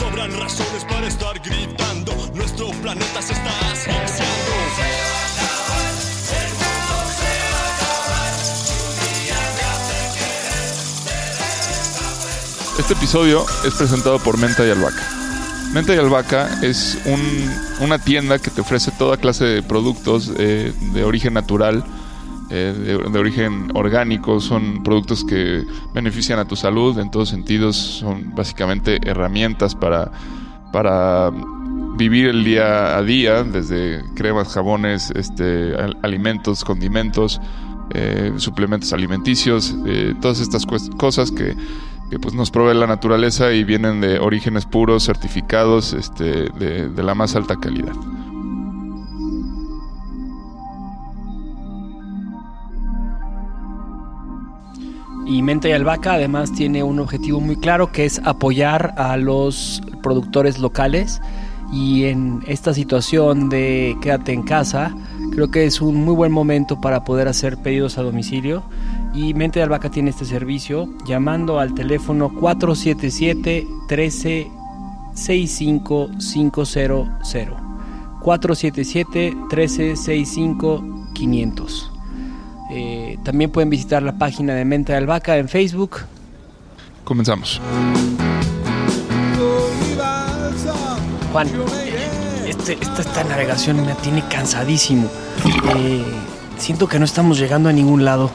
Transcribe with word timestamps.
sobran 0.00 0.32
razones 0.40 0.84
para 0.88 1.06
estar 1.06 1.38
gritando. 1.40 2.12
Nuestro 2.34 2.70
planeta 2.82 3.20
se 3.22 3.32
está 3.34 3.50
asfixiando. 3.70 4.50
Este 12.78 12.94
episodio 12.94 13.44
es 13.64 13.74
presentado 13.74 14.18
por 14.18 14.38
Menta 14.38 14.66
y 14.66 14.70
Albahaca. 14.70 15.02
Menta 15.72 15.94
y 15.94 15.98
Albahaca 15.98 16.60
es 16.62 16.98
un- 17.04 17.50
una 17.80 17.98
tienda 17.98 18.38
que 18.38 18.50
te 18.50 18.60
ofrece 18.62 18.90
toda 18.92 19.16
clase 19.18 19.44
de 19.44 19.62
productos 19.62 20.32
eh, 20.38 20.72
de 20.92 21.04
origen 21.04 21.34
natural, 21.34 21.84
eh, 22.50 22.98
de, 23.10 23.18
origen 23.18 23.70
orgánico. 23.74 24.40
Son 24.40 24.82
productos 24.82 25.24
que 25.24 25.64
benefician 25.94 26.38
a 26.38 26.46
tu 26.46 26.56
salud 26.56 26.98
en 26.98 27.10
todos 27.10 27.28
sentidos. 27.28 27.76
Son 27.76 28.34
básicamente 28.34 28.98
herramientas 29.04 29.74
para, 29.74 30.10
para 30.72 31.30
vivir 31.96 32.26
el 32.26 32.44
día 32.44 32.96
a 32.96 33.02
día, 33.02 33.42
desde 33.44 34.02
cremas, 34.14 34.52
jabones, 34.52 35.10
este, 35.14 35.74
al- 35.76 35.98
alimentos, 36.02 36.64
condimentos, 36.64 37.40
eh, 37.94 38.32
suplementos 38.36 38.92
alimenticios, 38.92 39.74
eh, 39.86 40.14
todas 40.20 40.40
estas 40.40 40.66
cosas 40.66 41.30
que 41.30 41.56
que 42.10 42.18
pues 42.18 42.34
nos 42.34 42.50
provee 42.50 42.74
la 42.76 42.88
naturaleza 42.88 43.52
y 43.52 43.62
vienen 43.62 44.00
de 44.00 44.18
orígenes 44.18 44.66
puros, 44.66 45.04
certificados, 45.06 45.92
este, 45.92 46.48
de, 46.58 46.88
de 46.88 47.02
la 47.04 47.14
más 47.14 47.36
alta 47.36 47.54
calidad. 47.54 47.94
Y 55.30 55.42
Menta 55.42 55.68
y 55.68 55.72
Albahaca 55.72 56.14
además 56.14 56.52
tiene 56.52 56.82
un 56.82 56.98
objetivo 56.98 57.40
muy 57.40 57.54
claro 57.54 57.92
que 57.92 58.04
es 58.04 58.20
apoyar 58.24 58.94
a 58.96 59.16
los 59.16 59.80
productores 60.02 60.58
locales. 60.58 61.22
Y 61.72 62.06
en 62.06 62.42
esta 62.48 62.74
situación 62.74 63.48
de 63.48 63.96
quédate 64.02 64.32
en 64.32 64.42
casa 64.42 64.92
creo 65.30 65.48
que 65.52 65.66
es 65.66 65.80
un 65.80 66.04
muy 66.04 66.16
buen 66.16 66.32
momento 66.32 66.80
para 66.80 67.04
poder 67.04 67.28
hacer 67.28 67.58
pedidos 67.58 67.96
a 67.96 68.02
domicilio. 68.02 68.64
Y 69.14 69.32
Menta 69.34 69.60
y 69.60 69.62
Albahaca 69.62 69.88
tiene 69.88 70.10
este 70.10 70.24
servicio 70.24 70.88
llamando 71.06 71.60
al 71.60 71.74
teléfono 71.74 72.34
477 72.34 73.68
13 73.86 74.50
65 75.14 76.10
500 76.18 76.76
477 78.20 79.36
13 79.48 79.94
65 79.94 80.84
500 81.14 81.99
eh, 82.70 83.18
también 83.24 83.50
pueden 83.50 83.70
visitar 83.70 84.02
la 84.02 84.12
página 84.18 84.54
de 84.54 84.64
Menta 84.64 84.92
de 84.92 84.98
Albahaca 84.98 85.36
en 85.36 85.48
Facebook. 85.48 85.98
Comenzamos. 87.04 87.60
Juan, 91.32 91.48
este, 92.46 92.72
esta, 92.80 93.02
esta 93.02 93.24
navegación 93.24 93.84
me 93.86 93.94
tiene 93.94 94.26
cansadísimo. 94.28 95.08
Eh, 95.76 96.04
siento 96.58 96.88
que 96.88 96.98
no 96.98 97.04
estamos 97.04 97.38
llegando 97.38 97.68
a 97.68 97.72
ningún 97.72 98.04
lado. 98.04 98.30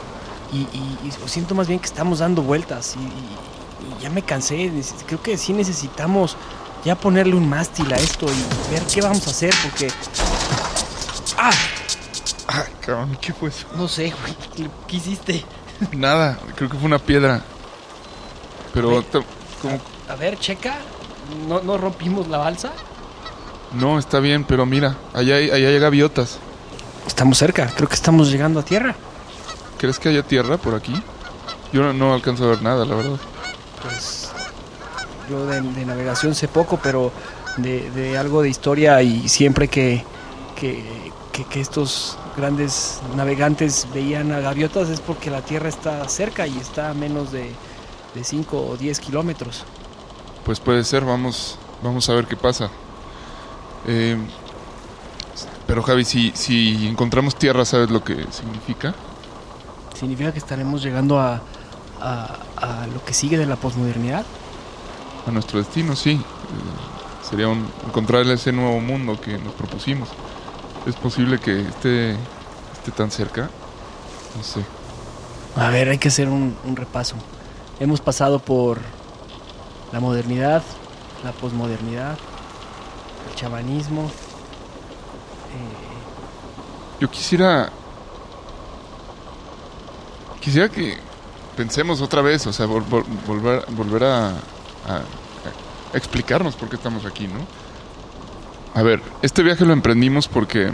Y, 0.52 0.58
y- 0.58 0.98
y 1.04 1.28
siento 1.28 1.54
más 1.54 1.68
bien 1.68 1.78
que 1.80 1.86
estamos 1.86 2.20
dando 2.20 2.42
vueltas. 2.42 2.96
Y, 2.96 3.00
y- 3.04 4.02
ya 4.02 4.10
me 4.10 4.22
cansé. 4.22 4.70
Creo 5.06 5.22
que 5.22 5.36
sí 5.36 5.52
necesitamos 5.52 6.36
ya 6.84 6.94
ponerle 6.94 7.34
un 7.34 7.48
mástil 7.48 7.92
a 7.92 7.96
esto 7.96 8.26
y 8.26 8.72
ver 8.72 8.82
qué 8.92 9.00
vamos 9.00 9.26
a 9.26 9.30
hacer 9.30 9.52
porque... 9.62 9.88
¡Ah! 11.38 11.50
Ah, 12.56 12.64
cabrón, 12.80 13.16
¿qué 13.20 13.32
fue 13.32 13.48
eso? 13.50 13.66
No 13.76 13.88
sé, 13.88 14.12
güey. 14.20 14.36
¿Qué- 14.56 14.70
¿Qué 14.86 14.96
hiciste? 14.96 15.44
Nada, 15.92 16.38
creo 16.54 16.70
que 16.70 16.76
fue 16.76 16.86
una 16.86 16.98
piedra. 16.98 17.42
Pero, 18.72 18.90
Ve. 18.90 19.02
te- 19.02 19.22
como- 19.62 19.80
A 20.08 20.14
ver, 20.16 20.38
checa. 20.38 20.76
¿No, 21.48 21.60
no 21.60 21.76
rompimos 21.76 22.28
la 22.28 22.38
balsa? 22.38 22.72
no, 23.72 23.98
está 23.98 24.20
bien, 24.20 24.44
pero 24.44 24.64
mira, 24.64 24.96
allá 25.12 25.34
hay, 25.36 25.50
allá 25.50 25.68
hay 25.68 25.78
gaviotas. 25.78 26.38
Estamos 27.06 27.36
cerca, 27.36 27.66
creo 27.74 27.88
que 27.88 27.94
estamos 27.96 28.30
llegando 28.30 28.60
a 28.60 28.64
tierra. 28.64 28.94
¿Crees 29.76 29.98
que 29.98 30.08
haya 30.08 30.22
tierra 30.22 30.56
por 30.56 30.74
aquí? 30.74 30.94
Yo 31.72 31.82
no, 31.82 31.92
no 31.92 32.14
alcanzo 32.14 32.44
a 32.44 32.48
ver 32.48 32.62
nada, 32.62 32.84
la 32.86 32.94
verdad. 32.94 33.18
Pues 33.82 34.30
yo 35.28 35.44
de, 35.46 35.60
de 35.60 35.84
navegación 35.84 36.34
sé 36.34 36.46
poco, 36.48 36.78
pero 36.82 37.12
de, 37.58 37.90
de 37.90 38.16
algo 38.16 38.40
de 38.42 38.48
historia 38.48 39.02
y 39.02 39.28
siempre 39.28 39.68
que, 39.68 40.04
que, 40.58 41.12
que- 41.32 41.44
que 41.44 41.60
estos 41.60 42.16
grandes 42.36 43.00
navegantes 43.14 43.86
veían 43.94 44.32
a 44.32 44.40
gaviotas 44.40 44.88
es 44.88 45.00
porque 45.00 45.30
la 45.30 45.42
tierra 45.42 45.68
está 45.68 46.06
cerca 46.08 46.46
y 46.46 46.56
está 46.58 46.90
a 46.90 46.94
menos 46.94 47.32
de 47.32 47.52
5 48.22 48.66
o 48.70 48.76
10 48.76 49.00
kilómetros. 49.00 49.64
Pues 50.44 50.60
puede 50.60 50.84
ser, 50.84 51.04
vamos, 51.04 51.58
vamos 51.82 52.08
a 52.08 52.14
ver 52.14 52.26
qué 52.26 52.36
pasa. 52.36 52.70
Eh, 53.86 54.16
pero 55.66 55.82
Javi, 55.82 56.04
si, 56.04 56.32
si 56.34 56.86
encontramos 56.86 57.36
tierra, 57.36 57.64
¿sabes 57.64 57.90
lo 57.90 58.02
que 58.04 58.26
significa? 58.30 58.94
¿Significa 59.98 60.32
que 60.32 60.38
estaremos 60.38 60.82
llegando 60.82 61.18
a, 61.18 61.40
a- 62.00 62.36
a 62.56 62.86
lo 62.86 63.04
que 63.04 63.12
sigue 63.12 63.36
de 63.38 63.46
la 63.46 63.56
posmodernidad? 63.56 64.24
A 65.26 65.30
nuestro 65.30 65.58
destino, 65.58 65.96
sí. 65.96 66.12
Eh, 66.12 67.28
sería 67.28 67.48
un- 67.48 67.68
encontrar 67.86 68.24
ese 68.28 68.52
nuevo 68.52 68.78
mundo 68.80 69.20
que 69.20 69.36
nos 69.38 69.52
propusimos. 69.54 70.08
¿Es 70.86 70.94
posible 70.96 71.38
que 71.40 71.60
esté, 71.62 72.12
esté 72.12 72.92
tan 72.96 73.10
cerca? 73.10 73.50
No 74.36 74.42
sé. 74.42 74.64
A 75.56 75.70
ver, 75.70 75.88
hay 75.88 75.98
que 75.98 76.08
hacer 76.08 76.28
un, 76.28 76.56
un 76.64 76.76
repaso. 76.76 77.16
Hemos 77.80 78.00
pasado 78.00 78.38
por 78.38 78.80
la 79.92 80.00
modernidad, 80.00 80.62
la 81.24 81.32
posmodernidad, 81.32 82.16
el 83.28 83.34
chamanismo. 83.34 84.04
eh, 85.50 86.98
Yo 87.00 87.10
quisiera... 87.10 87.70
Quisiera 90.40 90.68
que 90.68 90.98
pensemos 91.56 92.00
otra 92.00 92.22
vez, 92.22 92.46
o 92.46 92.52
sea, 92.52 92.66
vol- 92.66 92.86
vol- 92.88 93.04
volver, 93.26 93.64
volver 93.70 94.04
a, 94.04 94.28
a- 94.28 94.32
a 95.92 95.96
explicarnos 95.96 96.54
por 96.54 96.68
qué 96.68 96.76
estamos 96.76 97.04
aquí, 97.04 97.26
¿no? 97.26 97.40
A 98.76 98.82
ver, 98.82 99.00
este 99.22 99.42
viaje 99.42 99.64
lo 99.64 99.72
emprendimos 99.72 100.28
porque 100.28 100.70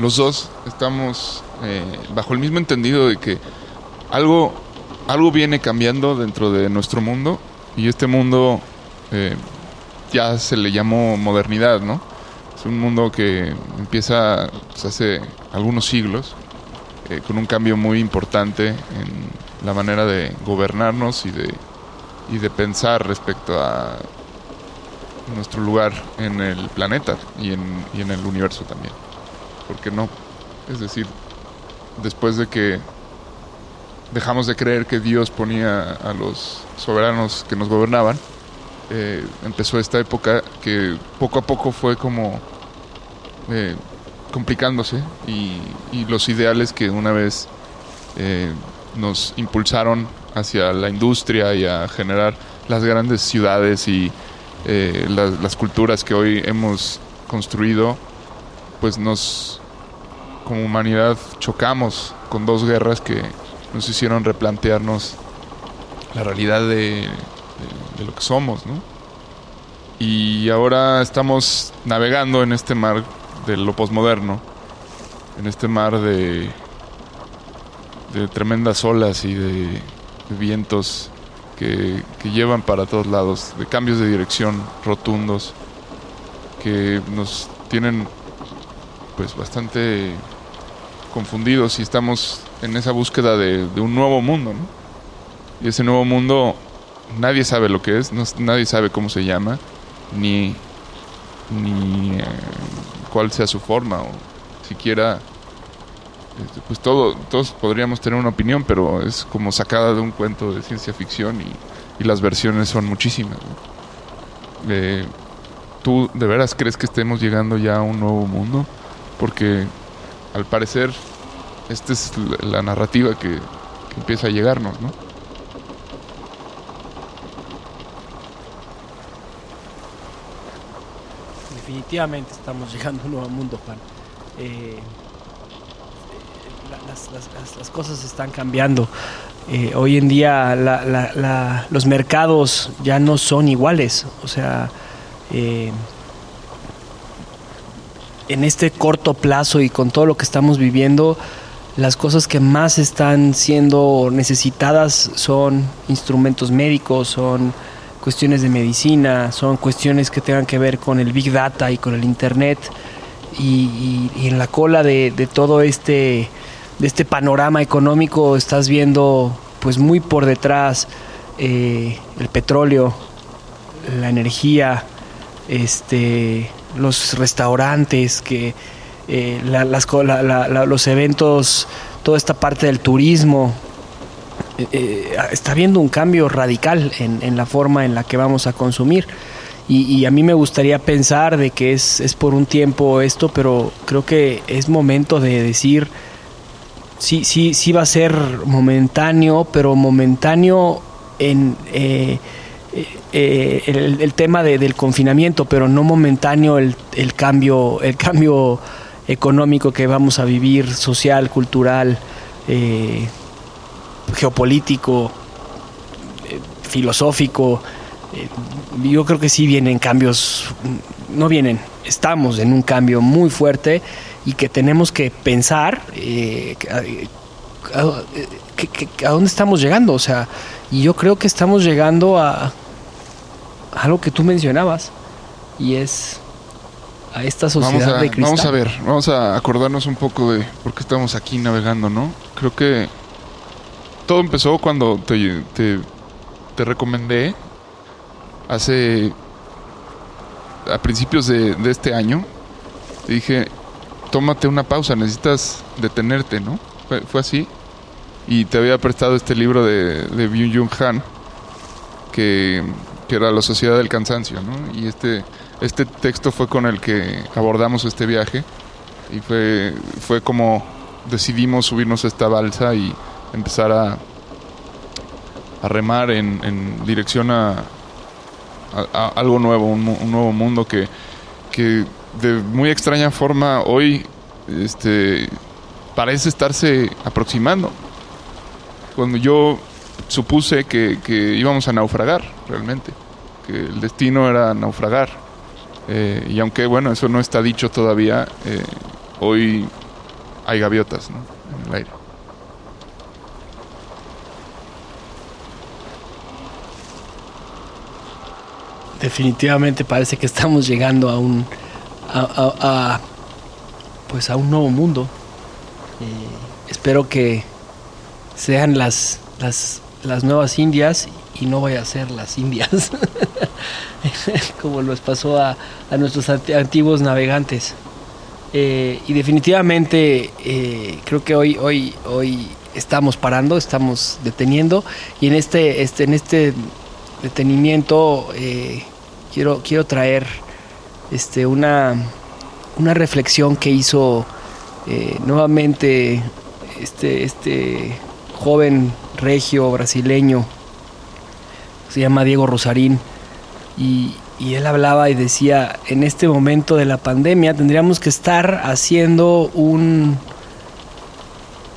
los 0.00 0.16
dos 0.16 0.50
estamos 0.66 1.44
eh, 1.62 1.80
bajo 2.12 2.32
el 2.32 2.40
mismo 2.40 2.58
entendido 2.58 3.06
de 3.06 3.18
que 3.18 3.38
algo, 4.10 4.52
algo 5.06 5.30
viene 5.30 5.60
cambiando 5.60 6.16
dentro 6.16 6.50
de 6.50 6.68
nuestro 6.68 7.00
mundo 7.00 7.38
y 7.76 7.86
este 7.86 8.08
mundo 8.08 8.60
eh, 9.12 9.36
ya 10.12 10.36
se 10.38 10.56
le 10.56 10.72
llamó 10.72 11.16
modernidad, 11.16 11.82
¿no? 11.82 12.00
Es 12.58 12.66
un 12.66 12.80
mundo 12.80 13.12
que 13.12 13.54
empieza 13.78 14.50
pues, 14.70 14.84
hace 14.86 15.20
algunos 15.52 15.86
siglos 15.86 16.34
eh, 17.10 17.20
con 17.24 17.38
un 17.38 17.46
cambio 17.46 17.76
muy 17.76 18.00
importante 18.00 18.70
en 18.70 19.64
la 19.64 19.72
manera 19.72 20.04
de 20.04 20.34
gobernarnos 20.44 21.26
y 21.26 21.30
de, 21.30 21.54
y 22.32 22.38
de 22.38 22.50
pensar 22.50 23.06
respecto 23.06 23.62
a 23.62 23.98
nuestro 25.34 25.62
lugar 25.62 25.92
en 26.18 26.40
el 26.40 26.68
planeta 26.68 27.16
y 27.38 27.52
en, 27.52 27.84
y 27.94 28.02
en 28.02 28.10
el 28.10 28.24
universo 28.24 28.64
también. 28.64 28.92
¿Por 29.66 29.76
qué 29.78 29.90
no? 29.90 30.08
Es 30.68 30.80
decir, 30.80 31.06
después 32.02 32.36
de 32.36 32.46
que 32.46 32.78
dejamos 34.12 34.46
de 34.46 34.56
creer 34.56 34.86
que 34.86 35.00
Dios 35.00 35.30
ponía 35.30 35.92
a 35.92 36.12
los 36.12 36.62
soberanos 36.76 37.44
que 37.48 37.56
nos 37.56 37.68
gobernaban, 37.68 38.18
eh, 38.90 39.24
empezó 39.44 39.78
esta 39.78 40.00
época 40.00 40.42
que 40.62 40.96
poco 41.18 41.38
a 41.38 41.42
poco 41.42 41.70
fue 41.70 41.96
como 41.96 42.40
eh, 43.48 43.76
complicándose 44.32 45.00
y, 45.26 45.60
los 46.08 46.28
ideales 46.28 46.72
que 46.72 46.90
una 46.90 47.12
vez 47.12 47.46
eh, 48.16 48.50
nos 48.96 49.32
impulsaron 49.36 50.08
hacia 50.34 50.72
la 50.72 50.88
industria 50.88 51.54
y 51.54 51.64
a 51.64 51.86
generar 51.88 52.34
las 52.68 52.84
grandes 52.84 53.20
ciudades 53.22 53.86
y 53.86 54.10
eh, 54.66 55.06
las, 55.08 55.56
culturas 55.56 56.04
que 56.04 56.14
hoy 56.14 56.42
hemos 56.44 57.00
construido, 57.28 57.96
pues 58.80 58.98
nos, 58.98 59.60
como 60.44 60.64
humanidad, 60.64 61.16
chocamos 61.38 62.14
con 62.28 62.46
dos 62.46 62.64
guerras 62.64 63.00
que 63.00 63.22
nos 63.72 63.88
hicieron 63.88 64.24
replantearnos 64.24 65.14
la 66.14 66.24
realidad 66.24 66.60
de, 66.68 67.08
lo 68.04 68.14
que 68.14 68.22
somos, 68.22 68.66
¿no? 68.66 68.74
Y 69.98 70.48
ahora 70.48 71.02
estamos 71.02 71.72
navegando 71.84 72.42
en 72.42 72.52
este 72.52 72.74
mar 72.74 73.04
de 73.46 73.56
lo 73.56 73.74
posmoderno, 73.74 74.40
en 75.38 75.46
este 75.46 75.68
mar 75.68 76.00
de, 76.00 76.50
de 78.14 78.28
tremendas 78.28 78.84
olas 78.84 79.24
y 79.24 79.34
de 79.34 79.82
vientos 80.30 81.10
que, 81.60 82.02
llevan 82.30 82.62
para 82.62 82.86
todos 82.86 83.06
lados, 83.06 83.52
de 83.58 83.66
cambios 83.66 83.98
de 83.98 84.08
dirección 84.08 84.62
rotundos 84.82 85.52
que 86.62 87.02
nos 87.14 87.48
tienen 87.68 88.08
pues 89.16 89.36
bastante 89.36 90.12
confundidos 91.12 91.78
y 91.78 91.82
estamos 91.82 92.40
en 92.62 92.76
esa 92.76 92.92
búsqueda 92.92 93.36
de, 93.36 93.66
un 93.78 93.94
nuevo 93.94 94.22
mundo, 94.22 94.54
¿no? 94.54 94.60
Y 95.62 95.68
ese 95.68 95.84
nuevo 95.84 96.06
mundo 96.06 96.56
nadie 97.18 97.44
sabe 97.44 97.68
lo 97.68 97.82
que 97.82 97.98
es, 97.98 98.10
nadie 98.38 98.64
sabe 98.64 98.88
cómo 98.88 99.10
se 99.10 99.24
llama, 99.24 99.58
ni, 100.16 100.54
ni 101.50 102.12
eh, 102.18 102.24
cuál 103.12 103.30
sea 103.32 103.46
su 103.46 103.60
forma, 103.60 104.00
o 104.00 104.08
siquiera, 104.66 105.18
pues 106.66 106.80
todo, 106.80 107.14
todos 107.30 107.50
podríamos 107.52 108.00
tener 108.00 108.18
una 108.18 108.30
opinión, 108.30 108.64
pero 108.64 109.02
es 109.02 109.24
como 109.24 109.52
sacada 109.52 109.94
de 109.94 110.00
un 110.00 110.10
cuento 110.10 110.52
de 110.52 110.62
ciencia 110.62 110.92
ficción 110.92 111.40
y, 111.40 111.52
las 112.04 112.22
versiones 112.22 112.70
son 112.70 112.86
muchísimas. 112.86 113.36
¿Tú 115.82 116.10
de 116.14 116.26
veras 116.26 116.54
crees 116.54 116.78
que 116.78 116.86
estemos 116.86 117.20
llegando 117.20 117.58
ya 117.58 117.76
a 117.76 117.82
un 117.82 118.00
nuevo 118.00 118.26
mundo? 118.26 118.64
Porque 119.18 119.66
al 120.32 120.46
parecer 120.46 120.90
esta 121.68 121.92
es 121.92 122.12
la, 122.42 122.62
narrativa 122.62 123.18
que, 123.18 123.28
que 123.28 123.94
empieza 123.98 124.28
a 124.28 124.30
llegarnos, 124.30 124.80
¿no? 124.80 124.90
definitivamente 131.70 132.32
estamos 132.32 132.72
llegando 132.72 133.02
a 133.02 133.04
un 133.06 133.12
nuevo 133.12 133.28
mundo, 133.28 133.58
Juan. 133.64 133.78
Eh, 134.38 134.80
las, 137.58 137.70
cosas 137.70 138.04
están 138.04 138.30
cambiando. 138.30 138.88
Eh, 139.50 139.72
hoy 139.74 139.96
en 139.96 140.08
día 140.08 140.56
los 141.70 141.86
mercados 141.86 142.70
ya 142.82 142.98
no 142.98 143.18
son 143.18 143.48
iguales. 143.48 144.06
O 144.22 144.28
sea, 144.28 144.70
eh, 145.32 145.72
en 148.28 148.44
este 148.44 148.70
corto 148.70 149.14
plazo 149.14 149.60
y 149.60 149.70
con 149.70 149.90
todo 149.90 150.06
lo 150.06 150.16
que 150.16 150.24
estamos 150.24 150.58
viviendo, 150.58 151.16
las 151.76 151.96
cosas 151.96 152.28
que 152.28 152.40
más 152.40 152.78
están 152.78 153.34
siendo 153.34 154.08
necesitadas 154.12 155.10
son 155.14 155.64
instrumentos 155.88 156.50
médicos, 156.50 157.08
son 157.08 157.52
cuestiones 158.00 158.42
de 158.42 158.48
medicina, 158.48 159.32
son 159.32 159.56
cuestiones 159.56 160.10
que 160.10 160.20
tengan 160.20 160.46
que 160.46 160.58
ver 160.58 160.78
con 160.78 161.00
el 161.00 161.12
Big 161.12 161.32
Data 161.32 161.70
y 161.70 161.78
con 161.78 161.94
el 161.94 162.04
Internet. 162.04 162.58
Y, 163.38 164.10
en 164.24 164.38
la 164.38 164.48
cola 164.48 164.82
de, 164.82 165.28
todo 165.32 165.60
este, 165.62 166.28
de 166.80 166.86
este 166.86 167.04
panorama 167.04 167.60
económico 167.60 168.36
estás 168.36 168.68
viendo 168.68 169.38
pues 169.60 169.76
muy 169.76 170.00
por 170.00 170.24
detrás 170.24 170.88
eh, 171.38 171.98
el 172.18 172.28
petróleo, 172.28 172.94
la 174.00 174.08
energía, 174.08 174.84
este, 175.48 176.50
los 176.76 177.18
restaurantes, 177.18 178.22
que 178.22 178.54
eh, 179.08 179.40
las, 179.44 179.86
los 180.66 180.86
eventos, 180.86 181.68
toda 182.02 182.16
esta 182.16 182.34
parte 182.34 182.66
del 182.66 182.80
turismo, 182.80 183.54
eh, 184.72 185.14
está 185.32 185.52
habiendo 185.52 185.80
un 185.80 185.88
cambio 185.88 186.30
radical 186.30 186.92
en, 186.98 187.36
la 187.36 187.44
forma 187.44 187.84
en 187.84 187.94
la 187.94 188.04
que 188.04 188.16
vamos 188.16 188.46
a 188.46 188.54
consumir. 188.54 189.06
Y, 189.68 190.04
a 190.04 190.10
mí 190.10 190.24
me 190.24 190.34
gustaría 190.34 190.80
pensar 190.80 191.36
de 191.36 191.50
que 191.50 191.72
es, 191.72 192.00
es, 192.00 192.14
por 192.14 192.34
un 192.34 192.44
tiempo 192.44 193.00
esto, 193.02 193.28
pero 193.28 193.70
creo 193.84 194.04
que 194.04 194.42
es 194.48 194.68
momento 194.68 195.20
de 195.20 195.44
decir, 195.44 195.88
sí, 197.00 197.24
sí, 197.24 197.52
sí 197.52 197.72
va 197.72 197.82
a 197.82 197.86
ser 197.86 198.14
momentáneo, 198.44 199.44
pero 199.52 199.74
momentáneo 199.74 200.80
en 201.18 201.56
eh, 201.72 202.20
el, 203.12 204.14
tema 204.14 204.44
del 204.44 204.76
confinamiento, 204.76 205.44
pero 205.46 205.68
no 205.68 205.82
momentáneo 205.82 206.58
el, 206.58 206.76
el, 206.94 207.14
cambio, 207.14 207.80
el 207.82 207.96
cambio 207.96 208.60
económico 209.08 209.72
que 209.72 209.88
vamos 209.88 210.20
a 210.20 210.24
vivir, 210.24 210.72
social, 210.72 211.28
cultural. 211.28 211.98
Eh, 212.48 213.06
geopolítico, 214.14 215.10
eh, 216.28 216.40
filosófico. 216.68 217.62
Eh, 218.14 218.28
yo 218.88 219.04
creo 219.04 219.20
que 219.20 219.28
sí 219.28 219.46
vienen 219.46 219.78
cambios, 219.78 220.46
no 221.14 221.28
vienen, 221.28 221.60
estamos 221.84 222.38
en 222.38 222.52
un 222.52 222.62
cambio 222.62 223.00
muy 223.00 223.30
fuerte 223.30 223.82
y 224.26 224.34
que 224.34 224.48
tenemos 224.48 224.92
que 224.92 225.10
pensar 225.10 225.82
eh, 225.94 226.56
a, 227.74 229.10
dónde 229.10 229.26
estamos 229.26 229.60
llegando. 229.60 229.92
O 229.92 229.98
sea, 229.98 230.28
y 230.70 230.82
yo 230.82 230.94
creo 230.94 231.16
que 231.16 231.26
estamos 231.26 231.64
llegando 231.64 232.18
a, 232.18 232.52
algo 233.72 234.00
que 234.00 234.10
tú 234.10 234.24
mencionabas 234.24 234.90
y 235.58 235.74
es 235.76 236.20
a 237.14 237.24
esta 237.24 237.50
sociedad 237.50 238.00
de 238.00 238.10
cristal. 238.10 238.24
Vamos 238.24 238.44
a 238.44 238.50
ver, 238.50 238.70
vamos 238.84 239.08
a 239.08 239.36
acordarnos 239.36 239.86
un 239.86 239.96
poco 239.96 240.32
de 240.32 240.44
por 240.62 240.74
qué 240.74 240.80
estamos 240.80 241.14
aquí 241.14 241.38
navegando, 241.38 241.90
¿no? 241.90 242.12
Creo 242.34 242.54
que 242.54 242.88
todo 244.06 244.20
empezó 244.20 244.58
cuando 244.58 244.98
te, 244.98 245.42
te, 245.54 246.64
recomendé 246.64 247.34
hace 248.48 249.12
a 250.70 250.78
principios 250.78 251.26
de, 251.26 251.56
este 251.70 251.94
año. 251.94 252.24
Te 253.06 253.14
dije, 253.14 253.48
tómate 254.10 254.48
una 254.48 254.62
pausa, 254.62 254.96
necesitas 254.96 255.62
detenerte, 255.78 256.40
¿no? 256.40 256.58
Fue, 257.08 257.20
así. 257.20 257.46
Y 258.26 258.44
te 258.44 258.58
había 258.58 258.78
prestado 258.78 259.16
este 259.16 259.34
libro 259.34 259.64
de, 259.64 260.02
de 260.02 260.28
Byung-Jung 260.28 260.70
Han, 260.82 261.02
que, 262.12 262.62
que, 263.08 263.16
era 263.16 263.30
La 263.30 263.42
Sociedad 263.42 263.76
del 263.76 263.88
Cansancio, 263.88 264.40
¿no? 264.42 264.52
Y 264.74 264.86
este, 264.86 265.24
este 265.60 265.86
texto 265.86 266.32
fue 266.32 266.48
con 266.48 266.66
el 266.66 266.80
que 266.80 267.22
abordamos 267.34 267.84
este 267.84 268.06
viaje. 268.06 268.44
Y 269.12 269.20
fue, 269.20 269.74
fue 270.00 270.20
como 270.20 270.64
decidimos 271.10 271.66
subirnos 271.66 272.04
a 272.04 272.08
esta 272.08 272.28
balsa 272.28 272.74
y 272.74 272.92
empezar 273.32 273.72
a, 273.72 273.98
a 275.62 275.68
remar 275.68 276.10
en, 276.10 276.84
dirección 276.84 277.30
a, 277.30 277.64
algo 279.16 279.38
nuevo, 279.38 279.66
un, 279.66 279.84
nuevo 279.84 280.32
mundo 280.32 280.64
que, 280.64 280.88
que 281.50 281.84
de 282.20 282.34
muy 282.34 282.70
extraña 282.70 283.10
forma 283.10 283.62
hoy 283.62 284.04
este, 284.48 285.28
parece 285.94 286.28
estarse 286.28 286.90
aproximando. 287.04 287.70
Cuando 288.96 289.16
yo 289.16 289.58
supuse 290.08 290.64
que, 290.64 290.98
íbamos 291.36 291.68
a 291.68 291.72
naufragar 291.72 292.22
realmente, 292.48 292.92
que 293.46 293.52
el 293.52 293.80
destino 293.80 294.28
era 294.28 294.52
naufragar. 294.54 295.10
Eh, 295.88 296.26
y 296.28 296.40
aunque 296.40 296.66
bueno, 296.66 296.92
eso 296.92 297.08
no 297.08 297.20
está 297.20 297.42
dicho 297.42 297.70
todavía, 297.70 298.26
eh, 298.44 298.62
hoy 299.20 299.66
hay 300.46 300.60
gaviotas 300.60 301.08
en 301.08 301.68
el 301.68 301.74
aire. 301.74 301.90
definitivamente 309.00 309.84
parece 309.84 310.16
que 310.16 310.26
estamos 310.26 310.66
llegando 310.66 311.08
a 311.08 311.18
un 311.18 311.44
a, 312.12 313.00
pues 314.08 314.30
a 314.30 314.36
un 314.36 314.50
nuevo 314.50 314.70
mundo. 314.70 315.08
Eh, 316.00 316.70
espero 316.70 317.08
que 317.08 317.44
sean 318.36 318.76
las, 318.78 319.20
las, 319.38 319.80
las 320.02 320.24
nuevas 320.24 320.58
indias 320.58 321.08
y 321.40 321.46
no 321.46 321.60
vaya 321.60 321.82
a 321.82 321.84
ser 321.84 322.10
las 322.10 322.38
indias 322.38 322.90
como 324.62 324.82
nos 324.82 325.00
pasó 325.00 325.38
a, 325.38 325.56
a 325.90 325.96
nuestros 325.96 326.28
antiguos 326.28 327.00
navegantes. 327.02 327.74
Eh, 328.52 329.00
y 329.06 329.12
definitivamente 329.12 330.30
eh, 330.44 330.98
creo 331.04 331.22
que 331.22 331.36
hoy 331.36 331.56
hoy 331.56 331.94
hoy 332.06 332.48
estamos 332.74 333.16
parando 333.16 333.56
estamos 333.56 334.18
deteniendo. 334.24 334.84
Y 335.20 335.28
en 335.28 335.34
este 335.34 335.82
este 335.82 336.04
en 336.04 336.14
este 336.14 336.54
detenimiento 337.22 338.28
quiero, 339.32 339.60
quiero 339.62 339.84
traer 339.84 340.26
este, 341.10 341.46
una, 341.46 341.94
una 342.78 342.94
reflexión 342.94 343.56
que 343.56 343.70
hizo 343.70 344.26
eh, 344.86 345.18
nuevamente 345.26 346.22
este, 346.80 347.24
este 347.24 347.96
joven 348.38 348.92
regio 349.16 349.70
brasileño, 349.70 350.46
se 351.90 352.00
llama 352.00 352.24
Diego 352.24 352.46
Rosarín, 352.46 352.98
y, 353.76 354.14
y 354.38 354.54
él 354.54 354.66
hablaba 354.66 355.10
y 355.10 355.14
decía, 355.14 355.78
en 355.86 356.02
este 356.02 356.28
momento 356.28 356.76
de 356.76 356.86
la 356.86 356.96
pandemia 356.96 357.54
tendríamos 357.54 358.00
que 358.00 358.08
estar 358.08 358.62
haciendo 358.64 359.50
un, 359.54 360.16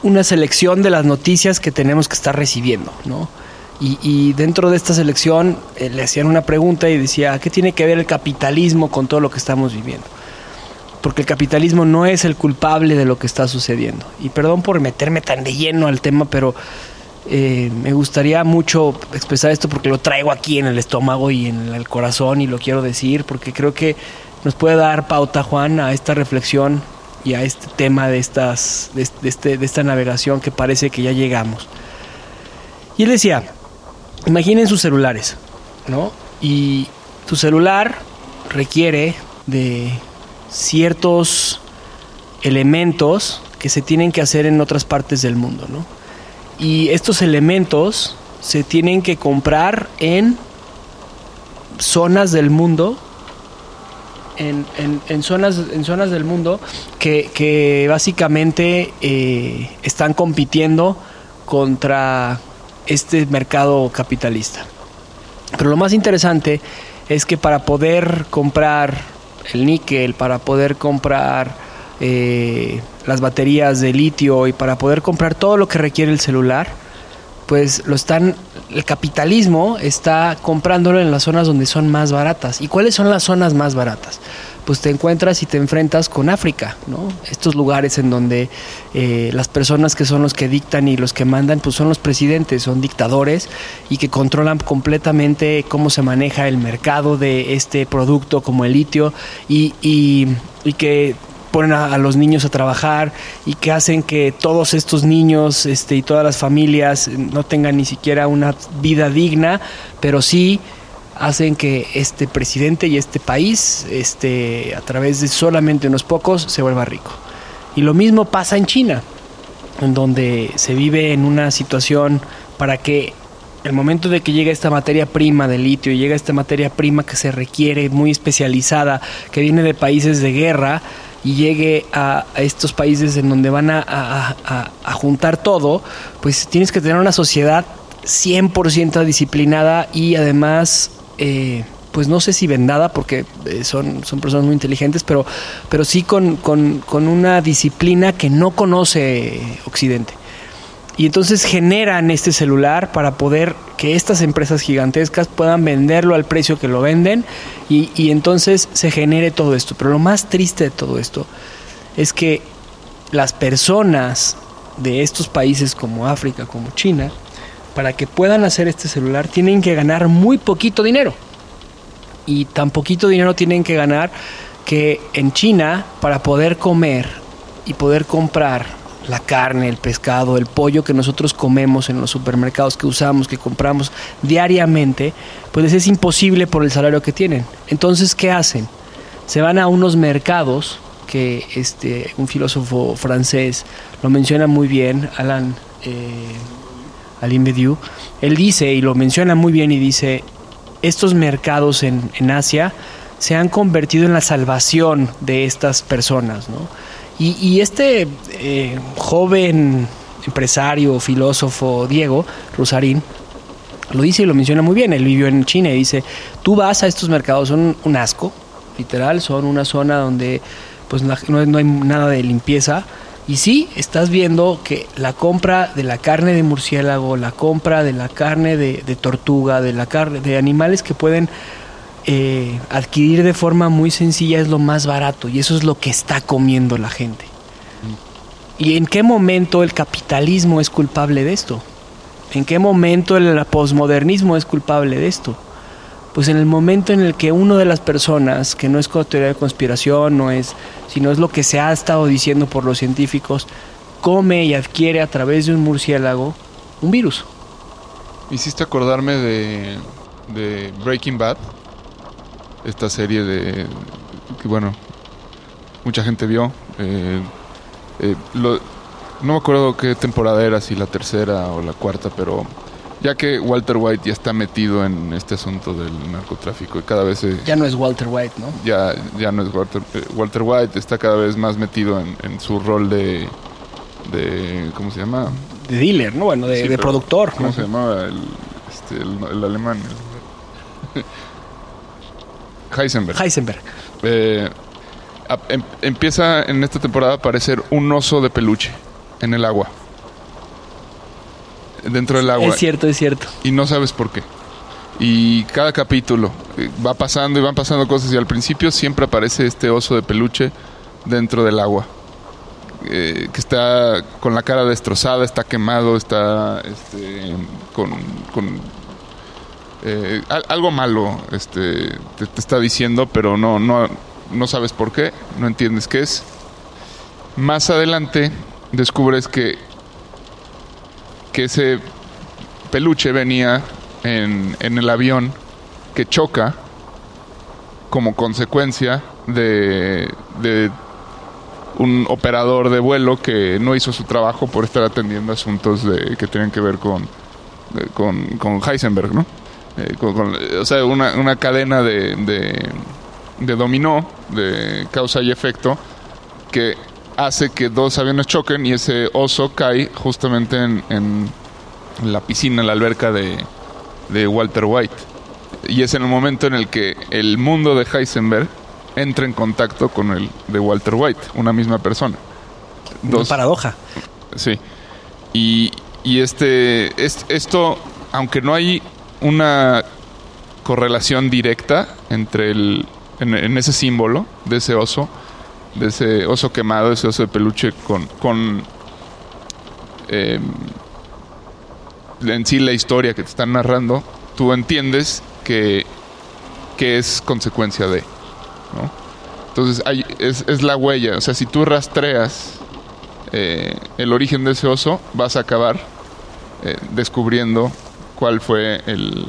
una 0.04 0.24
selección 0.24 0.82
de 0.82 0.90
las 0.90 1.06
noticias 1.06 1.60
que 1.60 1.72
tenemos 1.72 2.08
que 2.08 2.16
estar 2.16 2.36
recibiendo, 2.36 2.94
¿no? 3.06 3.30
Y, 3.86 4.32
dentro 4.32 4.70
de 4.70 4.78
esta 4.78 4.94
selección 4.94 5.58
eh, 5.76 5.90
le 5.90 6.04
hacían 6.04 6.28
una 6.28 6.44
pregunta 6.44 6.90
y 6.90 6.98
decía, 6.98 7.38
¿qué 7.40 7.50
tiene 7.50 7.74
que 7.74 7.86
ver 7.86 8.00
el 8.00 8.06
capitalismo 8.06 8.90
con 8.90 9.08
todo 9.08 9.20
lo 9.20 9.30
que 9.30 9.38
estamos 9.38 9.74
viviendo? 9.74 10.06
Porque 11.02 11.24
el 11.24 11.26
capitalismo 11.28 11.84
no 11.84 12.06
es 12.06 12.24
el 12.24 12.38
culpable 12.38 12.96
de 12.96 13.04
lo 13.04 13.20
que 13.20 13.28
está 13.28 13.46
sucediendo. 13.50 14.06
Y 14.22 14.30
perdón 14.30 14.62
por 14.62 14.80
meterme 14.80 15.20
tan 15.20 15.44
de 15.44 15.54
lleno 15.54 15.88
al 15.88 16.00
tema, 16.00 16.24
pero 16.24 16.56
eh, 17.30 17.72
me 17.84 17.92
gustaría 17.92 18.46
mucho 18.46 18.98
expresar 19.14 19.52
esto 19.52 19.68
porque 19.68 19.90
lo 19.90 19.98
traigo 19.98 20.32
aquí 20.32 20.60
en 20.60 20.68
el 20.68 20.80
estómago 20.80 21.30
y 21.30 21.48
en 21.48 21.76
el 21.76 21.90
corazón 21.90 22.40
y 22.40 22.48
lo 22.48 22.60
quiero 22.60 22.82
decir 22.82 23.26
porque 23.26 23.52
creo 23.52 23.74
que 23.74 23.98
nos 24.46 24.56
puede 24.56 24.78
dar 24.78 25.08
pauta, 25.10 25.44
Juan, 25.44 25.82
a 25.82 25.92
esta 25.92 26.14
reflexión 26.14 26.82
y 27.26 27.34
a 27.34 27.44
este 27.44 27.68
tema 27.76 28.08
de, 28.08 28.20
estas, 28.20 28.92
este, 28.96 29.58
de 29.58 29.66
esta 29.66 29.84
navegación 29.84 30.40
que 30.40 30.52
parece 30.52 30.90
que 30.90 31.02
ya 31.02 31.12
llegamos. 31.12 31.68
Y 32.98 33.04
él 33.04 33.10
decía, 33.10 33.44
imaginen 34.26 34.68
sus 34.68 34.82
celulares, 34.82 35.36
¿no? 35.88 36.12
Y 36.42 36.88
tu 37.28 37.36
celular 37.36 38.00
requiere 38.50 39.16
de 39.48 39.92
ciertos 40.50 41.60
elementos 42.42 43.42
que 43.60 43.70
se 43.70 43.82
tienen 43.82 44.12
que 44.12 44.22
hacer 44.22 44.46
en 44.46 44.60
otras 44.62 44.86
partes 44.86 45.22
del 45.22 45.36
mundo, 45.36 45.68
¿no? 45.70 45.86
Y 46.60 46.90
estos 46.90 47.22
elementos 47.22 48.16
se 48.42 48.64
tienen 48.64 49.02
que 49.02 49.16
comprar 49.18 49.88
en 50.00 50.38
zonas 51.80 52.32
del 52.32 52.50
mundo, 52.50 52.98
en, 54.38 54.66
en- 55.08 55.24
zonas, 55.24 55.60
en 55.72 55.84
zonas 55.86 56.10
del 56.12 56.24
mundo 56.24 56.60
que, 57.00 57.30
que 57.34 57.88
básicamente 57.90 58.94
eh, 59.02 59.70
están 59.84 60.14
compitiendo 60.14 60.98
contra 61.46 62.40
este 62.88 63.26
mercado 63.26 63.90
capitalista. 63.90 64.66
Pero 65.58 65.70
lo 65.70 65.78
más 65.78 65.94
interesante 65.94 66.62
es 67.10 67.26
que 67.26 67.38
para 67.38 67.60
poder 67.60 68.26
comprar 68.30 68.98
el 69.54 69.66
níquel, 69.66 70.14
para 70.14 70.40
poder 70.40 70.76
comprar 70.78 71.56
eh, 72.00 72.82
las 73.06 73.22
baterías 73.22 73.80
de 73.82 73.94
litio 73.94 74.48
y 74.48 74.54
para 74.54 74.78
poder 74.78 75.02
comprar 75.02 75.36
todo 75.36 75.58
lo 75.58 75.68
que 75.68 75.78
requiere 75.78 76.12
el 76.12 76.20
celular, 76.20 76.68
pues 77.46 77.86
lo 77.86 77.96
están, 77.96 78.36
el 78.72 78.86
capitalismo 78.86 79.78
está 79.78 80.38
comprándolo 80.42 81.00
en 81.00 81.12
las 81.12 81.24
zonas 81.24 81.46
donde 81.48 81.66
son 81.66 81.90
más 81.90 82.12
baratas. 82.12 82.62
¿Y 82.62 82.68
cuáles 82.68 82.96
son 82.96 83.10
las 83.10 83.24
zonas 83.24 83.54
más 83.54 83.76
baratas? 83.76 84.20
Pues 84.66 84.80
te 84.80 84.90
encuentras 84.90 85.44
y 85.44 85.46
te 85.46 85.58
enfrentas 85.58 86.08
con 86.08 86.30
África, 86.30 86.78
¿no? 86.88 87.10
Estos 87.30 87.54
lugares 87.54 87.98
en 87.98 88.10
donde 88.10 88.50
eh, 88.94 89.30
las 89.34 89.48
personas 89.50 89.96
que 89.96 90.06
son 90.06 90.22
los 90.22 90.34
que 90.34 90.48
dictan 90.48 90.88
y 90.88 90.96
los 90.96 91.12
que 91.12 91.26
mandan, 91.26 91.60
pues 91.60 91.76
son 91.76 91.90
los 91.90 92.00
presidentes, 92.00 92.64
son 92.64 92.80
dictadores 92.80 93.50
y 93.90 93.98
que 93.98 94.10
controlan 94.10 94.60
completamente 94.60 95.66
cómo 95.68 95.90
se 95.90 96.02
maneja 96.02 96.48
el 96.48 96.58
mercado 96.58 97.18
de 97.18 97.56
este 97.56 97.86
producto 97.86 98.42
como 98.42 98.64
el 98.64 98.74
litio 98.74 99.14
y, 99.50 99.74
y, 99.82 100.28
que 100.78 101.16
ponen 101.52 101.74
a, 101.74 101.94
a 101.94 101.98
los 101.98 102.16
niños 102.16 102.46
a 102.46 102.50
trabajar 102.50 103.12
y 103.46 103.56
que 103.56 103.72
hacen 103.72 104.02
que 104.02 104.34
todos 104.38 104.74
estos 104.74 105.04
niños 105.04 105.66
este, 105.66 105.96
y 105.96 106.02
todas 106.02 106.24
las 106.24 106.38
familias 106.38 107.10
no 107.10 107.44
tengan 107.44 107.78
ni 107.78 107.86
siquiera 107.86 108.28
una 108.28 108.56
vida 108.82 109.10
digna, 109.10 109.60
pero 110.00 110.22
sí 110.22 110.60
hacen 111.16 111.56
que 111.56 111.88
este 111.94 112.28
presidente 112.28 112.88
y 112.88 112.98
este 112.98 113.20
país, 113.20 113.86
este, 113.90 114.76
a 114.76 114.82
través 114.82 115.22
de 115.22 115.28
solamente 115.28 115.88
unos 115.88 116.04
pocos, 116.04 116.44
se 116.44 116.62
vuelva 116.62 116.86
rico. 116.86 117.12
Y 117.76 117.82
lo 117.82 117.94
mismo 117.94 118.26
pasa 118.26 118.58
en 118.58 118.66
China, 118.66 119.02
en 119.82 119.94
donde 119.94 120.52
se 120.56 120.74
vive 120.76 121.14
en 121.14 121.26
una 121.26 121.52
situación 121.52 122.22
para 122.58 122.78
que 122.78 123.14
el 123.64 123.74
momento 123.74 124.10
de 124.10 124.22
que 124.22 124.34
llega 124.34 124.52
esta 124.52 124.70
materia 124.70 125.06
prima 125.06 125.48
de 125.48 125.58
litio 125.58 125.94
llega 125.94 126.16
esta 126.16 126.34
materia 126.34 126.70
prima 126.70 127.04
que 127.04 127.16
se 127.16 127.32
requiere 127.32 127.90
muy 127.90 128.12
especializada, 128.12 129.00
que 129.32 129.42
viene 129.42 129.64
de 129.64 129.74
países 129.74 130.20
de 130.22 130.34
guerra 130.34 130.82
y 131.24 131.36
llegue 131.36 131.86
a, 131.94 132.26
estos 132.36 132.74
países 132.74 133.16
en 133.16 133.30
donde 133.30 133.50
van 133.50 133.70
a- 133.70 134.36
a 134.84 134.92
juntar 134.94 135.38
todo, 135.38 135.82
pues 136.22 136.48
tienes 136.48 136.72
que 136.74 136.82
tener 136.82 136.98
una 136.98 137.14
sociedad 137.14 137.66
100% 138.06 139.04
disciplinada 139.06 139.88
y 139.94 140.16
además, 140.16 140.92
eh, 141.18 141.64
pues 141.92 142.08
no 142.08 142.20
sé 142.20 142.34
si 142.34 142.48
vendada, 142.48 142.90
porque 142.90 143.26
eh, 143.46 143.64
son, 143.64 144.04
son 144.04 144.20
personas 144.20 144.46
muy 144.46 144.54
inteligentes, 144.54 145.04
pero, 145.04 145.26
pero 145.70 145.86
sí 145.86 146.04
con, 146.04 146.38
con- 146.38 146.80
con 146.80 147.08
una 147.08 147.42
disciplina 147.42 148.14
que 148.14 148.30
no 148.30 148.52
conoce 148.52 149.40
Occidente. 149.66 150.14
Y 150.96 151.08
entonces 151.08 151.44
generan 151.44 152.12
este 152.12 152.32
celular 152.32 152.92
para 152.92 153.18
poder 153.18 153.56
que 153.78 153.96
estas 153.96 154.22
empresas 154.22 154.62
gigantescas 154.62 155.28
puedan 155.28 155.66
venderlo 155.66 156.14
al 156.14 156.24
precio 156.26 156.60
que 156.60 156.68
lo 156.68 156.82
venden 156.82 157.26
y, 157.68 157.90
y 157.96 158.12
entonces 158.12 158.70
se 158.74 158.92
genere 158.92 159.32
todo 159.32 159.56
esto. 159.56 159.74
Pero 159.76 159.90
lo 159.90 159.98
más 160.00 160.30
triste 160.30 160.66
de 160.66 160.70
todo 160.70 161.00
esto 161.00 161.26
es 161.98 162.14
que 162.14 162.44
las 163.12 163.34
personas 163.34 164.38
de 164.78 165.02
estos 165.02 165.28
países 165.30 165.74
como 165.76 166.08
África, 166.08 166.46
como 166.46 166.70
China, 166.76 167.12
para 167.76 167.94
que 167.94 168.08
puedan 168.08 168.44
hacer 168.44 168.68
este 168.68 168.88
celular 168.88 169.28
tienen 169.28 169.62
que 169.62 169.76
ganar 169.76 170.08
muy 170.08 170.38
poquito 170.38 170.84
dinero. 170.84 171.14
Y 172.26 172.46
tan 172.46 172.70
poquito 172.70 173.08
dinero 173.08 173.36
tienen 173.36 173.64
que 173.64 173.76
ganar 173.76 174.12
que 174.66 175.02
en 175.14 175.34
China, 175.34 175.86
para 176.00 176.24
poder 176.24 176.58
comer 176.58 177.10
y 177.66 177.74
poder 177.74 178.06
comprar 178.06 178.66
la 179.08 179.20
carne, 179.20 179.68
el 179.68 179.78
pescado, 179.78 180.38
el 180.38 180.46
pollo 180.46 180.84
que 180.84 180.94
nosotros 180.94 181.34
comemos 181.34 181.90
en 181.90 182.00
los 182.00 182.12
supermercados, 182.12 182.78
que 182.78 182.88
usamos, 182.88 183.28
que 183.28 183.38
compramos 183.38 183.92
diariamente, 184.22 185.14
pues 185.52 185.74
es 185.74 185.88
imposible 185.88 186.48
por 186.48 186.64
el 186.64 186.72
salario 186.72 187.02
que 187.02 187.12
tienen. 187.12 187.46
Entonces, 187.68 188.16
¿qué 188.16 188.32
hacen? 188.32 188.68
Se 189.26 189.42
van 189.42 189.60
a 189.60 189.68
unos 189.68 189.96
mercados 189.96 190.80
que 191.08 191.46
este, 191.56 192.14
un 192.18 192.28
filósofo 192.28 192.96
francés 192.96 193.66
lo 194.02 194.10
menciona 194.10 194.48
muy 194.48 194.68
bien, 194.68 195.10
Alan 195.18 195.56
eh, 195.84 196.26
Alain 197.24 197.44
Badiou, 197.44 197.78
él 198.22 198.36
dice, 198.36 198.74
y 198.74 198.82
lo 198.82 198.96
menciona 198.96 199.36
muy 199.36 199.52
bien, 199.52 199.72
y 199.72 199.80
dice, 199.80 200.24
estos 200.82 201.14
mercados 201.14 201.84
en, 201.84 202.10
en 202.20 202.32
Asia 202.32 202.74
se 203.20 203.36
han 203.36 203.48
convertido 203.48 204.06
en 204.06 204.14
la 204.14 204.22
salvación 204.22 205.10
de 205.22 205.46
estas 205.46 205.82
personas, 205.82 206.50
¿no? 206.50 206.68
Y, 207.20 207.62
este 207.62 208.08
eh, 208.32 208.78
joven 208.98 209.88
empresario, 210.26 211.00
filósofo, 211.00 211.88
Diego 211.88 212.26
Rosarín, 212.58 213.02
lo 213.92 214.02
dice 214.02 214.24
y 214.24 214.26
lo 214.26 214.34
menciona 214.34 214.62
muy 214.62 214.76
bien. 214.76 214.92
Él 214.94 215.06
vivió 215.06 215.28
en 215.28 215.46
China 215.46 215.70
y 215.70 215.76
dice, 215.76 216.04
tú 216.42 216.56
vas 216.56 216.84
a 216.84 216.88
estos 216.88 217.08
mercados, 217.10 217.50
son 217.50 217.78
un 217.84 217.96
asco, 217.96 218.34
literal, 218.78 219.22
son 219.22 219.46
una 219.46 219.64
zona 219.64 219.98
donde 219.98 220.42
pues 220.90 221.04
no, 221.04 221.16
no 221.30 221.58
hay 221.58 221.64
nada 221.64 222.10
de 222.10 222.24
limpieza. 222.24 222.84
Y 223.28 223.38
sí, 223.38 223.70
estás 223.76 224.10
viendo 224.10 224.60
que 224.64 224.88
la 224.98 225.14
compra 225.14 225.72
de 225.74 225.84
la 225.84 225.98
carne 225.98 226.34
de 226.34 226.44
murciélago, 226.44 227.16
la 227.16 227.32
compra 227.32 227.84
de 227.84 227.94
la 227.94 228.10
carne 228.10 228.58
de, 228.58 228.96
tortuga, 228.96 229.62
de 229.62 229.72
la 229.72 229.86
carne 229.86 230.20
de 230.20 230.38
animales 230.38 230.84
que 230.84 230.94
pueden 230.94 231.30
eh, 232.06 232.60
adquirir 232.70 233.24
de 233.24 233.34
forma 233.34 233.70
muy 233.70 233.92
sencilla 233.92 234.42
es 234.42 234.50
lo 234.50 234.60
más 234.60 234.86
barato 234.86 235.30
y 235.30 235.40
eso 235.40 235.56
es 235.56 235.64
lo 235.64 235.80
que 235.80 235.90
está 235.90 236.20
comiendo 236.20 236.78
la 236.78 236.90
gente. 236.90 237.26
¿Y 238.58 238.76
en 238.76 238.86
qué 238.86 239.04
momento 239.04 239.64
el 239.64 239.74
capitalismo 239.74 240.60
es 240.60 240.70
culpable 240.70 241.24
de 241.24 241.34
esto? 241.34 241.64
¿En 242.34 242.46
qué 242.46 242.60
momento 242.60 243.16
el 243.16 243.44
posmodernismo 243.46 244.36
es 244.36 244.46
culpable 244.46 244.98
de 244.98 245.08
esto? 245.08 245.38
Pues 246.14 246.28
en 246.28 246.38
el 246.38 246.46
momento 246.46 246.94
en 246.94 247.02
el 247.02 247.16
que 247.16 247.32
una 247.32 247.58
de 247.58 247.66
las 247.66 247.80
personas, 247.80 248.56
que 248.56 248.70
no 248.70 248.78
es 248.78 248.88
teoría 248.88 249.30
de 249.30 249.36
conspiración, 249.36 250.18
no 250.18 250.30
es, 250.30 250.56
sino 250.88 251.12
es 251.12 251.18
lo 251.18 251.28
que 251.28 251.44
se 251.44 251.60
ha 251.60 251.72
estado 251.72 252.06
diciendo 252.06 252.46
por 252.46 252.66
los 252.66 252.78
científicos, 252.78 253.48
come 254.02 254.46
y 254.46 254.54
adquiere 254.54 255.02
a 255.02 255.08
través 255.08 255.48
de 255.48 255.56
un 255.56 255.62
murciélago 255.62 256.36
un 256.82 256.92
virus. 256.92 257.26
Hiciste 258.30 258.64
acordarme 258.64 259.14
de, 259.14 259.78
de 260.34 260.74
Breaking 260.84 261.18
Bad, 261.18 261.38
esta 262.64 262.90
serie 262.90 263.24
de 263.24 263.66
que 264.42 264.48
bueno, 264.48 264.74
mucha 265.84 266.04
gente 266.04 266.28
vio. 266.28 266.52
eh, 266.78 267.22
eh, 268.00 268.16
no 269.24 269.34
me 269.34 269.38
acuerdo 269.38 269.78
qué 269.78 269.96
temporada 269.96 270.44
era, 270.44 270.60
si 270.60 270.76
la 270.76 270.86
tercera 270.86 271.48
o 271.48 271.62
la 271.62 271.72
cuarta, 271.72 272.10
pero 272.10 272.46
ya 273.04 273.16
que 273.16 273.40
Walter 273.40 273.78
White 273.78 274.04
ya 274.06 274.14
está 274.14 274.32
metido 274.34 274.86
en 274.86 275.14
este 275.14 275.36
asunto 275.36 275.74
del 275.74 276.12
narcotráfico 276.12 276.80
y 276.80 276.84
cada 276.84 277.04
vez 277.04 277.20
se- 277.20 277.40
Ya 277.46 277.56
no 277.56 277.66
es 277.66 277.76
Walter 277.76 278.08
White, 278.10 278.36
¿no? 278.40 278.48
ya, 278.66 278.94
ya 279.18 279.32
no 279.32 279.44
es 279.44 279.54
Walter, 279.54 279.82
eh, 279.94 280.04
Walter 280.16 280.42
White, 280.42 280.80
está 280.80 280.98
cada 280.98 281.18
vez 281.18 281.36
más 281.38 281.58
metido 281.58 282.00
en, 282.00 282.16
en 282.24 282.40
su 282.40 282.60
rol 282.60 282.90
de, 282.90 283.28
de, 284.12 284.72
¿cómo 284.76 284.90
se 284.92 285.00
llama? 285.02 285.28
De 285.70 285.78
dealer, 285.78 286.16
¿no? 286.16 286.26
Bueno, 286.26 286.48
de, 286.48 286.56
Sí, 286.58 286.62
de 286.64 286.70
pero 286.70 286.82
productor. 286.84 287.32
¿Cómo 287.36 287.48
¿no? 287.50 287.54
se 287.54 287.62
llamaba 287.64 288.06
el, 288.06 288.20
este, 288.72 288.96
el, 288.96 289.18
el 289.32 289.44
alemán? 289.44 289.80
Heisenberg. 292.78 293.22
Heisenberg. 293.22 293.60
Eh, 294.04 294.50
em- 295.50 295.64
empieza 295.82 296.44
en 296.44 296.64
esta 296.64 296.80
temporada 296.80 297.14
a 297.14 297.16
aparecer 297.16 297.62
un 297.70 297.92
oso 297.92 298.22
de 298.22 298.30
peluche 298.30 298.72
en 299.22 299.34
el 299.34 299.46
agua. 299.46 299.68
Dentro 301.84 302.18
del 302.18 302.30
agua. 302.30 302.48
Es 302.50 302.56
cierto, 302.58 302.88
es 302.88 302.98
cierto. 302.98 303.28
y 303.44 303.52
no 303.52 303.68
sabes 303.68 303.92
por 303.92 304.10
qué. 304.12 304.24
Y 305.00 305.44
cada 305.46 305.74
capítulo 305.74 306.32
eh, 306.58 306.70
va 306.86 306.94
pasando 306.94 307.40
y 307.40 307.42
van 307.42 307.56
pasando 307.56 307.88
cosas 307.88 308.14
y 308.14 308.18
al 308.18 308.28
principio 308.28 308.72
siempre 308.72 309.06
aparece 309.06 309.46
este 309.48 309.70
oso 309.70 309.96
de 309.96 310.04
peluche 310.04 310.52
dentro 311.06 311.44
del 311.44 311.60
agua. 311.60 311.86
Eh, 312.86 313.30
que 313.34 313.40
está 313.40 314.04
con 314.20 314.36
la 314.36 314.44
cara 314.44 314.66
destrozada, 314.66 315.24
está 315.26 315.44
quemado, 315.46 315.96
está 315.98 316.62
este, 316.62 317.34
con, 317.74 317.92
con, 318.34 318.60
eh, 319.84 320.22
al- 320.30 320.44
algo 320.50 320.70
malo 320.72 321.18
este, 321.32 321.90
te, 322.18 322.26
te 322.28 322.40
está 322.40 322.60
diciendo, 322.60 323.08
pero 323.12 323.38
no, 323.38 323.58
no, 323.60 323.88
no 324.32 324.48
sabes 324.48 324.74
por 324.74 324.92
qué, 324.92 325.12
no 325.40 325.48
entiendes 325.48 325.88
qué 325.88 326.02
es. 326.02 326.24
Más 327.36 327.70
adelante 327.70 328.32
descubres 328.72 329.28
que, 329.28 329.58
que 331.34 331.46
ese 331.46 331.80
peluche 332.72 333.12
venía 333.12 333.62
en, 334.04 334.56
en 334.60 334.78
el 334.78 334.90
avión 334.90 335.34
que 335.94 336.06
choca 336.06 336.56
como 337.90 338.16
consecuencia 338.16 339.04
de, 339.28 340.10
de 340.42 340.72
un 341.80 342.06
operador 342.10 342.70
de 342.70 342.80
vuelo 342.80 343.22
que 343.22 343.58
no 343.60 343.76
hizo 343.76 343.92
su 343.92 344.04
trabajo 344.04 344.48
por 344.48 344.64
estar 344.64 344.84
atendiendo 344.84 345.34
asuntos 345.34 345.84
de, 345.84 346.16
que 346.16 346.28
tienen 346.28 346.52
que 346.52 346.62
ver 346.62 346.78
con, 346.78 347.08
con, 347.94 348.26
con 348.38 348.62
Heisenberg, 348.64 349.14
¿no? 349.14 349.26
Eh, 349.78 349.96
o 350.60 350.66
sea, 350.66 350.86
una, 350.86 351.16
una 351.16 351.36
cadena 351.36 351.82
de, 351.82 352.16
de, 352.16 352.70
de 353.40 353.56
dominó, 353.56 354.08
de 354.30 354.88
causa 354.92 355.22
y 355.22 355.32
efecto, 355.32 355.78
que 356.52 356.76
hace 357.18 357.50
que 357.50 357.70
dos 357.70 357.98
aviones 357.98 358.28
choquen 358.28 358.66
y 358.66 358.74
ese 358.74 359.10
oso 359.14 359.54
cae 359.54 359.90
justamente 359.94 360.58
en, 360.58 360.84
en 360.90 361.32
la 362.04 362.22
piscina, 362.22 362.62
en 362.62 362.68
la 362.68 362.74
alberca 362.74 363.12
de, 363.12 363.38
de 364.10 364.28
Walter 364.28 364.66
White. 364.66 364.94
Y 365.68 365.82
es 365.84 365.94
en 365.94 366.02
el 366.04 366.08
momento 366.10 366.48
en 366.48 366.54
el 366.56 366.68
que 366.68 366.96
el 367.10 367.38
mundo 367.38 367.76
de 367.76 367.86
Heisenberg 367.92 368.48
entra 368.96 369.26
en 369.26 369.34
contacto 369.34 369.90
con 369.90 370.12
el 370.12 370.30
de 370.48 370.60
Walter 370.60 370.96
White, 370.96 371.20
una 371.36 371.54
misma 371.54 371.78
persona. 371.80 372.16
Una 373.04 373.24
paradoja. 373.24 373.76
Sí. 374.36 374.60
Y, 375.34 375.72
y 376.04 376.20
este, 376.20 376.88
es- 377.04 377.26
esto, 377.30 377.78
aunque 378.12 378.42
no 378.42 378.54
hay 378.54 378.82
una 379.22 379.84
correlación 380.64 381.30
directa 381.30 381.88
entre 382.10 382.52
el, 382.52 382.86
en, 383.20 383.34
en 383.36 383.58
ese 383.58 383.74
símbolo 383.74 384.26
de 384.46 384.58
ese 384.58 384.76
oso, 384.76 385.10
de 385.76 385.88
ese 385.88 386.26
oso 386.28 386.52
quemado, 386.52 386.92
ese 386.92 387.08
oso 387.08 387.24
de 387.24 387.28
peluche 387.28 387.72
con, 387.88 388.06
con 388.20 388.64
eh, 390.10 390.40
en 392.22 392.46
sí 392.46 392.60
la 392.60 392.72
historia 392.72 393.14
que 393.14 393.24
te 393.24 393.30
están 393.30 393.54
narrando, 393.54 394.04
tú 394.38 394.54
entiendes 394.54 395.24
que, 395.44 395.86
que 396.78 396.98
es 396.98 397.22
consecuencia 397.24 397.88
de, 397.88 398.02
¿no? 398.02 398.90
Entonces 399.50 399.84
es, 400.20 400.46
es 400.48 400.64
la 400.64 400.76
huella, 400.76 401.18
o 401.18 401.22
sea, 401.22 401.34
si 401.36 401.46
tú 401.46 401.64
rastreas 401.66 402.54
eh, 403.32 403.78
el 403.98 404.12
origen 404.14 404.44
de 404.44 404.52
ese 404.52 404.68
oso, 404.68 405.00
vas 405.14 405.36
a 405.36 405.42
acabar 405.42 405.80
eh, 406.64 406.78
descubriendo 406.92 407.72
cuál 408.16 408.42
fue 408.42 408.82
el- 408.88 409.28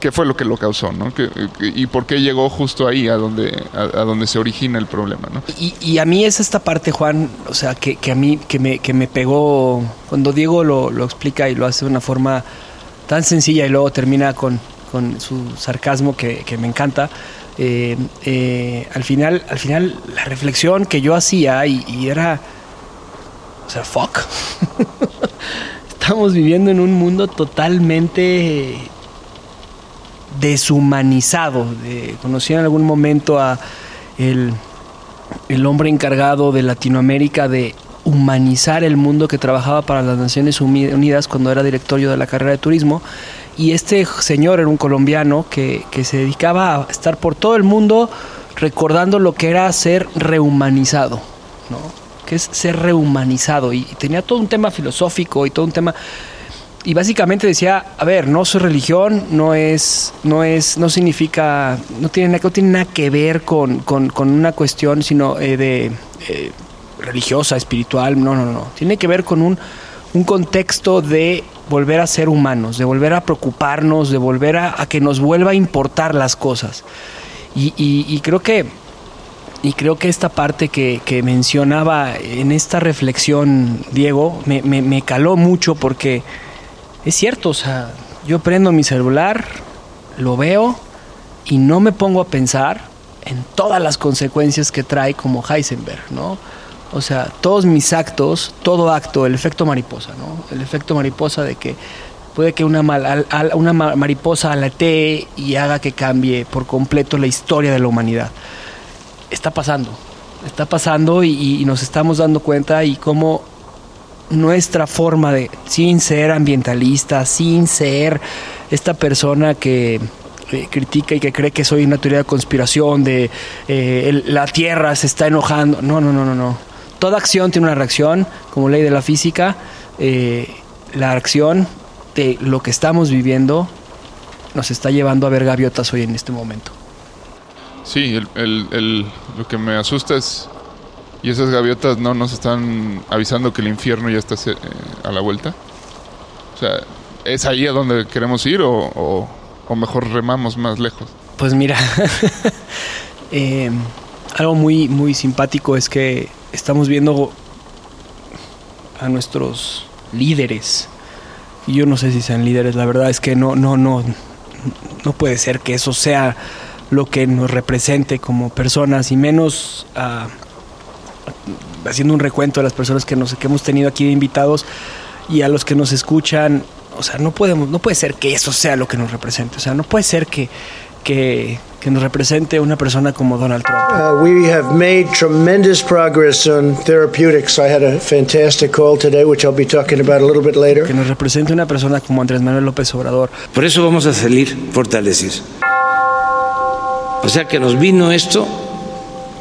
qué 0.00 0.10
fue 0.10 0.26
lo 0.26 0.36
que 0.36 0.44
lo 0.44 0.56
causó, 0.56 0.90
¿no? 0.92 1.12
Y 1.60 1.86
por 1.86 2.06
qué 2.06 2.20
llegó 2.20 2.48
justo 2.48 2.88
ahí 2.88 3.06
a 3.08 3.14
donde 3.14 3.62
a, 3.72 3.84
donde 4.00 4.26
se 4.26 4.38
origina 4.38 4.78
el 4.78 4.86
problema, 4.86 5.28
¿no? 5.32 5.42
Y, 5.58 5.98
a 5.98 6.04
mí 6.04 6.24
es 6.24 6.40
esta 6.40 6.58
parte, 6.58 6.90
Juan, 6.90 7.28
o 7.46 7.54
sea, 7.54 7.74
que, 7.74 7.96
que 7.96 8.10
a 8.10 8.14
mí, 8.14 8.38
que 8.48 8.58
me, 8.58 8.78
que 8.78 8.92
me 8.92 9.06
pegó, 9.06 9.82
cuando 10.08 10.32
Diego 10.32 10.64
lo, 10.64 10.90
lo 10.90 11.04
explica 11.04 11.48
y 11.48 11.54
lo 11.54 11.66
hace 11.66 11.84
de 11.84 11.90
una 11.90 12.00
forma 12.00 12.42
tan 13.06 13.22
sencilla 13.22 13.66
y 13.66 13.68
luego 13.68 13.92
termina 13.92 14.32
con, 14.32 14.58
con 14.90 15.20
su 15.20 15.50
sarcasmo 15.56 16.16
que, 16.16 16.38
que 16.38 16.56
me 16.56 16.66
encanta. 16.66 17.08
eh, 17.58 17.96
eh, 18.24 18.88
al 18.94 19.04
final, 19.04 19.44
al 19.48 19.58
final, 19.58 19.94
la 20.14 20.24
reflexión 20.24 20.86
que 20.86 21.00
yo 21.00 21.14
hacía 21.14 21.66
y 21.66 22.08
era, 22.08 22.40
o 23.66 23.70
sea, 23.70 23.84
fuck. 23.84 24.20
Estamos 26.00 26.32
viviendo 26.32 26.70
en 26.70 26.80
un 26.80 26.92
mundo 26.94 27.28
totalmente 27.28 28.78
deshumanizado. 30.38 31.66
De- 31.82 32.16
conocí 32.22 32.52
en 32.52 32.60
algún 32.60 32.84
momento 32.84 33.38
a 33.40 33.58
el, 34.18 34.52
el 35.48 35.66
hombre 35.66 35.88
encargado 35.88 36.52
de 36.52 36.62
Latinoamérica 36.62 37.48
de 37.48 37.74
humanizar 38.04 38.82
el 38.84 38.96
mundo 38.96 39.28
que 39.28 39.38
trabajaba 39.38 39.82
para 39.82 40.02
las 40.02 40.16
Naciones 40.18 40.60
Uni- 40.60 40.86
Unidas 40.88 41.28
cuando 41.28 41.50
era 41.52 41.62
directorio 41.62 42.10
de 42.10 42.16
la 42.16 42.26
carrera 42.26 42.52
de 42.52 42.58
turismo. 42.58 43.02
Y 43.56 43.72
este 43.72 44.06
señor 44.06 44.58
era 44.60 44.68
un 44.68 44.76
colombiano 44.78 45.44
que, 45.50 45.84
que 45.90 46.04
se 46.04 46.18
dedicaba 46.18 46.76
a 46.76 46.86
estar 46.90 47.18
por 47.18 47.34
todo 47.34 47.56
el 47.56 47.62
mundo 47.62 48.08
recordando 48.56 49.18
lo 49.18 49.34
que 49.34 49.50
era 49.50 49.70
ser 49.72 50.06
rehumanizado, 50.14 51.20
¿no? 51.68 51.78
Que 52.26 52.36
es 52.36 52.48
ser 52.52 52.76
rehumanizado. 52.78 53.72
Y 53.72 53.82
tenía 53.98 54.22
todo 54.22 54.38
un 54.38 54.46
tema 54.46 54.70
filosófico 54.70 55.44
y 55.46 55.50
todo 55.50 55.64
un 55.66 55.72
tema 55.72 55.94
y 56.84 56.94
básicamente 56.94 57.46
decía, 57.46 57.84
a 57.98 58.04
ver, 58.04 58.26
no 58.26 58.44
soy 58.44 58.62
religión, 58.62 59.24
no 59.30 59.52
es, 59.54 60.14
no 60.24 60.44
es, 60.44 60.78
no 60.78 60.88
significa, 60.88 61.78
no 62.00 62.08
tiene, 62.08 62.40
no 62.42 62.50
tiene 62.50 62.70
nada 62.70 62.84
que 62.86 63.10
ver 63.10 63.42
con, 63.42 63.80
con- 63.80 64.08
con 64.08 64.30
una 64.30 64.52
cuestión 64.52 65.02
sino 65.02 65.38
eh, 65.38 65.56
de 65.58 65.92
eh, 66.28 66.52
religiosa, 67.00 67.56
espiritual, 67.56 68.22
no, 68.22 68.34
no, 68.34 68.46
no, 68.46 68.68
tiene 68.74 68.96
que 68.96 69.06
ver 69.06 69.24
con 69.24 69.42
un, 69.42 69.58
un 70.14 70.24
contexto 70.24 71.02
de 71.02 71.44
volver 71.68 72.00
a 72.00 72.06
ser 72.06 72.28
humanos, 72.30 72.78
de 72.78 72.84
volver 72.84 73.12
a 73.12 73.20
preocuparnos, 73.20 74.10
de 74.10 74.18
volver 74.18 74.56
a, 74.56 74.80
a 74.80 74.86
que 74.86 75.00
nos 75.00 75.20
vuelva 75.20 75.50
a 75.50 75.54
importar 75.54 76.14
las 76.14 76.34
cosas. 76.34 76.82
Y, 77.54 77.74
y- 77.76 78.06
y 78.08 78.20
creo 78.20 78.40
que 78.40 78.64
y 79.62 79.74
creo 79.74 79.96
que 79.96 80.08
esta 80.08 80.30
parte 80.30 80.68
que, 80.68 81.02
que 81.04 81.22
mencionaba 81.22 82.16
en 82.16 82.50
esta 82.50 82.80
reflexión, 82.80 83.84
Diego, 83.92 84.40
me, 84.46 84.62
me- 84.62 84.80
me 84.80 85.02
caló 85.02 85.36
mucho 85.36 85.74
porque 85.74 86.22
es 87.04 87.14
cierto, 87.14 87.50
o 87.50 87.54
sea, 87.54 87.90
yo 88.26 88.38
prendo 88.40 88.72
mi 88.72 88.84
celular, 88.84 89.44
lo 90.18 90.36
veo 90.36 90.76
y 91.44 91.58
no 91.58 91.80
me 91.80 91.92
pongo 91.92 92.20
a 92.20 92.26
pensar 92.26 92.82
en 93.24 93.44
todas 93.54 93.80
las 93.82 93.96
consecuencias 93.98 94.70
que 94.72 94.82
trae 94.82 95.14
como 95.14 95.42
Heisenberg, 95.46 96.00
¿no? 96.10 96.38
O 96.92 97.00
sea, 97.00 97.28
todos 97.40 97.64
mis 97.66 97.92
actos, 97.92 98.52
todo 98.62 98.92
acto, 98.92 99.24
el 99.26 99.34
efecto 99.34 99.64
mariposa, 99.64 100.10
¿no? 100.18 100.44
El 100.54 100.60
efecto 100.62 100.94
mariposa 100.94 101.42
de 101.44 101.54
que 101.54 101.76
puede 102.34 102.52
que 102.52 102.64
una, 102.64 102.82
mal- 102.82 103.06
al- 103.06 103.26
al- 103.30 103.52
una 103.54 103.72
ma- 103.72 103.94
mariposa 103.96 104.52
alatee 104.52 105.28
y 105.36 105.54
haga 105.56 105.78
que 105.78 105.92
cambie 105.92 106.44
por 106.44 106.66
completo 106.66 107.16
la 107.18 107.26
historia 107.26 107.72
de 107.72 107.78
la 107.78 107.86
humanidad 107.88 108.30
está 109.30 109.50
pasando. 109.52 109.90
Está 110.44 110.66
pasando 110.66 111.22
y, 111.22 111.60
y 111.60 111.64
nos 111.64 111.82
estamos 111.82 112.18
dando 112.18 112.40
cuenta 112.40 112.82
y 112.84 112.96
cómo 112.96 113.42
nuestra 114.30 114.86
forma 114.86 115.32
de, 115.32 115.50
sin 115.66 116.00
ser 116.00 116.30
ambientalista, 116.30 117.24
sin 117.26 117.66
ser 117.66 118.20
esta 118.70 118.94
persona 118.94 119.54
que 119.54 120.00
eh, 120.52 120.68
critica 120.70 121.14
y 121.14 121.20
que 121.20 121.32
cree 121.32 121.50
que 121.50 121.64
soy 121.64 121.84
una 121.84 121.98
teoría 121.98 122.18
de 122.18 122.24
conspiración, 122.24 123.04
de 123.04 123.30
eh, 123.68 124.22
la 124.26 124.46
Tierra 124.46 124.94
se 124.96 125.06
está 125.06 125.26
enojando. 125.26 125.82
No, 125.82 126.00
no, 126.00 126.12
no, 126.12 126.24
no, 126.24 126.34
no. 126.34 126.58
Toda 126.98 127.16
acción 127.18 127.50
tiene 127.50 127.66
una 127.68 127.74
reacción, 127.74 128.26
como 128.50 128.68
ley 128.68 128.82
de 128.82 128.90
la 128.90 129.02
física. 129.02 129.56
eh, 129.98 130.48
la 130.94 131.12
acción 131.12 131.68
de 132.16 132.36
lo 132.40 132.60
que 132.60 132.70
estamos 132.72 133.10
viviendo 133.10 133.68
nos 134.54 134.72
está 134.72 134.90
llevando 134.90 135.28
a 135.28 135.30
ver 135.30 135.44
gaviotas 135.44 135.92
hoy 135.92 136.02
en 136.02 136.16
este 136.16 136.32
momento. 136.32 136.72
Sí, 137.84 138.16
el, 138.16 138.26
el- 138.34 138.66
el- 138.72 139.06
lo 139.38 139.46
que 139.46 139.56
me 139.56 139.76
asusta 139.76 140.16
es. 140.16 140.48
Y 141.22 141.30
esas 141.30 141.50
gaviotas 141.50 141.98
no 141.98 142.14
nos 142.14 142.32
están 142.32 143.02
avisando 143.10 143.52
que 143.52 143.60
el 143.62 143.68
infierno 143.68 144.08
ya 144.08 144.18
está 144.18 144.34
eh, 144.34 144.54
a 145.04 145.12
la 145.12 145.20
vuelta. 145.20 145.54
O 146.54 146.58
sea, 146.58 146.80
¿es 147.24 147.44
ahí 147.44 147.66
a 147.66 147.72
donde 147.72 148.06
queremos 148.06 148.44
ir 148.46 148.62
o, 148.62 148.70
o- 148.72 149.28
mejor 149.76 150.08
remamos 150.08 150.56
más 150.56 150.78
lejos? 150.78 151.08
Pues 151.36 151.54
mira, 151.54 151.78
eh, 153.32 153.70
algo 154.36 154.54
muy, 154.54 154.88
muy 154.88 155.14
simpático 155.14 155.76
es 155.76 155.88
que 155.88 156.28
estamos 156.52 156.88
viendo 156.88 157.32
a 159.00 159.08
nuestros 159.08 159.86
líderes. 160.12 160.88
Y 161.66 161.74
yo 161.74 161.86
no 161.86 161.96
sé 161.96 162.10
si 162.12 162.20
sean 162.22 162.44
líderes, 162.44 162.74
la 162.74 162.84
verdad 162.86 163.10
es 163.10 163.20
que 163.20 163.36
no, 163.36 163.54
no, 163.56 163.76
no, 163.76 164.02
no 165.04 165.12
puede 165.12 165.38
ser 165.38 165.60
que 165.60 165.74
eso 165.74 165.92
sea 165.92 166.36
lo 166.90 167.06
que 167.06 167.26
nos 167.26 167.50
represente 167.50 168.18
como 168.18 168.48
personas 168.50 169.12
y 169.12 169.16
menos 169.16 169.86
ah, 169.94 170.26
haciendo 171.84 172.14
un 172.14 172.20
recuento 172.20 172.60
de 172.60 172.64
las 172.64 172.72
personas 172.72 173.04
que, 173.04 173.16
nos, 173.16 173.34
que 173.34 173.46
hemos 173.46 173.62
tenido 173.62 173.88
aquí 173.88 174.04
de 174.04 174.12
invitados 174.12 174.64
y 175.28 175.42
a 175.42 175.48
los 175.48 175.64
que 175.64 175.74
nos 175.74 175.92
escuchan. 175.92 176.62
O 176.96 177.02
sea, 177.02 177.18
no 177.18 177.30
podemos, 177.30 177.68
no 177.68 177.78
puede 177.78 177.94
ser 177.94 178.14
que 178.14 178.34
eso 178.34 178.52
sea 178.52 178.76
lo 178.76 178.86
que 178.86 178.96
nos 178.96 179.10
represente. 179.12 179.56
O 179.56 179.60
sea, 179.60 179.74
no 179.74 179.84
puede 179.84 180.02
ser 180.02 180.26
que, 180.26 180.48
que, 181.04 181.58
que 181.80 181.90
nos 181.90 182.02
represente 182.02 182.60
una 182.60 182.76
persona 182.76 183.12
como 183.12 183.38
Donald 183.38 183.64
Trump. 183.64 183.80
Uh, 183.90 184.22
we 184.22 184.52
have 184.52 184.74
made 184.74 185.06
tremendous 185.18 185.82
progress 185.82 186.46
on 186.46 186.76
therapeutics. 186.84 187.58
I 187.58 187.72
had 187.72 187.82
a 187.82 187.98
fantastic 187.98 188.72
call 188.72 188.98
today, 188.98 189.24
which 189.24 189.44
I'll 189.44 189.54
be 189.54 189.64
talking 189.64 190.00
about 190.00 190.20
a 190.20 190.26
little 190.26 190.42
bit 190.42 190.56
later. 190.56 190.84
Que 190.84 190.94
nos 190.94 191.08
represente 191.08 191.52
una 191.52 191.66
persona 191.66 192.00
como 192.00 192.20
Andrés 192.20 192.42
Manuel 192.42 192.64
López 192.64 192.94
Obrador. 192.94 193.30
Por 193.54 193.64
eso 193.64 193.82
vamos 193.82 194.06
a 194.06 194.12
salir 194.12 194.54
fortalecidos. 194.72 195.42
O 197.22 197.28
sea 197.28 197.46
que 197.46 197.60
nos 197.60 197.78
vino 197.78 198.12
esto 198.12 198.46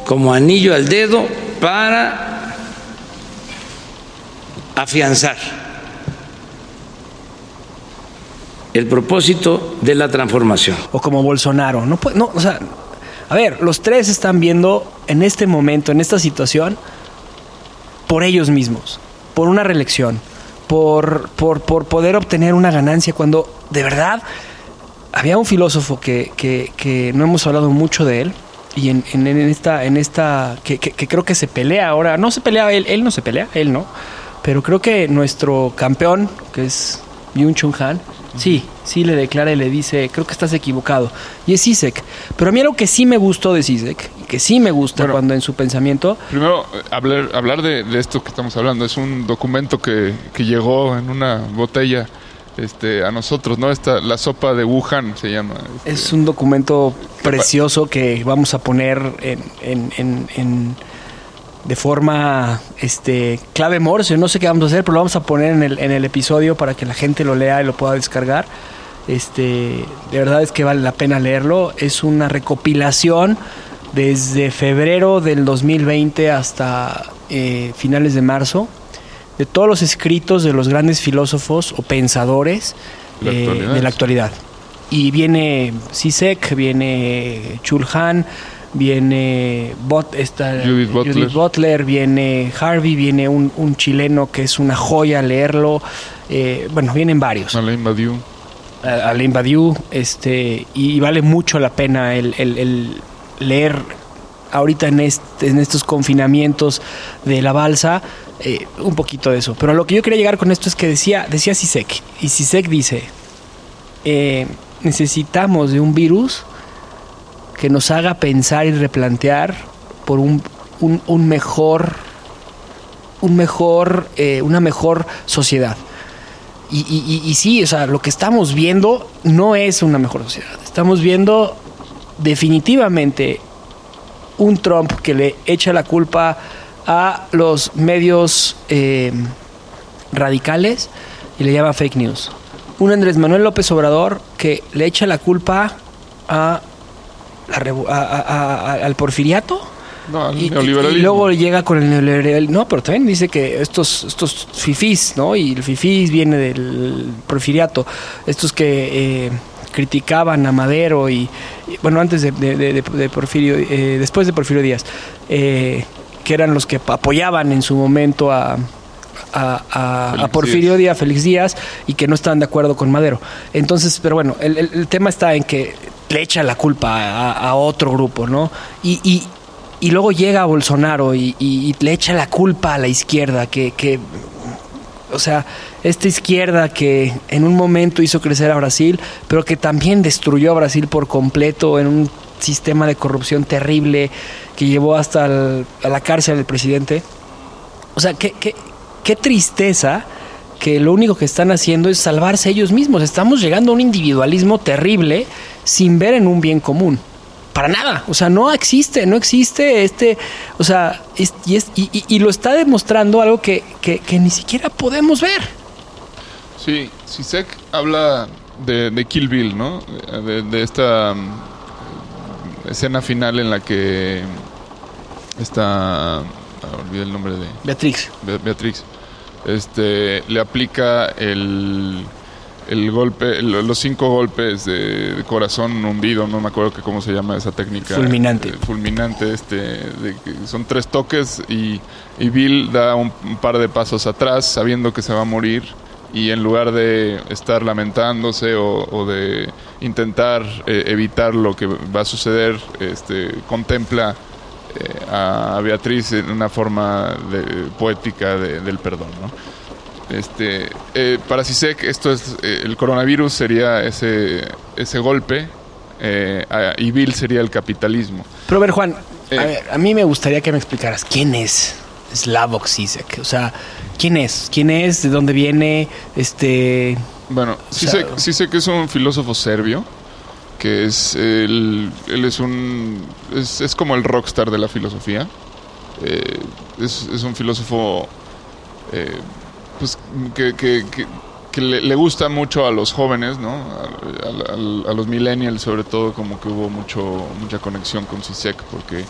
como 0.06 0.34
anillo 0.34 0.74
al 0.74 0.88
dedo 0.88 1.26
para 1.60 2.56
afianzar 4.76 5.36
el 8.74 8.88
propósito 8.88 9.78
de 9.82 9.96
la 9.96 10.10
transformación. 10.10 10.78
o 10.92 11.02
como 11.02 11.24
Bolsonaro. 11.24 11.86
No, 11.86 11.98
puede- 11.98 12.18
no, 12.18 12.30
o 12.34 12.40
sea, 12.40 12.60
a 13.30 13.36
ver, 13.36 13.62
los 13.62 13.82
tres 13.82 14.10
están 14.10 14.40
viendo 14.40 14.92
en 15.08 15.22
este 15.24 15.48
momento, 15.48 15.92
en 15.92 16.02
esta 16.02 16.20
situación, 16.20 16.78
por 18.08 18.24
ellos 18.24 18.50
mismos, 18.50 19.00
por 19.34 19.50
una 19.50 19.64
reelección, 19.64 20.20
por, 20.68 21.30
por, 21.30 21.62
por 21.62 21.86
poder 21.86 22.16
obtener 22.16 22.54
una 22.54 22.72
ganancia 22.72 23.14
cuando 23.14 23.54
de 23.72 23.84
verdad 23.84 24.22
había 25.12 25.38
un 25.38 25.46
filósofo 25.46 26.00
que, 26.00 26.32
que, 26.38 26.72
que 26.78 27.12
no 27.14 27.24
hemos 27.24 27.46
hablado 27.48 27.70
mucho 27.72 28.06
de 28.06 28.22
él 28.22 28.34
y 28.76 28.90
en, 28.90 29.04
en, 29.14 29.28
en 29.28 29.50
esta, 29.50 29.84
en 29.86 29.98
esta 29.98 30.58
que, 30.64 30.78
que- 30.78 30.92
que 30.92 31.08
creo 31.08 31.24
que 31.24 31.36
se 31.36 31.48
pelea 31.48 31.90
ahora, 31.90 32.18
no 32.18 32.32
se 32.32 32.42
pelea 32.42 32.72
él, 32.72 32.86
él 32.88 33.04
no 33.04 33.12
se 33.12 33.22
pelea, 33.22 33.48
él 33.54 33.72
no, 33.72 33.86
pero 34.44 34.62
creo 34.64 34.80
que 34.82 35.08
nuestro 35.08 35.74
campeón, 35.76 36.30
que 36.54 36.66
es 36.66 37.02
Byung 37.36 37.54
Chun 37.56 37.74
Han, 37.80 38.00
sí, 38.38 38.64
sí 38.84 39.04
le 39.04 39.16
declara 39.16 39.52
y 39.52 39.56
le 39.56 39.70
dice, 39.70 40.10
creo 40.14 40.26
que 40.26 40.32
estás 40.34 40.54
equivocado, 40.54 41.12
y 41.48 41.54
es 41.54 41.62
Sisek, 41.62 42.02
pero 42.36 42.50
a 42.50 42.52
mí 42.52 42.60
algo 42.62 42.76
que 42.76 42.88
sí 42.88 43.06
me 43.06 43.18
gustó 43.18 43.54
de 43.54 43.64
Sisek, 43.64 44.10
y 44.22 44.24
que 44.26 44.40
sí 44.40 44.60
me 44.60 44.72
gusta 44.72 45.04
Bueno. 45.04 45.14
cuando 45.14 45.34
en 45.34 45.42
su 45.42 45.54
pensamiento, 45.56 46.18
Primero, 46.30 46.62
eh, 46.74 46.82
hablar, 46.92 47.30
hablar 47.34 47.62
de, 47.62 47.84
de 47.84 48.00
esto 48.00 48.24
que 48.24 48.30
estamos 48.30 48.56
hablando. 48.56 48.86
Es 48.86 48.98
un 48.98 49.26
documento 49.28 49.80
que, 49.80 50.14
que 50.34 50.46
llegó 50.46 50.96
en 50.98 51.10
una 51.10 51.38
botella 51.54 52.08
este, 52.64 53.04
a 53.04 53.12
nosotros, 53.12 53.58
¿no? 53.58 53.72
Esta, 53.72 54.00
la 54.02 54.18
sopa 54.18 54.54
de 54.54 54.64
Wuhan 54.64 55.16
se 55.18 55.32
llama. 55.32 55.56
este, 55.78 55.92
Es 55.92 56.14
un 56.14 56.26
documento 56.26 56.94
precioso 57.24 57.88
que 57.88 58.24
vamos 58.24 58.54
a 58.54 58.60
poner 58.60 59.00
en, 59.22 59.40
en- 59.62 59.92
en- 59.98 60.28
en- 60.36 60.76
de 61.66 61.76
forma 61.76 62.60
este, 62.80 63.40
clave 63.54 63.80
Morse. 63.80 64.18
No 64.18 64.28
sé 64.28 64.40
qué 64.40 64.48
vamos 64.48 64.64
a 64.64 64.66
hacer, 64.68 64.84
pero 64.84 64.94
lo 64.94 65.00
vamos 65.02 65.16
a 65.16 65.24
poner 65.24 65.52
en 65.54 65.64
el, 65.64 65.80
en 65.80 65.92
el 65.92 66.06
episodio 66.06 66.56
para 66.56 66.74
que 66.74 66.86
la 66.86 66.94
gente 66.94 67.24
lo 67.26 67.36
lea 67.36 67.62
y 67.62 67.66
lo 67.66 67.74
pueda 67.76 67.94
descargar. 67.94 68.46
Este, 69.08 69.84
de 70.12 70.18
verdad 70.20 70.42
es 70.42 70.52
que 70.52 70.64
vale 70.64 70.82
la 70.82 70.92
pena 70.94 71.20
leerlo. 71.20 71.74
Es 71.78 72.04
una 72.04 72.30
recopilación 72.30 73.38
desde 73.94 74.52
febrero 74.52 75.20
del 75.20 75.46
2020 75.46 76.32
hasta 76.32 77.04
eh, 77.30 77.74
finales 77.76 78.14
de 78.14 78.22
marzo 78.22 78.68
de 79.40 79.46
todos 79.48 79.68
los 79.68 79.82
escritos 79.82 80.44
de 80.44 80.54
los 80.54 80.68
grandes 80.68 81.02
filósofos 81.02 81.74
o 81.76 81.82
pensadores 81.82 82.76
De 83.22 83.32
la 83.32 83.32
eh, 83.34 83.42
actualidad. 83.42 83.74
de 83.74 83.82
la 83.82 83.90
actualidad. 83.90 84.32
Y 84.92 85.10
viene 85.12 85.74
Sisek, 85.92 86.54
viene 86.56 87.60
Chulhan, 87.64 88.26
viene 88.74 89.74
Bot, 89.88 90.16
esta, 90.16 90.62
Judith 90.64 90.92
Butler. 90.92 91.30
Butler, 91.30 91.84
viene 91.86 92.52
Harvey, 92.60 92.96
viene 92.96 93.28
un, 93.30 93.52
un 93.58 93.76
chileno 93.76 94.32
que 94.32 94.44
es 94.44 94.60
una 94.60 94.76
joya 94.76 95.22
leerlo. 95.22 95.82
eh, 96.30 96.68
bueno, 96.74 96.94
vienen 96.94 97.20
varios. 97.20 97.56
Alain 97.56 97.84
Badiou. 97.84 98.16
Alain 98.84 99.34
Badiou, 99.34 99.76
este, 99.92 100.66
y 100.74 101.00
vale 101.00 101.22
mucho 101.22 101.60
la 101.60 101.70
pena 101.70 102.16
el, 102.16 102.34
el- 102.38 102.58
el 102.58 103.02
leer 103.40 103.76
ahorita 104.52 104.88
en, 104.88 105.00
estos 105.00 105.84
confinamientos 105.84 106.82
de 107.26 107.42
la 107.42 107.52
balsa 107.54 108.02
eh, 108.40 108.68
un 108.80 108.96
poquito 108.96 109.30
de 109.32 109.40
eso. 109.40 109.56
Pero 109.60 109.74
lo 109.74 109.86
que 109.86 109.96
yo 109.96 110.02
quería 110.02 110.18
llegar 110.18 110.38
con 110.38 110.52
esto 110.52 110.70
es 110.70 110.76
que 110.76 110.88
decía, 110.88 111.28
decía 111.30 111.54
Sisek, 111.56 112.02
y 112.22 112.30
Sisek 112.30 112.68
dice, 112.70 113.04
eh, 114.06 114.48
necesitamos 114.82 115.72
de 115.72 115.80
un 115.80 115.94
virus 115.94 116.44
que 117.60 117.70
nos 117.70 117.92
haga 117.92 118.14
pensar 118.16 118.66
y 118.66 118.72
replantear 118.72 119.56
por 120.06 120.20
un, 120.20 120.42
un- 120.80 121.28
mejor, 121.28 121.96
un 123.22 123.36
mejor, 123.36 124.08
eh, 124.16 124.42
una 124.42 124.62
mejor 124.62 125.06
sociedad. 125.26 125.76
Y- 126.72 127.22
y 127.26 127.34
sí, 127.34 127.64
o 127.64 127.68
sea, 127.68 127.88
lo 127.88 128.00
que 128.00 128.10
estamos 128.12 128.54
viendo 128.54 129.10
no 129.24 129.56
es 129.56 129.82
una 129.84 129.98
mejor 129.98 130.24
sociedad. 130.24 130.52
Estamos 130.64 131.02
viendo 131.02 131.58
definitivamente 132.20 133.42
un 134.40 134.58
Trump 134.58 134.92
que 135.02 135.14
le 135.14 135.36
echa 135.46 135.72
la 135.74 135.84
culpa 135.84 136.38
a 136.88 137.28
los 137.32 137.76
medios 137.76 138.56
eh, 138.70 139.12
radicales 140.12 140.90
y 141.40 141.44
le 141.44 141.54
llama 141.54 141.74
fake 141.74 141.96
news. 141.98 142.32
Un 142.80 142.92
Andrés 142.92 143.18
Manuel 143.18 143.44
López 143.44 143.70
Obrador 143.72 144.22
que 144.38 144.64
le 144.74 144.86
echa 144.86 145.06
la 145.06 145.18
culpa 145.20 145.74
a 146.28 146.62
a- 147.52 148.74
al 148.84 148.96
porfiriato 148.96 149.60
No, 150.12 150.32
y, 150.34 150.46
y 150.46 151.02
luego 151.02 151.32
llega 151.32 151.64
con 151.64 151.82
el 151.82 151.90
neoliberalismo. 151.90 152.54
No, 152.60 152.68
pero 152.68 152.82
también 152.82 153.06
dice 153.06 153.28
que 153.30 153.62
estos, 153.62 154.04
estos 154.06 154.48
fifís, 154.54 155.14
¿no? 155.18 155.36
Y 155.36 155.54
el 155.54 155.62
fifís 155.64 156.10
viene 156.12 156.38
del 156.38 157.12
porfiriato. 157.28 157.86
Estos 158.26 158.52
que 158.54 159.26
eh, 159.28 159.32
criticaban 159.72 160.46
a 160.46 160.52
Madero 160.52 161.10
y, 161.10 161.30
y, 161.68 161.78
bueno, 161.82 162.00
antes 162.00 162.22
de, 162.22 162.32
de- 162.32 162.56
de- 162.56 162.82
de 162.82 163.10
Porfirio, 163.10 163.56
eh, 163.58 163.98
después 164.00 164.28
de 164.28 164.34
Porfirio 164.34 164.62
Díaz, 164.64 164.86
eh, 165.30 165.86
que 166.24 166.34
eran 166.34 166.54
los 166.54 166.66
que 166.66 166.78
apoyaban 166.88 167.52
en 167.52 167.62
su 167.62 167.76
momento 167.76 168.32
a, 168.32 168.54
a, 168.54 169.64
a- 169.72 170.10
a 170.10 170.12
Félix 170.14 170.30
Porfirio 170.32 170.78
Díaz. 170.78 170.98
Félix 170.98 171.24
Díaz, 171.24 171.58
y 171.88 171.94
que 171.94 172.08
no 172.08 172.16
estaban 172.16 172.40
de 172.40 172.46
acuerdo 172.46 172.76
con 172.76 172.92
Madero. 172.92 173.20
Entonces, 173.54 174.00
pero 174.02 174.16
bueno, 174.16 174.36
el, 174.40 174.58
el- 174.58 174.70
el 174.74 174.88
tema 174.88 175.10
está 175.10 175.34
en 175.36 175.44
que 175.44 175.76
le 176.10 176.22
echa 176.22 176.42
la 176.44 176.56
culpa 176.56 176.96
a, 176.98 177.32
a 177.50 177.56
otro 177.56 177.92
grupo, 177.92 178.28
¿no? 178.28 178.52
Y, 178.84 179.00
y, 179.04 179.24
y 179.80 179.92
luego 179.92 180.12
llega 180.12 180.46
Bolsonaro 180.46 181.14
y, 181.14 181.36
y- 181.40 181.70
y 181.70 181.76
le 181.80 181.94
echa 181.94 182.14
la 182.14 182.28
culpa 182.28 182.74
a 182.74 182.78
la 182.80 182.88
izquierda, 182.88 183.46
que, 183.48 183.72
que, 183.72 184.00
o 185.12 185.20
sea, 185.20 185.46
esta 185.84 186.08
izquierda 186.08 186.70
que 186.70 187.14
en 187.30 187.44
un 187.44 187.56
momento 187.56 188.02
hizo 188.02 188.22
crecer 188.22 188.52
a 188.52 188.56
Brasil, 188.56 189.00
pero 189.28 189.44
que 189.44 189.58
también 189.58 190.02
destruyó 190.02 190.52
a 190.52 190.56
Brasil 190.56 190.88
por 190.88 191.08
completo 191.08 191.80
en 191.80 191.88
un 191.88 192.10
sistema 192.40 192.88
de 192.88 192.96
corrupción 192.96 193.44
terrible 193.44 194.10
que 194.56 194.66
llevó 194.66 194.96
hasta 194.96 195.26
a 195.26 195.90
la 195.90 196.02
cárcel 196.02 196.38
del 196.38 196.46
presidente. 196.46 197.04
O 197.96 198.00
sea, 198.00 198.14
qué, 198.14 198.34
qué, 198.40 198.56
qué 199.04 199.16
tristeza 199.16 200.06
que 200.60 200.80
lo 200.80 200.94
único 200.94 201.16
que 201.16 201.26
están 201.26 201.52
haciendo 201.52 201.90
es 201.90 201.98
salvarse 202.00 202.50
ellos 202.50 202.72
mismos. 202.72 203.02
Estamos 203.02 203.42
llegando 203.42 203.72
a 203.72 203.76
un 203.76 203.82
individualismo 203.82 204.58
terrible 204.58 205.26
sin 205.64 206.00
ver 206.00 206.14
en 206.14 206.28
un 206.28 206.42
bien 206.42 206.60
común. 206.60 207.00
Para 207.54 207.68
nada. 207.68 208.04
O 208.08 208.14
sea, 208.14 208.30
no 208.30 208.52
existe, 208.52 209.06
no 209.06 209.16
existe 209.16 209.84
este. 209.84 210.18
O 210.58 210.64
sea, 210.64 211.02
es- 211.18 211.34
y, 211.46 211.56
es- 211.56 211.72
y- 211.76 211.90
y- 211.92 212.06
y 212.08 212.20
lo 212.20 212.30
está 212.30 212.54
demostrando 212.54 213.22
algo 213.22 213.42
que, 213.42 213.64
que- 213.82 214.00
que 214.00 214.20
ni 214.20 214.30
siquiera 214.30 214.70
podemos 214.70 215.22
ver. 215.22 215.42
Sí, 216.64 216.90
Sisek 217.06 217.48
habla 217.72 218.28
de, 218.66 218.92
de 218.92 219.06
Kill 219.06 219.28
Bill, 219.30 219.58
¿no? 219.58 219.80
De, 220.26 220.42
de 220.44 220.62
esta 220.64 221.14
mm, 221.16 222.70
escena 222.70 223.02
final 223.02 223.40
en 223.40 223.50
la 223.50 223.60
que 223.62 224.22
esta... 225.40 226.18
ah, 226.20 226.24
olvidé 226.86 227.04
el 227.04 227.12
nombre 227.14 227.34
de... 227.34 227.46
Beatriz. 227.64 228.12
Be- 228.24 228.38
Beatriz, 228.40 228.84
este, 229.46 230.24
le 230.28 230.40
aplica 230.42 231.08
el, 231.18 232.06
el 232.70 232.92
golpe, 232.92 233.40
el- 233.40 233.52
los 233.52 233.80
cinco 233.80 234.10
golpes 234.10 234.66
de, 234.66 235.24
corazón 235.28 235.84
hundido, 235.84 236.28
no 236.28 236.40
me 236.40 236.48
acuerdo 236.50 236.72
que 236.72 236.82
cómo 236.82 237.02
se 237.02 237.12
llama 237.12 237.36
esa 237.38 237.52
técnica. 237.52 237.96
Fulminante. 237.96 238.50
Eh, 238.50 238.54
fulminante, 238.66 239.34
este, 239.34 239.56
de 239.56 240.16
son 240.46 240.66
tres 240.66 240.88
toques 240.88 241.42
y, 241.50 241.80
y 242.20 242.30
Bill 242.30 242.72
da 242.72 242.96
un, 242.96 243.12
un 243.26 243.38
par 243.38 243.58
de 243.58 243.68
pasos 243.70 244.08
atrás 244.08 244.46
sabiendo 244.46 244.94
que 244.94 245.02
se 245.02 245.14
va 245.14 245.22
a 245.22 245.26
morir 245.26 245.64
y 246.14 246.32
en 246.32 246.42
lugar 246.42 246.72
de 246.72 247.20
estar 247.30 247.62
lamentándose 247.62 248.56
o, 248.56 248.88
o 248.92 249.06
de 249.06 249.50
intentar 249.82 250.44
eh, 250.66 250.84
evitar 250.88 251.36
lo 251.36 251.56
que 251.56 251.68
va 251.68 252.02
a 252.02 252.06
suceder, 252.06 252.60
este, 252.80 253.30
contempla 253.48 254.16
eh, 254.80 255.06
a 255.12 255.60
Beatriz 255.64 256.12
en 256.14 256.30
una 256.32 256.50
forma 256.50 257.16
de- 257.32 257.70
poética 257.78 258.38
de- 258.38 258.60
del 258.62 258.78
perdón, 258.80 259.10
¿no? 259.22 259.30
Este, 260.10 260.70
eh, 260.96 261.20
para 261.28 261.44
Sisek, 261.44 261.84
esto 261.84 262.12
es 262.12 262.36
eh, 262.42 262.62
el 262.64 262.76
coronavirus 262.76 263.32
sería 263.32 263.84
ese, 263.84 264.48
ese 264.76 264.98
golpe 265.00 265.48
eh, 266.00 266.46
y 266.78 266.92
Bill 266.92 267.14
sería 267.14 267.42
el 267.42 267.50
capitalismo. 267.50 268.26
Pero 268.48 268.58
a 268.58 268.62
ver, 268.62 268.72
Juan, 268.72 268.96
Eh. 269.30 269.38
a, 269.38 269.46
ver, 269.46 269.64
a 269.72 269.78
mí 269.78 269.94
me 269.94 270.04
gustaría 270.04 270.42
que 270.42 270.52
me 270.52 270.58
explicaras 270.58 271.06
quién 271.06 271.36
es 271.36 271.76
Slavoj 272.14 272.68
Zizek. 272.68 273.20
O 273.22 273.24
sea, 273.24 273.54
¿quién 274.00 274.18
es? 274.18 274.50
¿Quién 274.52 274.72
es? 274.72 275.04
¿De 275.04 275.10
dónde 275.10 275.34
viene? 275.34 275.88
Este. 276.16 276.98
Bueno, 277.30 277.58
Sisek, 277.70 278.18
Sisek 278.18 278.52
es 278.56 278.66
un 278.66 278.90
filósofo 278.90 279.36
serbio 279.36 279.86
que 280.58 280.86
es 280.86 281.14
él, 281.16 281.92
él 282.08 282.26
es 282.26 282.40
un 282.40 283.06
es, 283.36 283.62
es 283.62 283.76
como 283.76 283.94
el 283.96 284.04
rockstar 284.04 284.50
de 284.50 284.58
la 284.58 284.68
filosofía. 284.68 285.28
Eh, 286.04 286.40
es, 286.82 287.08
es 287.14 287.22
un 287.24 287.36
filósofo 287.36 288.08
eh, 288.92 289.12
pues 289.80 289.98
que, 290.36 290.54
que- 290.56 290.86
que- 290.92 291.08
que 291.52 291.62
le, 291.62 291.82
le 291.82 291.96
gusta 291.96 292.30
mucho 292.30 292.68
a 292.68 292.72
los 292.72 292.92
jóvenes, 292.94 293.40
¿no? 293.40 293.50
A, 293.50 294.52
a- 294.52 294.92
a 294.92 294.94
los 294.94 295.08
millennials 295.08 295.62
sobre 295.64 295.84
todo 295.84 296.14
como 296.14 296.40
que 296.40 296.48
hubo 296.50 296.70
mucho 296.70 297.26
mucha 297.40 297.58
conexión 297.60 298.06
con 298.06 298.22
Sisek 298.24 298.62
porque 298.66 299.04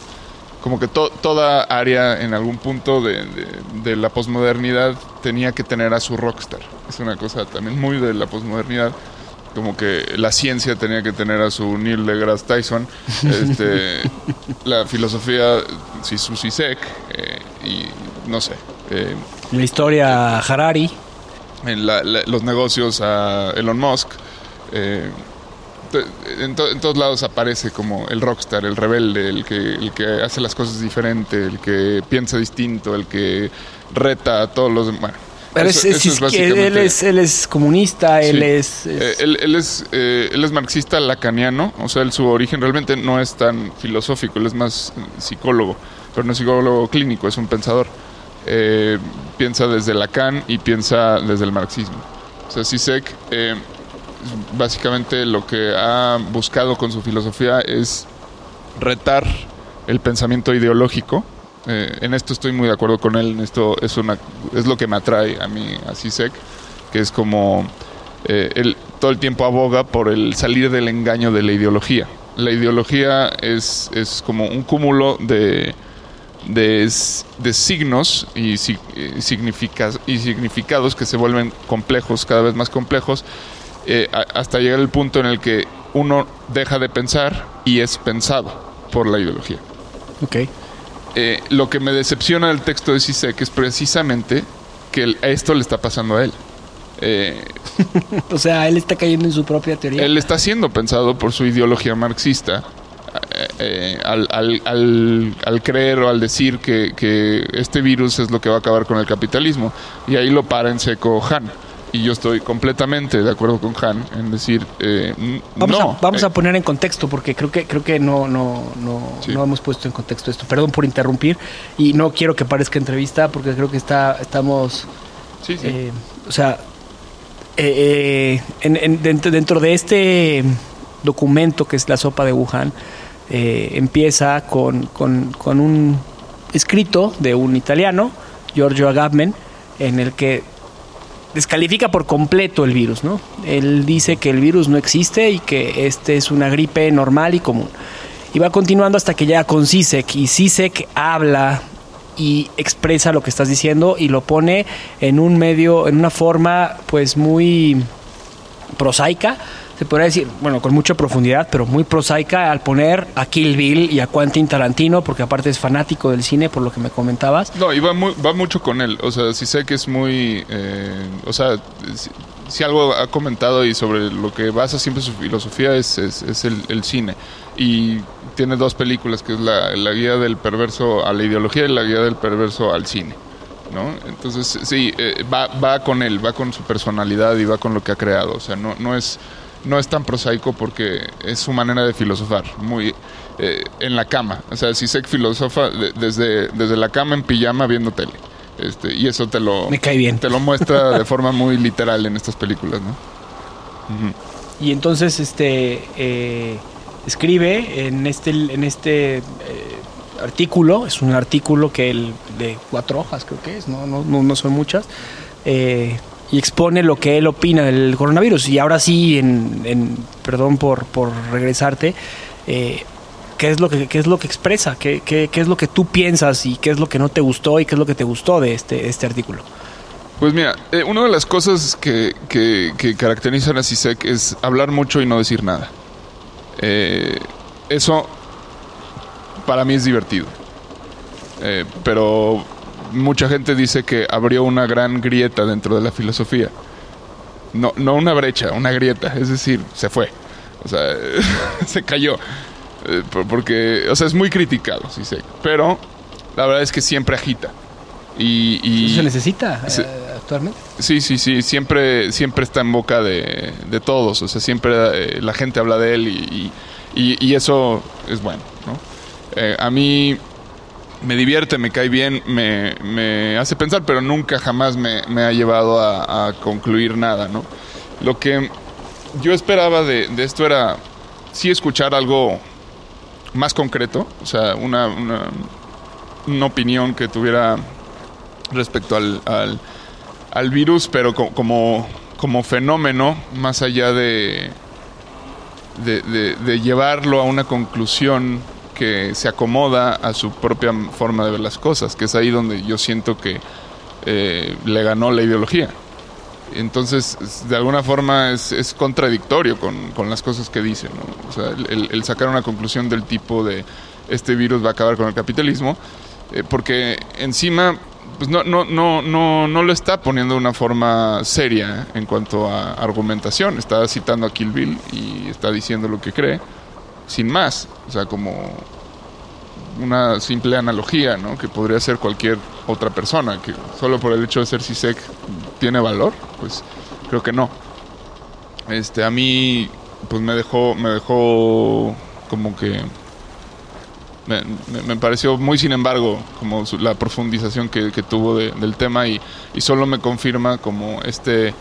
como 0.62 0.80
que 0.80 0.88
to- 0.88 1.10
toda 1.22 1.64
área 1.64 2.22
en 2.22 2.34
algún 2.34 2.58
punto 2.58 3.02
de, 3.02 3.26
de- 3.26 3.48
de 3.84 3.96
la 3.98 4.10
posmodernidad 4.10 4.96
tenía 5.22 5.52
que 5.52 5.64
tener 5.64 5.94
a 5.94 6.00
su 6.00 6.16
rockstar. 6.18 6.62
Es 6.88 7.00
una 7.00 7.18
cosa 7.18 7.46
también 7.46 7.80
muy 7.80 7.98
de 8.00 8.14
la 8.14 8.26
posmodernidad. 8.28 8.94
Como 9.56 9.76
que 9.76 10.06
la 10.16 10.32
ciencia 10.32 10.76
tenía 10.76 11.02
que 11.02 11.12
tener 11.12 11.42
a 11.42 11.50
su 11.50 11.78
Neil 11.78 12.06
deGrasse 12.06 12.46
Tyson. 12.46 12.88
Este, 13.24 14.02
la 14.64 14.86
filosofía, 14.86 15.58
sí, 16.04 16.18
su 16.18 16.36
Sisek. 16.36 16.78
eh, 17.12 17.40
y 17.66 18.30
no 18.30 18.40
sé. 18.42 18.54
eh, 18.92 19.16
La 19.52 19.64
historia 19.64 20.40
Harari. 20.40 20.90
en 21.66 21.86
la- 21.86 22.04
la- 22.04 22.24
los 22.26 22.44
negocios 22.44 23.02
a 23.02 23.52
Elon 23.56 23.78
Musk. 23.80 24.08
Eh, 24.72 25.10
en, 26.40 26.56
to- 26.56 26.70
en 26.70 26.80
todos 26.80 26.96
lados 26.98 27.24
aparece 27.24 27.72
como 27.72 28.08
el 28.10 28.22
rockstar, 28.22 28.64
el 28.64 28.76
rebelde, 28.76 29.28
el 29.30 29.44
que, 29.44 29.56
el 29.56 29.92
que 29.92 30.06
hace 30.24 30.40
las 30.40 30.54
cosas 30.54 30.80
diferente, 30.80 31.44
el 31.46 31.60
que 31.60 32.02
piensa 32.08 32.38
distinto, 32.38 32.94
el 32.96 33.08
que 33.08 33.50
reta 33.94 34.44
a 34.44 34.48
todos 34.54 34.72
los 34.72 34.86
demás. 34.86 35.00
Bueno, 35.02 35.18
Pero 35.56 35.70
eso- 35.70 35.88
es, 35.88 35.96
es 35.96 36.06
eso 36.06 36.28
es 36.28 36.34
él, 36.36 36.78
es, 36.78 37.02
él 37.04 37.18
es 37.18 37.48
comunista, 37.48 38.22
él 38.22 38.38
Sí. 38.38 38.44
es... 38.44 38.86
es- 38.86 39.02
Eh, 39.02 39.16
él, 39.24 39.38
él 39.42 39.56
es, 39.56 39.84
eh, 39.92 40.30
él 40.32 40.44
es 40.44 40.52
marxista 40.52 41.00
lacaniano, 41.00 41.74
o 41.80 41.90
sea, 41.90 42.04
él, 42.04 42.12
su 42.12 42.28
origen 42.28 42.62
realmente 42.62 42.96
no 42.96 43.20
es 43.20 43.34
tan 43.34 43.72
filosófico, 43.80 44.38
él 44.38 44.46
es 44.46 44.54
más 44.54 44.94
psicólogo, 45.18 45.76
pero 46.14 46.24
no 46.24 46.34
es 46.34 46.38
psicólogo 46.38 46.88
clínico, 46.88 47.28
es 47.28 47.36
un 47.38 47.48
pensador. 47.48 47.88
Eh, 48.46 48.98
piensa 49.38 49.68
desde 49.68 49.94
Lacan 49.94 50.44
y 50.48 50.58
piensa 50.58 51.20
desde 51.20 51.46
el 51.46 51.52
marxismo. 51.52 51.98
O 52.48 52.52
sea, 52.52 52.64
Zizek, 52.64 53.14
eh, 53.32 53.56
básicamente 54.58 55.26
lo 55.26 55.46
que 55.46 55.74
ha 55.76 56.18
buscado 56.32 56.76
con 56.76 56.92
su 56.92 57.02
filosofía 57.02 57.60
es 57.62 58.08
retar 58.80 59.26
el 59.88 60.00
pensamiento 60.00 60.54
ideológico. 60.54 61.24
Eh, 61.68 61.98
en 62.02 62.14
esto 62.14 62.34
estoy 62.34 62.52
muy 62.52 62.68
de 62.68 62.74
acuerdo 62.74 62.98
con 62.98 63.16
él, 63.16 63.32
en 63.32 63.40
esto 63.42 63.76
es, 63.82 63.98
una, 63.98 64.18
es 64.56 64.66
lo 64.66 64.78
que 64.78 64.88
me 64.88 64.96
atrae 64.96 65.42
a 65.42 65.48
mí, 65.48 65.78
a 65.88 65.94
Zizek, 65.94 66.32
que 66.92 67.00
es 67.00 67.12
como 67.12 67.68
él 68.26 68.76
todo 69.00 69.12
el 69.12 69.18
tiempo 69.18 69.46
aboga 69.46 69.86
por 69.86 70.10
el 70.10 70.36
salir 70.36 70.70
del 70.70 70.90
engaño 70.90 71.32
de 71.32 71.42
la 71.42 71.54
ideología. 71.54 72.08
La 72.36 72.52
ideología 72.52 73.28
es, 73.42 73.90
es 73.94 74.22
como 74.26 74.46
un 74.46 74.64
cúmulo 74.64 75.18
de, 75.20 75.74
de, 76.48 76.90
de 77.40 77.54
signos 77.54 78.28
y, 78.36 78.54
eh, 78.54 79.22
significa- 79.22 79.92
y 80.08 80.18
significados 80.20 80.96
que 80.96 81.06
se 81.06 81.18
vuelven 81.18 81.52
complejos, 81.68 82.26
cada 82.26 82.42
vez 82.42 82.56
más 82.56 82.70
complejos, 82.70 83.24
eh, 83.86 84.08
hasta 84.34 84.60
llegar 84.60 84.80
al 84.80 84.90
punto 84.90 85.20
en 85.20 85.26
el 85.26 85.40
que 85.40 85.68
uno 85.94 86.28
deja 86.54 86.80
de 86.80 86.90
pensar 86.90 87.46
y 87.66 87.80
es 87.80 87.98
pensado 87.98 88.54
por 88.92 89.08
la 89.08 89.20
ideología. 89.20 89.58
ok. 90.22 90.36
Eh, 91.16 91.42
lo 91.50 91.70
que 91.72 91.80
me 91.80 91.92
decepciona 91.92 92.50
del 92.50 92.62
texto 92.62 92.94
de 92.94 93.00
Zizek 93.00 93.42
es 93.42 93.50
precisamente 93.50 94.44
que 94.92 95.16
esto 95.24 95.56
le 95.56 95.62
está 95.62 95.78
pasando 95.80 96.18
a 96.18 96.24
él. 96.24 96.32
Eh, 97.02 97.44
O 98.32 98.38
sea, 98.38 98.68
él 98.68 98.78
está 98.78 98.96
cayendo 98.96 99.26
en 99.26 99.32
su 99.32 99.44
propia 99.44 99.76
teoría. 99.76 100.04
él 100.06 100.18
está 100.18 100.38
siendo 100.38 100.70
pensado 100.70 101.18
por 101.18 101.32
su 101.34 101.46
ideología 101.46 101.96
marxista 101.96 102.64
eh, 103.60 103.96
eh, 103.98 104.00
al, 104.04 104.28
al- 104.32 104.62
al- 104.66 105.36
al 105.46 105.64
creer 105.64 106.00
o 106.00 106.10
al 106.10 106.20
decir 106.20 106.60
que, 106.60 106.94
que 106.96 107.46
este 107.54 107.82
virus 107.82 108.20
es 108.20 108.32
lo 108.32 108.40
que 108.42 108.50
va 108.50 108.56
a 108.56 108.60
acabar 108.60 108.86
con 108.86 108.98
el 108.98 109.06
capitalismo. 109.06 109.72
Y 110.08 110.16
ahí 110.16 110.30
lo 110.30 110.44
para 110.44 110.70
en 110.72 110.80
seco 110.80 111.22
Han. 111.30 111.52
Y 111.92 112.04
yo 112.04 112.12
estoy 112.14 112.40
completamente 112.40 113.24
de 113.24 113.32
acuerdo 113.32 113.58
con 113.60 113.74
Han 113.84 114.06
en 114.16 114.30
decir, 114.30 114.64
eh, 114.80 115.14
Vamos, 115.56 115.80
no. 115.80 115.92
a, 115.92 115.98
vamos 116.02 116.22
eh, 116.22 116.26
a 116.28 116.30
poner 116.30 116.56
en 116.56 116.62
contexto, 116.62 117.08
porque 117.08 117.34
creo 117.34 117.52
que 117.52 117.66
creo 117.66 117.84
que 117.84 118.00
no, 118.00 118.28
no, 118.28 118.72
no, 118.80 119.14
Sí. 119.22 119.32
no 119.34 119.44
hemos 119.44 119.60
puesto 119.60 119.88
en 119.88 119.92
contexto 119.92 120.30
esto. 120.30 120.46
Perdón 120.48 120.70
por 120.72 120.86
interrumpir. 120.86 121.38
Y 121.80 121.94
no 121.94 122.12
quiero 122.12 122.36
que 122.36 122.46
parezca 122.46 122.78
entrevista, 122.78 123.30
porque 123.30 123.54
creo 123.54 123.72
que 123.72 123.78
está, 123.78 124.18
estamos 124.22 124.86
sí, 125.42 125.58
sí. 125.58 125.68
Eh, 125.68 125.92
o 126.28 126.32
sea, 126.32 126.60
eh, 127.58 128.38
eh, 128.38 128.44
en- 128.62 128.78
en- 128.78 129.02
dentro, 129.02 129.32
dentro 129.32 129.60
de 129.60 129.74
este 129.74 130.44
documento 131.04 131.66
que 131.66 131.76
es 131.76 131.90
la 131.90 131.98
sopa 131.98 132.24
de 132.24 132.34
Wuhan, 132.34 132.72
eh, 133.30 133.72
empieza 133.74 134.42
con, 134.42 134.86
con- 134.88 135.36
un 135.60 135.98
escrito 136.54 137.14
de 137.20 137.36
un 137.36 137.56
italiano, 137.56 138.12
Giorgio 138.56 138.90
Agamben, 138.90 139.34
en 139.80 140.00
el 140.00 140.14
que 140.14 140.44
descalifica 141.34 141.90
por 141.92 142.06
completo 142.06 142.66
el 142.66 142.74
virus, 142.74 143.04
¿no? 143.04 143.22
Él 143.46 143.86
dice 143.86 144.18
que 144.18 144.32
el 144.32 144.40
virus 144.40 144.68
no 144.68 144.78
existe 144.78 145.30
y 145.30 145.40
que 145.40 145.86
este 145.86 146.18
es 146.18 146.32
una 146.32 146.50
gripe 146.50 146.92
normal 146.92 147.36
y 147.36 147.40
común. 147.40 147.70
Y 148.34 148.40
va 148.40 148.50
continuando 148.50 148.98
hasta 148.98 149.14
que 149.14 149.26
llega 149.26 149.44
con 149.44 149.66
Sisek 149.68 150.16
y 150.16 150.28
Sisek 150.28 150.88
habla 150.96 151.62
y 152.18 152.50
expresa 152.58 153.12
lo 153.12 153.22
que 153.22 153.30
estás 153.30 153.48
diciendo 153.48 153.96
y 153.98 154.10
lo 154.10 154.22
pone 154.22 154.66
en 155.00 155.20
un 155.20 155.38
medio, 155.38 155.88
en 155.88 155.98
una 155.98 156.10
forma 156.10 156.76
pues 156.88 157.16
muy 157.16 157.82
prosaica, 158.78 159.38
se 159.80 159.86
podría 159.86 160.06
decir, 160.06 160.28
bueno, 160.42 160.62
con 160.62 160.74
mucha 160.74 160.94
profundidad, 160.94 161.48
pero 161.50 161.66
muy 161.66 161.86
prosaica 161.86 162.52
al 162.52 162.60
poner 162.60 163.08
a 163.16 163.26
Kill 163.26 163.56
Bill 163.56 163.90
y 163.90 164.02
a 164.02 164.08
Quentin 164.08 164.46
Tarantino, 164.46 165.02
porque 165.02 165.24
aparte 165.24 165.50
es 165.50 165.58
fanático 165.58 166.12
del 166.12 166.22
cine, 166.22 166.50
por 166.50 166.62
lo 166.62 166.70
que 166.70 166.82
me 166.82 166.90
comentabas. 166.90 167.56
No, 167.56 167.72
y 167.72 167.80
va, 167.80 167.94
muy- 167.94 168.14
va 168.24 168.34
mucho 168.34 168.62
con 168.62 168.82
él. 168.82 169.00
O 169.02 169.10
sea, 169.10 169.32
si 169.34 169.46
sé 169.46 169.64
que 169.64 169.76
es 169.76 169.88
muy. 169.88 170.46
eh, 170.50 171.08
o 171.26 171.32
sea, 171.32 171.56
si, 172.50 172.64
algo 172.64 172.94
ha 172.94 173.08
comentado 173.08 173.64
y 173.64 173.74
sobre 173.74 174.12
lo 174.12 174.34
que 174.34 174.50
basa 174.50 174.78
siempre 174.78 175.02
su 175.02 175.14
filosofía 175.14 175.74
es, 175.76 175.98
es, 175.98 176.44
el 176.44 176.84
cine. 176.84 177.16
Y 177.56 178.00
tiene 178.36 178.58
dos 178.58 178.74
películas, 178.74 179.24
que 179.24 179.34
es 179.34 179.40
la, 179.40 179.76
la 179.78 179.92
guía 179.92 180.18
del 180.18 180.36
perverso 180.36 181.06
a 181.06 181.14
la 181.14 181.24
ideología 181.24 181.66
y 181.66 181.70
la 181.70 181.84
guía 181.84 182.00
del 182.00 182.16
perverso 182.16 182.74
al 182.74 182.86
cine. 182.86 183.16
¿no? 183.74 183.94
Entonces, 184.08 184.60
sí, 184.64 184.94
eh, 184.98 185.24
va, 185.32 185.48
va 185.48 185.80
con 185.84 186.02
él, 186.02 186.24
va 186.26 186.34
con 186.34 186.52
su 186.52 186.64
personalidad 186.64 187.38
y 187.38 187.46
va 187.46 187.58
con 187.58 187.74
lo 187.74 187.84
que 187.84 187.92
ha 187.92 187.96
creado. 187.96 188.34
O 188.34 188.40
sea, 188.40 188.56
no, 188.56 188.76
no 188.80 188.96
es. 188.96 189.20
No 189.66 189.78
es 189.78 189.88
tan 189.88 190.04
prosaico 190.06 190.54
porque 190.54 191.02
es 191.26 191.40
su 191.40 191.52
manera 191.54 191.84
de 191.84 191.94
filosofar, 191.94 192.46
muy 192.60 192.96
eh, 193.40 193.64
en 193.80 193.96
la 193.96 194.06
cama. 194.06 194.42
O 194.52 194.56
sea, 194.56 194.74
si 194.74 194.88
sé 194.88 195.02
que 195.02 195.08
filosofa 195.08 195.70
de- 195.70 195.92
desde, 195.94 196.48
desde 196.50 196.78
la 196.78 196.90
cama 196.90 197.16
en 197.16 197.24
pijama 197.24 197.68
viendo 197.68 197.92
tele. 197.92 198.14
Este, 198.58 198.94
y 198.94 199.08
eso 199.08 199.28
te 199.28 199.40
lo, 199.40 199.70
Me 199.70 199.80
cae 199.80 199.98
bien. 199.98 200.20
te 200.20 200.30
lo 200.30 200.40
muestra 200.40 200.98
de 200.98 201.06
forma 201.06 201.32
muy 201.32 201.58
literal 201.58 202.06
en 202.06 202.16
estas 202.18 202.36
películas, 202.36 202.82
¿no? 202.82 202.96
Y 204.62 204.72
entonces 204.72 205.20
este 205.20 205.82
eh, 205.98 206.58
escribe 207.08 207.88
en 207.88 208.06
este 208.06 208.30
en 208.32 208.64
este 208.64 209.18
eh, 209.18 209.24
artículo, 210.22 210.86
es 210.86 211.02
un 211.02 211.14
artículo 211.14 211.72
que 211.72 211.90
el 211.90 212.14
de 212.38 212.58
cuatro 212.70 213.00
hojas 213.00 213.24
creo 213.26 213.42
que 213.42 213.58
es, 213.58 213.68
no, 213.68 213.88
no, 213.88 214.04
no, 214.04 214.22
no 214.22 214.36
son 214.36 214.52
muchas, 214.52 214.86
eh, 215.46 215.98
y 216.32 216.38
expone 216.38 216.84
lo 216.84 216.96
que 216.96 217.18
él 217.18 217.28
opina 217.28 217.64
del 217.64 217.96
coronavirus. 217.98 218.50
Y 218.50 218.60
ahora 218.60 218.80
sí, 218.80 219.18
en, 219.18 219.98
perdón 220.24 220.58
por, 220.58 220.86
por 220.86 221.12
regresarte, 221.32 221.96
eh, 222.48 222.84
¿qué, 223.38 223.50
es 223.50 223.60
lo 223.60 223.70
que, 223.70 223.88
¿qué 223.88 224.00
es 224.00 224.08
lo 224.08 224.20
que 224.20 224.28
expresa? 224.28 224.76
¿Qué, 224.78 225.02
qué, 225.04 225.30
qué 225.32 225.42
es 225.42 225.48
lo 225.48 225.58
que 225.58 225.68
tú 225.68 225.86
piensas 225.86 226.46
y 226.46 226.58
qué 226.58 226.70
es 226.72 226.80
lo 226.80 226.88
que 226.88 227.00
no 227.00 227.10
te 227.10 227.22
gustó 227.22 227.60
y 227.60 227.66
qué 227.66 227.76
es 227.76 227.80
lo 227.80 227.86
que 227.86 227.96
te 227.96 228.04
gustó 228.04 228.40
de 228.40 228.54
este, 228.54 228.88
este 228.88 229.06
artículo? 229.06 229.44
Pues 230.20 230.34
mira, 230.34 230.54
eh, 230.74 230.84
una 230.84 231.04
de 231.04 231.10
las 231.10 231.26
cosas 231.26 231.78
que, 231.78 232.14
que, 232.28 232.96
caracterizan 232.98 233.58
a 233.58 233.64
Sisek 233.64 234.04
es 234.04 234.36
hablar 234.42 234.70
mucho 234.70 235.02
y 235.02 235.06
no 235.06 235.18
decir 235.18 235.44
nada. 235.44 235.72
Eh, 236.58 237.18
eso 237.70 238.06
para 239.46 239.64
mí 239.64 239.76
es 239.76 239.86
divertido. 239.86 240.26
Eh, 241.42 241.64
pero 241.86 242.44
mucha 242.92 243.28
gente 243.30 243.56
dice 243.56 243.84
que 243.84 244.06
abrió 244.10 244.44
una 244.44 244.66
gran 244.68 245.02
grieta 245.02 245.46
dentro 245.46 245.76
de 245.76 245.82
la 245.82 245.92
filosofía. 245.92 246.50
No, 247.54 247.74
no 247.78 247.96
una 247.96 248.14
brecha, 248.14 248.52
una 248.52 248.72
grieta. 248.72 249.14
Es 249.18 249.30
decir, 249.30 249.62
se 249.74 249.90
fue. 249.90 250.10
O 250.64 250.68
sea, 250.68 250.80
se 251.68 251.84
cayó. 251.84 252.18
Eh, 252.86 253.04
por- 253.12 253.28
porque, 253.28 253.88
o 253.90 253.96
sea, 253.96 254.08
es 254.08 254.14
muy 254.14 254.30
criticado, 254.30 254.90
Sisek. 254.90 255.24
Pero 255.44 255.78
la 256.36 256.46
verdad 256.46 256.62
es 256.62 256.72
que 256.72 256.82
siempre 256.82 257.16
agita. 257.16 257.52
Y, 258.18 258.60
y- 258.64 258.86
¿Eso 258.88 258.96
se 258.98 259.04
necesita 259.04 259.70
Sí. 259.70 259.82
eh, 259.82 259.86
actualmente? 260.18 260.60
Sí, 260.80 261.00
sí, 261.02 261.18
sí, 261.18 261.42
siempre, 261.42 262.12
siempre 262.12 262.44
está 262.44 262.62
en 262.62 262.72
boca 262.72 263.02
de, 263.02 263.54
de 263.70 263.80
todos, 263.80 264.22
o 264.22 264.28
sea, 264.28 264.42
siempre 264.42 264.74
eh, 264.94 265.22
la 265.22 265.34
gente 265.34 265.60
habla 265.62 265.78
de 265.78 265.96
él 265.96 266.08
y, 266.08 266.12
y- 266.12 266.52
y- 266.96 267.26
y 267.26 267.36
eso 267.36 267.82
es 268.10 268.22
bueno, 268.22 268.42
¿no? 268.66 268.78
Eh, 269.36 269.56
a 269.58 269.70
mí 269.70 270.18
me 271.02 271.16
divierte, 271.16 271.58
me 271.58 271.72
cae 271.72 271.90
bien, 271.90 272.22
me, 272.28 272.76
me 272.84 273.38
hace 273.38 273.56
pensar, 273.56 273.84
pero 273.84 274.02
nunca 274.02 274.40
jamás 274.40 274.76
me, 274.76 275.02
me 275.08 275.24
ha 275.24 275.32
llevado 275.32 275.80
a, 275.80 276.28
a 276.28 276.34
concluir 276.34 276.98
nada, 276.98 277.28
¿no? 277.28 277.44
Lo 278.02 278.20
que 278.20 278.50
yo 279.22 279.34
esperaba 279.34 279.84
de, 279.84 280.08
de 280.08 280.24
esto 280.24 280.46
era 280.46 280.78
sí 281.32 281.50
escuchar 281.50 281.94
algo 281.96 282.40
más 283.34 283.54
concreto, 283.54 284.08
o 284.22 284.26
sea, 284.26 284.56
una, 284.56 284.88
una, 284.88 285.22
una 286.28 286.46
opinión 286.46 286.94
que 286.94 287.08
tuviera 287.08 287.56
respecto 288.52 288.96
al, 288.96 289.22
al, 289.26 289.60
al 290.32 290.50
virus, 290.50 290.88
pero 290.88 291.14
co- 291.14 291.30
como, 291.30 291.88
como 292.18 292.44
fenómeno, 292.44 293.16
más 293.36 293.62
allá 293.62 293.94
de, 293.94 294.52
de- 295.86 296.36
de 296.36 296.60
llevarlo 296.60 297.20
a 297.22 297.24
una 297.24 297.44
conclusión 297.46 298.42
que 298.80 299.14
se 299.14 299.28
acomoda 299.28 299.94
a 299.96 300.14
su 300.14 300.32
propia 300.32 300.72
forma 300.98 301.26
de 301.26 301.32
ver 301.32 301.40
las 301.42 301.58
cosas, 301.58 301.96
que 301.98 302.06
es 302.06 302.16
ahí 302.16 302.30
donde 302.32 302.64
yo 302.64 302.78
siento 302.78 303.18
que 303.18 303.42
eh, 304.06 304.56
le 304.66 304.84
ganó 304.84 305.12
la 305.12 305.22
ideología. 305.22 305.70
Entonces, 306.56 307.18
es- 307.22 307.48
de 307.50 307.56
alguna 307.58 307.84
forma 307.84 308.32
es, 308.32 308.52
es 308.54 308.74
contradictorio 308.74 309.60
con, 309.60 309.92
con 309.92 310.10
las 310.10 310.24
cosas 310.24 310.50
que 310.50 310.62
dice. 310.62 310.88
¿no? 310.88 311.30
O 311.30 311.32
sea, 311.34 311.50
el, 311.70 311.90
el 311.92 312.04
sacar 312.06 312.30
una 312.30 312.42
conclusión 312.42 312.88
del 312.90 313.04
tipo 313.04 313.44
de 313.44 313.64
este 314.08 314.36
virus 314.36 314.64
va 314.64 314.70
a 314.70 314.72
acabar 314.72 314.96
con 314.98 315.08
el 315.08 315.14
capitalismo, 315.14 315.78
eh, 316.32 316.44
porque 316.50 316.98
encima 317.18 317.78
pues 318.18 318.30
no, 318.30 318.44
no, 318.44 318.66
no, 318.66 319.02
no, 319.02 319.48
no 319.48 319.64
lo 319.64 319.72
está 319.72 320.02
poniendo 320.02 320.34
de 320.34 320.40
una 320.40 320.54
forma 320.54 321.24
seria 321.24 321.88
en 321.94 322.06
cuanto 322.06 322.48
a 322.50 322.74
argumentación. 322.74 323.58
Está 323.60 323.88
citando 323.88 324.26
a 324.26 324.34
Kill 324.34 324.52
Bill 324.52 324.78
y 324.92 325.28
está 325.30 325.52
diciendo 325.52 325.88
lo 325.88 326.02
que 326.02 326.12
cree, 326.12 326.40
sin 327.10 327.28
más. 327.30 327.68
O 327.90 327.92
sea, 327.92 328.06
como 328.06 328.32
una 329.82 330.20
simple 330.22 330.56
analogía, 330.56 331.18
¿no? 331.18 331.38
Que 331.38 331.50
podría 331.50 331.80
ser 331.82 331.98
cualquier 331.98 332.38
otra 332.68 332.90
persona, 332.90 333.42
que 333.42 333.54
solo 333.80 334.00
por 334.00 334.14
el 334.14 334.24
hecho 334.24 334.40
de 334.40 334.46
ser 334.46 334.62
CISEC 334.64 334.98
tiene 335.60 335.80
valor, 335.80 336.14
pues 336.40 336.64
creo 337.10 337.22
que 337.22 337.34
no. 337.34 337.50
Este, 338.70 339.04
a 339.04 339.10
mí, 339.10 339.70
pues 340.08 340.22
me 340.22 340.34
dejó, 340.34 340.76
me 340.76 340.90
dejó 340.90 341.96
como 342.30 342.56
que 342.56 342.82
me, 344.28 344.96
pareció 344.98 345.38
muy 345.38 345.58
sin 345.58 345.72
embargo 345.72 346.20
como 346.40 346.64
su- 346.68 346.78
la 346.78 346.94
profundización 346.94 347.68
que, 347.68 347.92
que 347.92 348.04
tuvo 348.04 348.38
de- 348.38 348.52
del 348.52 348.76
tema 348.76 349.08
y, 349.08 349.20
y 349.56 349.62
solo 349.62 349.88
me 349.88 349.98
confirma 350.00 350.60
como 350.60 351.02
este 351.02 351.56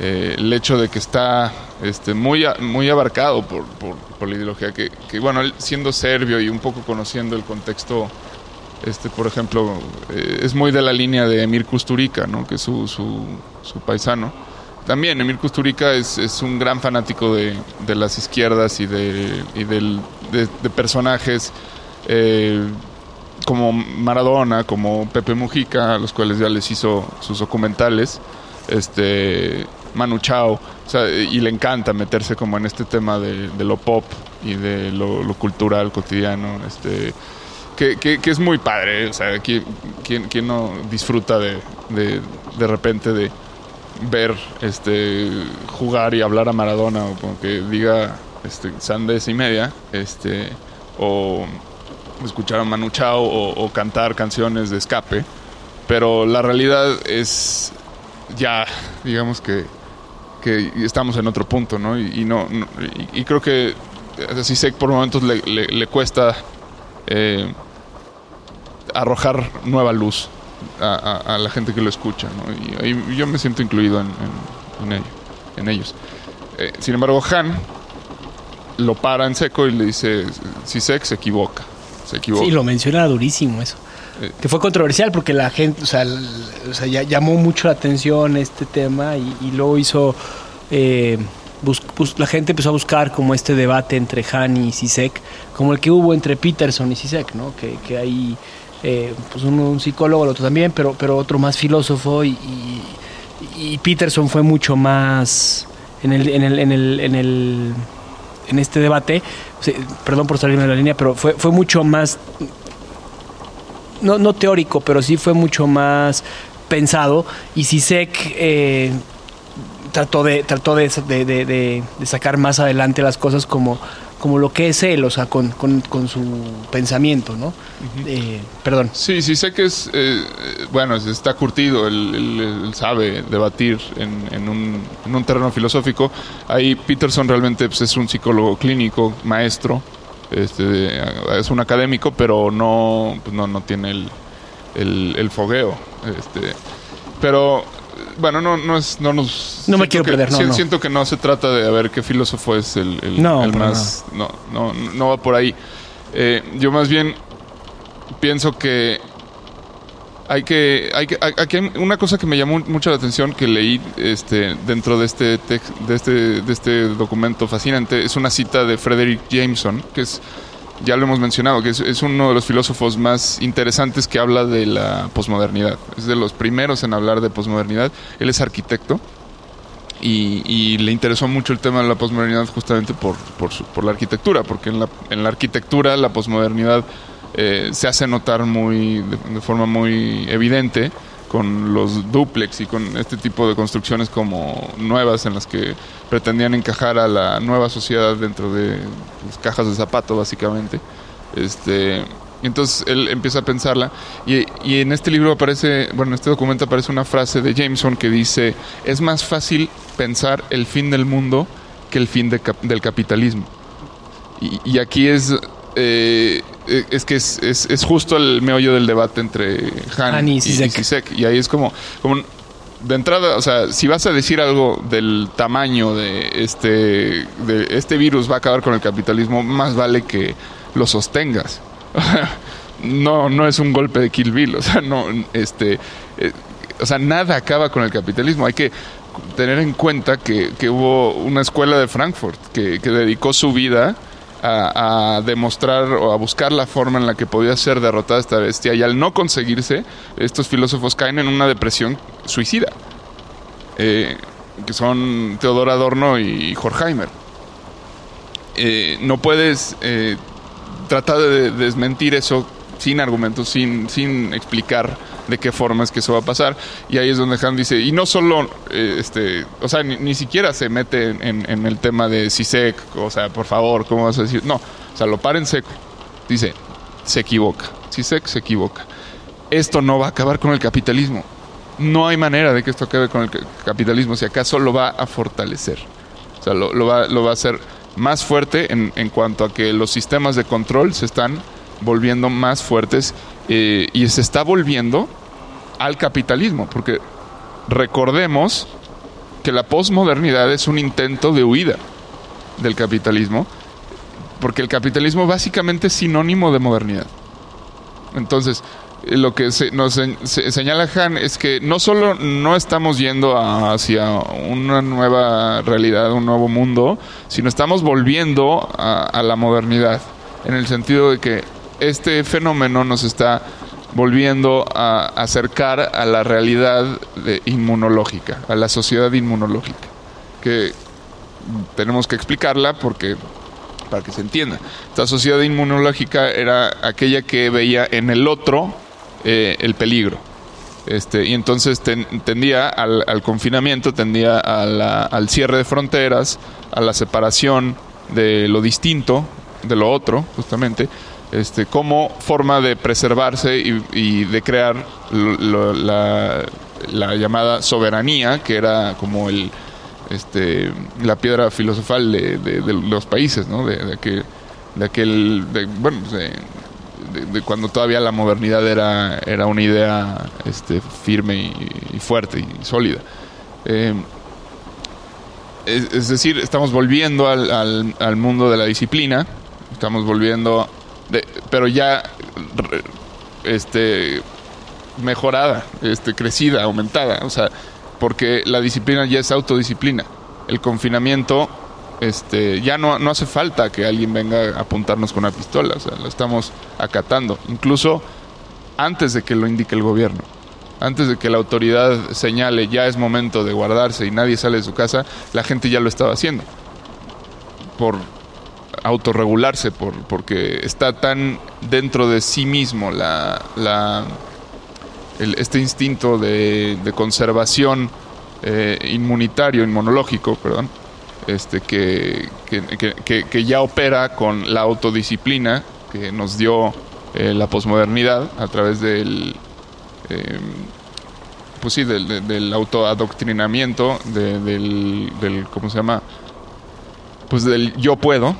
eh, 0.00 0.36
el 0.38 0.50
hecho 0.54 0.78
de 0.78 0.88
que 0.88 0.98
está 0.98 1.52
este, 1.82 2.14
muy, 2.14 2.44
a- 2.44 2.56
muy 2.60 2.88
abarcado 2.88 3.46
por, 3.46 3.64
por, 3.66 3.96
por 4.18 4.28
la 4.28 4.36
ideología 4.36 4.72
que, 4.72 4.90
que, 5.08 5.18
bueno 5.20 5.40
siendo 5.58 5.92
serbio 5.92 6.40
y 6.40 6.48
un 6.48 6.60
poco 6.60 6.82
conociendo 6.82 7.36
el 7.36 7.44
contexto 7.44 8.08
este 8.82 9.10
por 9.10 9.26
ejemplo 9.26 9.78
eh, 10.10 10.40
es 10.42 10.54
muy 10.54 10.70
de 10.72 10.82
la 10.82 10.92
línea 10.92 11.26
de 11.26 11.42
Emir 11.42 11.66
Kusturica 11.66 12.26
¿no? 12.26 12.46
que 12.46 12.56
es 12.56 12.62
su, 12.62 12.86
su, 12.88 13.42
su 13.62 13.80
paisano 13.80 14.32
también 14.86 15.20
Emir 15.20 15.38
Kusturica 15.38 15.92
es, 15.92 16.16
es 16.18 16.42
un 16.42 16.58
gran 16.58 16.80
fanático 16.80 17.34
de, 17.34 17.56
de 17.86 17.94
las 17.94 18.18
izquierdas 18.18 18.78
y 18.80 18.86
de, 18.86 19.44
y 19.54 19.64
del- 19.64 20.00
de, 20.30 20.48
de 20.62 20.70
personajes 20.70 21.52
eh, 22.06 22.60
como 23.44 23.72
Maradona, 23.72 24.64
como 24.64 25.08
Pepe 25.10 25.34
Mujica, 25.34 25.94
a 25.94 25.98
los 25.98 26.12
cuales 26.12 26.38
ya 26.38 26.48
les 26.48 26.70
hizo 26.70 27.04
sus 27.20 27.38
documentales, 27.38 28.20
este 28.68 29.66
Manu 29.96 30.18
Chao, 30.18 30.60
y 31.30 31.40
le 31.40 31.50
encanta 31.50 31.92
meterse 31.92 32.36
como 32.36 32.56
en 32.58 32.66
este 32.66 32.84
tema 32.84 33.18
de, 33.18 33.48
lo 33.64 33.76
pop 33.76 34.04
y 34.44 34.54
de 34.54 34.92
lo, 34.92 35.34
cultural 35.34 35.90
cotidiano, 35.90 36.60
este 36.66 37.12
que, 37.76 38.20
es 38.24 38.38
muy 38.38 38.56
padre, 38.58 39.08
o 39.08 39.12
sea, 39.12 39.38
¿quién, 39.40 39.64
quién- 40.02 40.28
quién 40.28 40.46
no 40.46 40.72
disfruta 40.90 41.38
de, 41.38 41.60
de, 41.90 42.22
de 42.58 42.66
repente 42.66 43.12
de 43.12 43.30
ver 44.10 44.34
este 44.60 45.30
jugar 45.66 46.14
y 46.14 46.22
hablar 46.22 46.48
a 46.48 46.52
Maradona 46.52 47.04
o 47.06 47.14
como 47.16 47.38
que 47.38 47.60
diga 47.62 48.16
este 48.44 48.72
sandes 48.78 49.26
y 49.28 49.34
media 49.34 49.72
este 49.92 50.58
o 50.98 51.46
escuchar 52.24 52.60
a 52.60 52.64
Manu 52.64 52.90
Chao 52.90 53.22
o 53.24 53.72
cantar 53.72 54.14
canciones 54.14 54.68
de 54.70 54.76
escape 54.78 55.24
pero 55.86 56.26
la 56.26 56.42
realidad 56.42 56.98
es 57.06 57.72
ya 58.28 58.66
digamos 59.02 59.40
que 59.40 59.64
que 60.46 60.72
estamos 60.84 61.16
en 61.16 61.26
otro 61.26 61.44
punto 61.48 61.76
y, 61.98 62.24
no, 62.24 62.46
y, 63.12 63.18
creo 63.24 63.40
que 63.40 63.74
sé 64.54 64.70
que 64.70 64.78
por 64.78 64.88
momentos 64.90 65.22
le, 65.24 65.42
cuesta 65.88 66.36
eh, 67.08 67.52
arrojar 68.94 69.50
nueva 69.64 69.92
luz 69.92 70.28
a, 70.80 70.94
a- 71.26 71.34
a 71.34 71.38
la 71.38 71.50
gente 71.50 71.74
que 71.74 71.80
lo 71.80 71.88
escucha. 71.88 72.28
Y, 72.84 73.16
yo 73.16 73.26
me 73.26 73.38
siento 73.38 73.62
incluido 73.62 74.00
en, 74.00 74.06
en- 74.06 74.86
en 74.86 74.92
ello- 74.92 75.04
en 75.56 75.68
ellos. 75.68 75.94
Eh, 76.58 76.72
sin 76.78 76.94
embargo, 76.94 77.20
Han 77.30 77.54
lo 78.78 78.94
para 78.94 79.26
en 79.26 79.34
seco 79.34 79.66
y 79.66 79.72
le 79.72 79.86
dice, 79.86 80.26
si 80.64 80.80
Sek 80.80 81.02
se 81.04 81.14
equivoca, 81.16 81.64
se. 82.06 82.20
Sí, 82.44 82.50
lo 82.50 82.62
menciona 82.64 83.06
durísimo 83.06 83.60
eso. 83.62 83.76
Eh. 84.22 84.30
Que 84.40 84.48
fue 84.48 84.58
controversial 84.60 85.12
porque 85.12 85.32
la 85.34 85.50
gente, 85.50 85.82
o 85.82 85.86
sea, 85.86 86.02
el- 86.02 86.26
o 86.70 86.74
sea, 86.74 86.86
ya 86.86 87.02
llamó 87.02 87.34
mucho 87.34 87.68
la 87.68 87.72
atención 87.74 88.36
este 88.36 88.64
tema 88.66 89.16
y, 89.16 89.36
y 89.42 89.50
luego 89.52 89.76
hizo. 89.78 90.14
eh, 90.70 91.18
bus- 91.62 91.82
bus- 91.96 92.18
la 92.18 92.26
gente 92.26 92.52
empezó 92.52 92.70
a 92.70 92.72
buscar 92.72 93.12
como 93.12 93.34
este 93.34 93.54
debate 93.54 93.96
entre 93.96 94.24
Han 94.32 94.56
y 94.56 94.72
Sisek, 94.72 95.20
como 95.54 95.72
el 95.72 95.80
que 95.80 95.90
hubo 95.90 96.12
entre 96.14 96.36
Peterson 96.36 96.90
y 96.92 96.96
Sisek, 96.96 97.34
¿no? 97.34 97.54
Que, 97.56 97.76
que 97.86 97.96
hay 97.98 98.36
eh, 98.82 99.14
pues 99.32 99.44
uno 99.44 99.70
un 99.70 99.80
psicólogo, 99.80 100.24
el 100.24 100.30
otro 100.30 100.44
también, 100.44 100.70
pero, 100.72 100.94
pero 100.98 101.16
otro 101.16 101.38
más 101.38 101.56
filósofo 101.56 102.24
y, 102.24 102.30
y- 102.30 102.82
y 103.58 103.78
Peterson 103.78 104.28
fue 104.28 104.42
mucho 104.42 104.76
más 104.76 105.66
en 106.02 106.12
el, 106.12 106.28
en 106.28 106.42
el, 106.42 106.58
en 106.58 106.72
el, 106.72 107.00
en 107.00 107.14
el 107.14 107.74
en 108.48 108.58
este 108.58 108.80
debate, 108.80 109.22
perdón 110.04 110.26
por 110.26 110.38
salirme 110.38 110.62
de 110.62 110.68
la 110.68 110.74
línea, 110.74 110.94
pero 110.96 111.14
fue, 111.14 111.34
fue 111.34 111.50
mucho 111.50 111.84
más 111.84 112.18
no, 114.02 114.18
no 114.18 114.32
teórico, 114.34 114.80
pero 114.80 115.02
sí 115.02 115.16
fue 115.16 115.32
mucho 115.32 115.66
más 115.66 116.22
pensado. 116.68 117.24
Y 117.54 117.64
Sisek 117.64 118.10
eh, 118.36 118.92
trató, 119.92 120.22
de, 120.22 120.42
trató 120.42 120.74
de- 120.74 120.88
de- 120.88 121.24
de 121.24 121.82
sacar 122.06 122.36
más 122.36 122.58
adelante 122.60 123.02
las 123.02 123.16
cosas 123.18 123.46
como, 123.46 123.78
como 124.18 124.38
lo 124.38 124.52
que 124.52 124.68
es 124.68 124.82
él, 124.82 125.04
o 125.04 125.10
sea, 125.10 125.26
con, 125.26 125.50
con- 125.50 125.82
con 125.82 126.08
su 126.08 126.22
pensamiento, 126.70 127.36
¿no? 127.36 127.52
Eh, 128.06 128.40
perdón. 128.62 128.90
Sí, 128.92 129.20
sí 129.20 129.36
sé 129.36 129.52
que 129.52 129.66
es, 129.66 129.88
eh, 129.92 130.22
eh, 130.22 130.66
bueno, 130.72 130.96
está 130.96 131.34
curtido, 131.34 131.86
él, 131.86 132.12
él- 132.14 132.62
él 132.66 132.74
sabe 132.74 133.22
debatir 133.30 133.78
en, 133.96 134.26
en 134.30 134.48
un, 134.48 134.80
en 135.04 135.14
un 135.14 135.24
terreno 135.24 135.50
filosófico. 135.52 136.10
Ahí 136.48 136.74
Peterson 136.74 137.28
realmente 137.28 137.68
pues, 137.68 137.82
es 137.82 137.96
un 137.96 138.08
psicólogo 138.08 138.56
clínico, 138.56 139.12
maestro, 139.24 139.82
este, 140.30 140.98
es 141.38 141.50
un 141.50 141.60
académico, 141.60 142.10
pero 142.12 142.50
no, 142.50 143.18
pues, 143.22 143.34
no, 143.34 143.46
no 143.46 143.60
tiene 143.60 143.90
el, 143.90 144.08
el, 144.74 145.14
el 145.18 145.30
fogueo. 145.30 145.76
Este, 146.18 146.52
pero, 147.20 147.64
bueno, 148.18 148.40
no, 148.40 148.56
no, 148.56 148.76
es, 148.76 149.00
no 149.00 149.12
nos... 149.12 149.64
No 149.66 149.78
me 149.78 149.88
quiero 149.88 150.04
que- 150.04 150.12
perder, 150.12 150.32
no, 150.32 150.38
si- 150.38 150.44
no. 150.44 150.52
Siento 150.52 150.80
que 150.80 150.88
no 150.88 151.04
se 151.04 151.16
trata 151.16 151.50
de 151.52 151.66
a 151.66 151.70
ver 151.70 151.90
qué 151.90 152.02
filósofo 152.02 152.56
es 152.56 152.76
el, 152.76 152.98
el- 153.02 153.22
No, 153.22 153.44
el 153.44 153.52
para 153.52 153.66
más... 153.66 154.04
No, 154.12 154.28
no, 154.52 154.72
no 154.72 155.08
va 155.08 155.16
por 155.16 155.34
ahí. 155.34 155.54
Eh, 156.14 156.42
yo 156.58 156.70
más 156.72 156.88
bien 156.88 157.14
pienso 158.20 158.56
que 158.56 158.98
hay 160.28 160.42
que, 160.42 160.90
hay 160.94 161.06
que, 161.06 161.16
aquí 161.20 161.56
hay 161.56 161.70
una 161.76 161.96
cosa 161.96 162.18
que 162.18 162.26
me 162.26 162.36
llamó 162.36 162.58
mucho 162.60 162.90
la 162.90 162.96
atención 162.96 163.32
que 163.32 163.46
leí 163.46 163.80
este, 163.96 164.56
dentro 164.66 164.98
de 164.98 165.06
este, 165.06 165.38
tex- 165.38 165.86
de 165.86 165.94
este, 165.94 166.10
de 166.42 166.52
este 166.52 166.88
documento 166.88 167.46
fascinante 167.46 168.04
es 168.04 168.16
una 168.16 168.30
cita 168.30 168.64
de 168.64 168.76
Frederick 168.76 169.20
Jameson, 169.30 169.82
que 169.94 170.00
es, 170.00 170.20
ya 170.84 170.96
lo 170.96 171.04
hemos 171.04 171.18
mencionado, 171.20 171.62
que 171.62 171.70
es, 171.70 171.80
es 171.80 172.02
uno 172.02 172.28
de 172.28 172.34
los 172.34 172.44
filósofos 172.44 172.96
más 172.98 173.40
interesantes 173.40 174.06
que 174.08 174.18
habla 174.18 174.44
de 174.44 174.66
la 174.66 175.08
posmodernidad. 175.12 175.78
Es 175.96 176.06
de 176.06 176.16
los 176.16 176.32
primeros 176.32 176.82
en 176.84 176.92
hablar 176.94 177.20
de 177.20 177.30
posmodernidad. 177.30 177.90
Él 178.18 178.28
es 178.28 178.40
arquitecto 178.40 179.00
y, 180.00 180.76
le 180.78 180.92
interesó 180.92 181.26
mucho 181.26 181.52
el 181.52 181.58
tema 181.58 181.82
de 181.82 181.88
la 181.88 181.94
posmodernidad 181.94 182.46
justamente 182.48 182.92
por, 182.94 183.16
por, 183.38 183.52
su- 183.52 183.64
por 183.64 183.84
la 183.84 183.92
arquitectura, 183.92 184.42
porque 184.42 184.68
en 184.68 184.78
la, 184.80 184.88
en 185.10 185.22
la 185.22 185.30
arquitectura 185.30 185.96
la 185.96 186.10
posmodernidad 186.10 186.84
eh, 187.34 187.70
se 187.72 187.88
hace 187.88 188.06
notar 188.06 188.44
muy 188.44 189.02
de 189.30 189.40
forma 189.40 189.66
muy 189.66 190.26
evidente 190.28 190.92
con 191.28 191.74
los 191.74 192.10
duplex 192.12 192.60
y 192.60 192.66
con 192.66 192.96
este 192.96 193.16
tipo 193.16 193.48
de 193.48 193.54
construcciones 193.54 194.08
como 194.08 194.72
nuevas 194.78 195.26
en 195.26 195.34
las 195.34 195.46
que 195.46 195.74
pretendían 196.08 196.54
encajar 196.54 196.98
a 196.98 197.08
la 197.08 197.40
nueva 197.40 197.68
sociedad 197.68 198.16
dentro 198.16 198.52
de 198.52 198.78
las 199.26 199.38
cajas 199.42 199.66
de 199.66 199.74
zapato 199.74 200.16
básicamente. 200.16 200.80
Este 201.34 202.02
entonces 202.42 202.84
él 202.86 203.08
empieza 203.08 203.40
a 203.40 203.42
pensarla. 203.42 203.90
Y, 204.26 204.44
y 204.62 204.80
en 204.80 204.92
este 204.92 205.10
libro 205.10 205.32
aparece 205.32 205.88
bueno 205.94 206.10
en 206.10 206.14
este 206.14 206.30
documento 206.30 206.66
aparece 206.66 206.92
una 206.92 207.04
frase 207.04 207.40
de 207.42 207.54
Jameson 207.54 207.96
que 207.96 208.08
dice 208.10 208.54
es 208.84 209.00
más 209.00 209.24
fácil 209.24 209.68
pensar 209.96 210.44
el 210.50 210.66
fin 210.66 210.90
del 210.90 211.04
mundo 211.04 211.46
que 211.90 211.98
el 211.98 212.06
fin 212.08 212.28
de 212.30 212.40
cap- 212.40 212.60
del 212.62 212.80
capitalismo 212.80 213.44
y, 214.40 214.78
aquí 214.78 215.08
es 215.08 215.34
eh, 215.76 216.42
es 216.66 217.04
que 217.04 217.16
es, 217.16 217.38
es, 217.42 217.66
es 217.70 217.84
justo 217.84 218.16
el 218.16 218.42
meollo 218.42 218.74
del 218.74 218.86
debate 218.86 219.20
entre 219.20 219.72
Han, 219.98 220.14
Han 220.14 220.28
y 220.28 220.36
y, 220.36 220.40
Zizek. 220.40 220.66
y 220.66 220.70
Zizek. 220.70 221.18
Y 221.18 221.24
ahí 221.24 221.38
es 221.38 221.48
como, 221.48 221.72
como 222.02 222.22
de 222.80 222.94
entrada, 222.94 223.36
o 223.36 223.42
sea, 223.42 223.72
si 223.72 223.86
vas 223.86 224.06
a 224.06 224.12
decir 224.12 224.40
algo 224.40 224.82
del 224.88 225.28
tamaño 225.34 225.94
de 225.94 226.30
este, 226.34 226.68
de 227.46 227.66
este 227.70 227.96
virus 227.96 228.30
va 228.30 228.36
a 228.36 228.38
acabar 228.38 228.62
con 228.62 228.74
el 228.74 228.80
capitalismo, 228.80 229.42
más 229.42 229.74
vale 229.74 230.02
que 230.02 230.34
lo 230.74 230.86
sostengas. 230.86 231.60
no, 232.82 233.28
no 233.28 233.48
es 233.48 233.58
un 233.58 233.72
golpe 233.72 234.00
de 234.00 234.10
Kill 234.10 234.32
Bill, 234.32 234.56
o 234.56 234.62
sea, 234.62 234.80
no, 234.80 235.06
este, 235.32 235.78
eh, 236.18 236.32
o 236.80 236.86
sea, 236.86 236.98
nada 236.98 237.36
acaba 237.36 237.70
con 237.70 237.82
el 237.82 237.90
capitalismo. 237.90 238.46
Hay 238.46 238.52
que 238.52 238.70
tener 239.34 239.58
en 239.58 239.72
cuenta 239.72 240.18
que, 240.18 240.52
que 240.58 240.68
hubo 240.68 241.14
una 241.14 241.40
escuela 241.40 241.78
de 241.78 241.88
Frankfurt 241.88 242.38
que, 242.52 242.80
que 242.80 242.90
dedicó 242.90 243.32
su 243.32 243.52
vida 243.52 243.96
a, 244.46 245.20
demostrar 245.24 245.84
o 245.84 246.12
a 246.12 246.16
buscar 246.16 246.52
la 246.52 246.66
forma 246.66 246.98
en 246.98 247.06
la 247.06 247.14
que 247.14 247.26
podía 247.26 247.56
ser 247.56 247.80
derrotada 247.80 248.20
esta 248.20 248.38
bestia 248.38 248.74
y 248.74 248.82
al 248.82 248.98
no 248.98 249.12
conseguirse, 249.12 249.84
estos 250.16 250.48
filósofos 250.48 250.94
caen 250.94 251.18
en 251.18 251.28
una 251.28 251.46
depresión 251.46 251.98
suicida, 252.24 252.72
eh, 253.78 254.16
que 254.64 254.72
son 254.72 255.38
Teodor 255.40 255.70
Adorno 255.70 256.18
y 256.18 256.56
Horkheimer. 256.60 257.08
Eh, 258.56 258.98
no 259.02 259.18
puedes 259.18 259.76
eh, 259.82 260.16
tratar 260.88 261.18
de 261.18 261.50
desmentir 261.50 262.14
eso 262.14 262.46
sin 262.78 263.00
argumentos, 263.00 263.50
sin, 263.50 263.90
sin 263.90 264.32
explicar 264.32 264.96
de 265.28 265.38
qué 265.38 265.52
forma 265.52 265.84
es 265.84 265.90
que 265.90 266.00
eso 266.00 266.12
va 266.12 266.20
a 266.20 266.22
pasar. 266.22 266.56
Y 266.88 266.98
ahí 266.98 267.10
es 267.10 267.18
donde 267.18 267.38
Han 267.46 267.56
dice, 267.56 267.78
y 267.80 267.92
no 267.92 268.06
solo, 268.06 268.48
eh, 268.70 268.96
este, 268.98 269.44
o 269.60 269.68
sea, 269.68 269.82
ni, 269.82 269.96
ni 269.96 270.14
siquiera 270.14 270.52
se 270.52 270.68
mete 270.68 271.10
en, 271.10 271.48
en- 271.48 271.66
el 271.66 271.78
tema 271.78 272.08
de 272.08 272.30
CISEC, 272.30 272.76
o 272.96 273.10
sea, 273.10 273.28
por 273.28 273.44
favor, 273.46 273.86
¿cómo 273.86 274.04
vas 274.04 274.18
a 274.18 274.22
decir? 274.22 274.44
No, 274.44 274.54
o 274.56 274.96
sea, 274.96 275.06
lo 275.06 275.18
para 275.18 275.38
en 275.38 275.46
seco. 275.46 275.68
Dice, 276.28 276.54
se 277.04 277.20
equivoca. 277.20 277.66
CISEC 277.90 278.26
se 278.26 278.38
equivoca. 278.40 278.84
Esto 279.50 279.80
no 279.82 279.98
va 279.98 280.06
a 280.06 280.08
acabar 280.10 280.38
con 280.38 280.52
el 280.52 280.58
capitalismo. 280.58 281.24
No 281.78 282.08
hay 282.08 282.16
manera 282.16 282.52
de 282.52 282.62
que 282.62 282.70
esto 282.70 282.84
acabe 282.84 283.08
con 283.08 283.22
el 283.22 283.30
ca- 283.30 283.40
capitalismo, 283.64 284.16
si 284.16 284.24
acaso 284.24 284.58
lo 284.58 284.72
va 284.72 284.88
a 284.90 285.06
fortalecer. 285.06 285.78
O 286.40 286.42
sea, 286.42 286.54
lo, 286.54 286.72
lo 286.72 286.86
va, 286.86 287.06
lo 287.06 287.22
va 287.22 287.30
a 287.30 287.34
hacer 287.34 287.58
más 287.96 288.24
fuerte 288.24 288.72
en, 288.72 288.92
en 288.96 289.08
cuanto 289.10 289.44
a 289.44 289.52
que 289.52 289.72
los 289.72 289.90
sistemas 289.90 290.36
de 290.36 290.44
control 290.44 290.94
se 290.94 291.06
están 291.06 291.40
volviendo 291.80 292.28
más 292.30 292.62
fuertes 292.62 293.14
eh, 293.48 293.88
y 293.92 294.08
se 294.08 294.20
está 294.20 294.42
volviendo 294.42 295.08
al 295.78 295.96
capitalismo, 295.96 296.66
porque 296.70 296.98
recordemos 297.68 298.66
que 299.42 299.52
la 299.52 299.64
posmodernidad 299.64 300.50
es 300.52 300.68
un 300.68 300.78
intento 300.78 301.32
de 301.32 301.44
huida 301.44 301.76
del 302.58 302.74
capitalismo, 302.74 303.46
porque 304.40 304.62
el 304.62 304.68
capitalismo 304.68 305.26
básicamente 305.26 305.88
es 305.88 305.92
sinónimo 305.92 306.52
de 306.52 306.58
modernidad. 306.58 307.06
Entonces, 308.16 308.62
eh, 309.04 309.16
lo 309.16 309.34
que 309.34 309.52
se- 309.52 309.70
nos 309.70 309.94
se- 309.94 310.16
se- 310.24 310.50
señala 310.50 310.88
Han 310.96 311.18
es 311.18 311.38
que 311.38 311.60
no 311.60 311.78
solo 311.78 312.14
no 312.14 312.56
estamos 312.56 312.98
yendo 312.98 313.36
a- 313.36 313.72
hacia 313.74 314.10
una 314.10 314.80
nueva 314.82 315.62
realidad, 315.62 316.12
un 316.12 316.24
nuevo 316.26 316.48
mundo, 316.48 316.98
sino 317.28 317.48
estamos 317.48 317.82
volviendo 317.82 318.68
a 318.78 319.22
la 319.22 319.36
modernidad, 319.36 320.00
en 320.44 320.54
el 320.54 320.66
sentido 320.66 321.10
de 321.10 321.18
que 321.18 321.44
este 321.80 322.22
fenómeno 322.24 322.84
nos 322.84 323.04
está 323.04 323.42
volviendo 323.94 324.64
a 324.74 325.06
acercar 325.16 325.80
a 325.94 326.04
la 326.04 326.22
realidad 326.22 326.84
de- 327.16 327.40
inmunológica, 327.46 328.40
a 328.48 328.54
la 328.54 328.68
sociedad 328.68 329.12
inmunológica, 329.12 329.88
que 330.42 330.72
tenemos 331.76 332.06
que 332.06 332.16
explicarla 332.16 332.74
porque 332.74 333.16
para 333.90 334.02
que 334.02 334.10
se 334.10 334.20
entienda. 334.20 334.58
Esta 334.88 335.06
sociedad 335.06 335.40
inmunológica 335.40 336.30
era 336.30 336.72
aquella 336.82 337.22
que 337.22 337.50
veía 337.50 337.86
en 337.90 338.10
el 338.10 338.26
otro 338.26 338.74
eh, 339.24 339.56
el 339.60 339.74
peligro. 339.74 340.18
Este, 340.86 341.24
y 341.24 341.34
entonces 341.34 341.80
ten- 341.80 342.06
tendía 342.24 342.68
al, 342.68 343.04
al 343.06 343.22
confinamiento, 343.22 343.92
tendía 343.94 344.38
al 344.38 345.28
cierre 345.28 345.58
de 345.58 345.64
fronteras, 345.64 346.38
a 346.72 346.80
la 346.80 346.92
separación 346.92 347.76
de 348.14 348.46
lo 348.48 348.60
distinto, 348.60 349.24
de 349.62 349.74
lo 349.76 349.90
otro, 349.90 350.24
justamente, 350.36 350.88
este, 351.32 351.66
como 351.66 352.10
forma 352.20 352.60
de 352.60 352.76
preservarse 352.76 353.58
y, 353.92 354.24
de 354.24 354.42
crear 354.42 354.76
la, 355.10 356.44
la 356.92 357.14
llamada 357.14 357.62
soberanía, 357.62 358.42
que 358.42 358.56
era 358.56 358.94
como 358.98 359.28
el, 359.28 359.50
este, 360.10 360.72
la 361.02 361.16
piedra 361.16 361.50
filosofal 361.50 362.12
de, 362.12 362.62
los 362.88 363.06
países, 363.06 363.48
¿no? 363.48 363.66
De, 363.66 363.76
de 363.76 364.84
aquel, 364.84 365.44
bueno, 365.80 365.98
de, 366.10 366.32
cuando 367.42 367.68
todavía 367.68 368.00
la 368.00 368.12
modernidad 368.12 368.66
era, 368.66 369.18
era 369.18 369.46
una 369.46 369.62
idea 369.62 370.26
este, 370.44 370.80
firme 370.80 371.52
y, 371.92 371.98
fuerte 371.98 372.40
y 372.40 372.64
sólida. 372.64 372.98
Eh, 373.64 373.94
es, 375.64 376.08
decir, 376.08 376.38
estamos 376.38 376.72
volviendo 376.72 377.28
al- 377.28 377.94
al 377.98 378.16
mundo 378.16 378.50
de 378.50 378.56
la 378.56 378.64
disciplina, 378.64 379.26
estamos 379.72 380.04
volviendo, 380.04 380.68
de- 381.10 381.26
pero 381.50 381.66
ya 381.68 382.02
este, 383.44 384.22
mejorada, 385.02 385.64
este, 385.82 386.14
crecida, 386.14 386.62
aumentada, 386.64 387.20
o 387.24 387.30
sea, 387.30 387.50
porque 387.98 388.42
la 388.44 388.60
disciplina 388.60 389.06
ya 389.06 389.20
es 389.20 389.30
autodisciplina. 389.30 390.04
El 390.48 390.60
confinamiento, 390.60 391.48
este, 392.00 392.60
ya 392.60 392.78
no, 392.78 392.98
no 392.98 393.10
hace 393.10 393.26
falta 393.26 393.70
que 393.70 393.86
alguien 393.86 394.12
venga 394.12 394.56
a 394.56 394.60
apuntarnos 394.60 395.12
con 395.12 395.24
una 395.24 395.32
pistola, 395.32 395.74
o 395.76 395.80
sea, 395.80 395.96
lo 395.96 396.08
estamos 396.08 396.52
acatando, 396.78 397.38
incluso 397.48 398.02
antes 398.76 399.12
de 399.12 399.22
que 399.22 399.34
lo 399.34 399.46
indique 399.46 399.74
el 399.74 399.82
gobierno. 399.82 400.20
Antes 400.78 401.08
de 401.08 401.16
que 401.16 401.30
la 401.30 401.38
autoridad 401.38 402.10
señale 402.10 402.68
ya 402.68 402.86
es 402.86 402.98
momento 402.98 403.44
de 403.44 403.54
guardarse 403.54 404.04
y 404.04 404.10
nadie 404.10 404.36
sale 404.36 404.58
de 404.58 404.62
su 404.62 404.74
casa, 404.74 405.06
la 405.32 405.42
gente 405.42 405.70
ya 405.70 405.80
lo 405.80 405.88
estaba 405.88 406.12
haciendo. 406.12 406.44
Por 407.78 407.96
autorregularse, 408.82 409.70
por, 409.72 409.92
porque 410.04 410.60
está 410.62 410.92
tan 411.00 411.38
dentro 411.60 412.08
de 412.08 412.20
sí 412.20 412.46
mismo 412.46 412.90
la, 412.90 413.44
la, 413.56 414.04
este 415.18 415.58
instinto 415.60 416.18
de, 416.18 416.76
de 416.82 416.92
conservación 416.92 417.90
eh, 418.42 418.78
inmunitario, 418.92 419.64
inmunológico, 419.64 420.36
perdón, 420.36 420.68
este, 421.26 421.60
que, 421.60 422.28
que, 422.44 423.24
que- 423.30 423.44
ya 423.44 423.60
opera 423.60 424.14
con 424.14 424.52
la 424.52 424.60
autodisciplina 424.60 425.64
que 425.90 426.12
nos 426.12 426.36
dio 426.38 426.74
eh, 427.14 427.32
la 427.34 427.46
posmodernidad 427.46 428.30
a 428.38 428.46
través 428.48 428.80
del, 428.80 429.34
eh, 430.10 430.38
pues 431.60 431.74
sí, 431.74 431.84
del, 431.84 432.26
del- 432.26 432.52
autoadoctrinamiento, 432.52 433.98
de- 434.04 434.38
del, 434.40 435.12
del, 435.20 435.48
¿cómo 435.48 435.70
se 435.70 435.78
llama? 435.78 436.02
Pues 437.28 437.44
del 437.44 437.74
yo 437.76 437.96
puedo, 437.96 438.36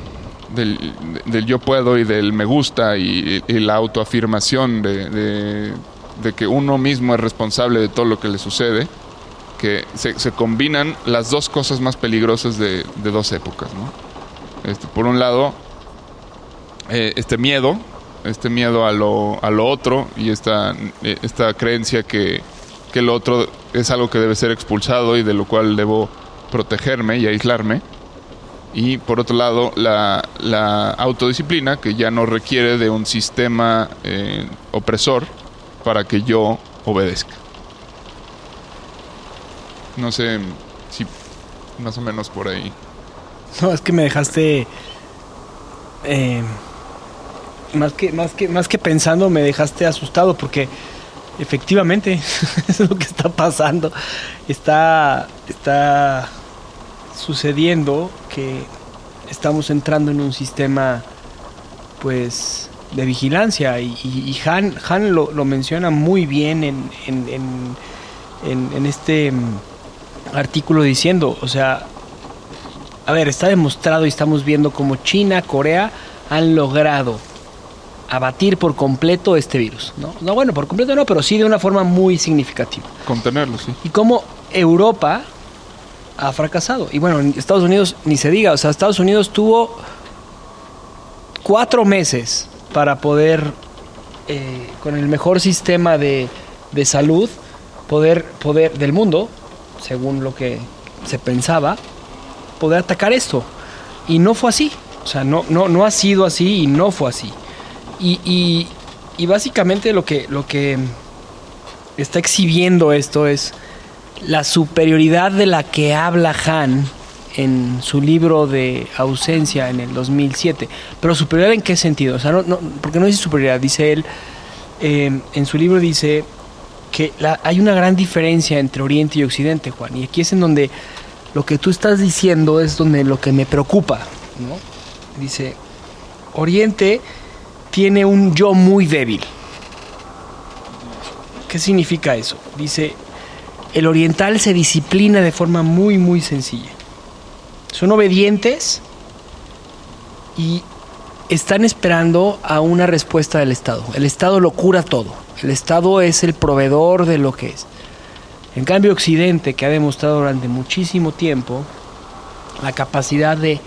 del, 0.56 1.46
yo 1.46 1.58
puedo 1.58 1.98
y 1.98 2.04
del 2.04 2.32
me 2.32 2.44
gusta 2.44 2.96
y, 2.96 3.42
la 3.48 3.74
autoafirmación 3.74 4.82
de, 4.82 5.72
que 6.34 6.46
uno 6.46 6.78
mismo 6.78 7.14
es 7.14 7.20
responsable 7.20 7.78
de 7.78 7.88
todo 7.88 8.06
lo 8.06 8.18
que 8.18 8.28
le 8.28 8.38
sucede, 8.38 8.88
que 9.58 9.84
se, 9.94 10.32
combinan 10.32 10.96
las 11.06 11.30
dos 11.30 11.48
cosas 11.48 11.80
más 11.80 11.96
peligrosas 11.96 12.58
de, 12.58 12.84
dos 13.04 13.32
épocas. 13.32 13.70
Este, 14.64 14.86
por 14.88 15.06
un 15.06 15.18
lado, 15.18 15.54
eh, 16.90 17.12
este 17.16 17.38
miedo, 17.38 17.78
este 18.24 18.50
miedo 18.50 18.86
a 18.86 18.92
lo, 18.92 19.38
a 19.42 19.50
lo 19.50 19.66
otro 19.66 20.08
y 20.16 20.30
esta, 20.30 20.74
eh, 21.02 21.16
esta 21.22 21.54
creencia 21.54 22.02
que, 22.02 22.42
que 22.92 23.02
lo 23.02 23.14
otro 23.14 23.46
es 23.72 23.90
algo 23.90 24.10
que 24.10 24.18
debe 24.18 24.34
ser 24.34 24.50
expulsado 24.50 25.16
y 25.16 25.22
de 25.22 25.34
lo 25.34 25.44
cual 25.44 25.76
debo 25.76 26.08
protegerme 26.50 27.18
y 27.18 27.26
aislarme. 27.26 27.82
Y 28.72 28.98
por 28.98 29.20
otro 29.20 29.36
lado, 29.36 29.72
la, 29.76 30.28
la 30.38 30.90
autodisciplina, 30.90 31.78
que 31.80 31.94
ya 31.94 32.10
no 32.10 32.26
requiere 32.26 32.78
de 32.78 32.90
un 32.90 33.06
sistema 33.06 33.88
eh, 34.04 34.48
opresor 34.72 35.26
para 35.82 36.04
que 36.04 36.22
yo 36.22 36.58
obedezca. 36.84 37.34
No 39.96 40.12
sé 40.12 40.40
si 40.90 41.06
más 41.78 41.96
o 41.98 42.02
menos 42.02 42.30
por 42.30 42.48
ahí. 42.48 42.72
No, 43.62 43.72
es 43.72 43.80
que 43.80 43.92
me 43.92 44.02
dejaste. 44.02 44.68
eh, 46.04 46.42
más, 47.72 47.92
que, 47.94 48.12
más, 48.12 48.34
que, 48.34 48.48
más 48.48 48.68
que 48.68 48.78
pensando, 48.78 49.30
me 49.30 49.42
dejaste 49.42 49.86
asustado 49.86 50.36
porque 50.36 50.68
efectivamente 51.38 52.14
es 52.68 52.80
lo 52.80 52.96
que 52.96 53.04
está 53.04 53.28
pasando. 53.30 53.92
Está, 54.48 55.28
está 55.48 56.28
sucediendo 57.16 58.10
que 58.34 58.62
estamos 59.30 59.70
entrando 59.70 60.10
en 60.10 60.20
un 60.20 60.32
sistema 60.32 61.02
pues 62.00 62.68
de 62.92 63.04
vigilancia 63.04 63.80
y, 63.80 64.36
Han, 64.46 64.74
Han 64.88 65.12
lo, 65.14 65.30
lo 65.32 65.44
menciona 65.44 65.90
muy 65.90 66.26
bien 66.26 66.62
en, 66.64 66.90
en, 67.06 67.28
en- 67.28 67.76
en- 68.50 68.70
en 68.76 68.86
este 68.86 69.32
mm, 69.32 70.36
artículo 70.36 70.82
diciendo, 70.82 71.36
o 71.40 71.48
sea, 71.48 71.86
a 73.06 73.12
ver, 73.12 73.28
está 73.28 73.48
demostrado 73.48 74.04
y 74.04 74.08
estamos 74.08 74.44
viendo 74.44 74.70
como 74.70 74.96
China, 74.96 75.42
Corea 75.42 75.90
han 76.30 76.54
logrado 76.54 77.18
abatir 78.08 78.56
por 78.56 78.76
completo 78.76 79.36
este 79.36 79.58
virus. 79.58 79.92
¿no? 79.96 80.14
no, 80.20 80.34
bueno, 80.34 80.52
por 80.52 80.66
completo 80.66 80.94
no, 80.94 81.04
pero 81.06 81.22
sí 81.22 81.38
de 81.38 81.44
una 81.44 81.58
forma 81.58 81.82
muy 81.82 82.18
significativa. 82.18 82.86
Contenerlo, 83.04 83.58
sí. 83.58 83.72
Y 83.84 83.88
cómo 83.88 84.22
Europa 84.52 85.22
ha 86.18 86.32
fracasado. 86.32 86.88
Y 86.92 86.98
bueno, 86.98 87.20
en 87.20 87.34
Estados 87.36 87.62
Unidos 87.64 87.96
ni 88.04 88.16
se 88.16 88.30
diga, 88.30 88.52
o 88.52 88.56
sea, 88.56 88.70
Estados 88.70 88.98
Unidos 88.98 89.30
tuvo 89.30 89.76
cuatro 91.42 91.84
meses 91.84 92.48
para 92.72 92.96
poder, 93.00 93.42
eh, 94.28 94.68
con 94.82 94.96
el 94.96 95.06
mejor 95.06 95.40
sistema 95.40 95.98
de, 95.98 96.28
de 96.72 96.84
salud, 96.84 97.28
poder, 97.88 98.24
poder 98.24 98.78
del 98.78 98.92
mundo, 98.92 99.28
según 99.82 100.22
lo 100.24 100.34
que 100.34 100.58
se 101.06 101.18
pensaba, 101.18 101.76
poder 102.58 102.80
atacar 102.80 103.12
esto. 103.12 103.44
Y 104.08 104.18
no 104.18 104.34
fue 104.34 104.50
así. 104.50 104.72
O 105.04 105.06
sea, 105.06 105.22
no, 105.22 105.44
no, 105.48 105.68
no 105.68 105.84
ha 105.84 105.90
sido 105.90 106.24
así 106.24 106.62
y 106.62 106.66
no 106.66 106.90
fue 106.90 107.10
así. 107.10 107.32
Y, 108.00 108.20
y- 108.24 108.68
y 109.18 109.24
básicamente 109.24 109.94
lo 109.94 110.04
que, 110.04 110.26
lo 110.28 110.46
que 110.46 110.76
está 111.96 112.18
exhibiendo 112.18 112.92
esto 112.92 113.26
es 113.26 113.54
la 114.22 114.44
superioridad 114.44 115.30
de 115.32 115.46
la 115.46 115.62
que 115.62 115.94
habla 115.94 116.34
Han 116.46 116.84
en 117.36 117.80
su 117.82 118.00
libro 118.00 118.46
de 118.46 118.86
ausencia 118.96 119.68
en 119.68 119.80
el 119.80 119.92
2007. 119.92 120.68
Pero 121.00 121.14
superioridad 121.14 121.52
en 121.54 121.62
qué 121.62 121.76
sentido? 121.76 122.16
O 122.16 122.18
sea, 122.18 122.32
no, 122.32 122.42
no- 122.42 122.58
porque 122.80 122.98
no 122.98 123.06
dice 123.06 123.18
superioridad, 123.18 123.60
dice 123.60 123.92
él, 123.92 124.04
eh, 124.80 125.20
en 125.34 125.46
su 125.46 125.58
libro 125.58 125.78
dice, 125.78 126.24
que 126.90 127.12
hay 127.42 127.60
una 127.60 127.74
gran 127.74 127.94
diferencia 127.94 128.58
entre 128.58 128.82
Oriente 128.82 129.18
y 129.18 129.24
Occidente, 129.24 129.70
Juan. 129.70 129.94
Y 129.96 130.04
aquí 130.04 130.22
es 130.22 130.32
en 130.32 130.40
donde 130.40 130.70
lo 131.34 131.44
que 131.44 131.58
tú 131.58 131.68
estás 131.68 131.98
diciendo 131.98 132.60
es 132.60 132.78
donde 132.78 133.04
lo 133.04 133.20
que 133.20 133.32
me 133.32 133.44
preocupa, 133.44 133.98
¿no? 134.38 134.56
Dice, 135.20 135.54
Oriente 136.34 137.02
tiene 137.70 138.04
un 138.06 138.34
yo 138.34 138.54
muy 138.54 138.86
débil. 138.86 139.20
¿Qué 141.48 141.58
significa 141.58 142.16
eso? 142.16 142.36
Dice, 142.56 142.94
el 143.76 143.86
oriental 143.86 144.40
se 144.40 144.54
disciplina 144.54 145.20
de 145.20 145.32
forma 145.32 145.62
muy, 145.62 145.98
muy 145.98 146.22
sencilla. 146.22 146.70
Son 147.70 147.92
obedientes 147.92 148.80
y 150.38 150.62
están 151.28 151.62
esperando 151.62 152.40
a 152.42 152.60
una 152.60 152.86
respuesta 152.86 153.38
del 153.38 153.52
Estado. 153.52 153.84
El 153.92 154.06
Estado 154.06 154.40
lo 154.40 154.52
cura 154.52 154.82
todo. 154.82 155.12
El 155.42 155.50
Estado 155.50 156.00
es 156.00 156.24
el 156.24 156.32
proveedor 156.32 157.04
de 157.04 157.18
lo 157.18 157.32
que 157.32 157.48
es. 157.48 157.66
En 158.54 158.64
cambio, 158.64 158.92
Occidente, 158.92 159.52
que 159.52 159.66
ha 159.66 159.68
demostrado 159.68 160.20
durante 160.20 160.48
muchísimo 160.48 161.12
tiempo 161.12 161.62
la 162.62 162.72
capacidad 162.72 163.36
de 163.36 163.60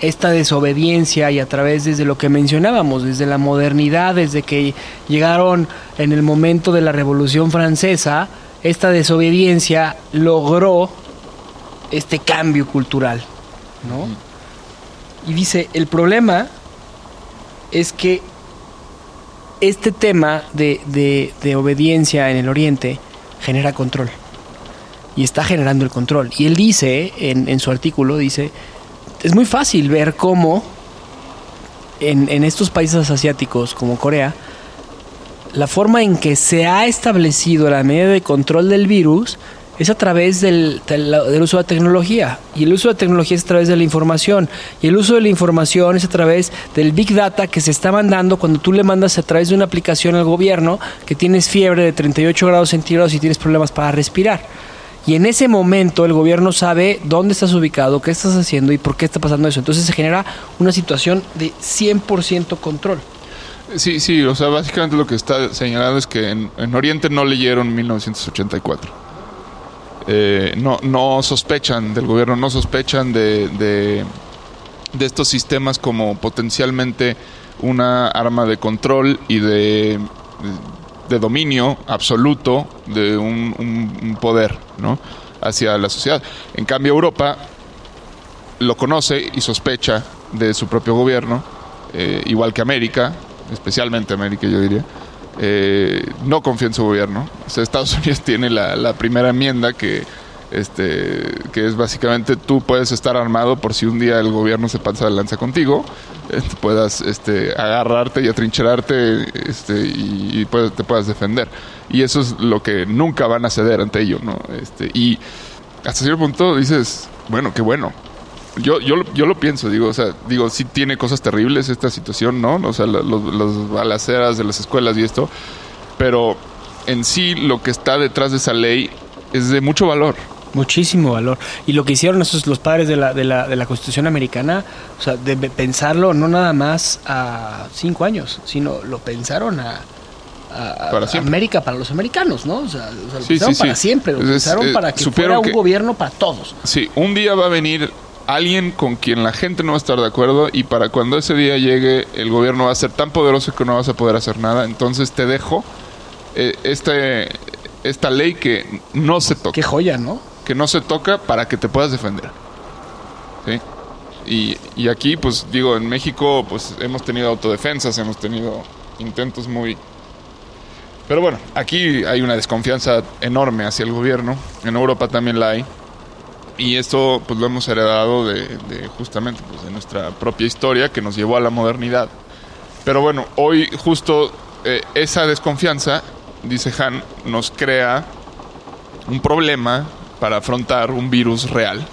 esta 0.00 0.30
desobediencia 0.30 1.30
y 1.30 1.40
a 1.40 1.46
través 1.46 1.84
desde 1.84 2.06
lo 2.06 2.16
que 2.16 2.30
mencionábamos, 2.30 3.02
desde 3.02 3.26
la 3.26 3.36
modernidad, 3.36 4.14
desde 4.14 4.40
que 4.40 4.72
llegaron 5.08 5.68
en 5.98 6.12
el 6.12 6.22
momento 6.22 6.72
de 6.72 6.80
la 6.80 6.92
Revolución 6.92 7.50
Francesa, 7.50 8.30
esta 8.64 8.90
desobediencia 8.90 9.96
logró 10.12 10.90
este 11.92 12.18
cambio 12.18 12.66
cultural, 12.66 13.22
¿no? 13.88 14.08
Y 15.30 15.34
dice, 15.34 15.68
el 15.74 15.86
problema 15.86 16.48
es 17.70 17.92
que 17.92 18.20
este 19.60 19.92
tema 19.92 20.42
de, 20.52 20.80
de- 20.86 21.32
de 21.42 21.56
obediencia 21.56 22.30
en 22.30 22.36
el 22.38 22.48
Oriente 22.48 22.98
genera 23.40 23.72
control. 23.72 24.10
Y 25.16 25.22
está 25.24 25.44
generando 25.44 25.84
el 25.84 25.90
control. 25.90 26.30
Y 26.36 26.46
él 26.46 26.56
dice, 26.56 27.12
en, 27.18 27.48
en 27.48 27.60
su 27.60 27.70
artículo, 27.70 28.16
dice, 28.16 28.50
es 29.22 29.34
muy 29.34 29.44
fácil 29.46 29.88
ver 29.88 30.16
cómo 30.16 30.62
en, 32.00 32.28
en 32.28 32.44
estos 32.44 32.70
países 32.70 33.08
asiáticos 33.10 33.74
como 33.74 33.96
Corea, 33.96 34.34
la 35.54 35.66
forma 35.66 36.02
en 36.02 36.16
que 36.16 36.36
se 36.36 36.66
ha 36.66 36.86
establecido 36.86 37.70
la 37.70 37.82
medida 37.82 38.08
de 38.08 38.20
control 38.22 38.68
del 38.68 38.86
virus 38.86 39.38
es 39.78 39.90
a 39.90 39.94
través 39.96 40.40
del, 40.40 40.80
del- 40.86 41.42
uso 41.42 41.58
de 41.58 41.64
tecnología. 41.64 42.38
Y 42.54 42.62
el 42.64 42.72
uso 42.72 42.88
de 42.88 42.94
tecnología 42.94 43.36
es 43.36 43.42
a 43.44 43.46
través 43.48 43.66
de 43.68 43.76
la 43.76 43.82
información. 43.82 44.48
Y 44.80 44.86
el 44.86 44.96
uso 44.96 45.16
de 45.16 45.20
la 45.20 45.28
información 45.28 45.96
es 45.96 46.04
a 46.04 46.08
través 46.08 46.52
del 46.76 46.92
Big 46.92 47.12
Data 47.12 47.48
que 47.48 47.60
se 47.60 47.72
está 47.72 47.90
mandando 47.90 48.36
cuando 48.36 48.60
tú 48.60 48.72
le 48.72 48.84
mandas 48.84 49.18
a 49.18 49.22
través 49.22 49.48
de 49.48 49.56
una 49.56 49.64
aplicación 49.64 50.14
al 50.14 50.24
gobierno 50.24 50.78
que 51.06 51.16
tienes 51.16 51.48
fiebre 51.48 51.82
de 51.82 51.92
38 51.92 52.46
grados 52.46 52.70
centígrados 52.70 53.14
y 53.14 53.18
tienes 53.18 53.38
problemas 53.38 53.72
para 53.72 53.90
respirar. 53.90 54.42
Y 55.06 55.16
en 55.16 55.26
ese 55.26 55.48
momento 55.48 56.04
el 56.04 56.12
gobierno 56.12 56.52
sabe 56.52 57.00
dónde 57.04 57.32
estás 57.32 57.52
ubicado, 57.52 58.00
qué 58.00 58.12
estás 58.12 58.36
haciendo 58.36 58.72
y 58.72 58.78
por 58.78 58.96
qué 58.96 59.04
está 59.06 59.18
pasando 59.20 59.48
eso. 59.48 59.58
Entonces 59.58 59.84
se 59.84 59.92
genera 59.92 60.24
una 60.60 60.70
situación 60.72 61.22
de 61.34 61.52
100% 61.60 62.58
control. 62.60 63.00
Sí, 63.76 63.98
sí, 64.00 64.22
o 64.22 64.34
sea, 64.34 64.48
básicamente 64.48 64.96
lo 64.96 65.06
que 65.06 65.14
está 65.14 65.52
señalado 65.52 65.96
es 65.98 66.06
que 66.06 66.30
en, 66.30 66.50
en 66.56 66.74
Oriente 66.74 67.10
no 67.10 67.24
leyeron 67.24 67.74
1984. 67.74 68.92
Eh, 70.06 70.54
no, 70.58 70.78
no 70.82 71.22
sospechan 71.22 71.94
del 71.94 72.06
gobierno, 72.06 72.36
no 72.36 72.50
sospechan 72.50 73.12
de, 73.12 73.48
de, 73.48 74.04
estos 75.04 75.28
sistemas 75.28 75.78
como 75.78 76.16
potencialmente 76.18 77.16
una 77.60 78.08
arma 78.08 78.44
de 78.44 78.58
control 78.58 79.18
y 79.28 79.38
de, 79.38 79.98
de 81.08 81.18
dominio 81.18 81.78
absoluto 81.86 82.66
de 82.86 83.16
un, 83.16 83.54
un- 83.58 83.98
un 84.02 84.16
poder 84.16 84.58
¿no? 84.78 84.98
hacia 85.40 85.78
la 85.78 85.88
sociedad. 85.88 86.22
En 86.54 86.64
cambio, 86.66 86.92
Europa 86.92 87.38
lo 88.58 88.76
conoce 88.76 89.30
y 89.34 89.40
sospecha 89.40 90.04
de 90.32 90.52
su 90.54 90.66
propio 90.68 90.94
gobierno, 90.94 91.42
eh, 91.94 92.22
igual 92.26 92.52
que 92.52 92.60
América, 92.60 93.12
especialmente 93.52 94.14
América 94.14 94.46
yo 94.46 94.60
diría, 94.60 94.84
eh, 95.40 96.04
no 96.24 96.42
confía 96.42 96.68
en 96.68 96.74
su 96.74 96.84
gobierno. 96.84 97.28
O 97.46 97.50
sea, 97.50 97.62
Estados 97.62 97.94
Unidos 97.98 98.20
tiene 98.20 98.50
la, 98.50 98.76
la 98.76 98.92
primera 98.94 99.30
enmienda 99.30 99.72
que, 99.72 100.04
este, 100.50 101.22
que 101.52 101.66
es 101.66 101.76
básicamente 101.76 102.36
tú 102.36 102.60
puedes 102.60 102.92
estar 102.92 103.16
armado 103.16 103.56
por 103.56 103.74
si 103.74 103.86
un 103.86 103.98
día 103.98 104.20
el 104.20 104.30
gobierno 104.30 104.68
se 104.68 104.78
pasa 104.78 105.06
de 105.06 105.10
lanza 105.12 105.36
contigo, 105.36 105.84
eh, 106.30 106.40
puedas 106.60 107.00
este, 107.00 107.52
agarrarte 107.52 108.22
y 108.22 108.28
atrincherarte 108.28 109.26
este, 109.50 109.80
y, 109.86 110.30
y 110.40 110.44
puedes- 110.44 110.72
te 110.72 110.84
puedas 110.84 111.06
defender. 111.06 111.48
Y 111.90 112.02
eso 112.02 112.20
es 112.20 112.38
lo 112.40 112.62
que 112.62 112.86
nunca 112.86 113.26
van 113.26 113.44
a 113.44 113.50
ceder 113.50 113.80
ante 113.80 114.00
ello. 114.00 114.18
¿no? 114.22 114.38
Este, 114.60 114.90
y 114.94 115.18
hasta 115.84 116.04
cierto 116.04 116.18
punto 116.18 116.56
dices, 116.56 117.08
bueno, 117.28 117.52
qué 117.52 117.60
bueno. 117.62 117.92
Yo, 118.56 118.78
yo, 118.80 118.96
lo- 118.96 119.12
yo 119.14 119.26
lo 119.26 119.34
pienso, 119.34 119.68
digo, 119.68 119.88
o 119.88 119.92
sea, 119.92 120.14
digo, 120.28 120.48
sí 120.48 120.64
tiene 120.64 120.96
cosas 120.96 121.20
terribles 121.20 121.68
esta 121.68 121.90
situación, 121.90 122.40
¿no? 122.40 122.56
O 122.62 122.72
sea, 122.72 122.86
los 122.86 123.70
balaceras 123.70 124.38
de 124.38 124.44
las 124.44 124.60
escuelas 124.60 124.96
y 124.96 125.02
esto, 125.02 125.28
pero 125.98 126.36
en 126.86 127.04
sí 127.04 127.34
lo 127.34 127.62
que 127.62 127.70
está 127.72 127.98
detrás 127.98 128.30
de 128.30 128.36
esa 128.36 128.52
ley 128.52 128.90
es 129.32 129.48
de 129.48 129.60
mucho 129.60 129.86
valor. 129.88 130.14
Muchísimo 130.52 131.12
valor. 131.14 131.36
Y 131.66 131.72
lo 131.72 131.84
que 131.84 131.94
hicieron 131.94 132.22
esos 132.22 132.46
los 132.46 132.60
padres 132.60 132.86
de 132.86 132.94
la, 132.94 133.12
de 133.12 133.24
la, 133.24 133.48
de 133.48 133.56
la 133.56 133.66
Constitución 133.66 134.06
americana, 134.06 134.64
o 135.00 135.02
sea, 135.02 135.16
de 135.16 135.36
pensarlo 135.36 136.14
no 136.14 136.28
nada 136.28 136.52
más 136.52 137.00
a 137.06 137.66
cinco 137.74 138.04
años, 138.04 138.40
sino 138.44 138.84
lo 138.84 138.98
pensaron 138.98 139.58
a, 139.58 139.80
a- 140.54 140.70
a 140.86 140.90
Para 140.92 141.08
siempre. 141.08 141.28
América 141.28 141.60
para 141.64 141.76
los 141.76 141.90
americanos, 141.90 142.46
¿no? 142.46 142.58
O 142.58 142.68
sea, 142.68 142.88
o 143.08 143.10
sea, 143.10 143.18
lo 143.18 143.24
Sí, 143.24 143.28
pensaron 143.30 143.54
sí, 143.56 143.60
para 143.62 143.74
sí. 143.74 143.82
siempre, 143.88 144.12
lo 144.12 144.20
Es- 144.20 144.26
pensaron 144.28 144.68
eh, 144.68 144.72
para 144.72 144.92
que 144.92 145.10
fuera 145.10 145.40
un 145.40 145.44
que- 145.46 145.50
gobierno 145.50 145.94
para 145.94 146.12
todos. 146.12 146.54
Sí, 146.62 146.88
un 146.94 147.14
día 147.14 147.34
va 147.34 147.46
a 147.46 147.48
venir 147.48 147.90
alguien 148.26 148.70
con 148.70 148.96
quien 148.96 149.22
la 149.22 149.32
gente 149.32 149.62
no 149.62 149.72
va 149.72 149.76
a 149.76 149.78
estar 149.78 149.98
de 149.98 150.06
acuerdo 150.06 150.48
y 150.52 150.64
para 150.64 150.88
cuando 150.88 151.18
ese 151.18 151.34
día 151.34 151.58
llegue 151.58 152.06
el 152.14 152.30
gobierno 152.30 152.66
va 152.66 152.72
a 152.72 152.74
ser 152.74 152.90
tan 152.90 153.10
poderoso 153.10 153.54
que 153.54 153.64
no 153.64 153.76
vas 153.76 153.88
a 153.88 153.94
poder 153.94 154.16
hacer 154.16 154.38
nada, 154.38 154.64
entonces 154.64 155.12
te 155.12 155.26
dejo 155.26 155.64
eh, 156.34 156.54
este, 156.62 157.28
esta 157.82 158.10
ley 158.10 158.34
que 158.34 158.80
no 158.92 159.20
se 159.20 159.34
toca. 159.34 159.52
Qué 159.52 159.62
joya, 159.62 159.98
¿no? 159.98 160.20
que 160.44 160.54
no 160.54 160.66
se 160.66 160.80
toca 160.80 161.18
para 161.18 161.48
que 161.48 161.56
te 161.56 161.68
puedas 161.68 161.90
defender. 161.90 162.30
¿Sí? 163.46 163.60
Y, 164.26 164.58
y 164.76 164.88
aquí, 164.88 165.16
pues 165.16 165.46
digo, 165.50 165.76
en 165.76 165.88
México, 165.88 166.46
pues 166.48 166.74
hemos 166.80 167.02
tenido 167.02 167.28
autodefensas, 167.28 167.98
hemos 167.98 168.18
tenido 168.18 168.62
intentos 168.98 169.48
muy... 169.48 169.76
Pero 171.08 171.20
bueno, 171.20 171.38
aquí 171.54 172.04
hay 172.04 172.22
una 172.22 172.34
desconfianza 172.34 173.02
enorme 173.20 173.64
hacia 173.64 173.84
el 173.84 173.92
gobierno, 173.92 174.36
en 174.64 174.76
Europa 174.76 175.08
también 175.08 175.38
la 175.38 175.50
hay, 175.50 175.64
y 176.58 176.76
esto 176.76 177.22
pues 177.26 177.38
lo 177.38 177.46
hemos 177.46 177.66
heredado 177.68 178.26
de, 178.26 178.88
justamente 178.96 179.42
pues, 179.48 179.64
de 179.64 179.70
nuestra 179.70 180.10
propia 180.10 180.46
historia 180.46 180.90
que 180.90 181.00
nos 181.02 181.16
llevó 181.16 181.36
a 181.36 181.40
la 181.40 181.50
modernidad. 181.50 182.08
Pero 182.84 183.00
bueno, 183.00 183.26
hoy 183.36 183.68
justo 183.78 184.32
eh, 184.64 184.82
esa 184.94 185.26
desconfianza, 185.26 186.02
dice 186.42 186.72
Han, 186.82 187.02
nos 187.24 187.50
crea 187.50 188.04
un 189.08 189.20
problema 189.20 189.86
para 190.20 190.36
afrontar 190.38 190.90
un 190.90 191.10
virus 191.10 191.50
real, 191.50 191.84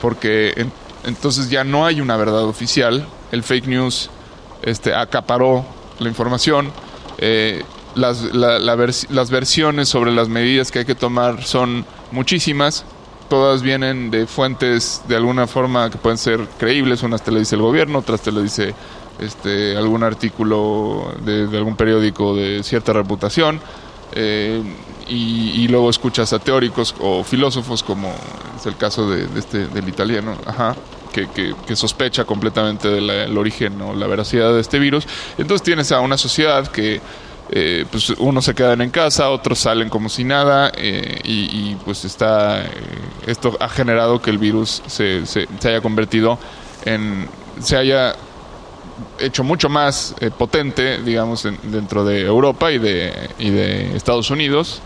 porque 0.00 0.52
en- 0.56 0.72
entonces 1.04 1.50
ya 1.50 1.64
no 1.64 1.84
hay 1.86 2.00
una 2.00 2.16
verdad 2.16 2.44
oficial, 2.44 3.06
el 3.32 3.42
fake 3.42 3.66
news 3.66 4.10
este, 4.62 4.94
acaparó 4.94 5.64
la 5.98 6.08
información, 6.08 6.72
eh, 7.18 7.62
las, 7.94 8.22
las 8.32 9.30
versiones 9.30 9.88
sobre 9.88 10.10
las 10.12 10.28
medidas 10.28 10.72
que 10.72 10.80
hay 10.80 10.84
que 10.84 10.94
tomar 10.96 11.44
son 11.44 11.84
muchísimas, 12.10 12.84
todas 13.28 13.62
vienen 13.62 14.10
de 14.10 14.26
fuentes 14.26 15.02
de 15.08 15.16
alguna 15.16 15.46
forma 15.46 15.90
que 15.90 15.98
pueden 15.98 16.18
ser 16.18 16.40
creíbles, 16.58 17.02
unas 17.02 17.22
te 17.22 17.30
lo 17.32 17.38
dice 17.38 17.54
el 17.56 17.62
gobierno, 17.62 17.98
otras 18.00 18.20
te 18.20 18.30
lo 18.32 18.42
dice 18.42 18.74
este, 19.18 19.76
algún 19.76 20.02
artículo 20.02 21.14
de, 21.24 21.46
de 21.46 21.56
algún 21.58 21.76
periódico 21.76 22.34
de 22.34 22.62
cierta 22.62 22.92
reputación. 22.92 23.60
eh, 24.12 24.62
y, 25.06 25.50
y 25.62 25.68
luego 25.68 25.90
escuchas 25.90 26.32
a 26.32 26.38
teóricos 26.38 26.94
o 26.98 27.22
filósofos 27.24 27.82
como 27.82 28.10
es 28.56 28.64
el 28.64 28.74
caso 28.76 29.10
de, 29.10 29.26
de 29.26 29.38
este 29.40 29.66
del 29.66 29.86
italiano 29.86 30.34
ajá, 30.46 30.74
que, 31.12 31.28
que- 31.28 31.54
que 31.66 31.76
sospecha 31.76 32.24
completamente 32.24 32.88
del 32.88 33.36
origen 33.36 33.78
o 33.82 33.92
la 33.94 34.06
veracidad 34.06 34.54
de 34.54 34.60
este 34.62 34.78
virus 34.78 35.06
entonces 35.36 35.62
tienes 35.62 35.92
a 35.92 36.00
una 36.00 36.16
sociedad 36.16 36.66
que 36.68 37.02
eh, 37.56 37.86
pues 37.90 38.10
unos 38.10 38.44
se 38.46 38.54
quedan 38.54 38.80
en 38.80 38.90
casa 38.90 39.30
otros 39.30 39.60
salen 39.60 39.88
como 39.88 40.08
si 40.08 40.24
nada 40.24 40.72
eh, 40.76 41.20
y, 41.22 41.76
pues 41.84 42.04
está 42.04 42.62
eh, 42.64 42.68
esto 43.28 43.56
ha 43.60 43.68
generado 43.68 44.20
que 44.20 44.30
el 44.30 44.38
virus 44.38 44.82
se, 44.88 45.24
se, 45.24 45.46
haya 45.64 45.80
convertido 45.80 46.36
en 46.84 47.28
se 47.60 47.76
haya 47.76 48.16
hecho 49.20 49.44
mucho 49.44 49.68
más 49.68 50.14
eh, 50.20 50.30
potente, 50.36 51.00
digamos, 51.02 51.44
en- 51.44 51.58
dentro 51.62 52.04
de 52.04 52.22
Europa 52.22 52.72
y 52.72 52.78
de, 52.78 53.30
y 53.38 53.50
de 53.50 53.96
Estados 53.96 54.30
Unidos. 54.30 54.80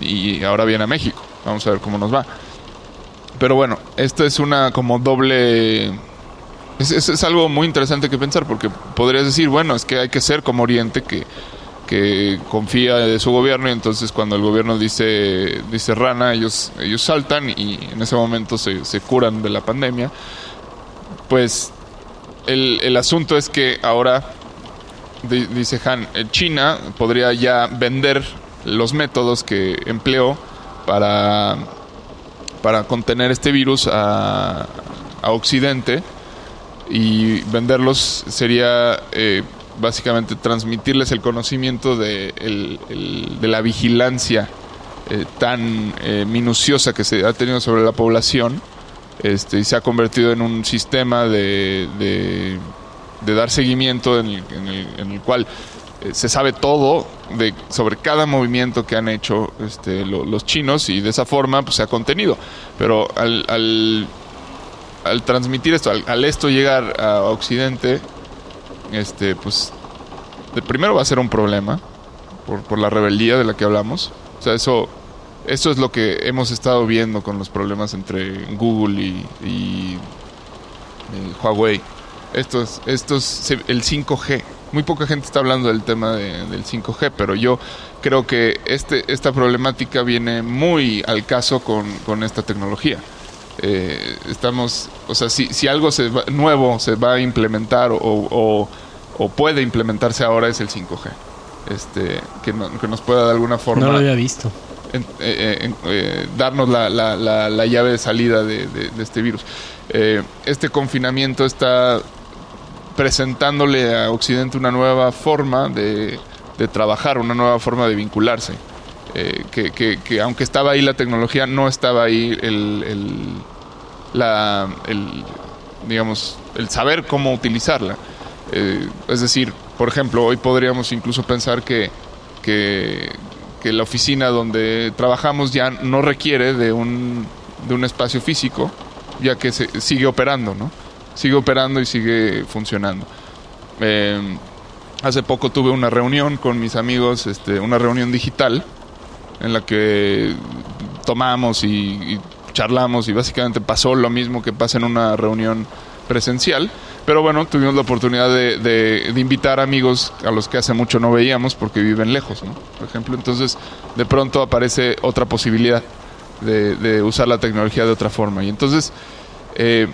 Y 0.00 0.42
ahora 0.44 0.64
viene 0.64 0.84
a 0.84 0.86
México. 0.86 1.20
Vamos 1.44 1.66
a 1.66 1.70
ver 1.70 1.80
cómo 1.80 1.98
nos 1.98 2.12
va. 2.14 2.24
Pero 3.38 3.54
bueno, 3.56 3.78
esto 3.96 4.24
es 4.24 4.38
una 4.38 4.70
como 4.70 4.98
doble... 4.98 5.86
Es- 6.78 6.90
es 7.08 7.24
algo 7.24 7.48
muy 7.48 7.66
interesante 7.66 8.08
que 8.10 8.18
pensar 8.18 8.44
porque 8.46 8.70
podrías 8.96 9.24
decir, 9.24 9.48
bueno, 9.48 9.74
es 9.76 9.84
que 9.84 9.98
hay 9.98 10.08
que 10.08 10.20
ser 10.20 10.42
como 10.42 10.62
Oriente, 10.64 11.02
que, 11.02 11.24
que 11.94 12.40
confía 12.50 12.96
de 12.96 13.20
su 13.20 13.30
gobierno 13.30 13.68
y 13.68 13.72
entonces 13.72 14.10
cuando 14.10 14.34
el 14.34 14.42
gobierno 14.42 14.78
dice, 14.78 15.62
dice 15.70 15.94
rana, 15.94 16.32
ellos, 16.32 16.72
ellos 16.80 17.00
saltan 17.02 17.50
y 17.50 17.78
en 17.92 18.02
ese 18.02 18.16
momento 18.16 18.58
se, 18.58 18.84
se 18.84 19.00
curan 19.00 19.42
de 19.42 19.50
la 19.50 19.60
pandemia. 19.60 20.10
Pues 21.28 21.72
el, 22.48 22.80
el 22.82 22.96
asunto 22.96 23.36
es 23.36 23.48
que 23.48 23.78
ahora, 23.82 24.24
di- 25.22 25.46
dice 25.46 25.80
Han, 25.84 26.08
eh, 26.14 26.24
China 26.32 26.78
podría 26.98 27.32
ya 27.32 27.68
vender 27.68 28.24
los 28.64 28.92
métodos 28.92 29.44
que 29.44 29.80
empleó 29.86 30.36
para, 30.86 31.56
para 32.60 32.84
contener 32.84 33.30
este 33.30 33.52
virus 33.52 33.86
a, 33.86 34.66
a 35.22 35.30
Occidente 35.30 36.02
y 36.90 37.40
venderlos 37.52 38.24
sería 38.28 38.98
eh, 39.12 39.44
básicamente 39.80 40.36
transmitirles 40.36 41.10
el 41.12 41.20
conocimiento 41.20 41.96
de, 41.96 42.32
el- 42.36 42.78
de 43.40 43.48
la 43.48 43.60
vigilancia 43.60 44.48
eh, 45.10 45.24
tan 45.38 45.92
eh, 46.02 46.24
minuciosa 46.26 46.92
que 46.92 47.04
se 47.04 47.26
ha 47.26 47.32
tenido 47.32 47.60
sobre 47.60 47.82
la 47.84 47.92
población 47.92 48.60
este, 49.22 49.58
y 49.58 49.64
se 49.64 49.76
ha 49.76 49.80
convertido 49.80 50.32
en 50.32 50.40
un 50.42 50.64
sistema 50.64 51.24
de, 51.24 51.88
de, 51.98 52.58
dar 53.34 53.50
seguimiento 53.50 54.18
en 54.18 54.26
el, 54.26 54.44
en 54.50 54.68
el- 54.68 54.88
en 54.98 55.12
el 55.12 55.20
cual 55.20 55.46
eh, 56.02 56.10
se 56.12 56.28
sabe 56.28 56.52
todo 56.52 57.06
de, 57.38 57.54
sobre 57.68 57.96
cada 57.96 58.26
movimiento 58.26 58.86
que 58.86 58.96
han 58.96 59.08
hecho 59.08 59.52
este, 59.64 60.04
lo- 60.06 60.24
los 60.24 60.44
chinos 60.46 60.88
y 60.88 61.00
de 61.00 61.10
esa 61.10 61.24
forma 61.24 61.62
pues, 61.62 61.76
se 61.76 61.82
ha 61.82 61.86
contenido. 61.86 62.36
Pero 62.78 63.08
al, 63.16 63.44
al, 63.48 64.06
transmitir 65.22 65.74
esto, 65.74 65.90
al 66.06 66.24
esto 66.24 66.48
llegar 66.48 67.00
a 67.00 67.22
Occidente, 67.22 68.00
este, 68.92 69.34
pues 69.36 69.72
de 70.54 70.62
primero 70.62 70.94
va 70.94 71.02
a 71.02 71.04
ser 71.04 71.18
un 71.18 71.28
problema 71.28 71.80
por, 72.46 72.60
por 72.62 72.78
la 72.78 72.90
rebeldía 72.90 73.36
de 73.36 73.44
la 73.44 73.54
que 73.54 73.64
hablamos. 73.64 74.12
O 74.38 74.42
sea, 74.42 74.54
eso, 74.54 74.88
eso 75.46 75.70
es 75.70 75.78
lo 75.78 75.90
que 75.90 76.20
hemos 76.28 76.50
estado 76.50 76.86
viendo 76.86 77.22
con 77.22 77.38
los 77.38 77.48
problemas 77.48 77.94
entre 77.94 78.44
Google 78.56 79.00
y, 79.02 79.26
eh, 81.14 81.32
Huawei. 81.42 81.80
Esto 82.32 82.62
es, 82.62 82.80
esto 82.86 83.16
es 83.16 83.50
el 83.68 83.82
5G. 83.82 84.42
Muy 84.72 84.82
poca 84.82 85.06
gente 85.06 85.26
está 85.26 85.38
hablando 85.38 85.68
del 85.68 85.82
tema 85.82 86.12
de- 86.12 86.46
del 86.46 86.64
5G, 86.64 87.12
pero 87.16 87.34
yo 87.36 87.58
creo 88.02 88.26
que 88.26 88.60
este, 88.64 89.04
esta 89.12 89.30
problemática 89.32 90.02
viene 90.02 90.42
muy 90.42 91.02
al 91.06 91.24
caso 91.24 91.60
con, 91.60 91.86
con 92.06 92.24
esta 92.24 92.42
tecnología. 92.42 92.98
Eh, 93.58 94.16
estamos, 94.28 94.88
o 95.08 95.14
sea, 95.14 95.30
si, 95.30 95.46
si 95.54 95.68
algo 95.68 95.92
se 95.92 96.08
va- 96.08 96.24
nuevo 96.30 96.78
se 96.80 96.96
va 96.96 97.14
a 97.14 97.20
implementar 97.20 97.92
o, 97.92 97.98
o- 98.00 98.68
o 99.18 99.28
puede 99.28 99.62
implementarse 99.62 100.24
ahora 100.24 100.48
es 100.48 100.60
el 100.60 100.68
5G. 100.68 101.10
Este, 101.70 102.20
que, 102.42 102.52
no- 102.52 102.76
que 102.78 102.88
nos 102.88 103.00
pueda 103.00 103.26
de 103.26 103.30
alguna 103.30 103.58
forma 103.58 103.86
No 103.86 103.92
lo 103.92 103.98
había 103.98 104.14
visto. 104.14 104.50
en- 104.92 105.06
eh, 105.20 105.72
eh, 105.86 106.26
darnos 106.36 106.68
la, 106.68 106.88
la- 106.88 107.16
la- 107.16 107.48
la 107.48 107.66
llave 107.66 107.92
de 107.92 107.98
salida 107.98 108.42
de, 108.42 108.66
de- 108.66 108.90
de 108.90 109.02
este 109.02 109.22
virus. 109.22 109.42
Este 110.46 110.68
confinamiento 110.70 111.44
está 111.44 112.00
presentándole 112.96 113.94
a 113.96 114.10
Occidente 114.10 114.56
una 114.56 114.70
nueva 114.70 115.10
forma 115.12 115.68
de, 115.68 116.18
de 116.58 116.68
trabajar, 116.68 117.18
una 117.18 117.34
nueva 117.34 117.58
forma 117.58 117.86
de 117.88 117.94
vincularse. 117.94 118.54
Eh, 119.14 119.44
que, 119.52 119.70
que- 119.70 119.98
que 120.02 120.20
aunque 120.20 120.42
estaba 120.42 120.72
ahí 120.72 120.82
la 120.82 120.94
tecnología, 120.94 121.46
no 121.46 121.68
estaba 121.68 122.02
ahí 122.04 122.36
el, 122.42 122.84
el- 124.88 125.24
digamos, 125.88 126.36
el 126.56 126.68
saber 126.68 127.04
cómo 127.06 127.32
utilizarla. 127.32 127.96
Eh, 128.52 128.88
es 129.08 129.20
decir, 129.20 129.52
por 129.78 129.88
ejemplo, 129.88 130.24
hoy 130.24 130.36
podríamos 130.36 130.92
incluso 130.92 131.22
pensar 131.22 131.62
que, 131.62 131.90
que, 132.42 133.10
la 133.72 133.82
oficina 133.82 134.26
donde 134.28 134.92
trabajamos 134.96 135.52
ya 135.52 135.70
no 135.70 136.02
requiere 136.02 136.52
de 136.52 136.72
un, 136.72 137.26
de 137.66 137.74
un 137.74 137.84
espacio 137.84 138.20
físico, 138.20 138.70
ya 139.20 139.36
que 139.36 139.52
sigue 139.52 140.06
operando, 140.06 140.54
¿no? 140.54 140.70
Sigue 141.14 141.34
operando 141.34 141.80
y 141.80 141.86
sigue 141.86 142.44
funcionando. 142.46 143.06
Eh, 143.80 144.20
hace 145.02 145.22
poco 145.22 145.50
tuve 145.50 145.70
una 145.70 145.88
reunión 145.88 146.36
con 146.36 146.60
mis 146.60 146.76
amigos, 146.76 147.26
este, 147.26 147.58
una 147.60 147.78
reunión 147.78 148.12
digital, 148.12 148.64
en 149.40 149.52
la 149.52 149.60
que 149.62 150.34
tomamos 151.04 151.64
y, 151.64 151.68
y 151.68 152.20
charlamos 152.52 153.08
y 153.08 153.12
básicamente 153.12 153.60
pasó 153.60 153.94
lo 153.94 154.10
mismo 154.10 154.42
que 154.42 154.52
pasa 154.52 154.78
en 154.78 154.84
una 154.84 155.16
reunión 155.16 155.66
presencial. 156.08 156.70
Pero 157.06 157.20
bueno, 157.20 157.44
tuvimos 157.46 157.74
la 157.74 157.82
oportunidad 157.82 158.28
de, 158.28 158.56
de- 158.58 159.12
de 159.12 159.20
invitar 159.20 159.60
amigos 159.60 160.12
a 160.24 160.30
los 160.30 160.48
que 160.48 160.56
hace 160.58 160.72
mucho 160.72 160.98
no 160.98 161.12
veíamos 161.12 161.54
porque 161.54 161.80
viven 161.82 162.12
lejos, 162.14 162.42
¿no? 162.42 162.54
Por 162.78 162.88
ejemplo, 162.88 163.14
entonces 163.14 163.58
de 163.94 164.06
pronto 164.06 164.40
aparece 164.40 164.96
otra 165.02 165.26
posibilidad 165.26 165.82
de, 166.40 166.76
de 166.76 167.02
usar 167.02 167.28
la 167.28 167.38
tecnología 167.38 167.84
de 167.84 167.90
otra 167.90 168.08
forma. 168.08 168.42
Y 168.42 168.48
entonces, 168.48 168.92
eh, 169.56 169.86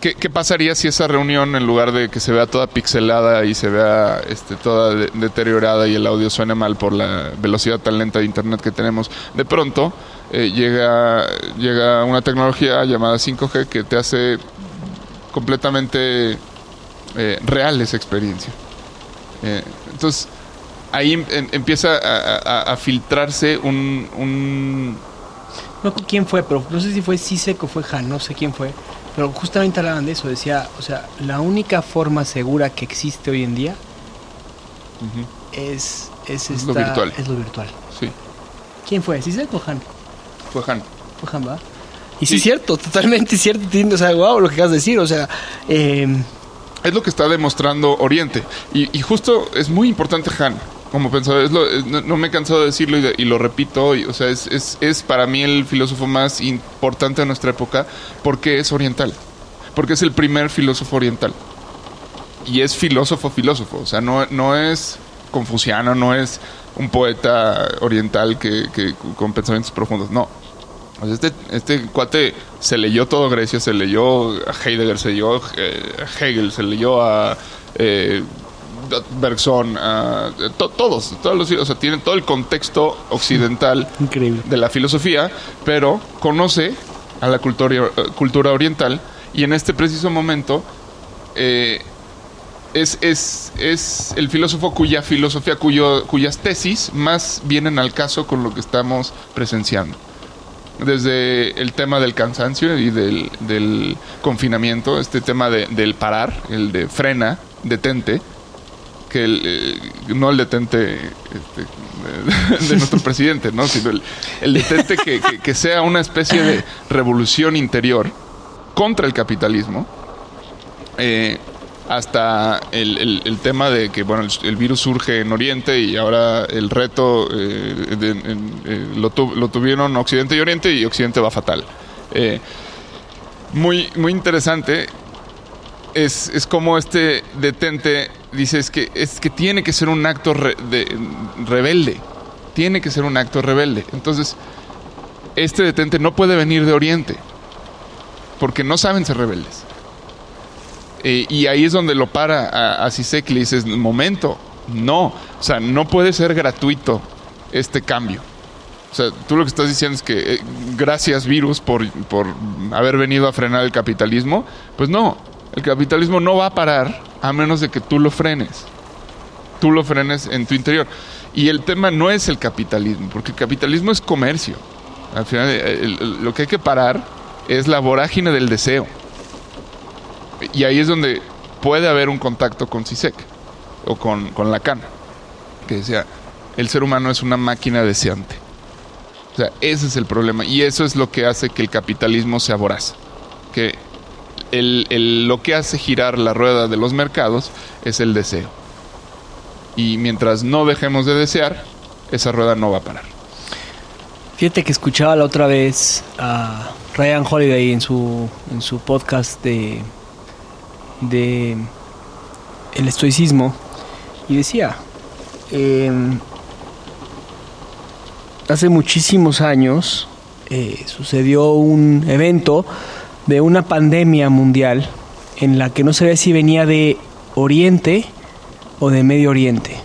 ¿qué, 0.00 0.30
pasaría 0.30 0.74
si 0.74 0.88
esa 0.88 1.06
reunión, 1.08 1.54
en 1.56 1.66
lugar 1.66 1.92
de 1.92 2.08
que 2.08 2.20
se 2.20 2.32
vea 2.32 2.46
toda 2.46 2.66
pixelada 2.66 3.44
y 3.44 3.54
se 3.54 3.68
vea 3.68 4.20
este, 4.28 4.56
toda 4.56 4.94
de- 4.94 5.10
deteriorada 5.14 5.86
y 5.88 5.94
el 5.94 6.06
audio 6.06 6.30
suene 6.30 6.54
mal 6.54 6.76
por 6.76 6.92
la 6.92 7.30
velocidad 7.40 7.78
tan 7.80 7.98
lenta 7.98 8.18
de 8.20 8.24
internet 8.24 8.60
que 8.60 8.70
tenemos, 8.70 9.10
de 9.34 9.44
pronto 9.44 9.92
eh, 10.32 10.50
llega, 10.54 11.26
llega 11.56 12.04
una 12.04 12.20
tecnología 12.22 12.84
llamada 12.84 13.16
5G 13.16 13.66
que 13.66 13.84
te 13.84 13.96
hace 13.96 14.38
completamente 15.32 16.38
eh, 17.16 17.38
real 17.44 17.80
esa 17.80 17.96
experiencia. 17.96 18.52
Eh, 19.42 19.62
entonces, 19.92 20.28
ahí 20.92 21.12
em- 21.14 21.24
em- 21.30 21.48
empieza 21.52 21.96
a, 21.96 22.76
filtrarse 22.76 23.56
un, 23.58 24.08
un- 24.16 24.96
No 25.82 25.94
quién 25.94 26.26
fue, 26.26 26.42
pero 26.42 26.64
no 26.70 26.80
sé 26.80 26.92
si 26.92 27.02
fue 27.02 27.16
Sisek 27.18 27.62
o 27.62 27.66
fue 27.68 27.82
Han, 27.92 28.08
no 28.08 28.18
sé 28.20 28.34
quién 28.34 28.52
fue. 28.52 28.72
Pero 29.18 29.32
justamente 29.32 29.80
hablaban 29.80 30.06
de 30.06 30.12
eso, 30.12 30.28
decía, 30.28 30.68
o 30.78 30.82
sea, 30.82 31.08
la 31.26 31.40
única 31.40 31.82
forma 31.82 32.24
segura 32.24 32.70
que 32.70 32.84
existe 32.84 33.32
hoy 33.32 33.42
en 33.42 33.56
día 33.56 33.74
es, 35.52 36.08
es, 36.28 36.50
Es 36.50 36.62
lo 36.64 36.72
esta- 36.72 36.84
virtual. 36.84 37.12
Es 37.18 37.26
lo 37.28 37.34
virtual. 37.34 37.66
Sí, 37.98 38.08
¿Quién 38.88 39.02
fue? 39.02 39.20
¿Sisek 39.20 39.52
o 39.52 39.60
Han? 39.66 39.80
fue 40.52 40.62
Han. 40.68 40.82
Fue 41.20 41.28
Han, 41.32 41.48
¿va? 41.48 41.58
Y 42.20 42.26
sí, 42.26 42.34
Sí. 42.34 42.36
es 42.36 42.42
cierto, 42.44 42.76
totalmente 42.76 43.36
cierto. 43.36 43.68
tiene- 43.68 43.92
O 43.94 43.98
sea, 43.98 44.14
wow, 44.14 44.38
lo 44.40 44.48
que 44.48 44.54
acabas 44.54 44.70
de 44.70 44.76
decir. 44.76 44.98
O 45.00 45.06
sea, 45.06 45.28
eh, 45.68 46.06
Es 46.84 46.94
lo 46.94 47.02
que 47.02 47.10
está 47.10 47.28
demostrando 47.28 47.96
Oriente. 47.98 48.44
Y, 48.72 48.96
y 48.96 49.02
justo 49.02 49.50
es 49.54 49.68
muy 49.68 49.88
importante 49.88 50.30
Han. 50.42 50.56
Como 50.90 51.10
pensador, 51.10 51.42
es- 51.44 51.50
no, 51.86 52.16
me 52.16 52.28
he 52.28 52.30
cansado 52.30 52.60
de 52.60 52.66
decirlo 52.66 52.96
y, 52.98 53.24
lo 53.24 53.38
repito 53.38 53.84
hoy. 53.86 54.04
O 54.04 54.12
sea, 54.12 54.28
es, 54.28 55.04
para 55.06 55.26
mí 55.26 55.42
el 55.42 55.66
filósofo 55.66 56.06
más 56.06 56.40
importante 56.40 57.22
de 57.22 57.26
nuestra 57.26 57.50
época 57.50 57.86
porque 58.22 58.58
es 58.58 58.72
oriental. 58.72 59.12
Porque 59.74 59.92
es 59.92 60.02
el 60.02 60.12
primer 60.12 60.48
filósofo 60.50 60.96
oriental. 60.96 61.32
Y 62.46 62.62
es 62.62 62.74
filósofo, 62.74 63.28
filósofo. 63.30 63.80
O 63.82 63.86
sea, 63.86 64.00
no, 64.00 64.24
no 64.30 64.56
es 64.56 64.98
confuciano, 65.30 65.94
no 65.94 66.14
es 66.14 66.40
un 66.76 66.88
poeta 66.88 67.68
oriental 67.80 68.38
que, 68.38 68.68
que- 68.72 68.94
con 69.16 69.34
pensamientos 69.34 69.70
profundos. 69.70 70.10
No. 70.10 70.28
O 71.00 71.04
sea, 71.04 71.14
este, 71.14 71.32
este 71.50 71.82
cuate 71.82 72.34
se 72.60 72.78
leyó 72.78 73.06
todo 73.06 73.28
Grecia, 73.28 73.60
se 73.60 73.72
leyó 73.74 74.30
a 74.48 74.54
Heidegger, 74.64 74.98
se 74.98 75.10
leyó 75.10 75.36
eh, 75.56 75.82
a 76.02 76.24
Hegel, 76.24 76.50
se 76.50 76.62
leyó 76.62 77.02
a 77.02 77.36
eh, 77.76 78.22
Bergson, 79.20 79.74
to- 80.56 80.68
todos, 80.70 81.14
todos 81.22 81.36
los, 81.36 81.50
o 81.50 81.64
sea, 81.64 81.76
tiene 81.76 81.98
todo 81.98 82.14
el 82.14 82.24
contexto 82.24 82.96
occidental 83.10 83.88
increíble. 84.00 84.42
de 84.44 84.56
la 84.56 84.68
filosofía, 84.70 85.30
pero 85.64 86.00
conoce 86.20 86.74
a 87.20 87.28
la 87.28 87.38
cultura, 87.38 87.74
eh, 87.74 87.90
cultura 88.14 88.52
oriental 88.52 89.00
y 89.34 89.44
en 89.44 89.52
este 89.52 89.74
preciso 89.74 90.08
momento 90.10 90.62
eh, 91.36 91.80
es, 92.74 92.98
es, 93.00 93.52
es 93.58 94.12
el 94.16 94.28
filósofo 94.30 94.72
cuya 94.74 95.02
filosofía, 95.02 95.56
cuyo, 95.56 96.04
cuyas 96.06 96.38
tesis 96.38 96.90
más 96.92 97.40
vienen 97.44 97.78
al 97.78 97.92
caso 97.92 98.26
con 98.26 98.42
lo 98.42 98.52
que 98.54 98.60
estamos 98.60 99.12
presenciando. 99.34 99.96
Desde 100.84 101.60
el 101.60 101.72
tema 101.72 101.98
del 101.98 102.14
cansancio 102.14 102.78
y 102.78 102.90
del, 102.90 103.30
del 103.40 103.96
confinamiento, 104.22 105.00
este 105.00 105.20
tema 105.20 105.50
de- 105.50 105.66
del 105.66 105.94
parar, 105.94 106.40
el 106.50 106.70
de 106.70 106.86
frena, 106.88 107.38
detente, 107.64 108.20
que 109.08 109.24
el, 109.24 109.42
eh, 109.44 109.78
no 110.14 110.30
el 110.30 110.36
detente 110.36 110.94
este, 110.96 112.68
de, 112.68 112.76
nuestro 112.76 113.00
presidente, 113.00 113.50
¿no? 113.52 113.66
sino 113.66 113.90
el, 114.40 114.52
detente 114.52 114.96
que, 115.42 115.54
sea 115.54 115.82
una 115.82 116.00
especie 116.00 116.42
de 116.42 116.64
revolución 116.90 117.56
interior 117.56 118.10
contra 118.74 119.06
el 119.06 119.12
capitalismo, 119.12 119.86
eh, 120.98 121.38
hasta 121.88 122.60
el, 122.70 123.38
tema 123.42 123.70
de 123.70 123.88
que 123.88 124.02
bueno 124.02 124.26
el, 124.42 124.56
virus 124.56 124.80
surge 124.80 125.20
en 125.20 125.32
Oriente 125.32 125.80
y 125.80 125.96
ahora 125.96 126.44
el 126.44 126.68
reto 126.68 127.28
eh, 127.32 128.36
lo, 128.94 129.10
lo 129.34 129.48
tuvieron 129.48 129.96
Occidente 129.96 130.36
y 130.36 130.40
Oriente 130.40 130.72
y 130.72 130.84
Occidente 130.84 131.20
va 131.20 131.30
fatal. 131.30 131.64
Muy, 133.54 133.88
muy 133.96 134.12
interesante 134.12 134.88
es, 135.94 136.28
es 136.28 136.46
como 136.46 136.76
este 136.76 137.22
detente 137.40 138.10
dice 138.32 138.58
es 138.58 138.70
que, 138.70 138.90
es 138.94 139.20
que 139.20 139.30
tiene 139.30 139.62
que 139.62 139.72
ser 139.72 139.88
un 139.88 140.04
acto 140.06 140.34
re- 140.34 140.56
de, 140.70 140.86
rebelde. 141.46 142.00
Tiene 142.54 142.80
que 142.80 142.90
ser 142.90 143.04
un 143.04 143.16
acto 143.16 143.40
rebelde. 143.42 143.84
Entonces, 143.92 144.36
este 145.36 145.62
detente 145.62 145.98
no 145.98 146.14
puede 146.14 146.36
venir 146.36 146.64
de 146.66 146.72
Oriente. 146.72 147.16
Porque 148.40 148.64
no 148.64 148.78
saben 148.78 149.04
ser 149.04 149.16
rebeldes. 149.18 149.64
Eh, 151.04 151.26
y 151.28 151.46
ahí 151.46 151.64
es 151.64 151.72
donde 151.72 151.94
lo 151.94 152.06
para 152.08 152.48
a, 152.48 152.84
a 152.84 152.90
Sisek 152.90 153.30
y 153.30 153.34
le 153.34 153.40
dices, 153.40 153.66
momento, 153.66 154.38
no. 154.72 155.06
O 155.06 155.42
sea, 155.42 155.60
no 155.60 155.86
puede 155.88 156.12
ser 156.12 156.34
gratuito 156.34 157.00
este 157.52 157.82
cambio. 157.82 158.20
O 158.90 158.94
sea, 158.94 159.10
tú 159.28 159.36
lo 159.36 159.44
que 159.44 159.48
estás 159.48 159.68
diciendo 159.68 159.94
es 159.96 160.02
que 160.02 160.34
eh, 160.34 160.40
gracias 160.76 161.26
virus 161.26 161.60
por, 161.60 161.88
por 162.04 162.26
haber 162.72 162.96
venido 162.96 163.28
a 163.28 163.32
frenar 163.32 163.64
el 163.64 163.70
capitalismo. 163.70 164.44
Pues 164.76 164.88
no, 164.88 165.18
el 165.54 165.62
capitalismo 165.62 166.20
no 166.20 166.36
va 166.36 166.46
a 166.46 166.54
parar 166.54 167.02
a 167.20 167.32
menos 167.32 167.60
de 167.60 167.68
que 167.68 167.80
tú 167.80 167.98
lo 167.98 168.10
frenes. 168.10 168.64
Tú 169.60 169.70
lo 169.70 169.82
frenes 169.82 170.26
en 170.26 170.46
tu 170.46 170.54
interior. 170.54 170.86
Y 171.34 171.48
el 171.48 171.62
tema 171.62 171.90
no 171.90 172.10
es 172.10 172.28
el 172.28 172.38
capitalismo, 172.38 173.08
porque 173.12 173.32
el 173.32 173.36
capitalismo 173.36 173.90
es 173.90 174.00
comercio. 174.00 174.56
Al 175.14 175.26
final, 175.26 175.48
eh, 175.48 175.96
lo 176.20 176.32
que 176.32 176.42
hay 176.42 176.48
que 176.48 176.58
parar 176.58 177.04
es 177.48 177.66
la 177.66 177.80
vorágine 177.80 178.30
del 178.30 178.48
deseo. 178.48 178.86
Y 180.52 180.64
ahí 180.64 180.78
es 180.78 180.86
donde 180.86 181.20
puede 181.60 181.88
haber 181.88 182.08
un 182.08 182.18
contacto 182.18 182.66
con 182.68 182.86
Sisek 182.86 183.14
o 183.84 183.96
con, 183.96 184.30
con 184.30 184.50
Lacan, 184.50 184.80
que 185.66 185.76
decía, 185.76 186.06
el 186.56 186.68
ser 186.68 186.82
humano 186.82 187.10
es 187.10 187.22
una 187.22 187.36
máquina 187.36 187.82
deseante. 187.82 188.36
O 189.32 189.36
sea, 189.36 189.52
ese 189.60 189.86
es 189.86 189.96
el 189.96 190.06
problema. 190.06 190.44
Y 190.44 190.62
eso 190.62 190.84
es 190.84 190.96
lo 190.96 191.10
que 191.10 191.26
hace 191.26 191.48
que 191.48 191.62
el 191.62 191.70
capitalismo 191.70 192.40
sea 192.40 192.56
voraz. 192.56 192.94
Que 193.52 193.76
el- 194.52 194.86
el- 194.90 195.26
lo 195.28 195.42
que 195.42 195.54
hace 195.54 195.78
girar 195.78 196.18
la 196.18 196.34
rueda 196.34 196.68
de 196.68 196.76
los 196.76 196.92
mercados 196.92 197.50
es 197.84 198.00
el 198.00 198.14
deseo. 198.14 198.48
Y 199.76 199.96
mientras 199.98 200.42
no 200.42 200.64
dejemos 200.64 201.06
de 201.06 201.14
desear, 201.14 201.64
esa 202.10 202.32
rueda 202.32 202.54
no 202.54 202.70
va 202.70 202.78
a 202.78 202.82
parar. 202.82 203.04
Fíjate 204.36 204.62
que 204.64 204.72
escuchaba 204.72 205.16
la 205.16 205.24
otra 205.24 205.46
vez 205.46 206.02
a 206.18 206.70
Ryan 206.96 207.24
Holiday 207.28 207.72
en 207.72 207.80
su, 207.80 208.28
en 208.52 208.62
su 208.62 208.78
podcast 208.78 209.42
de, 209.42 209.82
de 211.00 211.56
el 212.74 212.88
estoicismo 212.88 213.54
y 214.28 214.36
decía, 214.36 214.76
em, 215.50 216.18
hace 218.48 218.68
muchísimos 218.68 219.40
años 219.40 220.08
eh, 220.50 220.82
sucedió 220.86 221.50
un 221.52 222.04
evento 222.08 222.64
de 223.28 223.40
una 223.40 223.62
pandemia 223.62 224.28
mundial 224.28 224.90
en 225.36 225.58
la 225.58 225.70
que 225.70 225.84
no 225.84 225.92
sabía 225.92 226.16
si 226.16 226.32
venía 226.32 226.66
de 226.66 226.96
Oriente 227.36 228.04
o 228.80 228.90
de 228.90 229.04
Medio 229.04 229.30
Oriente. 229.30 229.76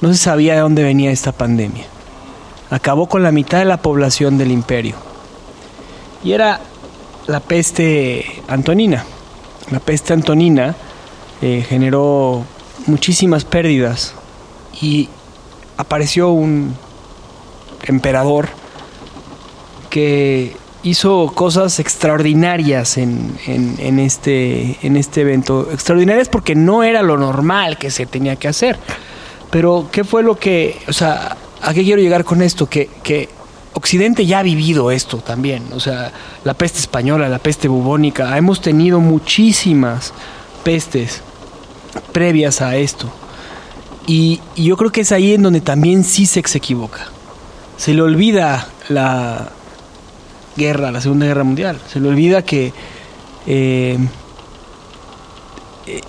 No 0.00 0.08
se 0.08 0.16
sabía 0.16 0.54
de 0.54 0.60
dónde 0.60 0.82
venía 0.82 1.10
esta 1.10 1.32
pandemia 1.32 1.84
acabó 2.70 3.06
con 3.06 3.22
la 3.22 3.32
mitad 3.32 3.58
de 3.58 3.64
la 3.64 3.78
población 3.78 4.38
del 4.38 4.50
imperio. 4.50 4.96
Y 6.24 6.32
era 6.32 6.60
la 7.26 7.40
peste 7.40 8.42
antonina. 8.48 9.04
La 9.70 9.80
peste 9.80 10.12
antonina 10.12 10.74
eh, 11.42 11.64
generó 11.68 12.44
muchísimas 12.86 13.44
pérdidas 13.44 14.14
y 14.80 15.08
apareció 15.76 16.30
un 16.30 16.74
emperador 17.84 18.48
que 19.90 20.56
hizo 20.86 21.32
cosas 21.34 21.80
extraordinarias 21.80 22.96
este, 22.96 24.76
en 24.82 24.96
este 24.96 25.20
evento. 25.20 25.68
Extraordinarias 25.72 26.28
porque 26.28 26.54
no 26.54 26.84
era 26.84 27.02
lo 27.02 27.16
normal 27.16 27.76
que 27.76 27.90
se 27.90 28.06
tenía 28.06 28.36
que 28.36 28.46
hacer. 28.46 28.78
Pero, 29.50 29.88
¿qué 29.90 30.04
fue 30.04 30.22
lo 30.22 30.36
que, 30.36 30.78
o 30.86 30.92
sea, 30.92 31.36
a 31.60 31.74
qué 31.74 31.82
quiero 31.82 32.00
llegar 32.00 32.24
con 32.24 32.40
esto? 32.40 32.68
Que, 32.68 33.28
Occidente 33.72 34.24
ya 34.24 34.38
ha 34.38 34.42
vivido 34.42 34.90
esto 34.90 35.18
también. 35.18 35.64
O 35.72 35.80
sea, 35.80 36.10
la 36.44 36.54
peste 36.54 36.78
española, 36.78 37.28
la 37.28 37.38
peste 37.38 37.68
bubónica, 37.68 38.36
hemos 38.38 38.62
tenido 38.62 39.00
muchísimas 39.00 40.14
pestes 40.64 41.20
previas 42.12 42.62
a 42.62 42.76
esto. 42.76 43.12
Y, 44.06 44.40
yo 44.56 44.78
creo 44.78 44.90
que 44.90 45.02
es 45.02 45.12
ahí 45.12 45.34
en 45.34 45.42
donde 45.42 45.60
también 45.60 46.04
Sisek 46.04 46.46
se 46.46 46.58
equivoca. 46.58 47.08
Se 47.76 47.92
le 47.92 48.00
olvida 48.00 48.68
la 48.88 49.50
guerra, 50.56 50.90
la 50.90 51.00
Segunda 51.00 51.26
Guerra 51.26 51.44
Mundial. 51.44 51.80
Se 51.86 52.00
le 52.00 52.08
olvida 52.08 52.42
que 52.42 52.72
eh, 53.46 53.98
eh, 55.86 56.00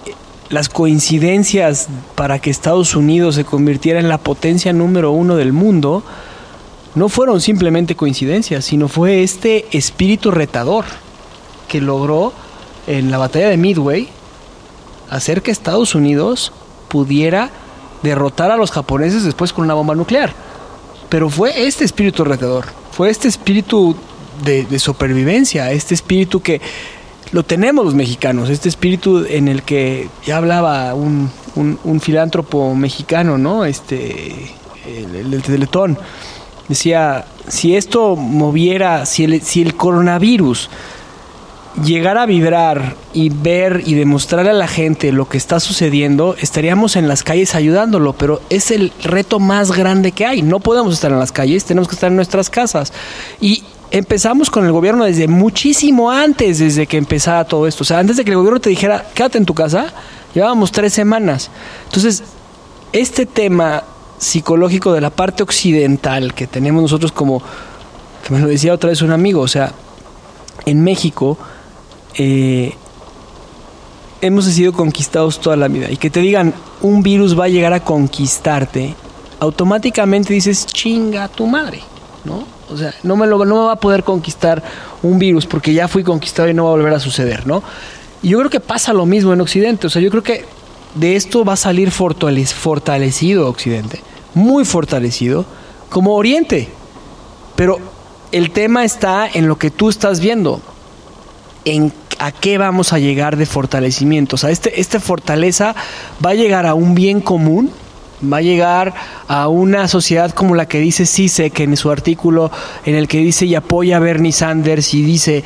las 0.50 0.70
coincidencias 0.70 1.88
para 2.16 2.40
que 2.40 2.50
Estados 2.50 2.96
Unidos 2.96 3.36
se 3.36 3.46
convirtiera 3.46 4.00
en 4.00 4.10
la 4.10 4.18
potencia 4.18 4.74
número 4.74 5.12
uno 5.12 5.36
del 5.36 5.54
mundo 5.54 6.04
no 6.96 7.10
fueron 7.10 7.42
simplemente 7.42 7.96
coincidencias, 7.96 8.66
sino 8.66 8.88
fue 8.88 9.22
este 9.22 9.68
espíritu 9.72 10.32
retador 10.32 10.86
que 11.68 11.80
logró 11.80 12.34
en 12.88 13.12
la 13.12 13.20
batalla 13.20 13.50
de 13.50 13.58
Midway 13.58 14.10
hacer 15.10 15.44
que 15.44 15.52
Estados 15.52 15.94
Unidos 15.94 16.52
pudiera 16.88 17.52
derrotar 18.02 18.50
a 18.50 18.58
los 18.58 18.72
japoneses 18.72 19.24
después 19.24 19.54
con 19.54 19.66
una 19.66 19.76
bomba 19.76 19.94
nuclear. 19.94 20.34
Pero 21.10 21.30
fue 21.30 21.68
este 21.68 21.86
espíritu 21.86 22.24
retador, 22.24 22.66
fue 22.92 23.10
este 23.10 23.28
espíritu 23.28 23.96
de, 24.44 24.80
supervivencia, 24.80 25.72
este 25.72 25.94
espíritu 25.94 26.42
que 26.42 26.62
lo 27.32 27.44
tenemos 27.44 27.84
los 27.86 27.96
mexicanos, 27.96 28.50
este 28.50 28.70
espíritu 28.70 29.26
en 29.28 29.48
el 29.48 29.64
que 29.64 30.08
ya 30.26 30.38
hablaba 30.38 30.94
un, 30.94 31.30
un- 31.56 32.00
filántropo 32.02 32.74
mexicano, 32.76 33.38
¿no? 33.38 33.66
Este, 33.66 34.52
el, 34.86 35.16
el. 35.34 35.98
Decía, 36.70 37.26
si 37.48 37.76
esto 37.76 38.16
moviera, 38.16 39.06
si 39.06 39.24
el, 39.24 39.42
si 39.42 39.62
el 39.62 39.76
coronavirus 39.76 40.70
llegar 41.84 42.18
a 42.18 42.26
vibrar 42.26 42.96
y 43.14 43.30
ver 43.30 43.84
y 43.86 43.94
demostrarle 43.94 44.50
a 44.50 44.54
la 44.54 44.68
gente 44.68 45.12
lo 45.12 45.30
que 45.30 45.38
está 45.38 45.60
sucediendo, 45.60 46.36
estaríamos 46.42 46.96
en 46.96 47.08
las 47.08 47.24
calles 47.24 47.56
ayudándolo, 47.56 48.14
pero 48.14 48.42
es 48.50 48.72
el 48.72 48.92
reto 49.04 49.40
más 49.40 49.72
grande 49.72 50.12
que 50.12 50.26
hay. 50.26 50.42
No 50.42 50.60
podemos 50.60 50.94
estar 50.94 51.12
en 51.12 51.20
las 51.20 51.32
calles, 51.32 51.66
tenemos 51.66 51.88
que 51.88 51.96
estar 51.96 52.10
en 52.10 52.16
nuestras 52.16 52.50
casas. 52.50 52.94
Y 53.40 53.64
empezamos 53.92 54.50
con 54.50 54.66
el 54.66 54.72
gobierno 54.72 55.06
desde 55.06 55.28
muchísimo 55.28 56.12
antes, 56.12 56.60
desde 56.60 56.88
que 56.88 56.98
empezara 56.98 57.46
todo 57.46 57.68
esto. 57.68 57.84
O 57.84 57.86
sea, 57.86 58.00
antes 58.00 58.18
de 58.18 58.26
que 58.26 58.32
el 58.32 58.38
gobierno 58.38 58.60
te 58.60 58.70
dijera, 58.70 59.06
quédate 59.14 59.38
en 59.38 59.46
tu 59.46 59.54
casa, 59.54 59.94
llevábamos 60.34 60.72
tres 60.72 60.94
semanas. 60.94 61.50
Entonces, 61.86 62.24
este 62.92 63.26
tema 63.26 63.84
psicológico 64.18 64.94
de 64.94 65.02
la 65.02 65.10
parte 65.10 65.44
occidental 65.44 66.34
que 66.34 66.48
tenemos 66.48 66.82
nosotros 66.82 67.12
como, 67.12 67.42
que 68.26 68.34
me 68.34 68.40
lo 68.40 68.48
decía 68.48 68.74
otra 68.74 68.90
vez 68.90 69.02
un 69.02 69.12
amigo, 69.12 69.42
o 69.42 69.48
sea, 69.48 69.72
en 70.66 70.84
México 70.84 71.38
eh, 72.16 72.74
hemos 74.22 74.46
sido 74.46 74.74
conquistados 74.74 75.40
toda 75.40 75.56
la 75.56 75.68
vida 75.68 75.92
y 75.92 75.98
que 75.98 76.10
te 76.10 76.20
digan 76.20 76.54
un 76.82 77.04
virus 77.04 77.40
va 77.40 77.46
a 77.46 77.50
llegar 77.50 77.74
a 77.74 77.84
conquistarte, 77.84 78.96
automáticamente 79.40 80.34
dices 80.34 80.66
chinga 80.66 81.28
tu 81.28 81.46
madre, 81.46 81.82
¿no? 82.26 82.57
O 82.70 82.78
sea, 82.78 82.94
no 83.04 83.16
me, 83.16 83.28
lo, 83.28 83.38
va 83.66 83.72
a 83.72 83.80
poder 83.80 84.04
conquistar 84.04 84.62
un 85.04 85.20
virus 85.20 85.46
porque 85.46 85.74
ya 85.74 85.88
fui 85.88 86.04
conquistado 86.04 86.50
y 86.50 86.54
no 86.54 86.66
va 86.66 86.70
a 86.72 86.74
volver 86.74 86.94
a 86.94 87.00
suceder, 87.00 87.48
¿no? 87.48 87.64
Y 88.22 88.30
yo 88.30 88.40
creo 88.40 88.50
que 88.50 88.60
pasa 88.60 88.94
lo 88.94 89.06
mismo 89.06 89.32
en 89.34 89.42
Occidente, 89.42 89.88
o 89.88 89.90
sea, 89.90 90.02
yo 90.02 90.10
creo 90.10 90.24
que 90.24 90.46
de 90.96 91.16
esto 91.16 91.46
va 91.46 91.54
a 91.54 91.58
salir 91.58 91.92
fortalec- 91.92 92.54
fortalecido 92.54 93.48
Occidente, 93.48 94.02
muy 94.34 94.66
fortalecido, 94.66 95.46
como 95.90 96.16
Oriente. 96.16 96.70
Pero 97.56 97.80
el 98.32 98.52
tema 98.52 98.84
está 98.84 99.28
en 99.28 99.48
lo 99.48 99.58
que 99.58 99.72
tú 99.72 99.90
estás 99.90 100.20
viendo, 100.20 100.62
en 101.66 101.94
a 102.20 102.32
qué 102.32 102.58
vamos 102.58 102.94
a 102.94 103.00
llegar 103.00 103.38
de 103.38 103.46
fortalecimiento. 103.46 104.36
O 104.36 104.40
sea, 104.40 104.50
este, 104.50 104.82
esta 104.82 105.00
fortaleza 105.00 105.76
va 106.26 106.32
a 106.32 106.36
llegar 106.36 106.66
a 106.66 106.74
un 106.74 106.96
bien 106.96 107.22
común, 107.22 107.72
va 108.22 108.38
a 108.38 108.42
llegar 108.42 108.94
a 109.28 109.48
una 109.48 109.88
sociedad 109.88 110.32
como 110.32 110.56
la 110.56 110.68
que 110.68 110.80
dice 110.80 111.06
Sisek 111.06 111.60
en 111.60 111.78
su 111.78 111.92
artículo, 111.92 112.52
en 112.86 112.96
el 112.96 113.08
que 113.08 113.20
dice 113.20 113.46
y 113.46 113.56
apoya 113.56 113.98
a 113.98 114.00
Bernie 114.00 114.32
Sanders 114.32 114.94
y 114.94 115.04
dice 115.04 115.44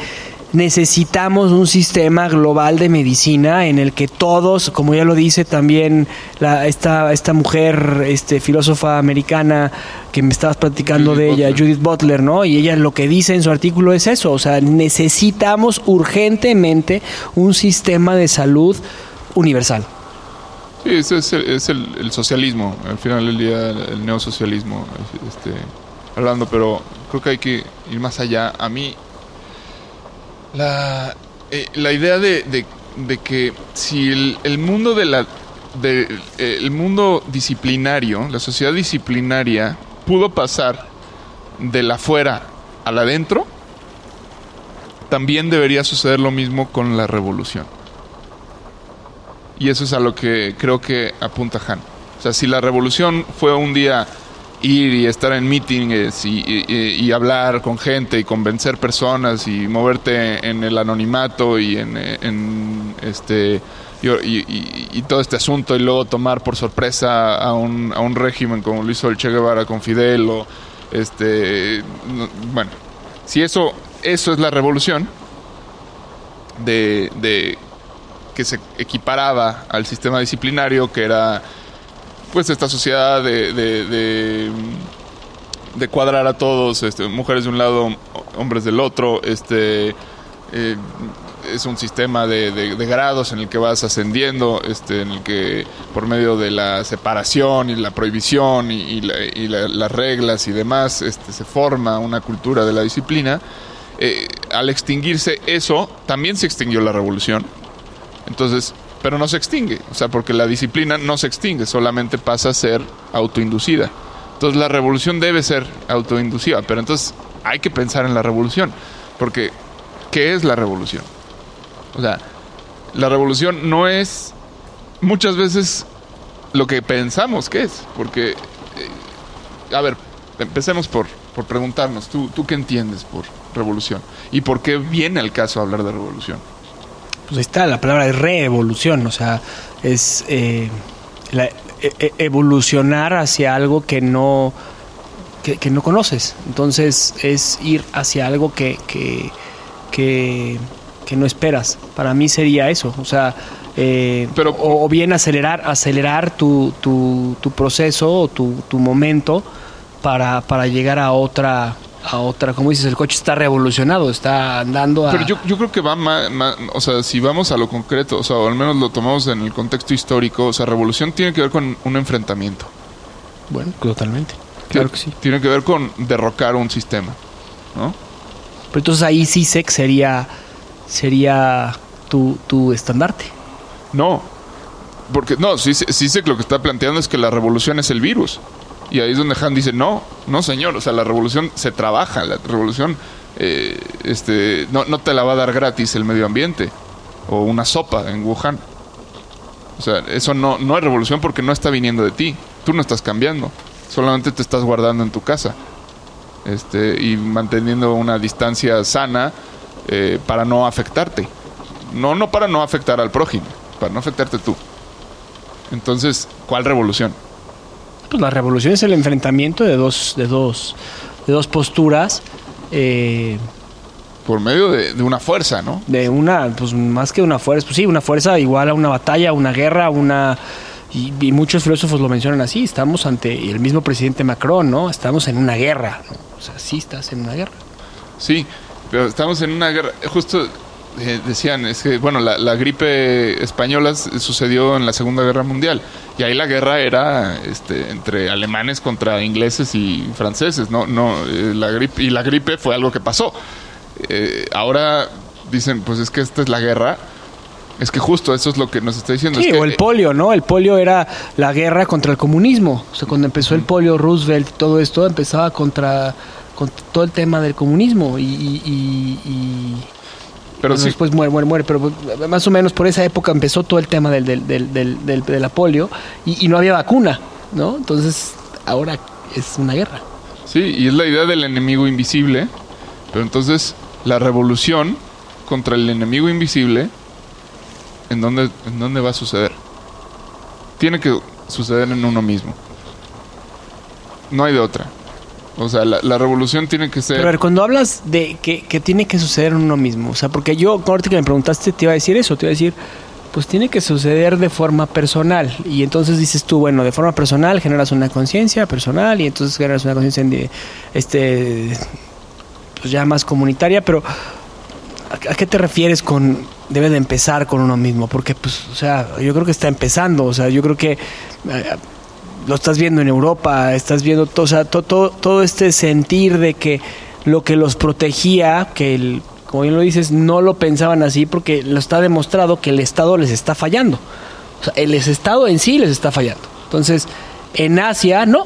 necesitamos 0.54 1.52
un 1.52 1.66
sistema 1.66 2.28
global 2.28 2.78
de 2.78 2.90
medicina 2.90 3.68
en 3.68 3.80
el 3.80 3.94
que 3.94 4.08
todos, 4.08 4.70
como 4.70 4.94
ya 4.94 5.06
lo 5.06 5.16
dice 5.16 5.46
también 5.46 6.08
la, 6.40 6.68
esta, 6.68 7.14
esta 7.14 7.34
mujer, 7.34 8.04
este, 8.06 8.40
filósofa 8.40 8.98
americana 8.98 9.72
que 10.12 10.22
me 10.22 10.32
estabas 10.32 10.58
platicando 10.58 11.12
Judith 11.12 11.20
de 11.20 11.30
ella, 11.30 11.48
Butler. 11.50 11.60
Judith 11.60 11.82
Butler, 11.82 12.24
¿no? 12.24 12.46
Y 12.46 12.58
ella 12.58 12.76
lo 12.76 12.92
que 12.92 13.08
dice 13.08 13.34
en 13.34 13.44
su 13.44 13.50
artículo 13.50 13.94
es 13.94 14.08
eso, 14.08 14.32
o 14.32 14.40
sea, 14.40 14.60
necesitamos 14.60 15.82
urgentemente 15.86 17.02
un 17.36 17.54
sistema 17.54 18.16
de 18.16 18.28
salud 18.28 18.76
universal. 19.36 19.86
Sí, 20.84 20.96
ese 20.96 21.18
es, 21.18 21.34
el, 21.34 21.50
es 21.50 21.70
el- 21.70 22.12
socialismo, 22.12 22.76
al 22.86 22.98
final 22.98 23.26
del 23.26 23.38
día 23.38 23.70
el 23.70 24.04
neosocialismo, 24.06 24.88
este, 25.28 25.54
hablando, 26.16 26.50
pero 26.50 26.82
creo 27.10 27.22
que 27.22 27.30
hay 27.32 27.38
que 27.38 27.64
ir 27.92 28.00
más 28.00 28.20
allá. 28.20 28.52
A 28.58 28.68
mí, 28.68 28.96
la, 30.54 31.16
eh, 31.52 31.68
la 31.74 31.92
idea 31.94 32.18
de, 32.20 32.44
de- 32.44 32.66
que 33.20 33.54
si 33.74 34.12
el, 34.12 34.58
mundo 34.58 34.94
de 34.96 35.06
la 35.06 35.28
el 36.38 36.70
mundo 36.72 37.24
disciplinario, 37.28 38.28
la 38.30 38.40
sociedad 38.40 38.74
disciplinaria, 38.74 39.78
pudo 40.06 40.30
pasar 40.34 40.90
de 41.60 41.82
la 41.84 41.96
afuera 41.96 42.42
al 42.84 42.98
adentro, 42.98 43.48
también 45.10 45.50
debería 45.50 45.84
suceder 45.86 46.20
lo 46.20 46.32
mismo 46.32 46.70
con 46.72 46.98
la 46.98 47.08
revolución. 47.08 47.66
Y 49.62 49.70
eso 49.70 49.84
es 49.84 49.94
a 49.94 50.00
lo 50.00 50.16
que 50.16 50.56
creo 50.58 50.82
que 50.82 51.14
apunta 51.20 51.62
Han. 51.68 51.78
O 52.18 52.22
sea, 52.22 52.34
si 52.34 52.48
la 52.48 52.60
revolución 52.62 53.24
fue 53.38 53.54
un 53.54 53.76
día 53.76 54.08
ir 54.64 54.92
y 54.92 55.06
estar 55.06 55.34
en 55.34 55.48
meetings 55.48 56.26
y, 56.26 57.12
hablar 57.12 57.62
con 57.62 57.78
gente 57.78 58.18
y 58.18 58.24
convencer 58.24 58.80
personas 58.80 59.48
y 59.48 59.68
moverte 59.68 60.50
en 60.50 60.64
el 60.64 60.80
anonimato 60.80 61.60
y 61.60 61.78
en, 61.78 62.96
este 63.04 63.62
y, 64.02 65.02
todo 65.04 65.22
este 65.22 65.36
asunto 65.36 65.76
y 65.76 65.80
luego 65.80 66.06
tomar 66.06 66.42
por 66.42 66.56
sorpresa 66.56 67.36
a 67.36 67.54
un, 67.54 67.94
a 67.96 68.00
un 68.00 68.16
régimen 68.16 68.64
como 68.64 68.82
lo 68.82 68.90
hizo 68.90 69.10
el 69.10 69.18
Che 69.18 69.30
Guevara 69.30 69.66
con 69.66 69.80
Fidel 69.80 70.28
o 70.28 70.48
este 70.92 71.84
no- 72.12 72.30
bueno 72.52 72.72
si 73.26 73.44
eso 73.44 73.74
eso 74.02 74.34
es 74.34 74.40
la 74.40 74.50
revolución 74.50 75.08
de 76.66 77.58
que 78.36 78.44
se 78.46 78.60
equiparaba 78.78 79.66
al 79.70 79.86
sistema 79.86 80.20
disciplinario 80.20 80.92
que 80.92 81.04
era 81.04 81.42
pues 82.34 82.50
esta 82.50 82.70
sociedad 82.70 83.22
de, 83.24 83.52
de, 83.54 84.52
cuadrar 85.90 86.28
a 86.28 86.38
todos, 86.38 86.84
este, 86.84 87.08
mujeres 87.08 87.44
de 87.44 87.50
un 87.50 87.58
lado, 87.58 87.96
hombres 88.38 88.64
del 88.64 88.80
otro, 88.80 89.22
este 89.24 89.96
eh, 90.54 90.76
es 91.54 91.66
un 91.66 91.78
sistema 91.78 92.28
de, 92.28 92.76
grados 92.88 93.32
en 93.32 93.40
el 93.40 93.50
que 93.50 93.58
vas 93.58 93.84
ascendiendo, 93.84 94.62
este, 94.68 95.02
en 95.02 95.12
el 95.12 95.24
que 95.24 95.66
por 95.94 96.08
medio 96.08 96.38
de 96.38 96.52
la 96.52 96.84
separación 96.84 97.70
y 97.70 97.76
la 97.76 97.92
prohibición 97.92 98.70
y, 98.72 99.02
la- 99.02 99.26
y 99.26 99.48
la- 99.48 99.68
las 99.68 99.92
reglas 99.92 100.48
y 100.48 100.52
demás, 100.52 101.02
este, 101.02 101.32
se 101.34 101.44
forma 101.44 102.00
una 102.00 102.22
cultura 102.22 102.64
de 102.64 102.74
la 102.74 102.82
disciplina. 102.82 103.42
Eh, 103.98 104.28
al 104.52 104.70
extinguirse 104.70 105.42
eso, 105.46 105.90
también 106.06 106.36
se 106.38 106.46
extinguió 106.46 106.80
la 106.82 106.92
revolución. 106.92 107.46
Entonces, 108.32 108.74
pero 109.02 109.18
no 109.18 109.28
se 109.28 109.36
extingue, 109.36 109.82
o 109.92 109.94
sea, 109.94 110.08
porque 110.08 110.32
la 110.32 110.48
disciplina 110.48 110.98
no 110.98 111.18
se 111.18 111.28
extingue, 111.28 111.66
solamente 111.66 112.18
pasa 112.18 112.50
a 112.50 112.54
ser 112.54 112.82
autoinducida. 113.12 113.92
Entonces, 114.36 114.58
la 114.58 114.70
revolución 114.70 115.20
debe 115.20 115.44
ser 115.44 115.68
autoinducida, 115.90 116.62
pero 116.62 116.80
entonces 116.80 117.14
hay 117.44 117.60
que 117.60 117.70
pensar 117.70 118.06
en 118.06 118.14
la 118.14 118.22
revolución, 118.22 118.72
porque 119.20 119.52
¿qué 120.12 120.34
es 120.34 120.46
la 120.46 120.56
revolución? 120.56 121.04
O 121.98 122.02
sea, 122.02 122.20
la 122.94 123.10
revolución 123.10 123.70
no 123.70 123.90
es 123.90 124.34
muchas 125.02 125.36
veces 125.36 125.86
lo 126.54 126.68
que 126.68 126.82
pensamos 126.82 127.50
que 127.50 127.64
es, 127.64 127.84
porque, 127.98 128.32
eh, 128.32 129.76
a 129.76 129.82
ver, 129.82 129.98
empecemos 130.40 130.88
por, 130.88 131.06
por 131.36 131.44
preguntarnos, 131.44 132.08
¿tú, 132.08 132.30
¿tú 132.34 132.46
qué 132.46 132.56
entiendes 132.56 133.04
por 133.04 133.26
revolución? 133.54 134.02
¿Y 134.32 134.40
por 134.40 134.62
qué 134.62 134.78
viene 134.78 135.20
al 135.20 135.34
caso 135.34 135.60
hablar 135.60 135.84
de 135.84 135.92
revolución? 135.92 136.40
Pues 137.32 137.38
ahí 137.38 137.42
está, 137.42 137.66
la 137.66 137.80
palabra 137.80 138.08
es 138.08 138.16
reevolución, 138.18 139.08
o 139.08 139.12
sea, 139.12 139.42
es 139.84 140.26
eh, 140.28 140.70
la- 141.32 141.46
e- 141.46 141.94
e- 142.00 142.14
evolucionar 142.18 143.14
hacia 143.14 143.56
algo 143.56 143.86
que 143.86 144.02
no, 144.02 144.52
que, 145.42 145.56
que 145.58 145.70
no 145.70 145.82
conoces. 145.82 146.36
Entonces 146.46 147.14
es 147.24 147.58
ir 147.64 147.84
hacia 147.94 148.28
algo 148.28 148.54
que, 148.54 148.78
que, 148.86 149.32
que, 149.92 150.58
que 151.06 151.16
no 151.16 151.26
esperas. 151.26 151.78
Para 151.96 152.14
mí 152.14 152.28
sería 152.28 152.70
eso, 152.70 152.94
o 153.02 153.06
sea, 153.06 153.34
eh, 153.78 154.28
Pero- 154.36 154.52
o, 154.52 154.84
o 154.84 154.90
bien 154.90 155.14
acelerar, 155.14 155.62
acelerar 155.66 156.32
tu, 156.32 156.74
tu, 156.82 157.38
tu 157.40 157.52
proceso 157.52 158.12
o 158.14 158.28
tu, 158.28 158.56
tu 158.68 158.78
momento 158.78 159.42
para, 160.02 160.42
para 160.42 160.68
llegar 160.68 161.00
a 161.00 161.14
otra, 161.14 161.76
a 162.04 162.20
otra, 162.20 162.54
como 162.54 162.70
dices, 162.70 162.86
el 162.86 162.96
coche 162.96 163.16
está 163.16 163.36
revolucionado, 163.36 164.10
está 164.10 164.62
andando 164.62 165.08
a... 165.08 165.12
Pero 165.12 165.26
yo, 165.26 165.38
yo 165.46 165.58
creo 165.58 165.72
que 165.72 165.82
va 165.82 165.96
más, 165.96 166.30
o 166.74 166.82
sea, 166.82 167.04
si 167.04 167.20
vamos 167.20 167.52
a 167.52 167.58
lo 167.58 167.70
concreto, 167.70 168.20
o 168.20 168.24
sea, 168.24 168.38
o 168.38 168.48
al 168.48 168.56
menos 168.56 168.76
lo 168.76 168.90
tomamos 168.90 169.28
en 169.28 169.42
el 169.42 169.54
contexto 169.54 169.94
histórico, 169.94 170.48
o 170.48 170.54
sea, 170.54 170.66
revolución 170.66 171.12
tiene 171.12 171.34
que 171.34 171.42
ver 171.42 171.52
con 171.52 171.78
un 171.84 171.96
enfrentamiento. 171.96 172.66
Bueno, 173.50 173.72
totalmente. 173.82 174.34
Claro 174.70 174.90
que 174.90 174.98
sí. 174.98 175.14
Tiene 175.20 175.42
que 175.42 175.48
ver 175.48 175.64
con 175.64 175.92
derrocar 175.98 176.56
un 176.56 176.70
sistema, 176.70 177.14
¿no? 177.76 177.94
Pero 178.70 178.80
entonces 178.80 179.04
ahí 179.04 179.26
CISEC 179.26 179.70
sería, 179.70 180.28
sería 180.88 181.76
tu, 182.10 182.38
tu 182.48 182.72
estandarte. 182.72 183.26
No, 183.92 184.22
porque 185.12 185.36
no, 185.38 185.58
sí, 185.58 185.74
sí 185.74 185.86
sí 185.90 186.10
sé 186.10 186.24
que 186.24 186.30
lo 186.30 186.38
que 186.38 186.42
está 186.42 186.62
planteando 186.62 187.00
es 187.00 187.08
que 187.08 187.18
la 187.18 187.30
revolución 187.30 187.80
es 187.80 187.90
el 187.92 188.00
virus. 188.02 188.40
Y 188.92 189.00
ahí 189.00 189.12
es 189.12 189.18
donde 189.18 189.36
Han 189.42 189.56
dice, 189.56 189.72
no, 189.72 190.04
no 190.28 190.44
señor, 190.44 190.76
o 190.76 190.82
sea, 190.82 190.92
la 190.94 191.04
revolución 191.04 191.50
se 191.56 191.72
trabaja, 191.72 192.26
la 192.26 192.38
revolución 192.38 192.98
eh, 193.38 193.80
este, 194.04 194.68
no, 194.72 194.84
no 194.86 195.00
te 195.00 195.14
la 195.14 195.24
va 195.24 195.34
a 195.34 195.36
dar 195.36 195.54
gratis 195.54 195.96
el 195.96 196.04
medio 196.04 196.26
ambiente 196.26 196.70
o 197.30 197.44
una 197.44 197.64
sopa 197.66 198.10
en 198.10 198.26
Wuhan. 198.26 198.60
O 199.80 199.82
sea, 199.82 200.00
eso 200.10 200.34
no, 200.34 200.58
no 200.58 200.78
es 200.78 200.84
revolución 200.84 201.22
porque 201.22 201.42
no 201.42 201.54
está 201.54 201.70
viniendo 201.70 202.04
de 202.04 202.12
ti, 202.12 202.36
tú 202.66 202.74
no 202.74 202.82
estás 202.82 203.02
cambiando, 203.02 203.50
solamente 203.90 204.32
te 204.32 204.42
estás 204.42 204.64
guardando 204.64 205.04
en 205.04 205.10
tu 205.10 205.22
casa 205.22 205.56
este, 206.46 207.02
y 207.02 207.18
manteniendo 207.18 207.94
una 207.94 208.20
distancia 208.20 208.84
sana 208.84 209.32
eh, 209.88 210.20
para 210.28 210.46
no 210.46 210.68
afectarte. 210.68 211.28
No, 211.94 212.16
no 212.16 212.30
para 212.30 212.48
no 212.48 212.62
afectar 212.62 213.02
al 213.02 213.12
prójimo, 213.12 213.46
para 213.80 213.92
no 213.92 214.00
afectarte 214.00 214.38
tú. 214.38 214.56
Entonces, 215.72 216.28
¿cuál 216.46 216.66
revolución? 216.66 217.14
Pues 218.12 218.22
la 218.22 218.30
revolución 218.30 218.74
es 218.74 218.84
el 218.84 218.94
enfrentamiento 218.94 219.64
de 219.64 219.76
dos, 219.78 220.14
de 220.18 220.28
dos, 220.28 220.76
de 221.26 221.34
dos 221.34 221.48
posturas. 221.48 222.22
eh, 222.72 223.38
Por 224.28 224.40
medio 224.42 224.70
de, 224.70 224.94
de 224.94 225.02
una 225.02 225.20
fuerza, 225.20 225.62
¿no? 225.62 225.82
de 225.88 226.10
una, 226.10 226.50
pues 226.56 226.74
más 226.74 227.12
que 227.14 227.22
una 227.22 227.40
fuerza, 227.40 227.66
pues 227.66 227.78
sí, 227.78 227.86
una 227.86 228.02
fuerza 228.02 228.38
igual 228.38 228.70
a 228.70 228.74
una 228.74 228.90
batalla, 228.90 229.34
una 229.34 229.52
guerra, 229.54 229.90
una... 229.90 230.38
Y, 230.94 231.14
y 231.22 231.32
muchos 231.32 231.64
filósofos 231.64 232.02
lo 232.02 232.10
mencionan 232.10 232.42
así, 232.42 232.66
estamos 232.66 233.06
ante 233.06 233.50
el 233.50 233.62
mismo 233.62 233.80
presidente 233.82 234.26
Macron, 234.26 234.70
¿no? 234.70 234.90
Estamos 234.90 235.30
en 235.30 235.38
una 235.38 235.56
guerra, 235.56 236.02
¿no? 236.10 236.18
O 236.38 236.42
sea, 236.42 236.60
sí 236.60 236.80
estás 236.80 237.14
en 237.14 237.22
una 237.22 237.34
guerra. 237.34 237.54
Sí, 238.18 238.46
pero 238.92 239.06
estamos 239.06 239.42
en 239.42 239.52
una 239.52 239.70
guerra. 239.70 239.92
Justo 240.08 240.50
eh, 241.00 241.20
decían, 241.26 241.66
es 241.66 241.84
que, 241.84 241.98
bueno, 241.98 242.20
la, 242.20 242.38
la 242.38 242.56
gripe 242.56 243.42
española 243.44 243.96
sucedió 243.96 244.76
en 244.78 244.86
la 244.86 244.94
Segunda 244.94 245.24
Guerra 245.24 245.44
Mundial. 245.44 245.82
Y 246.18 246.24
ahí 246.24 246.34
la 246.34 246.46
guerra 246.46 246.80
era 246.80 247.38
este, 247.46 247.90
entre 247.90 248.30
alemanes 248.30 248.82
contra 248.82 249.24
ingleses 249.24 249.74
y 249.76 250.06
franceses, 250.16 250.70
¿no? 250.70 250.86
no 250.88 251.16
eh, 251.28 251.54
la 251.56 251.70
gripe, 251.72 252.04
y 252.04 252.10
la 252.10 252.22
gripe 252.24 252.58
fue 252.58 252.76
algo 252.76 252.92
que 252.92 253.00
pasó. 253.00 253.34
Eh, 254.10 254.46
ahora 254.54 255.08
dicen, 255.52 255.82
pues 255.82 256.00
es 256.00 256.10
que 256.12 256.22
esta 256.22 256.42
es 256.42 256.50
la 256.50 256.60
guerra. 256.60 256.98
Es 257.80 257.90
que 257.90 258.00
justo 258.00 258.36
eso 258.36 258.52
es 258.52 258.58
lo 258.58 258.70
que 258.70 258.80
nos 258.80 258.96
está 258.98 259.14
diciendo. 259.14 259.40
Sí, 259.40 259.48
es 259.48 259.54
que, 259.54 259.60
o 259.60 259.64
el 259.64 259.74
polio, 259.76 260.14
¿no? 260.14 260.34
El 260.34 260.44
polio 260.44 260.78
era 260.78 261.08
la 261.38 261.52
guerra 261.52 261.88
contra 261.88 262.12
el 262.12 262.18
comunismo. 262.18 262.86
O 262.92 262.96
sea, 262.96 263.08
cuando 263.08 263.26
empezó 263.26 263.56
el 263.56 263.62
polio, 263.62 263.98
Roosevelt 263.98 264.50
todo 264.56 264.80
esto, 264.80 265.08
empezaba 265.08 265.50
contra, 265.50 266.14
contra 266.54 266.86
todo 266.92 267.04
el 267.04 267.10
tema 267.12 267.42
del 267.42 267.56
comunismo. 267.56 268.20
Y, 268.20 268.24
y- 268.24 268.62
y- 268.66 269.20
y- 269.30 269.78
pero 270.62 270.74
bueno, 270.74 270.84
sí, 270.84 270.90
después 270.90 271.12
muere, 271.12 271.30
muere, 271.32 271.46
muere. 271.48 271.64
Pero 271.64 271.92
más 272.30 272.46
o 272.48 272.52
menos 272.52 272.72
por 272.74 272.88
esa 272.88 273.04
época 273.04 273.32
empezó 273.32 273.64
todo 273.64 273.80
el 273.80 273.88
tema 273.88 274.10
del, 274.12 274.26
del, 274.26 274.46
del, 274.48 274.72
del, 274.74 275.06
del- 275.06 275.24
de 275.24 275.40
la 275.40 275.50
polio 275.50 275.90
y, 276.26 276.46
y 276.46 276.48
no 276.48 276.58
había 276.58 276.74
vacuna, 276.74 277.20
¿no? 277.54 277.78
Entonces, 277.78 278.34
ahora 278.66 278.98
es 279.36 279.56
una 279.58 279.74
guerra. 279.74 280.00
Sí, 280.46 280.60
y 280.60 280.88
es 280.88 280.94
la 280.94 281.06
idea 281.06 281.26
del 281.26 281.44
enemigo 281.44 281.88
invisible. 281.88 282.48
Pero 283.12 283.24
entonces, 283.24 283.76
la 284.06 284.20
revolución 284.20 284.96
contra 285.48 285.76
el 285.76 285.90
enemigo 285.90 286.30
invisible, 286.30 286.90
¿en 288.10 288.22
dónde, 288.22 288.50
en 288.66 288.80
dónde 288.80 289.02
va 289.02 289.10
a 289.10 289.14
suceder? 289.14 289.52
Tiene 290.78 291.00
que 291.00 291.18
suceder 291.48 291.92
en 291.92 292.04
uno 292.06 292.22
mismo. 292.22 292.54
No 294.32 294.46
hay 294.46 294.54
de 294.54 294.60
otra. 294.60 294.86
O 295.62 295.70
sea, 295.70 295.86
la, 295.86 296.18
revolución 296.18 296.68
tiene 296.68 296.90
que 296.90 297.02
ser... 297.02 297.18
Pero 297.18 297.28
a 297.28 297.32
ver, 297.32 297.40
cuando 297.40 297.64
hablas 297.64 298.04
de 298.06 298.38
que, 298.42 298.80
tiene 298.80 299.06
que 299.06 299.20
suceder 299.20 299.54
en 299.54 299.60
uno 299.60 299.78
mismo, 299.78 300.12
o 300.12 300.16
sea, 300.16 300.30
porque 300.30 300.56
yo, 300.56 300.82
ahorita 300.86 301.10
que 301.10 301.16
me 301.16 301.24
preguntaste, 301.24 301.72
te 301.72 301.86
iba 301.86 301.92
a 301.92 301.94
decir 301.94 302.18
eso, 302.18 302.36
te 302.36 302.46
iba 302.46 302.50
a 302.50 302.56
decir, 302.56 302.74
pues 303.32 303.48
tiene 303.48 303.70
que 303.70 303.80
suceder 303.80 304.38
de 304.38 304.50
forma 304.50 304.86
personal. 304.88 305.56
Y 305.66 305.84
entonces 305.84 306.18
dices 306.18 306.44
tú, 306.44 306.60
bueno, 306.60 306.84
de 306.84 306.92
forma 306.92 307.14
personal 307.14 307.62
generas 307.62 307.92
una 307.92 308.10
conciencia 308.10 308.66
personal 308.66 309.22
y 309.22 309.28
entonces 309.28 309.58
generas 309.58 309.86
una 309.86 309.94
conciencia 309.94 310.50
este, 310.94 311.78
pues 312.80 312.92
ya 312.92 313.06
más 313.06 313.24
comunitaria, 313.24 313.82
pero 313.82 314.04
¿a, 315.12 315.36
qué 315.36 315.46
te 315.46 315.58
refieres 315.58 316.02
con 316.02 316.40
debe 316.70 316.90
de 316.90 316.98
empezar 316.98 317.48
con 317.48 317.62
uno 317.62 317.78
mismo? 317.78 318.08
Porque, 318.08 318.36
pues, 318.36 318.68
o 318.72 318.76
sea, 318.76 319.18
yo 319.20 319.34
creo 319.34 319.46
que 319.46 319.52
está 319.52 319.68
empezando, 319.68 320.26
o 320.26 320.34
sea, 320.34 320.50
yo 320.50 320.62
creo 320.62 320.76
que... 320.76 320.98
lo 322.48 322.56
estás 322.56 322.78
viendo 322.78 323.02
en 323.02 323.08
Europa, 323.08 323.74
estás 323.76 324.04
viendo 324.04 324.26
todo, 324.26 324.44
o 324.44 324.48
sea, 324.48 324.66
to- 324.66 324.82
to- 324.84 325.10
todo 325.12 325.44
este 325.44 325.72
sentir 325.72 326.38
de 326.38 326.54
que 326.54 326.82
lo 327.26 327.44
que 327.44 327.56
los 327.56 327.76
protegía, 327.76 328.70
que 328.74 328.96
el, 328.96 329.22
como 329.46 329.64
bien 329.64 329.76
lo 329.76 329.82
dices, 329.82 330.12
no 330.12 330.42
lo 330.42 330.56
pensaban 330.56 331.04
así 331.04 331.26
porque 331.26 331.62
lo 331.64 331.78
está 331.80 332.02
demostrado 332.02 332.60
que 332.62 332.72
el 332.72 332.80
Estado 332.80 333.18
les 333.18 333.30
está 333.32 333.54
fallando. 333.54 334.00
O 334.60 334.64
sea, 334.64 334.74
el 334.76 334.94
Estado 334.94 335.48
en 335.48 335.60
sí 335.60 335.78
les 335.78 335.90
está 335.90 336.12
fallando. 336.12 336.42
Entonces, 336.66 337.08
en 337.54 337.80
Asia, 337.80 338.26
no. 338.26 338.46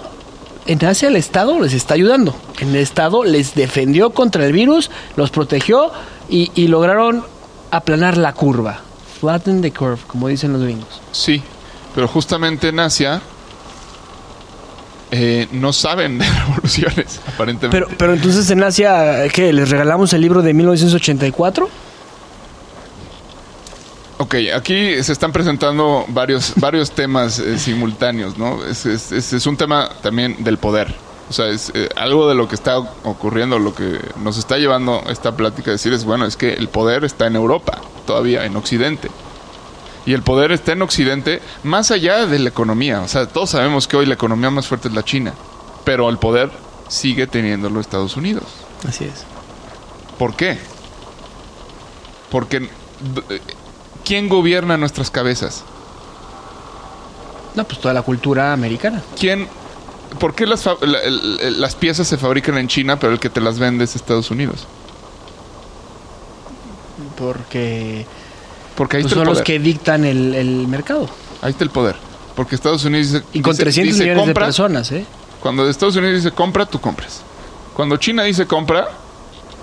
En 0.66 0.84
Asia 0.84 1.10
el 1.10 1.16
Estado 1.16 1.60
les 1.60 1.74
está 1.74 1.94
ayudando. 1.94 2.36
En 2.60 2.70
el 2.70 2.78
Estado 2.78 3.24
les 3.24 3.54
defendió 3.54 4.10
contra 4.10 4.46
el 4.46 4.52
virus, 4.52 4.90
los 5.16 5.30
protegió 5.30 5.92
y, 6.28 6.52
y 6.56 6.68
lograron 6.68 7.24
aplanar 7.72 8.18
la 8.18 8.34
curva. 8.34 8.82
Flatten 9.22 9.62
the 9.62 9.72
curve, 9.72 10.00
como 10.08 10.28
dicen 10.28 10.54
los 10.54 10.64
gringos. 10.64 11.02
Sí, 11.12 11.42
pero 11.94 12.08
justamente 12.08 12.70
en 12.70 12.80
Asia 12.80 13.22
eh, 15.12 15.48
no 15.52 15.72
saben 15.74 16.18
de 16.18 16.26
revoluciones, 16.48 17.20
aparentemente. 17.34 17.70
Pero, 17.86 17.88
pero 17.98 18.14
entonces 18.14 18.50
en 18.52 18.64
Asia, 18.64 19.28
¿qué? 19.30 19.52
¿Les 19.54 19.70
regalamos 19.70 20.14
el 20.14 20.22
libro 20.22 20.42
de 20.42 20.54
1984? 20.54 21.70
Ok, 24.18 24.36
aquí 24.56 25.04
se 25.04 25.12
están 25.12 25.32
presentando 25.34 26.06
varios, 26.08 26.54
varios 26.58 26.92
temas 26.92 27.40
eh, 27.40 27.60
simultáneos, 27.60 28.38
¿no? 28.38 28.64
Es, 28.66 28.86
es- 28.86 29.12
es- 29.12 29.46
un 29.46 29.58
tema 29.58 29.90
también 30.02 30.44
del 30.44 30.58
poder. 30.58 30.94
O 31.30 31.34
sea, 31.34 31.48
es 31.48 31.72
eh, 31.74 31.90
algo 31.96 32.30
de 32.30 32.36
lo 32.36 32.48
que 32.48 32.56
está 32.56 32.78
ocurriendo, 32.78 33.58
lo 33.60 33.74
que 33.74 34.00
nos 34.22 34.38
está 34.38 34.58
llevando 34.58 35.04
esta 35.10 35.36
plática 35.36 35.72
a 35.72 35.74
decir 35.74 35.92
es, 35.92 36.06
bueno, 36.06 36.26
es 36.26 36.38
que 36.38 36.54
el 36.54 36.70
poder 36.70 37.04
está 37.04 37.26
en 37.28 37.36
Europa, 37.36 37.82
todavía 38.06 38.46
en 38.46 38.56
Occidente. 38.56 39.10
Y 40.06 40.14
el 40.14 40.22
poder 40.22 40.52
está 40.52 40.74
en 40.74 40.82
Occidente 40.84 41.42
más 41.64 41.90
allá 41.92 42.26
de 42.28 42.38
la 42.40 42.50
economía. 42.50 43.02
O 43.02 43.08
sea, 43.08 43.28
todos 43.28 43.50
sabemos 43.52 43.88
que 43.88 43.98
hoy 43.98 44.06
la 44.06 44.14
economía 44.14 44.50
más 44.52 44.68
fuerte 44.68 44.88
es 44.88 44.94
la 44.94 45.04
China, 45.04 45.34
pero 45.84 46.10
el 46.10 46.18
poder 46.20 46.52
sigue 46.88 47.26
teniéndolo 47.28 47.80
Estados 47.80 48.16
Unidos. 48.16 48.44
Así 48.88 49.06
es. 49.06 49.24
¿Por 50.20 50.36
qué? 50.36 50.60
Porque 52.30 52.60
d- 52.60 53.42
¿quién 54.04 54.30
gobierna 54.30 54.78
nuestras 54.78 55.10
cabezas? 55.10 55.64
No, 57.56 57.64
pues 57.64 57.80
toda 57.80 57.94
la 57.94 58.02
cultura 58.04 58.54
americana. 58.54 59.02
¿Quién? 59.20 59.48
¿Por 60.20 60.36
qué 60.36 60.46
la- 60.46 60.58
las 61.58 61.76
piezas 61.76 62.08
se 62.08 62.18
fabrican 62.18 62.58
en 62.58 62.68
China, 62.68 63.00
pero 63.00 63.14
el 63.14 63.20
que 63.20 63.30
te 63.30 63.42
las 63.42 63.58
vende 63.60 63.86
es 63.86 63.96
Estados 63.96 64.30
Unidos? 64.30 64.68
Porque 67.18 68.06
Porque 68.76 68.98
ahí 68.98 69.04
pues 69.04 69.12
está 69.14 69.22
son 69.22 69.28
el 69.28 69.30
los 69.30 69.38
poder. 69.38 69.46
que 69.46 69.60
dictan 69.60 70.06
el, 70.06 70.36
el 70.36 70.68
mercado. 70.68 71.10
Ahí 71.42 71.52
está 71.52 71.64
el 71.64 71.70
poder. 71.70 71.96
Porque 72.36 72.56
Estados 72.56 72.84
Unidos 72.86 73.12
dice, 73.14 73.26
Y 73.34 73.42
con 73.42 73.52
dice- 73.54 73.64
300 73.64 73.94
dice 73.94 74.04
millones 74.04 74.24
compra, 74.26 74.44
de 74.44 74.48
personas, 74.48 74.92
¿eh? 74.92 75.06
Cuando 75.42 75.70
Estados 75.70 75.96
Unidos 75.96 76.24
dice 76.24 76.36
compra, 76.36 76.66
tú 76.66 76.80
compras. 76.82 77.22
Cuando 77.76 77.98
China 77.98 78.24
dice 78.24 78.46
compra, 78.46 78.90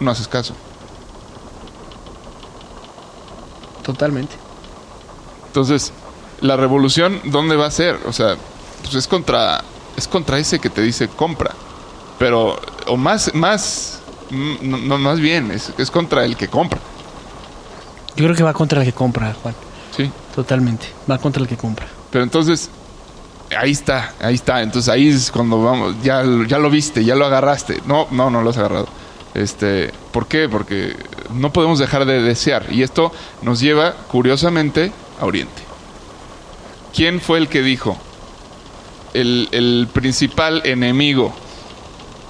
no 0.01 0.11
haces 0.11 0.29
caso. 0.29 0.55
Totalmente. 3.83 4.35
Entonces, 5.49 5.93
la 6.41 6.57
revolución, 6.57 7.21
¿dónde 7.25 7.57
va 7.57 7.67
a 7.67 7.71
ser? 7.71 7.99
O 8.07 8.13
sea, 8.13 8.37
pues 8.83 8.95
es 8.95 9.09
contra, 9.09 9.63
es 9.97 10.07
contra 10.09 10.39
ese 10.39 10.59
que 10.59 10.71
te 10.71 10.81
dice 10.83 11.09
compra. 11.09 11.51
Pero, 12.19 12.59
o 12.87 12.97
más, 12.97 13.35
más, 13.35 14.01
mm, 14.31 14.55
no, 14.63 14.79
no, 14.79 14.99
más 14.99 15.19
bien, 15.21 15.51
es, 15.51 15.73
es 15.79 15.91
contra 15.91 16.25
el 16.25 16.37
que 16.37 16.49
compra. 16.49 16.81
Yo 18.17 18.25
creo 18.25 18.37
que 18.37 18.43
va 18.43 18.53
contra 18.53 18.81
el 18.81 18.87
que 18.87 18.93
compra, 18.93 19.35
Juan. 19.43 19.55
Sí. 19.97 20.11
Totalmente. 20.35 20.87
Va 21.11 21.19
contra 21.19 21.43
el 21.43 21.49
que 21.49 21.57
compra. 21.57 21.87
Pero 22.11 22.25
entonces, 22.25 22.71
ahí 23.57 23.71
está, 23.71 24.15
ahí 24.21 24.35
está. 24.35 24.63
Entonces 24.63 24.89
ahí 24.89 25.09
es 25.09 25.31
cuando 25.31 25.63
vamos, 25.63 25.97
ya, 26.03 26.23
ya 26.47 26.59
lo 26.59 26.71
viste, 26.71 27.05
ya 27.05 27.15
lo 27.15 27.27
agarraste. 27.27 27.83
No, 27.87 28.07
no, 28.11 28.31
no 28.31 28.43
lo 28.43 28.51
has 28.51 28.59
agarrado. 28.59 28.89
Este, 29.35 29.93
¿Por 30.13 30.27
qué? 30.27 30.49
Porque 30.49 30.95
no 31.33 31.53
podemos 31.53 31.79
dejar 31.79 32.05
de 32.05 32.23
desear. 32.23 32.67
Y 32.71 32.83
esto 32.83 33.13
nos 33.41 33.61
lleva, 33.61 33.95
curiosamente, 34.09 34.93
a 35.21 35.25
Oriente. 35.25 35.63
¿Quién 36.95 37.21
fue 37.21 37.39
el 37.39 37.49
que 37.49 37.63
dijo? 37.63 37.97
El, 39.15 39.49
el 39.53 39.89
principal 39.93 40.63
enemigo 40.65 41.33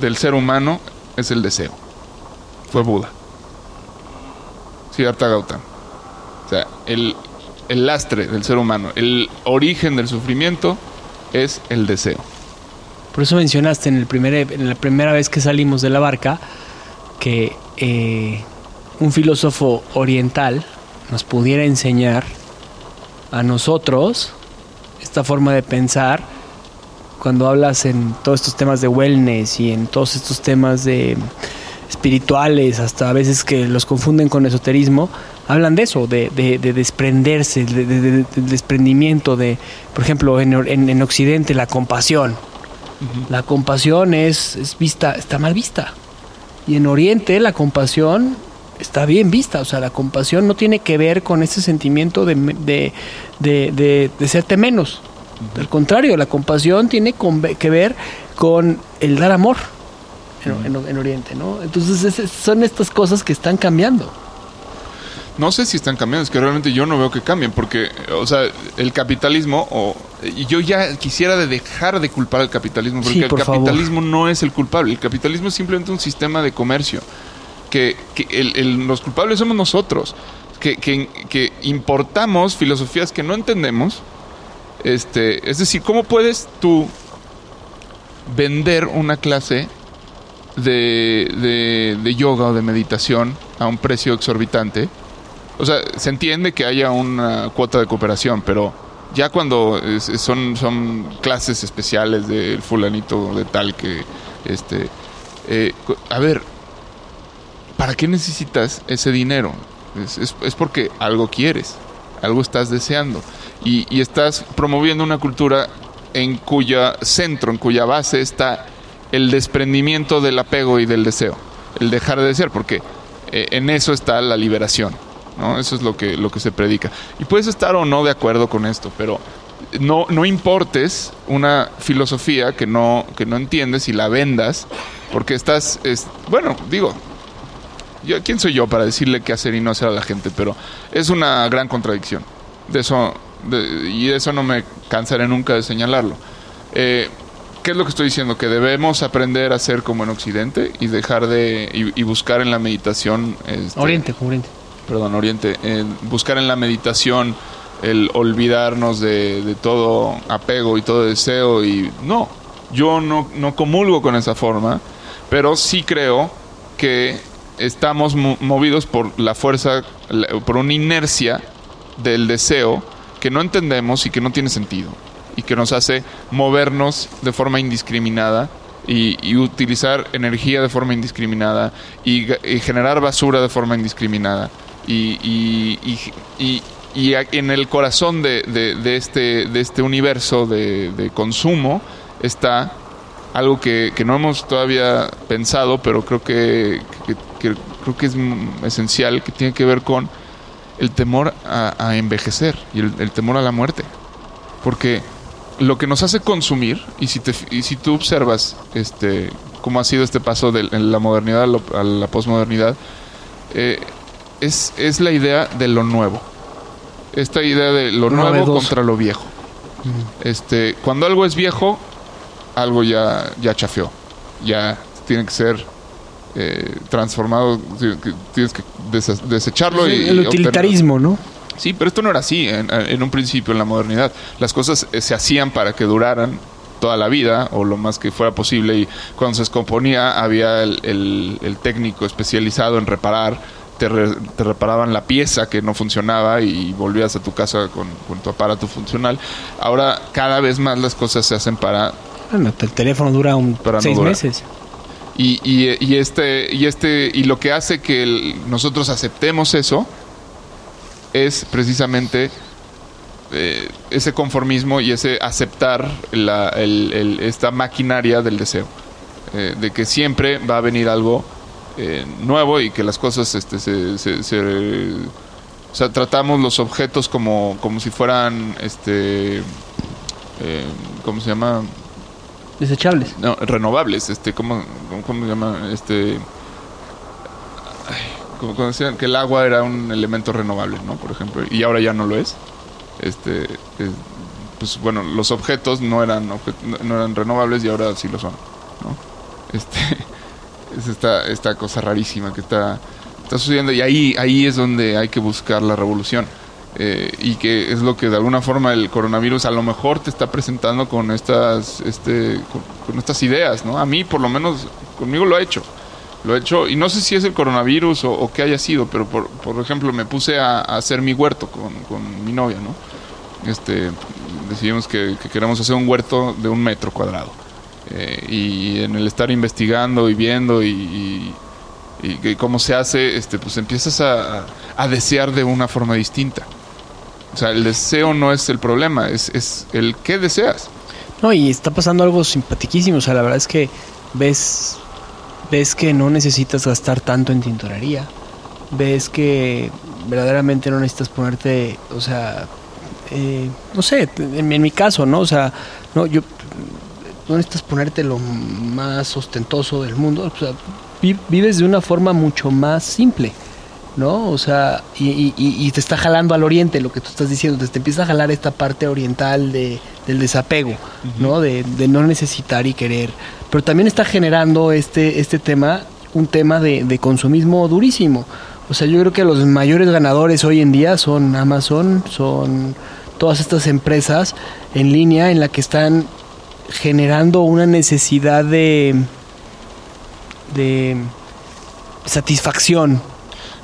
del 0.01 0.17
ser 0.17 0.35
humano 0.35 0.81
es 1.17 1.31
el 1.31 1.43
deseo. 1.43 1.73
Fue 2.71 2.83
Buda. 2.83 3.11
Siddhartha 4.95 5.29
Gautama. 5.29 5.72
Sea, 6.53 6.67
el, 6.85 7.17
el 7.71 7.87
lastre 7.87 8.27
del 8.27 8.45
ser 8.45 8.59
humano, 8.59 8.91
el 8.95 9.31
origen 9.45 9.97
del 9.97 10.07
sufrimiento 10.07 10.77
es 11.33 11.63
el 11.71 11.87
deseo. 11.87 12.19
Por 13.15 13.23
eso 13.23 13.37
mencionaste 13.37 13.89
en, 13.89 13.97
el 13.97 14.05
primer, 14.05 14.35
en 14.53 14.69
la 14.69 14.75
primera 14.75 15.15
vez 15.15 15.31
que 15.31 15.41
salimos 15.41 15.81
de 15.81 15.89
la 15.89 15.99
barca 15.99 16.39
que 17.21 17.57
eh, 17.79 18.43
un 19.01 19.13
filósofo 19.13 19.83
oriental 19.95 20.63
nos 21.11 21.25
pudiera 21.25 21.65
enseñar 21.65 22.25
a 23.31 23.43
nosotros 23.43 24.35
esta 25.01 25.25
forma 25.25 25.55
de 25.55 25.63
pensar 25.63 26.23
cuando 27.19 27.49
hablas 27.49 27.87
en 27.87 28.15
todos 28.23 28.41
estos 28.41 28.57
temas 28.57 28.83
de 28.83 28.89
wellness 28.89 29.59
y 29.59 29.73
en 29.73 29.87
todos 29.87 30.17
estos 30.17 30.43
temas 30.43 30.85
de 30.85 31.17
espirituales, 31.89 32.79
hasta 32.79 33.09
a 33.09 33.15
veces 33.15 33.43
que 33.43 33.67
los 33.69 33.87
confunden 33.87 34.29
con 34.29 34.45
esoterismo, 34.45 35.09
hablan 35.49 35.75
de 35.75 35.83
eso, 35.83 36.07
de, 36.07 36.31
de- 36.35 36.59
de 36.59 36.73
desprenderse, 36.73 37.65
de, 37.65 37.85
de- 37.85 38.01
de- 38.01 38.25
del 38.35 38.49
desprendimiento, 38.49 39.37
de, 39.37 39.59
por 39.95 40.05
ejemplo, 40.05 40.41
en, 40.41 40.53
en- 40.53 40.89
en 40.89 41.03
Occidente, 41.03 41.55
la 41.55 41.67
compasión. 41.67 42.37
La 43.31 43.43
compasión 43.43 44.15
es, 44.15 44.55
es 44.55 44.79
vista, 44.79 45.13
está 45.13 45.39
mal 45.41 45.55
vista. 45.55 45.93
Y 46.69 46.77
en 46.77 46.87
Oriente 46.87 47.41
la 47.41 47.53
compasión 47.53 48.37
está 48.79 49.07
bien 49.07 49.29
vista. 49.33 49.61
O 49.61 49.65
sea, 49.65 49.81
la 49.81 49.91
compasión 49.91 50.47
no 50.47 50.55
tiene 50.55 50.79
que 50.79 50.99
ver 50.99 51.25
con 51.25 51.43
ese 51.43 51.61
sentimiento 51.61 52.25
de, 52.25 52.37
de, 52.37 52.93
de, 53.41 53.73
de- 53.75 54.11
de 54.17 54.29
serte 54.29 54.57
menos. 54.57 55.01
Al 55.59 55.69
contrario, 55.69 56.17
la 56.17 56.27
compasión 56.27 56.89
tiene 56.89 57.13
con- 57.15 57.43
que 57.43 57.71
ver 57.71 57.97
con 58.37 58.79
el 59.01 59.19
dar 59.19 59.33
amor 59.33 59.57
en, 60.45 60.65
en- 60.77 60.89
en 60.89 60.97
Oriente, 60.99 61.35
¿no? 61.35 61.61
Entonces 61.61 62.05
es- 62.21 62.31
son 62.31 62.63
estas 62.63 62.91
cosas 62.91 63.25
que 63.25 63.33
están 63.33 63.57
cambiando. 63.57 64.13
No 65.39 65.51
sé 65.51 65.65
si 65.65 65.77
están 65.79 65.97
cambiando, 65.97 66.25
es 66.25 66.31
que 66.31 66.39
realmente 66.41 66.73
yo 66.75 66.85
no 66.85 66.99
veo 66.99 67.11
que 67.11 67.23
cambien, 67.23 67.53
porque, 67.53 67.89
o 68.15 68.27
sea, 68.27 68.43
el 68.77 68.93
capitalismo, 68.93 69.67
o, 69.71 69.97
yo 70.49 70.61
ya 70.61 70.95
quisiera 70.99 71.37
de 71.39 71.47
dejar 71.47 72.01
de 72.01 72.11
culpar 72.11 72.43
al 72.43 72.51
capitalismo, 72.51 73.01
porque 73.01 73.15
Sí, 73.15 73.23
el 73.23 73.31
favor. 73.31 73.47
capitalismo 73.47 74.03
no 74.03 74.29
es 74.29 74.43
el 74.43 74.53
culpable, 74.53 74.93
el 74.93 74.99
capitalismo 74.99 75.49
es 75.49 75.55
simplemente 75.55 75.91
un 75.91 75.99
sistema 75.99 76.43
de 76.43 76.53
comercio, 76.53 77.01
que, 77.71 77.97
que 78.15 78.27
el- 78.31 78.55
el- 78.57 78.87
los 78.87 79.01
culpables 79.01 79.39
somos 79.39 79.57
nosotros, 79.57 80.15
que, 80.61 80.77
que- 80.77 81.09
que 81.31 81.51
importamos 81.63 82.55
filosofías 82.55 83.11
que 83.11 83.23
no 83.23 83.33
entendemos, 83.35 84.03
este, 84.85 85.49
es 85.51 85.57
decir, 85.57 85.81
¿cómo 85.81 86.05
puedes 86.05 86.47
tú 86.61 86.87
vender 88.37 88.87
una 88.87 89.17
clase 89.17 89.69
de, 90.57 91.33
de, 91.41 91.99
de 92.03 92.15
yoga 92.15 92.47
o 92.49 92.53
de 92.55 92.61
meditación 92.63 93.35
a 93.59 93.67
un 93.67 93.79
precio 93.79 94.13
exorbitante? 94.13 94.89
O 95.59 95.67
sea, 95.67 95.77
se 95.97 96.11
entiende 96.11 96.53
que 96.53 96.65
haya 96.65 96.91
una 96.91 97.51
cuota 97.51 97.79
de 97.79 97.87
cooperación, 97.87 98.43
pero 98.43 98.73
ya 99.15 99.29
cuando 99.29 99.81
son, 100.01 100.57
son 100.57 101.05
clases 101.21 101.63
especiales 101.63 102.27
del 102.27 102.63
fulanito 102.63 103.35
de 103.35 103.45
tal 103.45 103.75
que, 103.75 104.03
este, 104.47 104.89
eh, 105.49 105.73
a 106.09 106.19
ver, 106.19 106.43
¿para 107.77 107.95
qué 107.95 108.09
necesitas 108.09 108.83
ese 108.89 109.13
dinero? 109.13 109.53
Es, 110.03 110.19
es- 110.19 110.35
es 110.43 110.55
porque 110.55 110.91
algo 110.99 111.29
quieres, 111.29 111.75
algo 112.23 112.41
estás 112.41 112.71
deseando 112.71 113.23
y, 113.65 113.87
y 113.95 114.01
estás 114.01 114.45
promoviendo 114.57 115.05
una 115.05 115.19
cultura 115.19 115.69
en 116.15 116.37
cuya 116.39 116.95
centro, 117.03 117.53
en 117.53 117.59
cuya 117.59 117.85
base 117.85 118.21
está 118.21 118.67
el 119.13 119.31
desprendimiento 119.31 120.21
del 120.23 120.39
apego 120.39 120.81
y 120.81 120.87
del 120.87 121.05
deseo, 121.05 121.37
el 121.81 121.91
dejar 121.91 122.19
de 122.21 122.27
desear, 122.27 122.51
porque 122.51 122.83
eh, 123.31 123.49
en 123.51 123.69
eso 123.71 123.93
está 123.93 124.21
la 124.23 124.37
liberación, 124.37 124.95
¿no? 125.39 125.59
Eso 125.59 125.75
es 125.75 125.83
lo 125.83 125.97
que, 125.97 126.17
lo 126.17 126.31
que 126.31 126.41
se 126.41 126.53
predica. 126.53 126.91
Y 127.19 127.25
puedes 127.25 127.47
estar 127.47 127.75
o 127.77 127.85
no 127.85 128.05
de 128.05 128.11
acuerdo 128.11 128.49
con 128.49 128.67
esto, 128.67 128.91
pero 128.97 129.21
no, 129.81 130.07
no 130.09 130.25
importes 130.25 131.13
una 131.29 131.71
filosofía 131.79 132.53
que 132.53 132.67
no, 132.67 133.07
que 133.17 133.27
no 133.27 133.37
entiendes 133.37 133.89
y 133.89 133.93
la 133.93 134.09
vendas, 134.09 134.67
porque 135.13 135.35
estás, 135.35 135.81
es, 135.85 136.07
bueno, 136.29 136.57
digo, 136.71 136.95
yo, 138.05 138.23
¿quién 138.23 138.39
soy 138.39 138.53
yo 138.53 138.67
para 138.67 138.85
decirle 138.85 139.21
qué 139.21 139.33
hacer 139.33 139.55
y 139.55 139.61
no 139.61 139.71
hacer 139.71 139.89
a 139.89 139.93
la 139.93 140.03
gente? 140.03 140.31
Pero 140.37 140.57
es 140.91 141.09
una 141.11 141.49
gran 141.49 141.69
contradicción. 141.69 142.25
De 142.69 142.81
eso, 142.81 143.15
y 143.51 144.07
de 144.07 144.17
eso 144.17 144.33
no 144.33 144.43
me 144.43 144.65
cansaré 144.89 145.29
nunca 145.29 145.55
de 145.55 145.63
señalarlo. 145.63 146.17
Eh, 146.75 147.09
¿Qué 147.63 147.71
es 147.71 147.77
lo 147.77 147.85
que 147.85 147.91
estoy 147.91 148.07
diciendo? 148.07 148.37
Que 148.37 148.49
debemos 148.49 149.03
aprender 149.03 149.53
a 149.53 149.59
ser 149.59 149.85
como 149.85 150.03
en 150.03 150.11
Occidente 150.11 150.73
y 150.81 150.89
dejar 150.89 151.29
de. 151.29 151.71
y, 151.95 152.03
buscar 152.03 152.41
en 152.41 152.51
la 152.51 152.59
meditación. 152.59 153.37
este, 153.47 153.79
Oriente, 153.79 154.15
Oriente. 154.21 154.49
Perdón, 154.87 155.15
Oriente, 155.15 155.57
buscar 156.03 156.39
en 156.39 156.49
la 156.49 156.57
meditación 156.57 157.35
el 157.83 158.11
olvidarnos 158.15 159.01
de, 159.01 159.43
de 159.43 159.55
todo 159.55 160.17
apego 160.29 160.79
y 160.79 160.83
todo 160.83 161.05
deseo 161.05 161.65
y 161.65 161.91
no, 162.05 162.29
yo 162.73 163.01
no, 163.01 163.29
no 163.37 163.55
comulgo 163.57 164.01
con 164.03 164.15
esa 164.15 164.35
forma, 164.35 164.81
pero 165.31 165.57
sí 165.57 165.83
creo 165.83 166.31
que 166.77 167.19
estamos 167.59 168.15
mo- 168.15 168.37
movidos 168.41 168.87
por 168.87 169.19
la 169.19 169.35
fuerza, 169.35 169.83
por 170.45 170.57
una 170.57 170.73
inercia 170.73 171.43
del 172.03 172.27
deseo 172.27 172.83
que 173.21 173.31
no 173.31 173.41
entendemos 173.41 174.07
y 174.07 174.11
que 174.11 174.21
no 174.21 174.31
tiene 174.31 174.49
sentido 174.49 174.91
y 175.37 175.43
que 175.43 175.57
nos 175.57 175.73
hace 175.73 176.05
movernos 176.31 177.09
de 177.23 177.33
forma 177.33 177.59
indiscriminada 177.61 178.49
y, 178.87 179.37
utilizar 179.37 180.09
energía 180.13 180.61
de 180.61 180.69
forma 180.69 180.93
indiscriminada 180.93 181.73
y 182.05 182.27
generar 182.61 183.01
basura 183.01 183.41
de 183.41 183.49
forma 183.49 183.77
indiscriminada 183.77 184.51
y, 184.87 185.19
y- 185.23 185.79
y- 186.39 186.63
y- 186.95 187.15
en 187.33 187.51
el 187.51 187.69
corazón 187.69 188.23
de, 188.23 188.43
de- 188.43 188.97
este, 188.97 189.47
de 189.47 189.61
este 189.61 189.83
universo 189.83 190.47
de, 190.47 191.11
consumo 191.15 191.81
está 192.23 192.73
algo 193.35 193.61
que, 193.61 193.93
que 193.95 194.05
no 194.05 194.17
hemos 194.17 194.47
todavía 194.47 195.09
pensado, 195.29 195.79
pero 195.79 196.05
creo 196.05 196.23
que, 196.23 196.83
creo 197.39 197.97
que 197.97 198.07
es 198.07 198.17
esencial, 198.65 199.23
que 199.23 199.33
tiene 199.33 199.55
que 199.55 199.65
ver 199.65 199.83
con 199.83 200.09
el 200.79 200.91
temor 200.91 201.33
a, 201.47 201.97
envejecer 201.97 202.59
y 202.75 202.81
el, 202.81 203.11
temor 203.11 203.37
a 203.37 203.43
la 203.43 203.53
muerte. 203.53 203.85
Porque 204.63 205.03
lo 205.59 205.79
que 205.79 205.87
nos 205.87 206.03
hace 206.03 206.21
consumir, 206.21 206.83
y 206.99 207.07
si, 207.07 207.21
te, 207.21 207.33
y 207.51 207.63
si 207.63 207.77
tú 207.77 207.95
observas 207.95 208.57
este, 208.75 209.31
cómo 209.61 209.81
ha 209.81 209.85
sido 209.85 210.05
este 210.05 210.21
paso 210.21 210.53
de 210.53 210.65
la 210.65 210.99
modernidad 210.99 211.45
a 211.45 211.83
la 211.85 212.07
posmodernidad, 212.09 212.77
eh, 213.55 213.81
es, 214.43 214.73
es 214.77 215.01
la 215.01 215.11
idea 215.11 215.47
de 215.59 215.69
lo 215.69 215.83
nuevo. 215.85 216.21
Esta 217.15 217.43
idea 217.43 217.73
de 217.73 217.93
lo 217.93 218.11
nuevo 218.11 218.31
Novedoso. 218.31 218.53
contra 218.55 218.83
lo 218.83 218.97
viejo. 218.97 219.25
Este, 220.23 220.75
cuando 220.83 221.07
algo 221.07 221.25
es 221.27 221.35
viejo, 221.35 221.79
algo 222.55 222.83
ya, 222.85 223.31
ya 223.41 223.55
chafeó. 223.55 223.91
Ya 224.45 224.79
tiene 225.07 225.25
que 225.25 225.31
ser 225.31 225.65
eh, 226.35 226.77
transformado, 226.89 227.61
tienes 228.35 228.53
que 228.53 228.63
desecharlo 229.29 229.89
y... 229.89 230.09
el 230.09 230.27
utilitarismo, 230.27 230.99
¿no? 230.99 231.19
Sí, 231.57 231.75
pero 231.75 231.89
esto 231.89 232.01
no 232.03 232.11
era 232.11 232.21
así 232.21 232.49
en, 232.49 232.69
en 232.73 233.03
un 233.03 233.11
principio 233.11 233.53
en 233.53 233.59
la 233.59 233.65
modernidad. 233.65 234.11
Las 234.41 234.53
cosas 234.53 234.87
eh, 234.93 235.01
se 235.03 235.15
hacían 235.15 235.51
para 235.51 235.75
que 235.75 235.85
duraran 235.85 236.39
toda 236.81 236.97
la 236.97 237.09
vida 237.09 237.49
o 237.53 237.63
lo 237.65 237.77
más 237.77 237.99
que 237.99 238.11
fuera 238.11 238.35
posible 238.35 238.77
y 238.79 238.89
cuando 239.17 239.35
se 239.37 239.43
descomponía 239.43 240.21
había 240.21 240.63
el, 240.63 240.81
el- 240.83 241.39
el 241.43 241.57
técnico 241.59 242.07
especializado 242.07 242.79
en 242.79 242.87
reparar, 242.87 243.39
te, 243.83 243.89
re- 243.89 244.15
te 244.37 244.45
reparaban 244.45 244.93
la 244.93 245.03
pieza 245.07 245.49
que 245.51 245.61
no 245.61 245.75
funcionaba 245.75 246.41
y 246.41 246.73
volvías 246.73 247.17
a 247.17 247.21
tu 247.21 247.35
casa 247.35 247.67
con, 247.67 247.89
con 248.07 248.21
tu 248.21 248.31
aparato 248.31 248.69
funcional. 248.69 249.19
Ahora 249.59 250.01
cada 250.13 250.39
vez 250.39 250.61
más 250.61 250.79
las 250.79 250.95
cosas 250.95 251.27
se 251.27 251.35
hacen 251.35 251.57
para 251.57 251.93
Bueno, 252.31 252.53
el 252.61 252.71
teléfono 252.71 253.11
dura 253.11 253.35
un 253.35 253.55
Para 253.57 253.79
no 253.79 253.83
seis 253.83 253.99
meses. 253.99 254.45
Y, 255.17 255.41
y- 255.43 255.77
y 255.85 255.97
este 255.97 256.47
y 256.55 256.67
este 256.67 257.11
y 257.13 257.25
lo 257.25 257.41
que 257.41 257.51
hace 257.51 257.81
que 257.81 258.05
el- 258.05 258.49
nosotros 258.49 258.89
aceptemos 258.89 259.53
eso 259.55 259.85
es 261.13 261.45
precisamente 261.51 262.31
eh, 263.33 263.69
ese 263.91 264.13
conformismo 264.13 264.81
y 264.81 264.93
ese 264.93 265.19
aceptar 265.21 265.91
la- 266.13 266.51
el- 266.51 266.93
el- 266.93 267.21
esta 267.21 267.51
maquinaria 267.51 268.23
del 268.23 268.37
deseo 268.37 268.67
eh, 269.35 269.57
de 269.61 269.71
que 269.73 269.85
siempre 269.87 270.39
va 270.39 270.59
a 270.59 270.61
venir 270.61 270.89
algo 270.89 271.25
eh, 271.77 272.05
nuevo 272.21 272.61
y 272.61 272.71
que 272.71 272.83
las 272.85 272.99
cosas 272.99 273.35
este, 273.35 273.59
se, 273.59 273.99
se- 273.99 274.23
se- 274.23 274.95
o 275.73 275.75
sea 275.75 275.91
tratamos 275.91 276.41
los 276.41 276.59
objetos 276.59 277.09
como 277.09 277.57
como 277.61 277.81
si 277.81 277.91
fueran 277.91 278.55
este 278.61 279.39
eh, 280.41 280.65
cómo 281.05 281.21
se 281.21 281.29
llama 281.31 281.63
Desechables. 282.59 283.19
no, 283.19 283.35
renovables, 283.37 284.09
este, 284.11 284.33
¿cómo, 284.35 284.63
cómo, 284.89 285.03
cómo 285.03 285.23
se 285.25 285.29
llama? 285.31 285.71
Este, 285.73 286.19
ay, 287.89 288.01
como 288.39 288.55
cuando 288.55 288.69
decían 288.69 288.97
que 288.97 289.07
el 289.07 289.17
agua 289.17 289.47
era 289.47 289.63
un 289.63 289.91
elemento 289.91 290.33
renovable, 290.33 290.79
¿no? 290.87 290.95
Por 290.97 291.11
ejemplo, 291.11 291.43
y 291.51 291.63
ahora 291.63 291.81
ya 291.81 291.93
no 291.93 292.07
lo 292.07 292.17
es. 292.17 292.37
Este, 293.01 293.45
es- 293.79 293.91
pues 294.59 294.79
bueno, 294.81 295.03
los 295.03 295.33
objetos 295.33 295.81
no 295.81 296.05
eran, 296.05 296.29
no 296.29 296.95
eran 296.97 297.17
renovables 297.17 297.65
y 297.65 297.69
ahora 297.69 297.97
sí 297.97 298.07
lo 298.09 298.19
son, 298.21 298.31
¿no? 298.85 298.97
Este, 299.53 299.79
es 300.77 300.89
esta, 300.89 301.27
esta 301.27 301.55
cosa 301.55 301.81
rarísima 301.81 302.33
que 302.33 302.41
está, 302.41 302.79
está 303.23 303.39
sucediendo 303.39 303.73
y 303.73 303.81
ahí, 303.81 304.15
ahí 304.19 304.47
es 304.47 304.57
donde 304.57 304.97
hay 304.97 305.09
que 305.09 305.21
buscar 305.21 305.63
la 305.63 305.77
revolución. 305.77 306.27
Eh, 306.75 307.13
y 307.19 307.35
que 307.35 307.71
es 307.71 307.81
lo 307.81 307.99
que 307.99 308.09
de 308.09 308.17
alguna 308.17 308.41
forma 308.41 308.73
el 308.73 308.89
coronavirus 308.89 309.45
a 309.45 309.51
lo 309.51 309.63
mejor 309.63 310.01
te 310.01 310.09
está 310.09 310.31
presentando 310.31 310.89
con 310.89 311.11
estas 311.11 311.83
este 311.83 312.41
con, 312.51 312.63
con 312.87 312.99
estas 312.99 313.23
ideas 313.23 313.67
no 313.67 313.77
a 313.77 313.85
mí 313.85 314.05
por 314.05 314.23
lo 314.23 314.31
menos 314.31 314.67
conmigo 314.99 315.27
lo 315.27 315.37
ha 315.37 315.43
hecho. 315.43 315.63
Lo 316.25 316.35
he 316.35 316.39
hecho 316.39 316.67
y 316.69 316.77
no 316.77 316.89
sé 316.89 317.03
si 317.03 317.15
es 317.15 317.25
el 317.25 317.35
coronavirus 317.35 318.05
o, 318.05 318.31
qué 318.33 318.41
haya 318.41 318.57
sido 318.57 318.87
pero 318.87 319.05
por, 319.05 319.29
por 319.29 319.61
ejemplo 319.61 319.93
me 319.93 320.07
puse 320.07 320.39
a, 320.39 320.61
a 320.61 320.79
hacer 320.79 321.03
mi 321.03 321.13
huerto 321.13 321.49
con, 321.49 321.75
con 321.91 322.25
mi 322.25 322.33
novia 322.33 322.57
no 322.57 323.51
este 323.51 323.91
decidimos 324.49 324.89
que, 324.89 325.17
que 325.21 325.29
queremos 325.29 325.61
hacer 325.61 325.75
un 325.75 325.87
huerto 325.87 326.35
de 326.39 326.49
un 326.49 326.63
metro 326.63 326.91
cuadrado 326.91 327.42
Eh, 327.95 328.27
y 328.29 328.81
en 328.83 328.97
el 328.97 329.07
estar 329.07 329.31
investigando 329.31 330.09
y 330.09 330.15
viendo 330.15 330.63
y, 330.63 330.69
y- 332.03 332.19
y 332.23 332.35
cómo 332.37 332.59
se 332.59 332.75
hace, 332.75 333.17
este, 333.17 333.39
pues 333.39 333.57
empiezas 333.59 334.01
a, 334.01 334.45
a- 334.77 334.89
desear 334.89 335.31
de 335.33 335.45
una 335.45 335.69
forma 335.69 335.95
distinta. 335.95 336.43
O 337.35 337.37
sea, 337.37 337.51
el 337.51 337.65
deseo 337.65 338.13
no 338.15 338.33
es 338.33 338.49
el 338.49 338.59
problema, 338.59 339.09
es, 339.09 339.29
es 339.35 339.67
el 339.73 339.95
qué 339.97 340.19
deseas. 340.19 340.69
No, 341.23 341.33
y 341.33 341.51
está 341.51 341.71
pasando 341.71 342.03
algo 342.03 342.25
simpatiquísimo. 342.25 342.99
O 342.99 343.01
sea, 343.01 343.15
la 343.15 343.23
verdad 343.23 343.37
es 343.37 343.47
que 343.47 343.69
ves, 344.15 344.77
ves 345.51 345.75
que 345.75 345.93
no 345.95 346.11
necesitas 346.11 346.67
gastar 346.67 347.01
tanto 347.01 347.31
en 347.33 347.41
tintorería. 347.41 348.07
Ves 348.73 349.09
que 349.09 349.71
verdaderamente 350.09 350.71
no 350.71 350.81
necesitas 350.81 351.09
ponerte, 351.11 351.79
o 351.95 352.01
sea, 352.01 352.47
eh, 353.11 353.49
no 353.75 353.83
sé, 353.83 354.09
en 354.19 354.49
mi 354.63 354.71
caso, 354.71 355.07
¿no? 355.07 355.21
O 355.21 355.27
sea, 355.27 355.53
no, 355.95 356.07
yo 356.07 356.23
no 357.29 357.37
necesitas 357.37 357.63
ponerte 357.63 358.03
lo 358.05 358.19
más 358.19 359.17
ostentoso 359.17 359.83
del 359.83 359.97
mundo. 359.97 360.31
O 360.35 360.39
sea, 360.39 360.53
vi- 361.01 361.17
vives 361.29 361.59
de 361.59 361.65
una 361.65 361.81
forma 361.81 362.13
mucho 362.13 362.51
más 362.51 362.83
simple. 362.85 363.33
¿no? 363.95 364.31
O 364.31 364.39
sea, 364.39 364.83
y, 364.99 365.11
y- 365.11 365.35
y- 365.37 365.71
te 365.71 365.79
está 365.79 365.99
jalando 365.99 366.35
al 366.35 366.45
oriente 366.45 366.81
lo 366.81 366.91
que 366.91 367.03
tú 367.03 367.11
estás 367.11 367.29
diciendo, 367.29 367.59
te, 367.59 367.69
te 367.69 367.79
empieza 367.79 368.05
a 368.05 368.07
jalar 368.07 368.31
esta 368.31 368.51
parte 368.51 368.89
oriental 368.89 369.53
de, 369.53 369.79
del 370.07 370.19
desapego, 370.19 370.73
¿no? 371.19 371.43
De, 371.43 371.63
de 371.63 371.89
no 371.89 372.03
necesitar 372.03 372.67
y 372.67 372.73
querer. 372.73 373.11
Pero 373.51 373.63
también 373.63 373.87
está 373.87 374.07
generando 374.07 374.73
este, 374.73 375.21
este 375.21 375.39
tema, 375.39 375.83
un 376.15 376.27
tema 376.27 376.59
de, 376.59 376.85
de 376.85 376.99
consumismo 376.99 377.69
durísimo. 377.69 378.25
O 378.71 378.73
sea, 378.73 378.87
yo 378.87 378.99
creo 379.01 379.13
que 379.13 379.25
los 379.25 379.45
mayores 379.45 379.91
ganadores 379.91 380.43
hoy 380.45 380.63
en 380.63 380.73
día 380.73 380.97
son 380.97 381.37
Amazon, 381.37 382.03
son 382.09 382.75
todas 383.19 383.41
estas 383.41 383.67
empresas 383.67 384.35
en 384.75 384.91
línea 384.91 385.31
en 385.31 385.39
la 385.39 385.49
que 385.49 385.61
están 385.61 386.07
generando 386.71 387.41
una 387.43 387.67
necesidad 387.67 388.45
de 388.45 388.95
de 390.55 390.97
satisfacción 392.05 393.01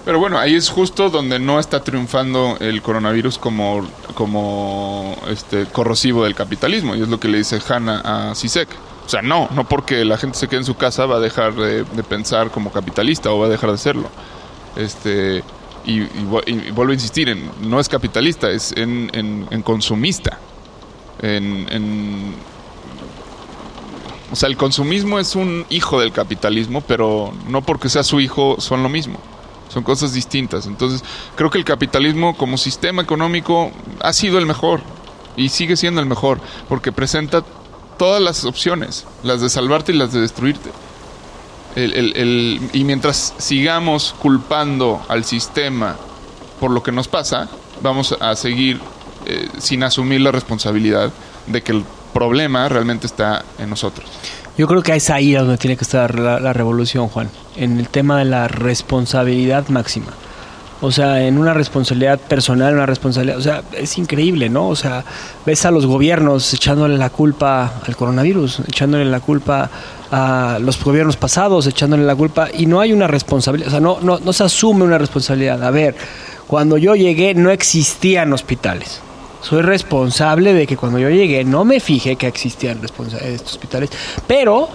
Pero 0.04 0.18
bueno, 0.18 0.38
ahí 0.38 0.54
es 0.54 0.70
justo 0.70 1.10
donde 1.10 1.38
no 1.38 1.58
está 1.60 1.80
triunfando 1.84 2.56
el 2.60 2.80
coronavirus 2.80 3.36
como, 3.36 3.86
como 4.14 5.14
este, 5.28 5.66
corrosivo 5.66 6.24
del 6.24 6.34
capitalismo. 6.34 6.94
Y 6.96 7.02
es 7.02 7.08
lo 7.08 7.20
que 7.20 7.28
le 7.28 7.38
dice 7.38 7.60
Hanna 7.68 8.30
a 8.30 8.34
Sisek. 8.34 8.68
O 9.04 9.08
sea, 9.10 9.20
no, 9.20 9.48
no 9.54 9.68
porque 9.68 10.04
la 10.06 10.16
gente 10.16 10.38
se 10.38 10.48
quede 10.48 10.60
en 10.60 10.64
su 10.66 10.76
casa 10.76 11.04
va 11.04 11.16
a 11.16 11.20
dejar 11.20 11.54
de, 11.54 11.84
pensar 12.04 12.50
como 12.50 12.70
capitalista 12.72 13.30
o 13.32 13.38
va 13.38 13.46
a 13.46 13.50
dejar 13.50 13.70
de 13.72 13.78
serlo. 13.78 14.08
Este, 14.76 15.42
y, 15.84 16.00
y 16.02 16.24
vu- 16.30 16.42
y 16.46 16.70
vuelvo 16.70 16.92
a 16.92 16.94
insistir, 16.94 17.28
en, 17.28 17.50
no 17.60 17.78
es 17.80 17.88
capitalista, 17.88 18.50
es 18.50 18.72
en, 18.76 19.10
en- 19.12 19.46
en 19.50 19.62
consumista. 19.62 20.38
En- 21.20 21.66
o 24.30 24.36
sea, 24.36 24.48
el 24.48 24.56
consumismo 24.56 25.18
es 25.18 25.34
un 25.36 25.64
hijo 25.70 26.00
del 26.00 26.12
capitalismo, 26.12 26.80
pero 26.82 27.32
no 27.48 27.62
porque 27.62 27.88
sea 27.88 28.02
su 28.02 28.20
hijo 28.20 28.56
son 28.60 28.82
lo 28.82 28.88
mismo. 28.88 29.18
Son 29.68 29.82
cosas 29.82 30.12
distintas. 30.14 30.66
Entonces, 30.66 31.04
creo 31.36 31.50
que 31.50 31.58
el 31.58 31.64
capitalismo 31.64 32.36
como 32.36 32.56
sistema 32.56 33.02
económico 33.02 33.70
ha 34.00 34.12
sido 34.12 34.38
el 34.38 34.46
mejor 34.46 34.80
y 35.36 35.50
sigue 35.50 35.76
siendo 35.76 36.00
el 36.00 36.06
mejor 36.06 36.40
porque 36.68 36.90
presenta 36.92 37.44
todas 37.98 38.22
las 38.22 38.44
opciones, 38.44 39.06
las 39.22 39.40
de 39.40 39.48
salvarte 39.50 39.92
y 39.92 39.96
las 39.96 40.12
de 40.12 40.20
destruirte. 40.20 40.70
El- 41.76 41.92
el- 42.16 42.70
y 42.72 42.84
mientras 42.84 43.34
sigamos 43.38 44.14
culpando 44.18 45.02
al 45.08 45.24
sistema 45.24 45.96
por 46.60 46.70
lo 46.70 46.82
que 46.82 46.90
nos 46.90 47.06
pasa, 47.08 47.48
vamos 47.82 48.16
a 48.20 48.34
seguir 48.36 48.80
eh, 49.26 49.48
sin 49.58 49.82
asumir 49.82 50.22
la 50.22 50.32
responsabilidad 50.32 51.12
de 51.46 51.62
que 51.62 51.72
el 51.72 51.84
problema 52.18 52.68
realmente 52.68 53.06
está 53.06 53.44
en 53.60 53.70
nosotros. 53.70 54.10
Yo 54.56 54.66
creo 54.66 54.82
que 54.82 54.92
es 54.96 55.08
ahí 55.08 55.34
donde 55.34 55.56
tiene 55.56 55.76
que 55.76 55.84
estar 55.84 56.18
la, 56.18 56.40
la 56.40 56.52
revolución, 56.52 57.06
Juan, 57.06 57.30
en 57.54 57.78
el 57.78 57.88
tema 57.88 58.18
de 58.18 58.24
la 58.24 58.48
responsabilidad 58.48 59.68
máxima. 59.68 60.08
O 60.80 60.90
sea, 60.90 61.22
en 61.24 61.38
una 61.38 61.54
responsabilidad 61.54 62.18
personal, 62.18 62.74
una 62.74 62.86
responsabilidad, 62.86 63.38
o 63.38 63.42
sea, 63.42 63.62
es 63.72 63.98
increíble, 63.98 64.48
¿no? 64.48 64.68
O 64.68 64.74
sea, 64.74 65.04
ves 65.46 65.64
a 65.64 65.70
los 65.70 65.86
gobiernos 65.86 66.52
echándole 66.54 66.98
la 66.98 67.10
culpa 67.10 67.74
al 67.86 67.94
coronavirus, 67.94 68.60
echándole 68.66 69.04
la 69.04 69.20
culpa 69.20 69.70
a 70.10 70.58
los 70.60 70.82
gobiernos 70.82 71.16
pasados, 71.16 71.68
echándole 71.68 72.02
la 72.04 72.16
culpa 72.16 72.48
y 72.52 72.66
no 72.66 72.80
hay 72.80 72.92
una 72.92 73.06
responsabilidad, 73.06 73.68
o 73.68 73.70
sea, 73.72 73.80
no, 73.80 73.98
no, 74.00 74.18
no 74.18 74.32
se 74.32 74.42
asume 74.42 74.84
una 74.84 74.98
responsabilidad. 74.98 75.62
A 75.62 75.70
ver, 75.70 75.94
cuando 76.48 76.78
yo 76.78 76.96
llegué 76.96 77.34
no 77.34 77.50
existían 77.50 78.32
hospitales. 78.32 79.02
Soy 79.40 79.62
responsable 79.62 80.52
de 80.52 80.66
que 80.66 80.76
cuando 80.76 80.98
yo 80.98 81.10
llegué 81.10 81.44
no 81.44 81.64
me 81.64 81.80
fijé 81.80 82.16
que 82.16 82.26
existían 82.26 82.80
estos 82.82 83.52
hospitales, 83.52 83.90
pero 84.26 84.68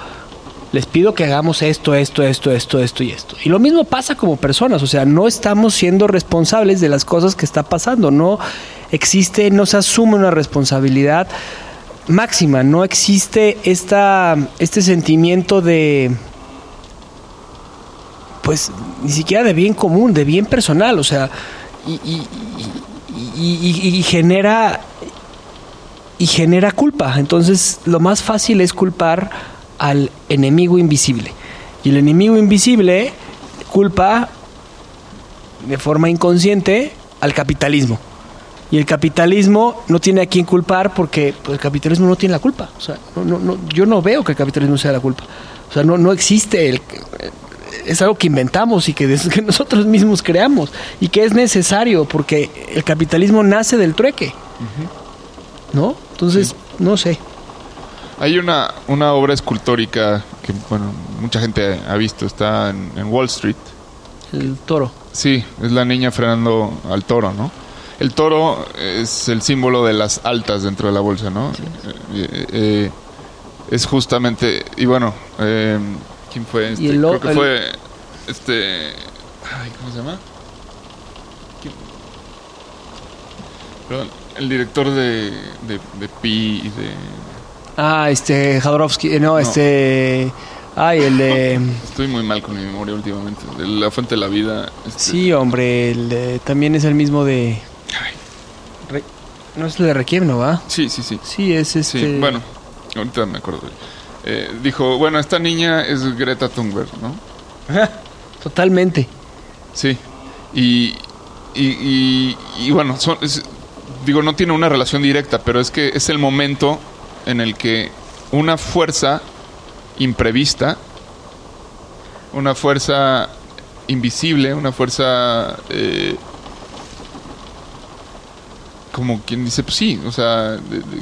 les 0.72 0.86
pido 0.88 1.14
que 1.14 1.26
hagamos 1.26 1.62
esto, 1.62 1.94
esto, 1.94 2.24
esto, 2.24 2.52
esto, 2.52 2.80
esto 2.80 3.04
y 3.04 3.12
esto. 3.12 3.36
Y 3.44 3.50
lo 3.50 3.60
mismo 3.60 3.84
pasa 3.84 4.16
como 4.16 4.38
personas, 4.38 4.82
o 4.82 4.88
sea, 4.88 5.06
no 5.06 5.28
estamos 5.28 5.76
siendo 5.76 6.08
responsables 6.08 6.82
de 6.82 6.90
las 6.90 7.06
cosas 7.06 7.36
que 7.36 7.46
está 7.46 7.62
pasando, 7.64 8.10
no 8.10 8.40
existe, 8.92 9.52
no 9.52 9.68
se 9.68 9.78
asume 9.78 10.16
una 10.16 10.32
responsabilidad 10.32 11.28
máxima, 12.08 12.64
no 12.64 12.84
existe 12.84 13.60
esta, 13.66 14.36
este 14.58 14.82
sentimiento 14.82 15.62
de, 15.62 16.12
pues, 18.42 18.72
ni 19.04 19.12
siquiera 19.12 19.44
de 19.44 19.54
bien 19.54 19.74
común, 19.74 20.14
de 20.14 20.24
bien 20.24 20.46
personal, 20.46 20.98
o 20.98 21.04
sea, 21.04 21.30
y- 21.88 22.24
y- 23.16 24.04
genera 24.04 24.82
y 26.18 26.28
genera 26.28 26.72
culpa. 26.72 27.20
Entonces, 27.20 27.80
lo 27.86 28.00
más 28.00 28.22
fácil 28.22 28.62
es 28.62 28.74
culpar 28.74 29.30
al 29.80 30.10
enemigo 30.30 30.78
invisible. 30.78 31.34
Y 31.84 31.90
el 31.90 31.98
enemigo 31.98 32.38
invisible 32.38 33.12
culpa 33.72 34.30
de 35.68 35.78
forma 35.78 36.10
inconsciente 36.10 36.94
al 37.20 37.34
capitalismo. 37.34 38.00
Y 38.72 38.78
el 38.78 38.86
capitalismo 38.86 39.84
no 39.88 40.00
tiene 40.00 40.22
a 40.22 40.26
quién 40.26 40.46
culpar 40.46 40.94
porque 40.94 41.34
pues, 41.44 41.56
el 41.56 41.60
capitalismo 41.60 42.08
no 42.08 42.16
tiene 42.16 42.34
la 42.34 42.40
culpa. 42.40 42.70
O 42.78 42.82
sea, 42.82 42.98
no, 43.16 43.24
no, 43.26 43.40
no, 43.40 43.58
yo 43.70 43.86
no 43.86 44.02
veo 44.02 44.24
que 44.24 44.32
el 44.32 44.38
capitalismo 44.38 44.78
sea 44.78 44.92
la 44.92 45.00
culpa. 45.00 45.24
O 45.70 45.74
sea, 45.74 45.84
no, 45.84 45.98
no 45.98 46.12
existe. 46.12 46.70
El, 46.70 46.82
es 47.86 48.02
algo 48.02 48.16
que 48.16 48.28
inventamos 48.28 48.90
y 48.90 48.94
que, 48.96 49.08
nosotros 49.46 49.86
mismos 49.86 50.22
creamos 50.22 50.72
y 51.00 51.10
que 51.10 51.24
es 51.24 51.34
necesario 51.34 52.06
porque 52.06 52.50
el 52.74 52.84
capitalismo 52.84 53.44
nace 53.44 53.78
del 53.78 53.96
trueque. 53.96 54.34
¿No? 55.74 55.96
Entonces, 56.12 56.56
no 56.80 56.98
sé. 56.98 57.18
Hay 58.20 58.38
una, 58.38 58.74
una 58.88 59.14
obra 59.14 59.34
escultórica 59.34 60.24
que, 60.44 60.54
bueno, 60.70 60.94
mucha 61.20 61.40
gente 61.40 61.80
ha 61.88 61.96
visto, 61.96 62.26
está 62.26 62.70
en, 62.70 62.92
en 62.96 63.12
Wall 63.12 63.26
Street. 63.26 63.56
El 64.32 64.56
toro. 64.58 64.92
Sí, 65.12 65.44
es 65.62 65.72
la 65.72 65.84
niña 65.84 66.12
frenando 66.12 66.74
al 66.90 67.04
toro, 67.04 67.34
¿no? 67.34 67.52
El 68.00 68.14
toro 68.14 68.66
es 68.78 69.30
el 69.30 69.42
símbolo 69.42 69.86
de 69.86 69.94
las 69.94 70.22
altas 70.24 70.64
dentro 70.64 70.88
de 70.88 70.94
la 70.94 71.00
bolsa, 71.00 71.30
¿no? 71.30 71.52
Eh, 72.14 72.46
eh, 72.52 72.92
es 73.70 73.86
justamente, 73.86 74.66
y 74.78 74.86
bueno, 74.86 75.14
eh, 75.40 75.80
¿quién 76.34 76.46
fue? 76.46 76.74
Este? 76.74 76.86
El 76.90 77.00
Creo 77.00 77.20
que 77.20 77.28
el- 77.30 77.34
fue, 77.36 77.72
este, 78.28 78.88
ay, 78.90 79.72
¿cómo 79.80 79.92
se 79.92 79.98
llama? 80.00 80.18
¿Quién? 81.62 81.74
Perdón, 83.88 84.10
el 84.38 84.50
director 84.50 84.90
de, 84.90 85.32
de, 85.68 85.80
de 86.00 86.10
Pi 86.22 86.62
y 86.64 86.70
de... 86.70 86.90
Ah, 87.78 88.10
este, 88.10 88.60
Jodorowsky. 88.62 89.16
eh, 89.16 89.20
No, 89.20 89.40
este. 89.40 90.32
Ay, 90.76 91.02
el 91.04 91.18
de. 91.18 91.56
Estoy 91.84 92.08
muy 92.08 92.24
mal 92.24 92.42
con 92.42 92.56
mi 92.56 92.64
memoria 92.64 92.94
últimamente. 92.96 93.42
De 93.58 93.68
la 93.68 93.90
fuente 93.92 94.16
de 94.16 94.22
la 94.22 94.28
vida. 94.28 94.72
este, 94.88 95.00
Sí, 95.00 95.34
hombre, 95.34 95.92
el 95.92 96.10
de- 96.10 96.40
también 96.40 96.76
es 96.76 96.84
el 96.84 96.94
mismo 96.96 97.24
de. 97.26 97.60
ay, 98.00 98.14
Re- 98.90 99.04
no 99.56 99.66
es 99.68 99.80
el 99.80 99.88
de 99.88 99.94
Requiem, 99.94 100.26
¿no 100.28 100.38
va? 100.40 100.62
sí, 100.68 100.88
sí, 100.90 101.02
sí. 101.04 101.20
Sí, 101.24 101.54
es 101.54 101.68
Sí, 101.70 101.80
este. 101.80 102.20
bueno, 102.20 102.42
ahorita 102.96 103.26
me 103.26 103.38
acuerdo. 103.40 103.62
de 103.62 103.68
él. 103.68 103.74
Eh, 104.26 104.50
dijo, 104.64 104.98
bueno, 104.98 105.20
esta 105.20 105.38
niña 105.40 105.82
es 105.86 106.18
Greta 106.18 106.48
Thunberg, 106.50 106.88
¿no? 107.02 107.16
Totalmente. 108.44 109.08
Sí. 109.74 109.98
Y, 110.54 110.94
y, 111.56 111.66
y, 111.66 112.38
y 112.60 112.72
bueno, 112.72 112.98
son, 113.00 113.18
es- 113.22 113.44
digo, 114.06 114.22
no 114.22 114.36
tiene 114.36 114.54
una 114.54 114.70
relación 114.70 115.02
directa, 115.02 115.40
pero 115.40 115.60
es 115.60 115.72
que 115.72 115.90
es 115.90 116.10
el 116.10 116.18
momento 116.20 116.80
en 117.26 117.42
el 117.42 117.56
que 117.56 117.92
una 118.32 118.58
fuerza 118.58 119.22
imprevista, 120.00 120.78
una 122.34 122.56
fuerza 122.56 123.30
invisible, 123.88 124.54
una 124.54 124.72
fuerza... 124.72 125.58
eh, 125.70 126.16
como 128.92 129.22
quien 129.22 129.44
dice, 129.46 129.64
pues 129.64 129.76
sí, 129.76 130.00
o 130.06 130.12
sea, 130.12 130.52
de- 130.52 130.60
de- 130.80 131.02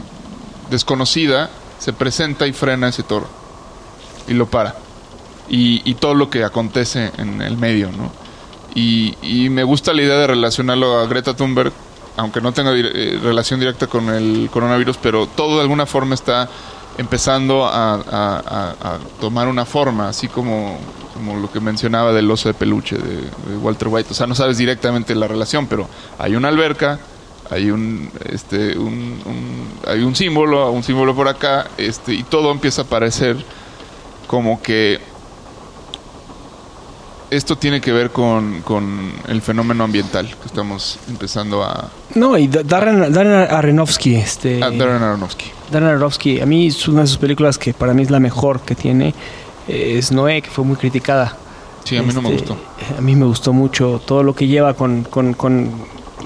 desconocida, 0.70 1.50
se 1.82 1.94
presenta 1.94 2.46
y 2.46 2.54
frena 2.54 2.90
ese 2.90 3.02
toro 3.02 3.28
y 4.28 4.34
lo 4.36 4.46
para. 4.46 4.76
Y, 5.50 5.96
todo 5.96 6.14
lo 6.14 6.30
que 6.30 6.46
acontece 6.46 7.12
en 7.18 7.42
el 7.42 7.58
medio, 7.58 7.92
¿no? 7.92 8.12
Y, 8.76 9.50
me 9.50 9.64
gusta 9.64 9.92
la 9.92 10.04
idea 10.04 10.16
de 10.16 10.28
relacionarlo 10.28 11.00
a 11.00 11.08
Greta 11.08 11.36
Thunberg, 11.36 11.74
aunque 12.18 12.40
no 12.40 12.54
tenga 12.54 12.72
eh, 12.74 13.20
relación 13.22 13.60
directa 13.60 13.88
con 13.88 14.10
el 14.10 14.50
coronavirus, 14.52 14.98
pero 14.98 15.26
todo 15.28 15.56
de 15.56 15.64
alguna 15.64 15.86
forma 15.86 16.14
está 16.14 16.48
empezando 16.98 17.66
a 17.66 19.00
tomar 19.20 19.48
una 19.48 19.66
forma, 19.66 20.08
así 20.08 20.28
como, 20.28 20.78
como 21.16 21.40
lo 21.40 21.52
que 21.52 21.60
mencionaba 21.60 22.14
del 22.14 22.30
oso 22.30 22.48
de 22.48 22.54
peluche 22.54 22.96
de, 22.98 23.16
de 23.16 23.58
Walter 23.60 23.88
White. 23.88 24.10
O 24.12 24.14
sea, 24.14 24.28
no 24.28 24.36
sabes 24.36 24.58
directamente 24.58 25.16
la 25.16 25.28
relación, 25.28 25.66
pero 25.66 25.88
hay 26.20 26.36
una 26.36 26.50
alberca, 26.50 27.00
hay 27.52 27.70
un, 27.70 28.10
este, 28.30 28.78
un, 28.78 29.20
un- 29.26 29.68
hay 29.88 30.02
un 30.02 30.16
símbolo, 30.16 30.72
un 30.72 30.82
símbolo 30.84 31.14
por 31.16 31.28
acá, 31.28 31.68
este, 31.78 32.14
y 32.16 32.24
todo 32.24 32.52
empieza 32.52 32.82
a 32.82 32.86
parecer 32.86 33.38
como 34.28 34.62
que 34.62 35.00
esto 37.30 37.58
tiene 37.58 37.80
que 37.80 37.94
ver 37.94 38.12
con, 38.12 38.62
con 38.62 39.14
el 39.30 39.42
fenómeno 39.42 39.86
ambiental 39.86 40.28
que 40.28 40.48
estamos 40.48 41.00
empezando 41.10 41.64
a... 41.64 41.90
No, 42.16 42.38
y 42.38 42.48
Da- 42.48 42.64
Darren, 42.64 43.12
Darren 43.14 43.50
Aronofsky, 43.54 44.16
este. 44.16 44.62
a 44.62 44.70
Darren 44.70 45.02
Aronofsky. 45.02 45.46
Darren 45.72 45.90
Aronofsky, 45.90 46.42
a 46.42 46.46
mí 46.46 46.68
es 46.68 46.88
una 46.90 47.02
de 47.02 47.08
sus 47.08 47.18
películas 47.18 47.58
que 47.58 47.74
para 47.74 47.94
mí 47.94 48.02
es 48.02 48.12
la 48.12 48.20
mejor 48.20 48.60
que 48.62 48.76
tiene. 48.76 49.14
Es 49.68 50.12
Noé, 50.12 50.42
que 50.42 50.50
fue 50.50 50.66
muy 50.66 50.76
criticada. 50.76 51.38
Sí, 51.86 51.96
a 51.96 52.04
mí 52.04 52.14
no 52.14 52.22
me 52.22 52.36
Este, 52.36 52.50
gustó. 52.50 52.62
A 52.98 53.02
mí 53.02 53.16
me 53.16 53.26
gustó 53.26 53.54
mucho 53.54 54.02
todo 54.06 54.24
lo 54.24 54.36
que 54.36 54.48
lleva 54.48 54.74
con, 54.74 55.04
con- 55.06 55.34
con 55.34 55.72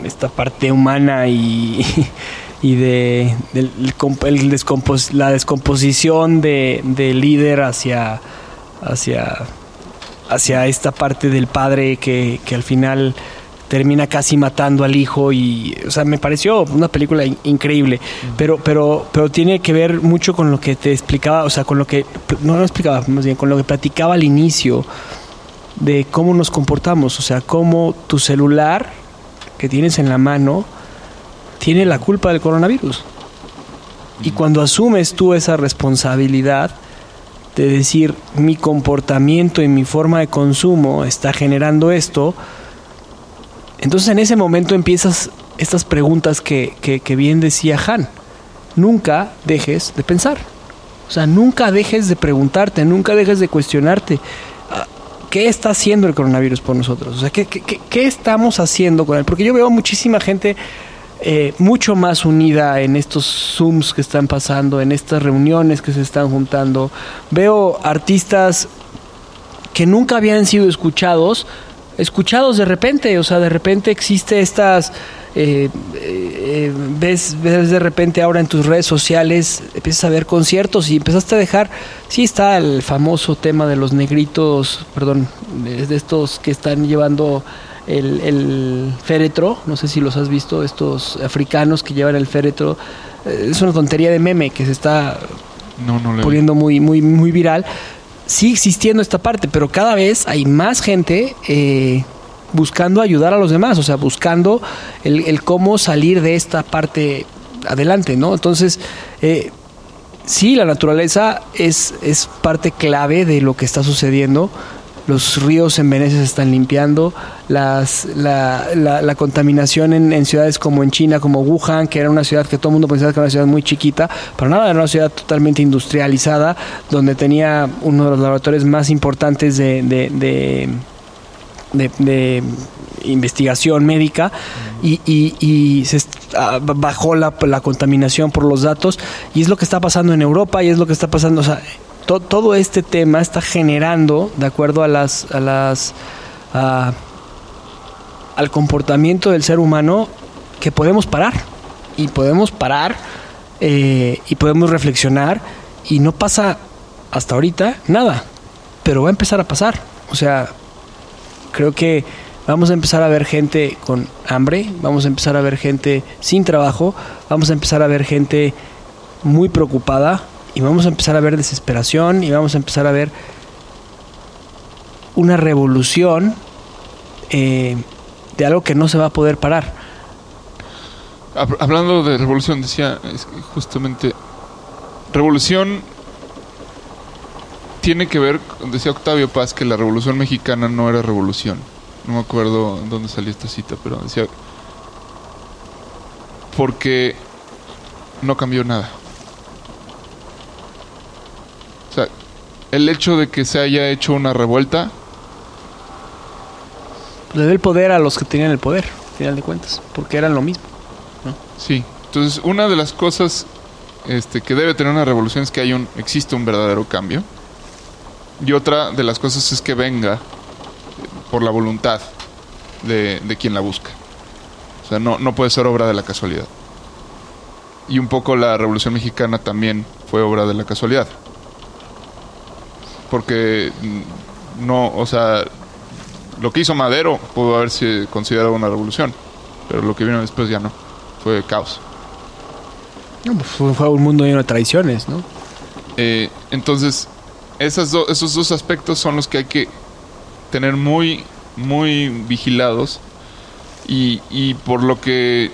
esta 0.05 0.29
parte 0.29 0.71
humana 0.71 1.27
y, 1.27 1.85
y 2.61 2.75
de 2.75 3.33
del- 3.53 3.71
el 3.81 3.97
comp- 3.97 4.25
el 4.27 4.49
descompos- 4.51 5.11
la 5.11 5.31
descomposición 5.31 6.41
de, 6.41 6.81
del 6.83 7.19
líder 7.21 7.61
hacia, 7.61 8.21
hacia, 8.81 9.37
hacia 10.29 10.67
esta 10.67 10.91
parte 10.91 11.29
del 11.29 11.47
padre 11.47 11.97
que, 11.97 12.39
que 12.45 12.55
al 12.55 12.63
final 12.63 13.13
termina 13.67 14.05
casi 14.05 14.37
matando 14.37 14.83
al 14.83 14.95
hijo 14.95 15.31
y 15.33 15.75
o 15.87 15.89
sea 15.91 16.05
me 16.05 16.19
pareció 16.19 16.61
una 16.65 16.87
película 16.87 17.25
in- 17.25 17.37
increíble. 17.45 17.99
Pero 18.37 18.57
pero 18.63 19.07
pero 19.11 19.29
tiene 19.29 19.59
que 19.59 19.73
ver 19.73 20.01
mucho 20.01 20.35
con 20.35 20.51
lo 20.51 20.59
que 20.59 20.75
te 20.75 20.91
explicaba 20.91 21.43
o 21.43 21.49
sea 21.49 21.63
con 21.63 21.79
lo 21.79 21.87
que 21.87 22.05
no 22.41 22.55
no 22.57 22.61
explicaba 22.61 23.03
más 23.07 23.25
bien 23.25 23.35
con 23.35 23.49
lo 23.49 23.57
que 23.57 23.63
platicaba 23.63 24.13
al 24.13 24.23
inicio 24.23 24.85
de 25.79 26.05
cómo 26.09 26.33
nos 26.33 26.51
comportamos, 26.51 27.19
o 27.19 27.21
sea, 27.21 27.41
cómo 27.41 27.93
tu 28.07 28.17
celular 28.17 28.93
que 29.65 29.69
tienes 29.69 29.97
en 29.97 30.09
la 30.09 30.19
mano 30.19 30.63
tiene 31.57 31.87
la 31.87 31.97
culpa 31.97 32.29
del 32.29 32.39
coronavirus. 32.39 33.03
Y 34.21 34.29
cuando 34.29 34.61
asumes 34.61 35.15
tú 35.15 35.33
esa 35.33 35.57
responsabilidad 35.57 36.69
de 37.55 37.67
decir 37.67 38.13
mi 38.35 38.57
comportamiento 38.57 39.63
y 39.63 39.67
mi 39.67 39.83
forma 39.83 40.19
de 40.19 40.27
consumo 40.27 41.03
está 41.03 41.33
generando 41.33 41.91
esto, 41.91 42.35
entonces 43.79 44.09
en 44.09 44.19
ese 44.19 44.35
momento 44.35 44.75
empiezas 44.75 45.31
estas 45.57 45.83
preguntas 45.83 46.41
que, 46.41 46.75
que, 46.81 46.99
que 46.99 47.15
bien 47.15 47.39
decía 47.39 47.79
Han. 47.87 48.07
Nunca 48.75 49.31
dejes 49.45 49.93
de 49.95 50.03
pensar. 50.03 50.37
O 51.07 51.11
sea, 51.11 51.25
nunca 51.25 51.71
dejes 51.71 52.07
de 52.07 52.15
preguntarte, 52.15 52.85
nunca 52.85 53.15
dejes 53.15 53.39
de 53.39 53.47
cuestionarte. 53.47 54.19
¿Qué 55.35 55.49
está 55.49 55.71
haciendo 55.71 56.07
el 56.07 56.15
coronavirus 56.15 56.61
por 56.61 56.77
nosotros? 56.77 57.17
O 57.17 57.19
sea, 57.19 57.29
¿qué, 57.29 57.45
qué, 57.45 57.59
qué- 57.59 57.81
qué 57.89 58.05
estamos 58.07 58.57
haciendo 58.61 59.05
con 59.05 59.17
él? 59.17 59.25
Porque 59.25 59.43
yo 59.43 59.53
veo 59.53 59.69
muchísima 59.69 60.21
gente 60.21 60.55
eh, 61.19 61.53
mucho 61.57 61.93
más 61.93 62.23
unida 62.23 62.79
en 62.79 62.95
estos 62.95 63.25
Zooms 63.57 63.93
que 63.93 63.99
están 63.99 64.27
pasando, 64.29 64.79
en 64.79 64.93
estas 64.93 65.21
reuniones 65.21 65.81
que 65.81 65.91
se 65.91 65.99
están 65.99 66.29
juntando. 66.29 66.89
Veo 67.31 67.77
artistas 67.83 68.69
que 69.73 69.85
nunca 69.85 70.15
habían 70.15 70.45
sido 70.45 70.69
escuchados, 70.69 71.47
escuchados 71.97 72.57
de 72.57 72.65
repente, 72.65 73.17
o 73.19 73.23
sea, 73.23 73.39
de 73.39 73.49
repente 73.49 73.91
existe 73.91 74.39
estas, 74.39 74.91
eh, 75.35 75.69
eh, 75.95 76.71
ves, 76.99 77.37
ves 77.41 77.69
de 77.69 77.79
repente 77.79 78.21
ahora 78.21 78.39
en 78.39 78.47
tus 78.47 78.65
redes 78.65 78.85
sociales, 78.85 79.63
empiezas 79.73 80.03
a 80.05 80.09
ver 80.09 80.25
conciertos 80.25 80.89
y 80.89 80.97
empezaste 80.97 81.35
a 81.35 81.37
dejar, 81.37 81.69
sí 82.07 82.23
está 82.23 82.57
el 82.57 82.81
famoso 82.81 83.35
tema 83.35 83.65
de 83.65 83.75
los 83.75 83.93
negritos, 83.93 84.85
perdón, 84.93 85.27
de, 85.63 85.95
estos 85.95 86.39
que 86.39 86.51
están 86.51 86.87
llevando 86.87 87.43
el, 87.87 88.19
el 88.21 88.93
féretro, 89.03 89.59
no 89.65 89.77
sé 89.77 89.87
si 89.87 90.01
los 90.01 90.17
has 90.17 90.29
visto, 90.29 90.63
estos 90.63 91.17
africanos 91.17 91.83
que 91.83 91.93
llevan 91.93 92.15
el 92.15 92.27
féretro, 92.27 92.77
eh, 93.25 93.47
es 93.51 93.61
una 93.61 93.73
tontería 93.73 94.11
de 94.11 94.19
meme 94.19 94.49
que 94.49 94.65
se 94.65 94.71
está 94.71 95.19
No, 95.85 95.99
no 95.99 96.15
vi. 96.15 96.23
poniendo 96.23 96.55
muy, 96.55 96.79
muy, 96.79 97.01
muy 97.01 97.31
viral. 97.31 97.65
Sigue 98.25 98.53
existiendo 98.53 99.01
esta 99.01 99.17
parte, 99.17 99.47
pero 99.47 99.69
cada 99.69 99.95
vez 99.95 100.27
hay 100.27 100.45
más 100.45 100.81
gente 100.81 101.35
eh, 101.47 102.03
buscando 102.53 103.01
ayudar 103.01 103.33
a 103.33 103.37
los 103.37 103.51
demás, 103.51 103.77
o 103.77 103.83
sea, 103.83 103.95
buscando 103.95 104.61
el, 105.03 105.25
el 105.27 105.43
cómo 105.43 105.77
salir 105.77 106.21
de 106.21 106.35
esta 106.35 106.63
parte 106.63 107.25
adelante, 107.67 108.15
¿no? 108.15 108.33
Entonces, 108.33 108.79
eh, 109.21 109.51
sí, 110.25 110.55
la 110.55 110.65
naturaleza 110.65 111.41
es, 111.53 111.93
es 112.01 112.29
parte 112.41 112.71
clave 112.71 113.25
de 113.25 113.41
lo 113.41 113.55
que 113.55 113.65
está 113.65 113.83
sucediendo. 113.83 114.49
Los 115.07 115.41
ríos 115.43 115.77
en 115.77 115.89
Venecia 115.89 116.17
se 116.17 116.23
están 116.23 116.49
limpiando, 116.51 117.13
las, 117.47 118.05
la, 118.15 118.65
la, 118.75 119.01
la 119.03 119.15
contaminación 119.15 119.93
en, 119.93 120.11
en 120.11 120.25
ciudades 120.25 120.57
como 120.57 120.81
en 120.81 120.89
China, 120.89 121.19
como 121.19 121.41
Wuhan, 121.41 121.87
que 121.87 121.99
era 121.99 122.09
una 122.09 122.23
ciudad 122.23 122.45
que 122.47 122.57
todo 122.57 122.69
el 122.69 122.73
mundo 122.73 122.87
pensaba 122.87 123.13
que 123.13 123.19
era 123.19 123.25
una 123.25 123.29
ciudad 123.29 123.45
muy 123.45 123.61
chiquita, 123.61 124.09
pero 124.35 124.49
nada, 124.49 124.69
era 124.69 124.79
una 124.79 124.87
ciudad 124.87 125.11
totalmente 125.11 125.61
industrializada, 125.61 126.57
donde 126.89 127.13
tenía 127.13 127.69
uno 127.83 128.05
de 128.05 128.09
los 128.11 128.19
laboratorios 128.19 128.65
más 128.65 128.89
importantes 128.89 129.57
de, 129.57 129.83
de, 129.83 130.69
de 131.99 132.43
investigación 133.03 133.85
médica 133.85 134.31
y, 134.81 134.99
y- 135.05 135.85
se 135.85 135.99
ah, 136.35 136.59
bajó 136.61 137.15
la, 137.15 137.33
la 137.41 137.61
contaminación 137.61 138.31
por 138.31 138.43
los 138.45 138.63
datos 138.63 138.97
y 139.35 139.41
es 139.41 139.49
lo 139.49 139.57
que 139.57 139.65
está 139.65 139.79
pasando 139.79 140.13
en 140.13 140.21
Europa 140.23 140.63
y 140.63 140.69
es 140.69 140.77
lo 140.77 140.87
que 140.87 140.93
está 140.93 141.07
pasando, 141.07 141.41
o 141.41 141.43
sea, 141.43 141.61
to- 142.05 142.19
todo 142.19 142.55
este 142.55 142.83
tema 142.83 143.21
está 143.21 143.41
generando, 143.41 144.31
de 144.37 144.45
acuerdo 144.45 144.83
a 144.83 144.87
las, 144.87 145.31
a 145.31 145.39
las 145.39 145.93
a- 146.53 146.93
al 148.35 148.51
comportamiento 148.51 149.31
del 149.31 149.43
ser 149.43 149.59
humano, 149.59 150.07
que 150.59 150.71
podemos 150.71 151.05
parar. 151.05 151.33
Y 151.97 152.09
podemos 152.09 152.51
parar 152.51 152.95
eh, 153.61 154.19
y 154.27 154.35
podemos 154.35 154.69
reflexionar 154.69 155.39
y 155.87 155.99
no 155.99 156.11
pasa 156.11 156.57
hasta 157.11 157.35
ahorita 157.35 157.77
nada, 157.87 158.23
pero 158.83 159.03
va 159.03 159.07
a 159.09 159.11
empezar 159.11 159.39
a 159.39 159.45
pasar, 159.45 159.79
o 160.11 160.15
sea, 160.15 160.49
creo 161.53 161.71
que 161.71 162.03
vamos 162.47 162.69
a 162.69 162.73
empezar 162.73 163.01
a 163.01 163.07
ver 163.07 163.23
gente 163.23 163.77
con 163.85 164.09
hambre, 164.27 164.69
vamos 164.81 165.05
a 165.05 165.07
empezar 165.07 165.37
a 165.37 165.41
ver 165.41 165.55
gente 165.55 166.03
sin 166.19 166.43
trabajo, 166.43 166.93
vamos 167.29 167.49
a 167.49 167.53
empezar 167.53 167.81
a 167.81 167.87
ver 167.87 168.03
gente 168.03 168.53
muy 169.23 169.47
preocupada 169.47 170.23
y 170.55 170.61
vamos 170.61 170.85
a 170.85 170.89
empezar 170.89 171.15
a 171.15 171.19
ver 171.19 171.37
desesperación 171.37 172.23
y 172.23 172.31
vamos 172.31 172.55
a 172.55 172.57
empezar 172.57 172.87
a 172.87 172.91
ver 172.91 173.11
una 175.15 175.37
revolución 175.37 176.33
eh, 177.29 177.77
de 178.37 178.45
algo 178.45 178.61
que 178.61 178.73
no 178.75 178.87
se 178.87 178.97
va 178.97 179.05
a 179.05 179.09
poder 179.09 179.37
parar. 179.37 179.73
Hab- 181.35 181.57
Hablando 181.59 182.03
de 182.03 182.17
revolución, 182.17 182.61
decía 182.61 182.99
justamente 183.53 184.13
revolución 185.13 185.81
tiene 187.81 188.07
que 188.07 188.17
ver, 188.19 188.39
decía 188.71 188.91
Octavio 188.91 189.29
Paz, 189.29 189.53
que 189.53 189.63
la 189.63 189.77
revolución 189.77 190.17
mexicana 190.17 190.67
no 190.67 190.89
era 190.89 191.01
revolución. 191.01 191.59
No 192.07 192.13
me 192.15 192.19
acuerdo 192.19 192.79
dónde 192.89 193.07
salió 193.09 193.29
esta 193.31 193.47
cita, 193.47 193.75
pero 193.83 193.97
decía 193.97 194.25
porque 196.57 197.15
no 198.21 198.35
cambió 198.37 198.63
nada. 198.63 198.89
O 201.91 201.93
sea, 201.93 202.07
el 202.75 202.89
hecho 202.89 203.15
de 203.17 203.29
que 203.29 203.45
se 203.45 203.59
haya 203.59 203.89
hecho 203.89 204.13
una 204.13 204.33
revuelta 204.33 204.91
Le 207.33 207.43
dio 207.43 207.51
el 207.51 207.59
poder 207.59 207.91
a 207.91 207.99
los 207.99 208.17
que 208.17 208.25
tenían 208.25 208.51
el 208.51 208.59
poder, 208.59 208.85
al 208.85 209.17
final 209.17 209.35
de 209.35 209.41
cuentas, 209.41 209.81
porque 209.93 210.17
eran 210.17 210.33
lo 210.35 210.41
mismo. 210.41 210.63
Sí, 211.57 211.83
entonces 212.07 212.41
una 212.43 212.67
de 212.67 212.75
las 212.75 212.91
cosas 212.91 213.45
este, 214.07 214.41
que 214.41 214.55
debe 214.55 214.73
tener 214.73 214.91
una 214.91 215.05
revolución 215.05 215.43
es 215.43 215.51
que 215.51 215.61
hay 215.61 215.73
un, 215.73 215.87
existe 215.97 216.35
un 216.35 216.45
verdadero 216.45 216.85
cambio. 216.85 217.23
Y 218.45 218.51
otra 218.51 218.91
de 218.91 219.03
las 219.03 219.19
cosas 219.19 219.51
es 219.53 219.61
que 219.61 219.73
venga 219.73 220.15
eh, 220.15 220.17
por 221.31 221.41
la 221.41 221.51
voluntad 221.51 222.01
de, 222.83 223.21
de 223.21 223.35
quien 223.37 223.53
la 223.53 223.61
busca. 223.61 223.91
O 224.83 224.89
sea, 224.89 224.99
no, 224.99 225.17
no 225.17 225.33
puede 225.33 225.49
ser 225.49 225.65
obra 225.65 225.87
de 225.87 225.93
la 225.93 226.03
casualidad. 226.03 226.45
Y 227.87 227.99
un 227.99 228.07
poco 228.07 228.35
la 228.35 228.57
Revolución 228.57 228.93
Mexicana 228.93 229.37
también 229.37 229.85
fue 230.11 230.21
obra 230.21 230.45
de 230.45 230.53
la 230.53 230.65
casualidad. 230.65 231.07
Porque 233.11 233.71
no, 234.59 234.93
o 234.95 235.05
sea, 235.05 235.43
lo 236.41 236.51
que 236.51 236.61
hizo 236.61 236.75
Madero 236.75 237.17
pudo 237.33 237.57
haberse 237.57 238.07
considerado 238.09 238.53
una 238.53 238.67
revolución, 238.67 239.13
pero 239.69 239.81
lo 239.81 239.95
que 239.95 240.03
vino 240.05 240.21
después 240.21 240.49
ya 240.49 240.59
no, 240.59 240.71
fue 241.23 241.43
caos. 241.43 241.79
No, 243.25 243.33
pues 243.33 243.47
fue, 243.47 243.73
fue 243.73 243.89
un 243.89 244.03
mundo 244.03 244.23
lleno 244.25 244.37
de 244.39 244.43
traiciones, 244.43 245.07
¿no? 245.09 245.23
Eh, 245.97 246.29
entonces, 246.51 247.07
esas 247.59 247.91
do- 247.91 248.07
esos 248.07 248.33
dos 248.33 248.51
aspectos 248.51 248.99
son 248.99 249.15
los 249.15 249.27
que 249.27 249.39
hay 249.39 249.45
que 249.45 249.67
tener 250.51 250.75
muy, 250.75 251.23
muy 251.55 252.09
vigilados. 252.09 252.99
Y, 253.87 254.21
y 254.31 254.55
por 254.55 254.83
lo 254.83 254.99
que 254.99 255.51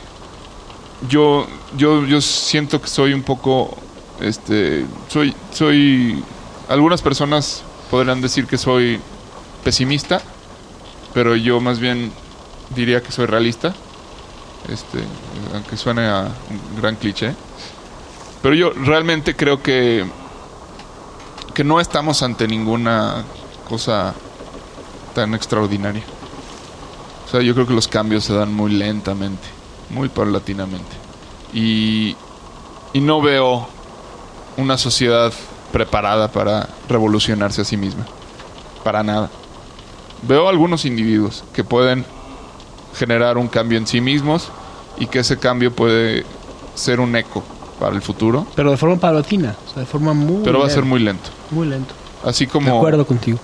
yo, 1.10 1.48
yo, 1.78 2.06
yo 2.06 2.22
siento 2.22 2.82
que 2.82 2.88
soy 2.88 3.14
un 3.14 3.24
poco, 3.24 3.78
este, 4.22 4.86
soy, 5.10 5.34
soy, 5.54 6.24
algunas 6.72 7.02
personas 7.02 7.64
podrían 7.90 8.22
decir 8.22 8.48
que 8.48 8.58
soy 8.58 9.00
pesimista, 9.64 10.22
pero 11.14 11.36
yo 11.36 11.60
más 11.60 11.80
bien 11.80 12.12
diría 12.76 13.04
que 13.04 13.12
soy 13.12 13.26
realista, 13.26 13.76
este, 14.70 15.00
aunque 15.54 15.76
suene 15.78 16.08
a 16.08 16.30
un 16.50 16.82
gran 16.82 16.96
cliché. 16.96 17.36
Pero 18.42 18.56
yo 18.56 18.72
realmente 18.72 19.36
creo 19.36 19.62
que 19.62 20.06
que 21.54 21.64
no 21.64 21.80
estamos 21.80 22.24
ante 22.24 22.48
ninguna 22.48 23.26
cosa 23.68 24.14
tan 25.14 25.34
extraordinaria. 25.34 26.04
O 27.26 27.30
sea, 27.30 27.42
yo 27.42 27.54
creo 27.54 27.68
que 27.68 27.74
los 27.74 27.88
cambios 27.88 28.24
se 28.24 28.34
dan 28.34 28.54
muy 28.54 28.72
lentamente, 28.72 29.48
muy 29.90 30.10
paulatinamente. 30.10 30.96
Y, 31.54 32.16
y 32.94 33.02
no 33.02 33.22
veo 33.22 33.68
una 34.58 34.78
sociedad 34.78 35.34
preparada 35.72 36.30
para 36.32 36.68
revolucionarse 36.90 37.62
a 37.62 37.66
sí 37.66 37.78
misma. 37.78 38.06
Para 38.84 39.04
nada. 39.04 39.30
Veo 40.24 40.48
algunos 40.50 40.86
individuos 40.86 41.44
que 41.54 41.64
pueden 41.64 42.06
generar 42.96 43.38
un 43.38 43.48
cambio 43.48 43.78
en 43.78 43.88
sí 43.88 44.02
mismos 44.02 44.50
y 45.00 45.08
que 45.08 45.20
ese 45.20 45.38
cambio 45.40 45.72
puede 45.76 46.26
ser 46.76 47.00
un 47.00 47.16
eco 47.16 47.44
para 47.80 47.96
el 47.96 48.02
futuro, 48.02 48.46
Pero 48.56 48.70
de 48.70 48.78
forma 48.78 48.98
paulatina, 48.98 49.56
o 49.68 49.74
sea, 49.74 49.80
de 49.80 49.86
forma 49.88 50.14
muy 50.14 50.44
pero 50.44 50.60
va 50.60 50.68
a 50.68 50.70
ser 50.70 50.84
muy 50.84 51.00
lento. 51.00 51.30
muy 51.50 51.68
lento. 51.68 51.94
Así 52.24 52.46
De 52.46 52.52
como, 52.52 52.78
acuerdo 52.78 53.08
contigo. 53.08 53.40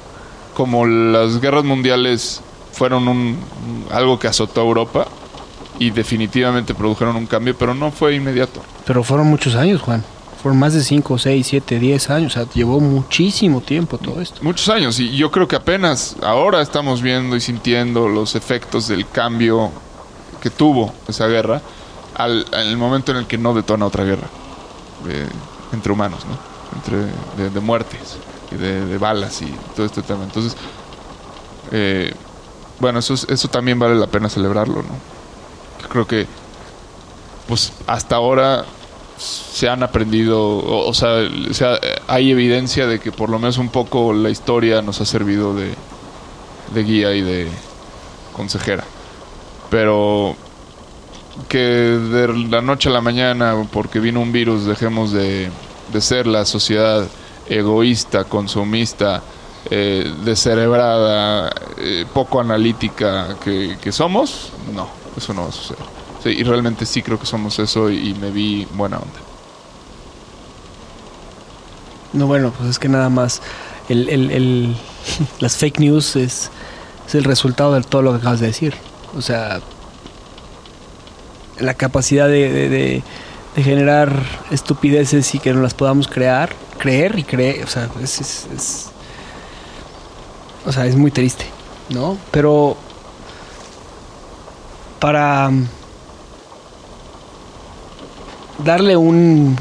como 0.54 0.86
las 0.86 1.42
guerras 1.42 1.64
mundiales 1.64 2.42
fueron 2.72 3.08
un, 3.08 3.40
algo 3.92 4.20
que 4.20 4.28
azotó 4.28 4.62
a 4.62 4.66
Europa 4.66 5.08
y 5.80 5.90
definitivamente 5.90 6.76
produjeron 6.76 7.16
un 7.16 7.26
cambio, 7.26 7.56
pero 7.58 7.74
no 7.74 7.90
fue 7.92 8.14
inmediato. 8.16 8.62
Pero 8.86 9.04
fueron 9.04 9.26
muchos 9.28 9.56
años, 9.56 9.82
Juan. 9.82 10.04
Fueron 10.42 10.60
más 10.60 10.74
de 10.74 10.84
5, 10.84 11.18
6, 11.18 11.48
7, 11.48 11.80
10 11.80 12.10
años. 12.10 12.32
O 12.36 12.40
sea, 12.40 12.50
llevó 12.54 12.80
muchísimo 12.80 13.62
tiempo 13.62 13.98
todo 13.98 14.22
esto. 14.22 14.42
Muchos 14.44 14.70
años 14.70 15.00
y 15.00 15.16
yo 15.18 15.32
creo 15.32 15.48
que 15.48 15.56
apenas 15.56 16.16
ahora 16.22 16.62
estamos 16.62 17.02
viendo 17.02 17.36
y 17.36 17.42
sintiendo 17.42 18.08
los 18.08 18.36
efectos 18.36 18.88
del 18.88 19.08
cambio 19.10 19.72
que 20.42 20.50
tuvo 20.50 20.94
esa 21.08 21.28
guerra 21.28 21.62
al, 22.16 22.46
al 22.54 22.78
momento 22.78 23.12
en 23.12 23.18
el 23.18 23.26
que 23.28 23.38
no 23.38 23.54
detona 23.54 23.86
otra 23.88 24.04
guerra 24.04 24.28
eh, 25.10 25.28
entre 25.74 25.92
humanos, 25.92 26.22
¿no? 26.26 26.38
Entre 26.78 27.50
de, 27.50 27.60
muertes 27.60 28.18
y 28.52 28.56
de, 28.56 28.98
balas 29.00 29.42
y 29.42 29.52
todo 29.76 29.86
este 29.86 30.02
tema. 30.04 30.24
Entonces, 30.24 30.56
eh, 31.72 32.14
bueno, 32.80 33.00
eso, 33.00 33.14
es- 33.16 33.26
eso 33.30 33.48
también 33.48 33.80
vale 33.80 33.96
la 33.96 34.08
pena 34.08 34.30
celebrarlo, 34.30 34.76
¿no? 34.84 34.90
Yo 35.82 35.90
creo 35.90 36.08
que, 36.08 36.28
pues, 37.48 37.74
hasta 37.88 38.16
ahora 38.16 38.66
se 39.18 39.68
han 39.70 39.84
aprendido, 39.84 40.40
o, 40.58 40.94
sea, 40.94 41.28
se 41.52 41.66
ha- 41.66 41.80
hay 42.08 42.32
evidencia 42.32 42.88
de 42.88 43.00
que 43.00 43.12
por 43.12 43.30
lo 43.30 43.40
menos 43.40 43.58
un 43.58 43.70
poco 43.70 44.14
la 44.14 44.30
historia 44.30 44.82
nos 44.82 45.02
ha 45.02 45.06
servido 45.06 45.54
de, 45.56 45.74
de 46.74 46.84
guía 46.84 47.14
y 47.14 47.22
de 47.22 47.48
consejera. 48.34 48.84
Pero 49.70 50.36
que 51.50 51.58
de 51.58 52.28
la 52.50 52.62
noche 52.62 52.90
a 52.90 52.92
la 52.94 53.02
mañana, 53.02 53.56
porque 53.72 54.00
vino 54.00 54.22
un 54.22 54.32
virus, 54.32 54.66
dejemos 54.66 55.12
de, 55.12 55.50
de 55.92 56.02
ser 56.02 56.28
la 56.28 56.46
sociedad 56.46 57.06
egoísta, 57.50 58.24
consumista, 58.26 59.22
eh, 59.70 60.12
descerebrada, 60.24 61.52
eh, 61.78 62.06
poco 62.14 62.40
analítica 62.40 63.36
que, 63.44 63.78
que 63.82 63.92
somos, 63.92 64.52
no, 64.74 64.88
eso 65.18 65.34
no 65.34 65.44
va 65.44 65.50
a 65.50 65.52
suceder. 65.52 65.97
Sí, 66.28 66.34
y 66.40 66.44
realmente 66.44 66.86
sí 66.86 67.02
creo 67.02 67.18
que 67.20 67.26
somos 67.26 67.58
eso 67.60 67.90
y, 67.90 68.14
me 68.16 68.32
vi 68.32 68.66
buena 68.74 68.98
onda. 68.98 69.20
No, 72.14 72.28
bueno, 72.28 72.52
pues 72.58 72.70
es 72.70 72.80
que 72.80 72.90
nada 72.90 73.10
más 73.10 73.42
el, 73.88 74.10
el- 74.10 74.76
las 75.40 75.56
fake 75.58 75.80
news 75.80 76.16
es, 76.16 76.50
es 77.08 77.16
el 77.16 77.24
resultado 77.24 77.74
de 77.74 77.82
todo 77.82 78.02
lo 78.02 78.12
que 78.12 78.18
acabas 78.18 78.40
de 78.40 78.48
decir. 78.48 78.74
O 79.16 79.22
sea, 79.22 79.62
la 81.60 81.74
capacidad 81.74 82.28
de, 82.28 82.70
de- 82.70 83.04
generar 83.64 84.12
estupideces 84.52 85.34
y 85.34 85.40
que 85.40 85.52
no 85.54 85.62
las 85.62 85.74
podamos 85.74 86.08
crear, 86.08 86.54
creer 86.78 87.18
y 87.18 87.24
creer, 87.24 87.64
o 87.64 87.68
sea, 87.68 87.90
es, 88.04 88.22
es- 88.22 88.48
es- 88.56 88.90
o 90.66 90.72
sea, 90.72 90.86
es 90.86 90.96
muy 90.96 91.10
triste, 91.10 91.46
¿no? 91.90 92.18
Pero 92.32 92.78
para 95.00 95.52
darle 98.64 98.98
un 98.98 99.56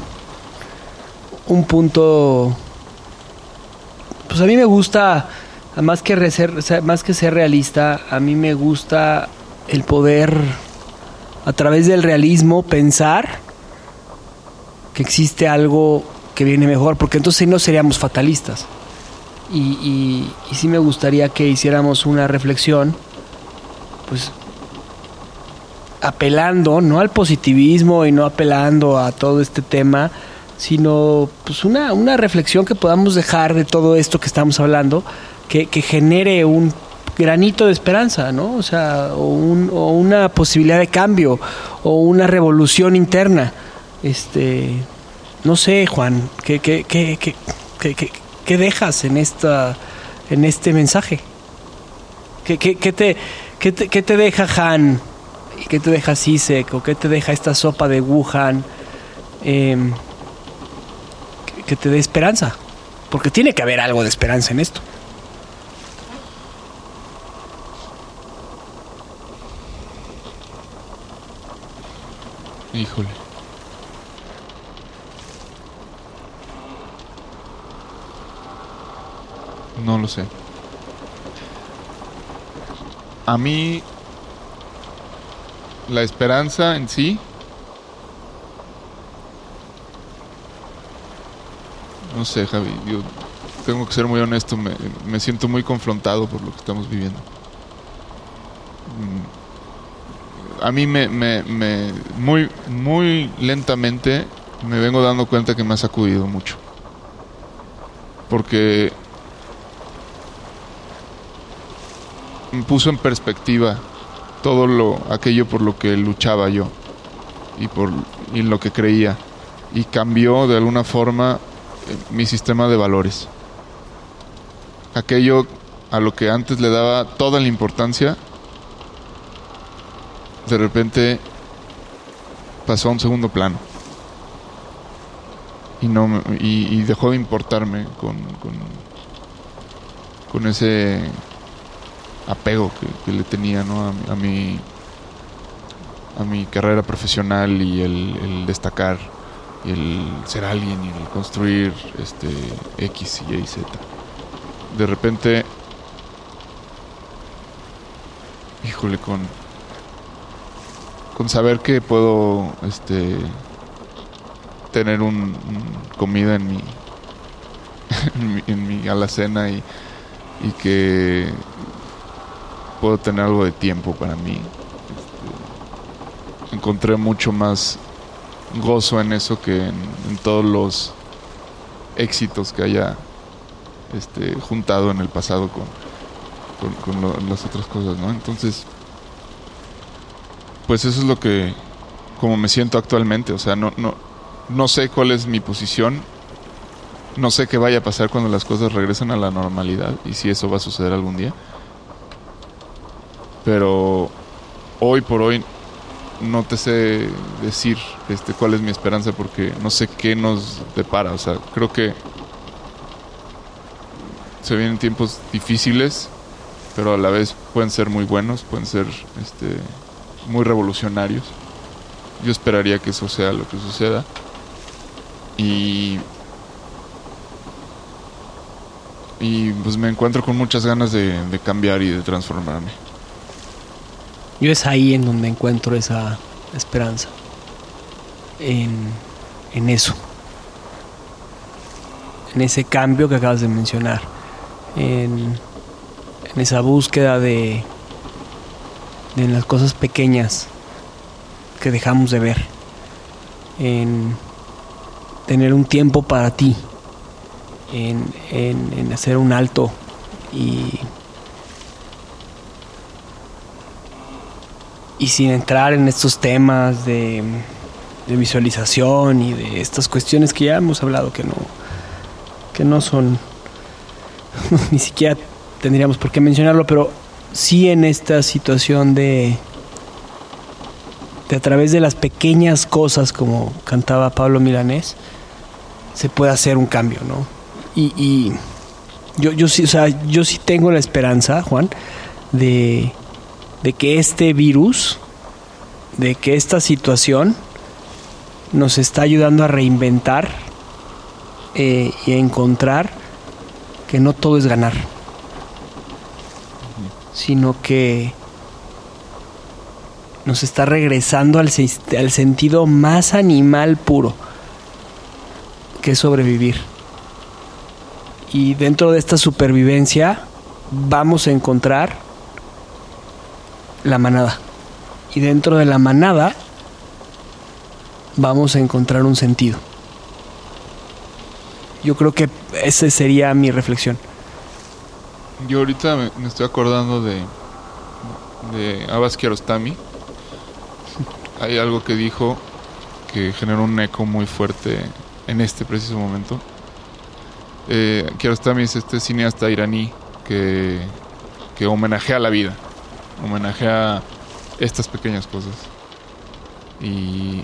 un 1.47 1.63
punto 1.63 2.55
pues 4.27 4.41
a 4.41 4.45
mí 4.45 4.57
me 4.57 4.65
gusta 4.65 5.29
más 5.81 6.01
que 6.01 6.31
ser, 6.31 6.83
más 6.83 7.03
que 7.03 7.13
ser 7.13 7.33
realista 7.33 8.01
a 8.09 8.19
mí 8.19 8.35
me 8.35 8.53
gusta 8.53 9.29
el 9.67 9.83
poder 9.83 10.37
a 11.45 11.53
través 11.53 11.87
del 11.87 12.03
realismo 12.03 12.63
pensar 12.63 13.39
que 14.93 15.03
existe 15.03 15.47
algo 15.47 16.03
que 16.35 16.43
viene 16.43 16.67
mejor 16.67 16.97
porque 16.97 17.17
entonces 17.17 17.47
no 17.47 17.57
seríamos 17.57 17.97
fatalistas. 17.97 18.65
Y, 19.53 19.59
y, 19.59 20.33
y 20.51 20.55
sí 20.55 20.67
me 20.67 20.77
gustaría 20.77 21.29
que 21.29 21.47
hiciéramos 21.47 22.05
una 22.05 22.27
reflexión 22.27 22.95
pues 24.09 24.31
apelando 26.01 26.81
no 26.81 26.99
al 26.99 27.09
positivismo 27.09 28.05
y 28.05 28.11
no 28.11 28.25
apelando 28.25 28.97
a 28.97 29.11
todo 29.11 29.41
este 29.41 29.61
tema, 29.61 30.11
sino 30.57 31.29
pues 31.43 31.65
una, 31.65 31.93
una 31.93 32.17
reflexión 32.17 32.65
que 32.65 32.75
podamos 32.75 33.15
dejar 33.15 33.53
de 33.53 33.65
todo 33.65 33.95
esto 33.95 34.19
que 34.19 34.27
estamos 34.27 34.59
hablando, 34.59 35.03
que, 35.47 35.67
que 35.67 35.81
genere 35.81 36.45
un 36.45 36.73
granito 37.17 37.65
de 37.65 37.71
esperanza, 37.71 38.31
¿no? 38.31 38.55
O 38.55 38.63
sea, 38.63 39.11
o, 39.13 39.27
un, 39.27 39.69
o, 39.73 39.91
una 39.91 40.29
posibilidad 40.29 40.79
de 40.79 40.87
cambio, 40.87 41.39
o 41.83 42.01
una 42.01 42.27
revolución 42.27 42.95
interna. 42.95 43.53
Este, 44.03 44.69
no 45.43 45.55
sé, 45.55 45.87
Juan, 45.87 46.29
¿qué, 46.43 46.59
qué, 46.59 46.85
qué, 46.87 47.17
qué, 48.45 48.57
dejas 48.57 49.03
en, 49.03 49.17
esta, 49.17 49.75
en 50.29 50.45
este 50.45 50.73
mensaje? 50.73 51.19
¿Qué, 52.43 52.57
te, 52.57 52.75
qué, 52.75 52.93
te, 52.93 53.17
¿Qué 53.89 54.01
te 54.01 54.17
deja 54.17 54.47
Han? 54.55 55.01
¿Y 55.57 55.65
qué 55.65 55.79
te 55.79 55.91
deja 55.91 56.15
Sisek? 56.15 56.73
¿O 56.73 56.83
qué 56.83 56.95
te 56.95 57.09
deja 57.09 57.31
esta 57.31 57.53
sopa 57.55 57.87
de 57.87 58.01
Wuhan? 58.01 58.63
Eh, 59.43 59.91
que 61.65 61.75
te 61.75 61.89
dé 61.89 61.99
esperanza. 61.99 62.55
Porque 63.09 63.29
tiene 63.29 63.53
que 63.53 63.61
haber 63.61 63.79
algo 63.79 64.03
de 64.03 64.09
esperanza 64.09 64.51
en 64.51 64.59
esto. 64.59 64.81
Híjole. 72.73 73.09
No 79.83 79.97
lo 79.97 80.07
sé. 80.07 80.25
A 83.25 83.37
mí 83.37 83.83
la 85.89 86.01
esperanza 86.01 86.75
en 86.75 86.89
sí. 86.89 87.19
No 92.15 92.25
sé 92.25 92.47
Javi 92.47 92.71
yo 92.87 93.01
tengo 93.65 93.85
que 93.85 93.93
ser 93.93 94.07
muy 94.07 94.19
honesto 94.21 94.55
me, 94.57 94.71
me 95.05 95.19
siento 95.19 95.47
muy 95.47 95.61
confrontado 95.61 96.27
por 96.27 96.41
lo 96.41 96.51
que 96.51 96.57
estamos 96.57 96.89
viviendo. 96.89 97.19
A 100.61 100.71
mí 100.71 100.87
me, 100.87 101.07
me, 101.07 101.43
me, 101.43 101.93
muy 102.17 102.49
muy 102.67 103.29
lentamente 103.39 104.25
me 104.65 104.79
vengo 104.79 105.03
dando 105.03 105.25
cuenta 105.27 105.55
que 105.55 105.63
me 105.63 105.73
ha 105.73 105.77
sacudido 105.77 106.25
mucho. 106.27 106.55
Porque 108.29 108.91
me 112.51 112.63
puso 112.63 112.89
en 112.89 112.97
perspectiva 112.97 113.77
todo 114.41 114.67
lo 114.67 114.99
aquello 115.09 115.45
por 115.45 115.61
lo 115.61 115.77
que 115.77 115.95
luchaba 115.97 116.49
yo 116.49 116.67
y 117.59 117.67
por 117.67 117.91
y 118.33 118.41
lo 118.41 118.59
que 118.59 118.71
creía. 118.71 119.17
Y 119.73 119.83
cambió 119.83 120.47
de 120.47 120.57
alguna 120.57 120.83
forma 120.83 121.39
eh, 121.87 121.95
mi 122.11 122.25
sistema 122.25 122.67
de 122.67 122.77
valores. 122.77 123.27
Aquello 124.93 125.45
a 125.91 125.99
lo 125.99 126.13
que 126.13 126.29
antes 126.29 126.59
le 126.59 126.69
daba 126.69 127.05
toda 127.05 127.39
la 127.39 127.47
importancia 127.47 128.17
de 130.47 130.57
repente 130.57 131.19
pasó 132.65 132.89
a 132.89 132.91
un 132.93 132.99
segundo 132.99 133.29
plano. 133.29 133.57
Y 135.81 135.87
no 135.87 136.21
y, 136.39 136.67
y 136.73 136.81
dejó 136.83 137.11
de 137.11 137.17
importarme 137.17 137.85
con, 137.99 138.17
con, 138.39 138.53
con 140.31 140.47
ese 140.47 141.03
apego 142.27 142.71
que, 143.05 143.11
le 143.11 143.23
tenía 143.23 143.63
¿no? 143.63 143.85
a, 143.85 144.11
a, 144.11 144.15
mi 144.15 144.59
a 146.19 146.23
mi 146.23 146.45
carrera 146.45 146.83
profesional 146.83 147.61
y 147.61 147.81
el, 147.81 148.45
destacar 148.45 148.97
y 149.65 149.71
el 149.71 150.07
ser 150.25 150.45
alguien 150.45 150.83
y 150.83 150.89
el 150.89 151.07
construir 151.09 151.73
este 152.01 152.27
X 152.77 153.23
y 153.29 153.47
Z 153.47 153.67
de 154.77 154.85
repente 154.85 155.45
híjole 158.63 158.97
con 158.97 159.21
con 161.15 161.29
saber 161.29 161.59
que 161.59 161.81
puedo 161.81 162.53
este 162.67 163.17
tener 164.71 165.01
un, 165.01 165.15
un 165.15 165.63
comida 165.97 166.35
en 166.35 166.47
mi, 166.47 166.59
en 168.15 168.35
mi 168.35 168.43
en 168.47 168.67
mi 168.67 168.87
alacena 168.87 169.49
y 169.49 169.63
y 170.43 170.51
que 170.51 171.27
puedo 172.79 172.97
tener 172.97 173.25
algo 173.25 173.45
de 173.45 173.51
tiempo 173.51 173.93
para 173.93 174.15
mí. 174.15 174.39
Este, 174.39 176.55
encontré 176.55 176.95
mucho 176.95 177.31
más 177.31 177.79
gozo 178.55 179.01
en 179.01 179.13
eso 179.13 179.41
que 179.41 179.67
en, 179.67 180.17
todos 180.23 180.45
los 180.45 180.93
éxitos 181.95 182.53
que 182.53 182.63
haya 182.63 182.95
este, 183.93 184.35
juntado 184.35 184.91
en 184.91 184.99
el 184.99 185.09
pasado 185.09 185.49
con, 185.49 185.63
con, 186.83 187.29
las 187.29 187.45
otras 187.45 187.65
cosas, 187.67 187.97
¿no? 187.97 188.09
Entonces, 188.09 188.65
pues 190.65 190.85
eso 190.85 190.99
es 190.99 191.05
lo 191.05 191.19
que, 191.19 191.53
como 192.19 192.37
me 192.37 192.49
siento 192.49 192.77
actualmente, 192.77 193.33
o 193.33 193.39
sea, 193.39 193.55
no, 193.55 193.73
no, 193.77 193.95
no 194.49 194.67
sé 194.67 194.89
cuál 194.89 195.11
es 195.11 195.27
mi 195.27 195.39
posición, 195.39 196.01
no 197.15 197.31
sé 197.31 197.47
qué 197.47 197.57
vaya 197.57 197.79
a 197.79 197.83
pasar 197.83 198.09
cuando 198.09 198.29
las 198.29 198.45
cosas 198.45 198.73
regresen 198.73 199.11
a 199.11 199.17
la 199.17 199.31
normalidad 199.31 199.95
y 200.05 200.13
si 200.13 200.29
eso 200.29 200.49
va 200.49 200.57
a 200.57 200.59
suceder 200.59 200.93
algún 200.93 201.17
día 201.17 201.33
pero 203.47 204.09
hoy 204.81 204.99
por 204.99 205.21
hoy 205.21 205.41
no 206.19 206.43
te 206.43 206.57
sé 206.57 207.07
decir 207.41 207.77
este 208.09 208.33
cuál 208.33 208.53
es 208.55 208.59
mi 208.59 208.69
esperanza 208.69 209.13
porque 209.13 209.53
no 209.63 209.69
sé 209.69 209.87
qué 209.87 210.17
nos 210.17 210.59
depara, 210.75 211.13
o 211.13 211.17
sea, 211.17 211.35
creo 211.53 211.71
que 211.71 211.93
se 214.43 214.53
vienen 214.57 214.77
tiempos 214.77 215.19
difíciles, 215.31 216.09
pero 216.75 216.93
a 216.93 216.97
la 216.97 217.09
vez 217.09 217.35
pueden 217.53 217.71
ser 217.71 217.89
muy 217.89 218.03
buenos, 218.03 218.41
pueden 218.41 218.65
ser 218.65 218.85
este 219.21 219.55
muy 220.27 220.43
revolucionarios. 220.43 221.23
Yo 222.25 222.33
esperaría 222.33 222.79
que 222.79 222.89
eso 222.89 223.07
sea 223.07 223.31
lo 223.31 223.47
que 223.47 223.57
suceda. 223.59 224.03
Y 225.37 225.99
y 229.21 229.51
pues 229.51 229.77
me 229.77 229.87
encuentro 229.87 230.21
con 230.21 230.35
muchas 230.35 230.65
ganas 230.65 230.91
de, 230.91 231.25
de 231.27 231.39
cambiar 231.39 231.81
y 231.81 231.91
de 231.91 232.01
transformarme. 232.01 232.86
Yo 234.39 234.51
es 234.51 234.65
ahí 234.67 234.93
en 234.93 235.03
donde 235.03 235.27
encuentro 235.27 235.75
esa 235.75 236.19
esperanza. 236.55 237.09
En, 238.39 238.71
en 239.53 239.69
eso. 239.69 239.95
En 242.35 242.41
ese 242.41 242.63
cambio 242.63 243.09
que 243.09 243.15
acabas 243.15 243.41
de 243.41 243.47
mencionar. 243.47 244.01
En, 244.75 245.37
en 246.35 246.41
esa 246.41 246.61
búsqueda 246.61 247.19
de, 247.19 247.63
de 249.15 249.27
las 249.27 249.45
cosas 249.45 249.73
pequeñas 249.73 250.47
que 251.59 251.71
dejamos 251.71 252.11
de 252.11 252.19
ver. 252.19 252.45
En 253.57 254.15
tener 255.25 255.53
un 255.53 255.65
tiempo 255.65 256.03
para 256.03 256.29
ti. 256.31 256.55
En, 257.73 258.13
en, 258.31 258.71
en 258.77 258.93
hacer 258.93 259.17
un 259.17 259.33
alto 259.33 259.71
y 260.31 260.79
y 264.99 265.07
sin 265.07 265.29
entrar 265.29 265.73
en 265.73 265.87
estos 265.87 266.19
temas 266.19 266.85
de, 266.85 267.23
visualización 268.07 269.21
y 269.21 269.33
de 269.33 269.61
estas 269.61 269.89
cuestiones 269.89 270.33
que 270.33 270.45
ya 270.45 270.55
hemos 270.55 270.81
hablado 270.81 271.11
que 271.11 271.25
no 271.25 271.35
que 272.53 272.63
no 272.63 272.79
son 272.79 273.19
ni 274.71 274.79
siquiera 274.79 275.17
tendríamos 275.61 275.97
por 275.97 276.09
qué 276.09 276.21
mencionarlo 276.21 276.65
pero 276.65 276.89
sí 277.33 277.69
en 277.69 277.83
esta 277.83 278.23
situación 278.23 278.95
de 278.95 279.35
de 281.27 281.35
a 281.35 281.39
través 281.41 281.73
de 281.73 281.81
las 281.81 281.95
pequeñas 281.95 282.65
cosas 282.65 283.11
como 283.11 283.51
cantaba 283.65 284.09
Pablo 284.11 284.39
Milanés 284.39 284.95
se 285.93 286.07
puede 286.07 286.31
hacer 286.31 286.57
un 286.57 286.65
cambio 286.65 286.99
no 287.05 287.27
y, 287.75 287.93
y 288.01 288.31
yo 289.17 289.33
yo 289.33 289.49
sí 289.49 289.65
o 289.65 289.67
sea 289.67 289.89
yo 290.07 290.23
sí 290.23 290.39
tengo 290.43 290.71
la 290.71 290.79
esperanza 290.79 291.41
Juan 291.41 291.69
de 292.31 292.93
de 293.63 293.73
que 293.73 293.99
este 293.99 294.33
virus 294.33 294.99
de 295.97 296.15
que 296.15 296.35
esta 296.35 296.59
situación 296.61 297.35
nos 298.53 298.77
está 298.77 299.01
ayudando 299.01 299.43
a 299.43 299.47
reinventar 299.47 300.29
eh, 301.55 301.91
y 302.05 302.11
a 302.13 302.17
encontrar 302.17 302.89
que 303.87 303.99
no 303.99 304.13
todo 304.13 304.37
es 304.37 304.45
ganar, 304.45 304.73
sino 307.13 307.55
que 307.61 308.13
nos 310.25 310.43
está 310.43 310.65
regresando 310.65 311.39
al, 311.39 311.49
al 311.97 312.11
sentido 312.11 312.67
más 312.67 313.13
animal 313.13 313.77
puro, 313.77 314.13
que 315.81 315.91
es 315.91 315.99
sobrevivir. 315.99 316.57
Y 318.33 318.53
dentro 318.55 318.91
de 318.91 318.99
esta 318.99 319.17
supervivencia 319.17 320.21
vamos 320.69 321.27
a 321.27 321.31
encontrar 321.31 322.06
la 323.87 323.97
manada. 323.97 324.37
Y 325.13 325.19
dentro 325.19 325.57
de 325.57 325.65
la 325.65 325.77
manada 325.77 326.35
vamos 328.15 328.55
a 328.55 328.59
encontrar 328.59 329.03
un 329.03 329.15
sentido. 329.15 329.57
Yo 331.83 331.95
creo 331.95 332.11
que 332.11 332.29
esa 332.63 332.89
sería 332.89 333.33
mi 333.33 333.51
reflexión. 333.51 333.97
Yo 335.47 335.59
ahorita 335.59 335.95
me, 335.95 336.11
me 336.17 336.27
estoy 336.27 336.45
acordando 336.45 337.01
de, 337.01 337.21
de 338.53 338.87
Abbas 338.91 339.17
Kiarostami. 339.17 339.75
Hay 341.41 341.57
algo 341.57 341.83
que 341.83 341.95
dijo 341.95 342.37
que 343.13 343.31
generó 343.33 343.63
un 343.63 343.79
eco 343.79 344.05
muy 344.05 344.25
fuerte 344.25 344.79
en 345.27 345.41
este 345.41 345.65
preciso 345.65 345.97
momento. 345.97 346.39
Eh, 347.69 348.09
Kiarostami 348.17 348.63
es 348.63 348.75
este 348.75 348.99
cineasta 348.99 349.49
iraní 349.49 349.91
que, 350.25 350.79
que 351.57 351.67
homenajea 351.67 352.19
la 352.19 352.29
vida, 352.29 352.55
homenajea 353.23 354.01
estas 354.59 354.87
pequeñas 354.87 355.27
cosas. 355.27 355.53
Y, 356.81 357.43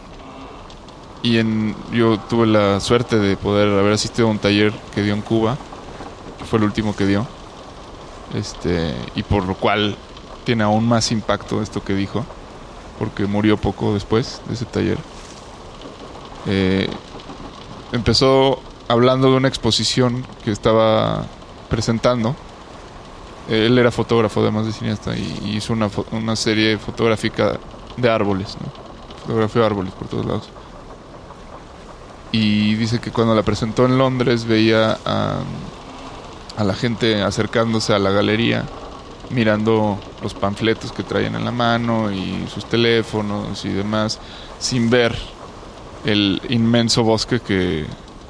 y 1.22 1.38
en, 1.38 1.76
yo 1.92 2.20
tuve 2.20 2.48
la 2.48 2.80
suerte 2.80 3.18
de 3.18 3.38
poder 3.38 3.68
haber 3.80 3.94
asistido 3.94 4.28
a 4.28 4.32
un 4.32 4.40
taller 4.40 4.74
que 4.94 5.02
dio 5.02 5.14
en 5.14 5.22
Cuba, 5.22 5.58
que 6.38 6.46
fue 6.46 6.60
el 6.60 6.66
último 6.66 6.96
que 6.96 7.06
dio 7.06 7.26
este 8.34 8.96
y 9.16 9.24
por 9.24 9.46
lo 9.46 9.56
cual 9.56 9.96
tiene 10.44 10.64
aún 10.64 10.88
más 10.88 11.12
impacto 11.12 11.62
esto 11.62 11.84
que 11.84 11.94
dijo 11.94 12.26
porque 12.98 13.26
murió 13.28 13.58
poco 13.58 13.94
después 13.94 14.42
de 14.48 14.54
ese 14.56 14.66
taller 14.66 14.98
Eh, 16.46 16.90
empezó 17.94 18.60
hablando 18.90 19.32
de 19.32 19.38
una 19.38 19.48
exposición 19.48 20.26
que 20.44 20.52
estaba 20.52 21.26
presentando 21.70 22.36
él 23.50 23.78
era 23.78 23.92
fotógrafo 23.92 24.42
además 24.42 24.66
de 24.66 24.74
cineasta 24.74 25.16
y, 25.18 25.56
hizo 25.56 25.74
una, 25.74 25.90
una 26.12 26.36
serie 26.36 26.78
fotográfica 26.78 27.60
de 27.98 28.10
árboles 28.10 28.58
¿no? 28.62 28.72
fotografió 29.22 29.66
árboles 29.66 29.94
por 29.94 30.08
todos 30.08 30.26
lados 30.26 30.50
y 32.32 32.76
dice 32.76 33.00
que 33.00 33.12
cuando 33.12 33.36
la 33.36 33.44
presentó 33.44 33.86
en 33.86 33.98
Londres 33.98 34.46
veía 34.46 34.98
a 35.06 35.40
a 36.58 36.64
la 36.64 36.74
gente 36.74 37.22
acercándose 37.22 37.94
a 37.94 38.00
la 38.00 38.12
galería, 38.12 38.64
mirando 39.30 40.00
los 40.22 40.34
panfletos 40.34 40.92
que 40.92 41.04
traían 41.04 41.36
en 41.36 41.46
la 41.46 41.52
mano 41.52 42.12
y 42.12 42.46
sus 42.54 42.66
teléfonos 42.66 43.66
y 43.66 43.70
demás, 43.70 44.20
sin 44.60 44.90
ver 44.90 45.16
el 46.06 46.42
inmenso 46.50 47.04
bosque 47.04 47.40
que, 47.40 47.86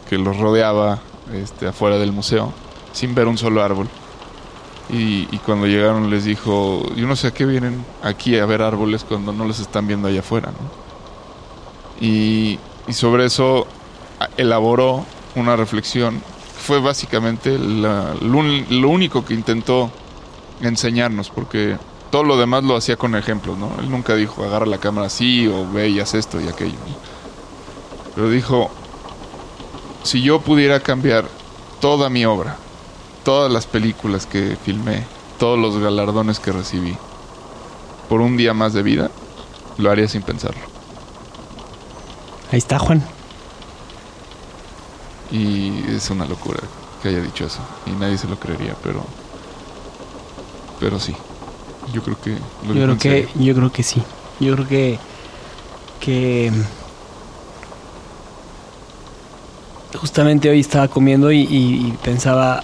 que 0.10 0.18
los 0.18 0.38
rodeaba 0.38 1.00
este, 1.34 1.68
afuera 1.68 1.98
del 1.98 2.12
museo, 2.12 2.54
sin 2.94 3.14
ver 3.16 3.28
un 3.28 3.38
solo 3.38 3.64
árbol. 3.64 3.90
Y, 4.90 5.26
cuando 5.40 5.66
llegaron 5.66 6.10
les 6.10 6.26
dijo, 6.26 6.84
yo 6.96 7.08
no 7.08 7.16
sé 7.16 7.28
a 7.28 7.32
qué 7.32 7.46
vienen 7.46 7.84
aquí 8.04 8.38
a 8.38 8.46
ver 8.46 8.62
árboles 8.62 9.04
cuando 9.04 9.32
no 9.34 9.46
los 9.46 9.60
están 9.60 9.88
viendo 9.88 10.08
allá 10.08 10.20
afuera. 10.20 10.52
Y, 12.00 12.60
sobre 12.90 13.26
eso 13.26 13.66
elaboró 14.38 15.06
una 15.36 15.56
reflexión 15.56 16.22
fue 16.64 16.80
básicamente 16.80 17.58
lo 17.58 18.90
único 18.90 19.26
que 19.26 19.34
intentó 19.34 19.92
enseñarnos, 20.62 21.30
porque 21.30 21.78
todo 22.10 22.24
lo 22.24 22.38
demás 22.38 22.64
lo 22.64 22.78
hacía 22.78 22.96
con 22.96 23.16
ejemplos, 23.16 23.58
¿no? 23.58 23.72
Él 23.80 23.90
nunca 23.90 24.16
dijo, 24.16 24.44
agarra 24.44 24.66
la 24.66 24.78
cámara 24.78 25.08
así 25.08 25.48
o 25.48 25.70
ve 25.70 25.90
y 25.90 26.00
haz 26.00 26.14
esto 26.14 26.40
y 26.40 26.48
aquello. 26.48 26.78
¿no? 26.88 26.96
Pero 28.16 28.30
dijo, 28.30 28.70
si 30.04 30.22
yo 30.22 30.40
pudiera 30.40 30.80
cambiar 30.80 31.26
toda 31.82 32.10
mi 32.10 32.24
obra, 32.26 32.56
todas 33.24 33.52
las 33.52 33.66
películas 33.68 34.26
que 34.26 34.58
filmé, 34.64 35.04
todos 35.40 35.58
los 35.58 35.78
galardones 35.80 36.40
que 36.40 36.52
recibí, 36.52 36.96
por 38.10 38.22
un 38.22 38.38
día 38.38 38.54
más 38.54 38.74
de 38.74 38.84
vida, 38.84 39.12
lo 39.78 39.90
haría 39.92 40.08
sin 40.08 40.22
pensarlo. 40.22 40.62
Ahí 42.52 42.60
está 42.60 42.78
Juan. 42.80 43.04
Y 45.32 45.84
es 45.90 46.10
una 46.12 46.26
locura 46.26 46.60
que 47.02 47.10
haya 47.10 47.22
dicho 47.22 47.46
eso. 47.46 47.60
Y 47.88 47.92
nadie 47.92 48.18
se 48.18 48.28
lo 48.28 48.38
creería, 48.38 48.76
pero. 48.84 49.04
Pero 50.80 51.00
sí. 51.00 51.16
Yo 51.92 52.04
creo 52.04 52.18
que 52.22 52.38
lo 52.68 52.74
Yo 52.76 52.84
creo 52.84 52.98
que, 52.98 53.28
yo 53.36 53.56
creo 53.56 53.72
que 53.72 53.84
sí. 53.84 54.02
Yo 54.40 54.54
creo 54.56 54.68
que, 54.68 55.00
que 56.00 56.52
justamente 60.00 60.50
hoy 60.50 60.60
estaba 60.60 60.88
comiendo 60.88 61.32
y, 61.32 61.42
y- 61.42 61.88
y 61.88 61.98
pensaba, 62.04 62.64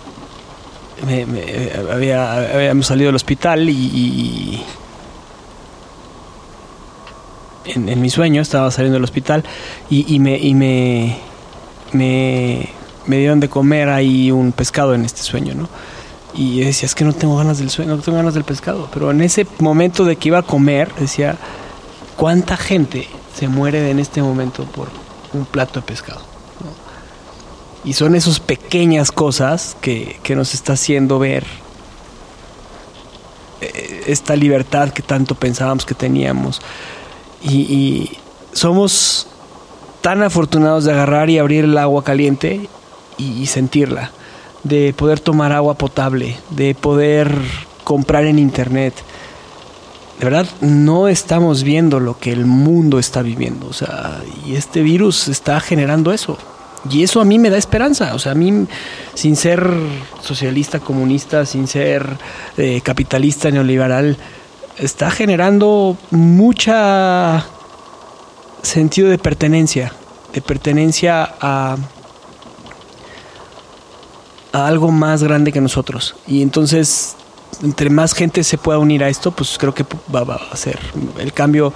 me- 1.05 1.25
me- 1.25 1.71
había, 1.91 2.33
habíamos 2.55 2.87
salido 2.87 3.07
del 3.09 3.15
hospital 3.15 3.69
y, 3.69 4.63
en 7.65 8.01
mi 8.01 8.09
sueño 8.09 8.41
estaba 8.41 8.71
saliendo 8.71 8.95
del 8.95 9.03
hospital 9.03 9.43
y, 9.89 10.13
y 10.13 10.19
me, 10.19 10.37
y 10.37 10.55
me, 10.55 11.17
me, 11.93 12.69
me 13.05 13.17
dieron 13.17 13.39
de 13.39 13.49
comer 13.49 13.89
ahí 13.89 14.31
un 14.31 14.51
pescado 14.51 14.93
en 14.95 15.05
este 15.05 15.21
sueño, 15.21 15.53
¿no? 15.55 15.69
Y 16.33 16.61
decía, 16.61 16.85
es 16.85 16.95
que 16.95 17.03
no 17.03 17.13
tengo 17.13 17.37
ganas 17.37 17.57
del 17.59 17.69
sueño, 17.69 17.95
no 17.95 18.01
tengo 18.01 18.17
ganas 18.17 18.33
del 18.33 18.43
pescado. 18.43 18.87
Pero 18.93 19.11
en 19.11 19.21
ese 19.21 19.45
momento 19.59 20.05
de 20.05 20.15
que 20.15 20.29
iba 20.29 20.37
a 20.39 20.43
comer, 20.43 20.91
decía, 20.99 21.35
¿cuánta 22.15 22.55
gente 22.55 23.07
se 23.35 23.47
muere 23.47 23.89
en 23.89 23.99
este 23.99 24.21
momento 24.21 24.63
por 24.65 24.89
un 25.33 25.45
plato 25.45 25.79
de 25.81 25.85
pescado? 25.85 26.21
Y 27.85 27.93
son 27.93 28.15
esas 28.15 28.39
pequeñas 28.39 29.11
cosas 29.11 29.77
que, 29.81 30.19
que 30.21 30.35
nos 30.35 30.53
está 30.53 30.73
haciendo 30.73 31.17
ver 31.17 31.45
eh, 33.61 34.03
esta 34.07 34.35
libertad 34.35 34.89
que 34.89 35.01
tanto 35.01 35.35
pensábamos 35.35 35.85
que 35.85 35.93
teníamos. 35.93 36.61
Y, 37.41 37.61
y 37.61 38.17
somos 38.51 39.27
tan 40.01 40.23
afortunados 40.23 40.85
de 40.85 40.91
agarrar 40.91 41.29
y 41.29 41.37
abrir 41.37 41.65
el 41.65 41.77
agua 41.77 42.03
caliente 42.03 42.69
y, 43.17 43.41
y 43.41 43.47
sentirla, 43.47 44.11
de 44.63 44.93
poder 44.93 45.19
tomar 45.19 45.51
agua 45.51 45.75
potable, 45.75 46.37
de 46.49 46.75
poder 46.75 47.33
comprar 47.83 48.25
en 48.25 48.39
internet. 48.39 48.93
De 50.19 50.25
verdad, 50.25 50.47
no 50.59 51.07
estamos 51.07 51.63
viendo 51.63 52.01
lo 52.01 52.19
que 52.19 52.33
el 52.33 52.45
mundo 52.45 52.99
está 52.99 53.21
viviendo. 53.21 53.67
O 53.67 53.73
sea, 53.73 54.21
y 54.45 54.55
este 54.55 54.81
virus 54.81 55.29
está 55.29 55.61
generando 55.61 56.11
eso. 56.11 56.37
Y 56.89 57.03
eso 57.03 57.19
a 57.21 57.25
mí 57.25 57.39
me 57.39 57.49
da 57.49 57.57
esperanza. 57.57 58.13
O 58.13 58.19
sea, 58.19 58.33
a 58.33 58.35
mí, 58.35 58.65
sin 59.13 59.35
ser 59.35 59.69
socialista, 60.21 60.79
comunista, 60.79 61.45
sin 61.45 61.67
ser 61.67 62.17
eh, 62.57 62.81
capitalista, 62.81 63.51
neoliberal, 63.51 64.17
está 64.77 65.11
generando 65.11 65.97
mucha 66.11 67.45
sentido 68.61 69.09
de 69.09 69.17
pertenencia. 69.17 69.93
De 70.33 70.41
pertenencia 70.41 71.35
a, 71.41 71.75
a 74.53 74.67
algo 74.67 74.91
más 74.91 75.23
grande 75.23 75.51
que 75.51 75.59
nosotros. 75.59 76.15
Y 76.27 76.41
entonces, 76.41 77.15
entre 77.63 77.89
más 77.89 78.13
gente 78.13 78.43
se 78.43 78.57
pueda 78.57 78.77
unir 78.77 79.03
a 79.03 79.09
esto, 79.09 79.31
pues 79.31 79.57
creo 79.57 79.73
que 79.73 79.85
va, 80.13 80.23
va 80.23 80.39
a 80.51 80.55
ser 80.55 80.79
el 81.17 81.33
cambio 81.33 81.73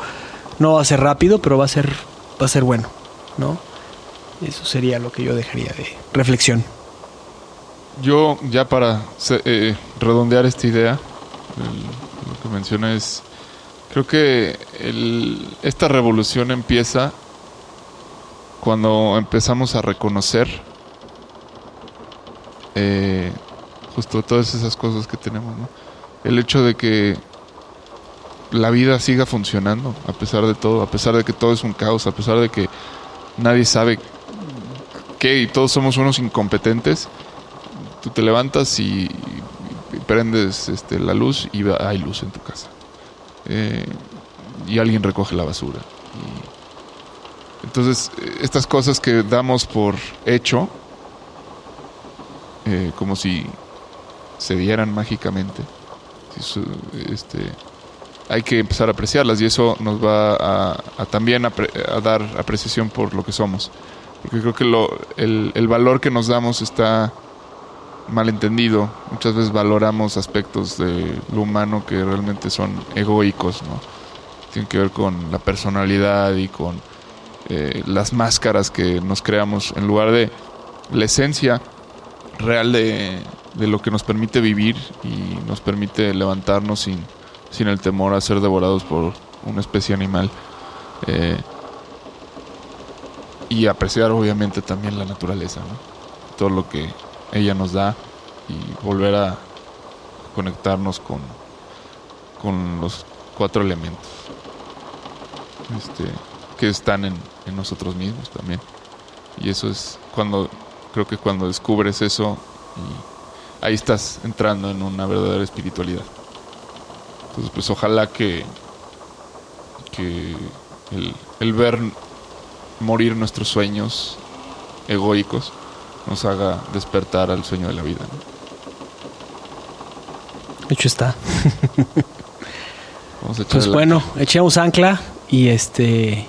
no 0.60 0.74
va 0.74 0.82
a 0.82 0.86
ser 0.86 1.00
rápido, 1.00 1.40
pero 1.40 1.58
va 1.58 1.66
a 1.66 1.68
ser 1.68 1.92
va 2.42 2.46
a 2.46 2.50
ser 2.50 2.64
bueno, 2.64 2.90
¿no? 3.38 3.58
Eso 4.46 4.66
sería 4.66 5.00
lo 5.00 5.12
que 5.12 5.24
yo 5.24 5.36
dejaría 5.36 5.72
de 5.74 5.96
reflexión. 6.14 6.64
Yo, 8.02 8.38
ya 8.50 8.68
para 8.68 9.02
eh, 9.46 9.76
redondear 10.00 10.46
esta 10.46 10.68
idea, 10.68 10.94
lo 12.28 12.42
que 12.42 12.50
menciona 12.50 12.94
es. 12.94 13.22
Creo 13.92 14.08
que 14.08 14.58
el- 14.80 15.48
esta 15.62 15.88
revolución 15.88 16.50
empieza 16.52 17.12
cuando 18.60 19.16
empezamos 19.18 19.76
a 19.76 19.82
reconocer 19.84 20.48
eh, 22.76 23.32
justo 23.96 24.24
todas 24.24 24.54
esas 24.56 24.76
cosas 24.76 25.06
que 25.08 25.18
tenemos. 25.18 25.54
El 26.24 26.40
hecho 26.40 26.64
de 26.64 26.76
que 26.76 27.16
la 28.52 28.70
vida 28.72 29.00
siga 29.00 29.26
funcionando 29.26 29.94
a 30.08 30.14
pesar 30.14 30.46
de 30.46 30.56
todo, 30.56 30.82
a 30.82 30.88
pesar 30.90 31.16
de 31.16 31.24
que 31.24 31.34
todo 31.34 31.54
es 31.54 31.64
un 31.64 31.74
caos, 31.74 32.08
a 32.08 32.12
pesar 32.12 32.40
de 32.40 32.50
que 32.50 32.68
nadie 33.38 33.66
sabe 33.66 34.00
y 35.32 35.48
todos 35.48 35.72
somos 35.72 35.98
unos 35.98 36.20
incompetentes. 36.20 37.08
Tú 38.02 38.10
te 38.10 38.22
levantas 38.22 38.80
y, 38.80 39.10
prendes 40.08 40.68
este, 40.70 41.00
la 41.00 41.14
luz 41.14 41.48
y 41.54 41.64
hay 41.80 41.98
luz 41.98 42.24
en 42.24 42.32
tu 42.32 42.42
casa. 42.42 42.68
Eh, 43.46 43.86
y 44.68 44.80
alguien 44.80 45.02
recoge 45.02 45.36
la 45.36 45.44
basura. 45.44 45.80
Entonces, 47.64 48.12
estas 48.42 48.68
cosas 48.68 49.00
que 49.00 49.24
damos 49.24 49.66
por 49.66 49.96
hecho, 50.26 50.68
eh, 52.66 52.92
como 52.98 53.16
si 53.16 53.46
se 54.38 54.56
dieran 54.56 54.94
mágicamente, 54.94 55.64
este, 57.10 57.40
hay 58.28 58.44
que 58.44 58.60
empezar 58.60 58.90
a 58.90 58.92
apreciarlas 58.92 59.40
y 59.40 59.46
eso 59.46 59.78
nos 59.80 60.04
va 60.04 60.78
también 61.10 61.46
a 61.46 61.52
dar 62.02 62.22
apreciación 62.38 62.90
por 62.90 63.14
lo 63.14 63.24
que 63.24 63.32
somos. 63.32 63.72
Porque 64.24 64.42
creo 64.42 64.56
que 64.56 64.66
lo, 64.66 64.90
el, 65.18 65.52
el 65.54 65.68
valor 65.68 66.02
que 66.02 66.10
nos 66.10 66.28
damos 66.28 66.62
está 66.62 67.14
malentendido. 68.08 68.90
Muchas 69.12 69.36
veces 69.36 69.52
valoramos 69.52 70.18
aspectos 70.18 70.78
de 70.78 71.16
lo 71.34 71.42
humano 71.42 71.86
que 71.86 72.04
realmente 72.04 72.50
son 72.50 72.72
egoicos, 72.96 73.62
¿no? 73.64 73.80
Tienen 74.52 74.68
que 74.68 74.78
ver 74.78 74.92
con 74.92 75.32
la 75.32 75.40
personalidad 75.40 76.36
y 76.36 76.48
con 76.48 76.80
eh, 77.50 77.84
las 77.86 78.14
máscaras 78.14 78.72
que 78.72 79.02
nos 79.02 79.22
creamos 79.22 79.74
en 79.76 79.88
lugar 79.88 80.12
de 80.12 80.32
la 80.92 81.06
esencia 81.06 81.62
real 82.40 82.72
de, 82.72 83.20
de 83.56 83.68
lo 83.68 83.82
que 83.82 83.92
nos 83.92 84.04
permite 84.04 84.42
vivir 84.42 84.76
y 85.04 85.48
nos 85.48 85.60
permite 85.60 86.14
levantarnos 86.14 86.82
sin, 86.82 87.00
sin 87.50 87.68
el 87.68 87.80
temor 87.80 88.14
a 88.14 88.22
ser 88.22 88.40
devorados 88.42 88.84
por 88.84 89.14
una 89.46 89.60
especie 89.60 89.96
animal. 89.96 90.30
Eh, 91.08 91.38
y 93.50 93.68
apreciar 93.68 94.12
obviamente 94.12 94.62
también 94.62 94.98
la 94.98 95.06
naturaleza, 95.06 95.62
todo 96.38 96.50
lo 96.50 96.68
que 96.70 96.90
ella 97.32 97.54
nos 97.54 97.74
da 97.74 97.96
y 98.50 98.84
volver 98.84 99.16
a 99.16 99.38
conectarnos 100.36 101.00
con, 101.00 101.22
con 102.42 102.82
los 102.82 103.06
cuatro 103.38 103.62
elementos 103.62 104.08
este, 105.78 106.06
que 106.58 106.70
están 106.70 107.06
en, 107.06 107.16
en 107.46 107.56
nosotros 107.56 107.96
mismos 107.96 108.30
también. 108.30 108.60
Y 109.38 109.50
eso 109.50 109.68
es 109.68 109.98
cuando, 110.14 110.50
creo 110.94 111.08
que 111.08 111.18
cuando 111.18 111.48
descubres 111.48 112.02
eso, 112.02 112.38
y 112.78 113.66
ahí 113.66 113.74
estás 113.74 114.20
entrando 114.24 114.70
en 114.70 114.82
una 114.82 115.06
verdadera 115.06 115.44
espiritualidad. 115.44 116.04
Entonces, 117.30 117.52
pues 117.54 117.70
ojalá 117.70 118.08
que, 118.08 118.46
que 119.92 120.36
el, 120.92 121.16
el 121.40 121.54
ver 121.54 121.80
morir 122.84 123.16
nuestros 123.16 123.48
sueños 123.48 124.18
egoicos 124.88 125.52
nos 126.08 126.26
haga 126.26 126.62
despertar 126.74 127.32
al 127.32 127.44
sueño 127.44 127.68
de 127.68 127.74
la 127.74 127.82
vida. 127.82 128.02
¿no? 128.02 128.34
Hecho 130.70 130.88
está. 130.88 131.16
Vamos 133.22 133.40
a 133.40 133.46
Pues 133.46 133.68
bueno, 133.68 134.04
echamos 134.18 134.58
ancla 134.58 135.00
y 135.30 135.48
este. 135.48 136.28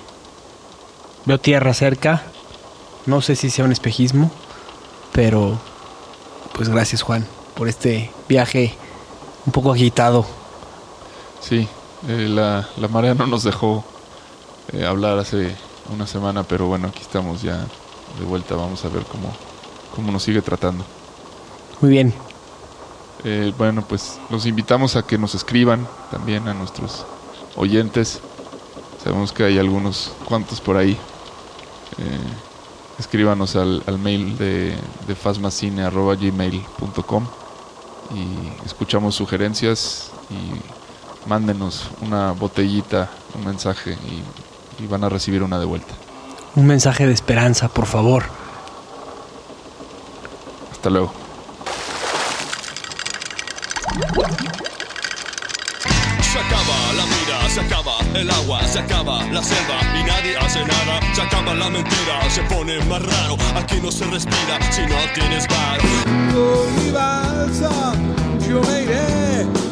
Veo 1.25 1.39
tierra 1.39 1.73
cerca. 1.73 2.23
No 3.05 3.21
sé 3.21 3.35
si 3.35 3.49
sea 3.49 3.65
un 3.65 3.71
espejismo, 3.71 4.31
pero. 5.11 5.59
Pues 6.53 6.69
gracias, 6.69 7.01
Juan, 7.01 7.25
por 7.55 7.67
este 7.67 8.11
viaje 8.29 8.73
un 9.45 9.51
poco 9.51 9.73
agitado. 9.73 10.25
Sí, 11.41 11.67
eh, 12.07 12.27
la, 12.29 12.69
la 12.77 12.87
marea 12.87 13.13
no 13.13 13.27
nos 13.27 13.43
dejó 13.43 13.83
eh, 14.71 14.85
hablar 14.85 15.19
hace 15.19 15.55
una 15.93 16.07
semana, 16.07 16.43
pero 16.43 16.67
bueno, 16.67 16.87
aquí 16.87 17.01
estamos 17.01 17.41
ya 17.41 17.57
de 18.19 18.25
vuelta. 18.25 18.55
Vamos 18.55 18.83
a 18.85 18.89
ver 18.89 19.03
cómo, 19.03 19.33
cómo 19.95 20.11
nos 20.11 20.23
sigue 20.23 20.41
tratando. 20.41 20.83
Muy 21.81 21.91
bien. 21.91 22.13
Eh, 23.23 23.53
bueno, 23.57 23.83
pues 23.87 24.19
los 24.29 24.45
invitamos 24.45 24.95
a 24.95 25.05
que 25.05 25.17
nos 25.17 25.35
escriban 25.35 25.87
también 26.11 26.47
a 26.47 26.53
nuestros 26.53 27.05
oyentes. 27.55 28.19
Sabemos 29.03 29.31
que 29.31 29.43
hay 29.43 29.57
algunos 29.57 30.11
cuantos 30.25 30.61
por 30.61 30.77
ahí. 30.77 30.97
Eh, 31.97 32.19
escríbanos 32.99 33.55
al, 33.55 33.83
al 33.87 33.97
mail 33.99 34.37
de, 34.37 34.75
de 35.07 35.15
fasmacine.gmail.com 35.15 37.25
y 38.13 38.65
escuchamos 38.65 39.15
sugerencias 39.15 40.11
y 40.29 41.27
mándenos 41.27 41.89
una 42.01 42.31
botellita, 42.31 43.09
un 43.33 43.45
mensaje 43.45 43.93
y, 43.93 44.23
y 44.79 44.87
van 44.87 45.03
a 45.03 45.09
recibir 45.09 45.43
una 45.43 45.59
de 45.59 45.65
vuelta. 45.65 45.93
Un 46.55 46.67
mensaje 46.67 47.05
de 47.05 47.13
esperanza, 47.13 47.67
por 47.67 47.85
favor. 47.85 48.23
Hasta 50.71 50.89
luego. 50.89 51.13
Se 56.21 56.39
acaba 56.39 56.93
la 56.95 57.05
vida, 57.05 57.49
se 57.49 57.59
acaba 57.61 57.93
el 58.13 58.29
agua, 58.29 58.67
se 58.67 58.79
acaba 58.79 59.25
la 59.25 59.43
selva 59.43 59.79
y 59.99 60.03
nadie 60.03 60.37
hace 60.37 60.59
nada. 60.59 60.99
Se 61.13 61.21
acaba 61.21 61.53
la 61.53 61.69
mentira, 61.69 62.29
se 62.29 62.41
pone 62.43 62.77
más 62.85 63.01
raro. 63.01 63.37
Aquí 63.55 63.79
no 63.81 63.91
se 63.91 64.05
respira 64.05 64.59
si 64.71 64.81
no 64.81 64.95
tienes 65.13 65.47
bar. 65.47 65.79
Levi, 66.95 67.53
son, 67.53 68.15
you 68.47 68.61
made 68.61 68.89
it. 68.91 69.64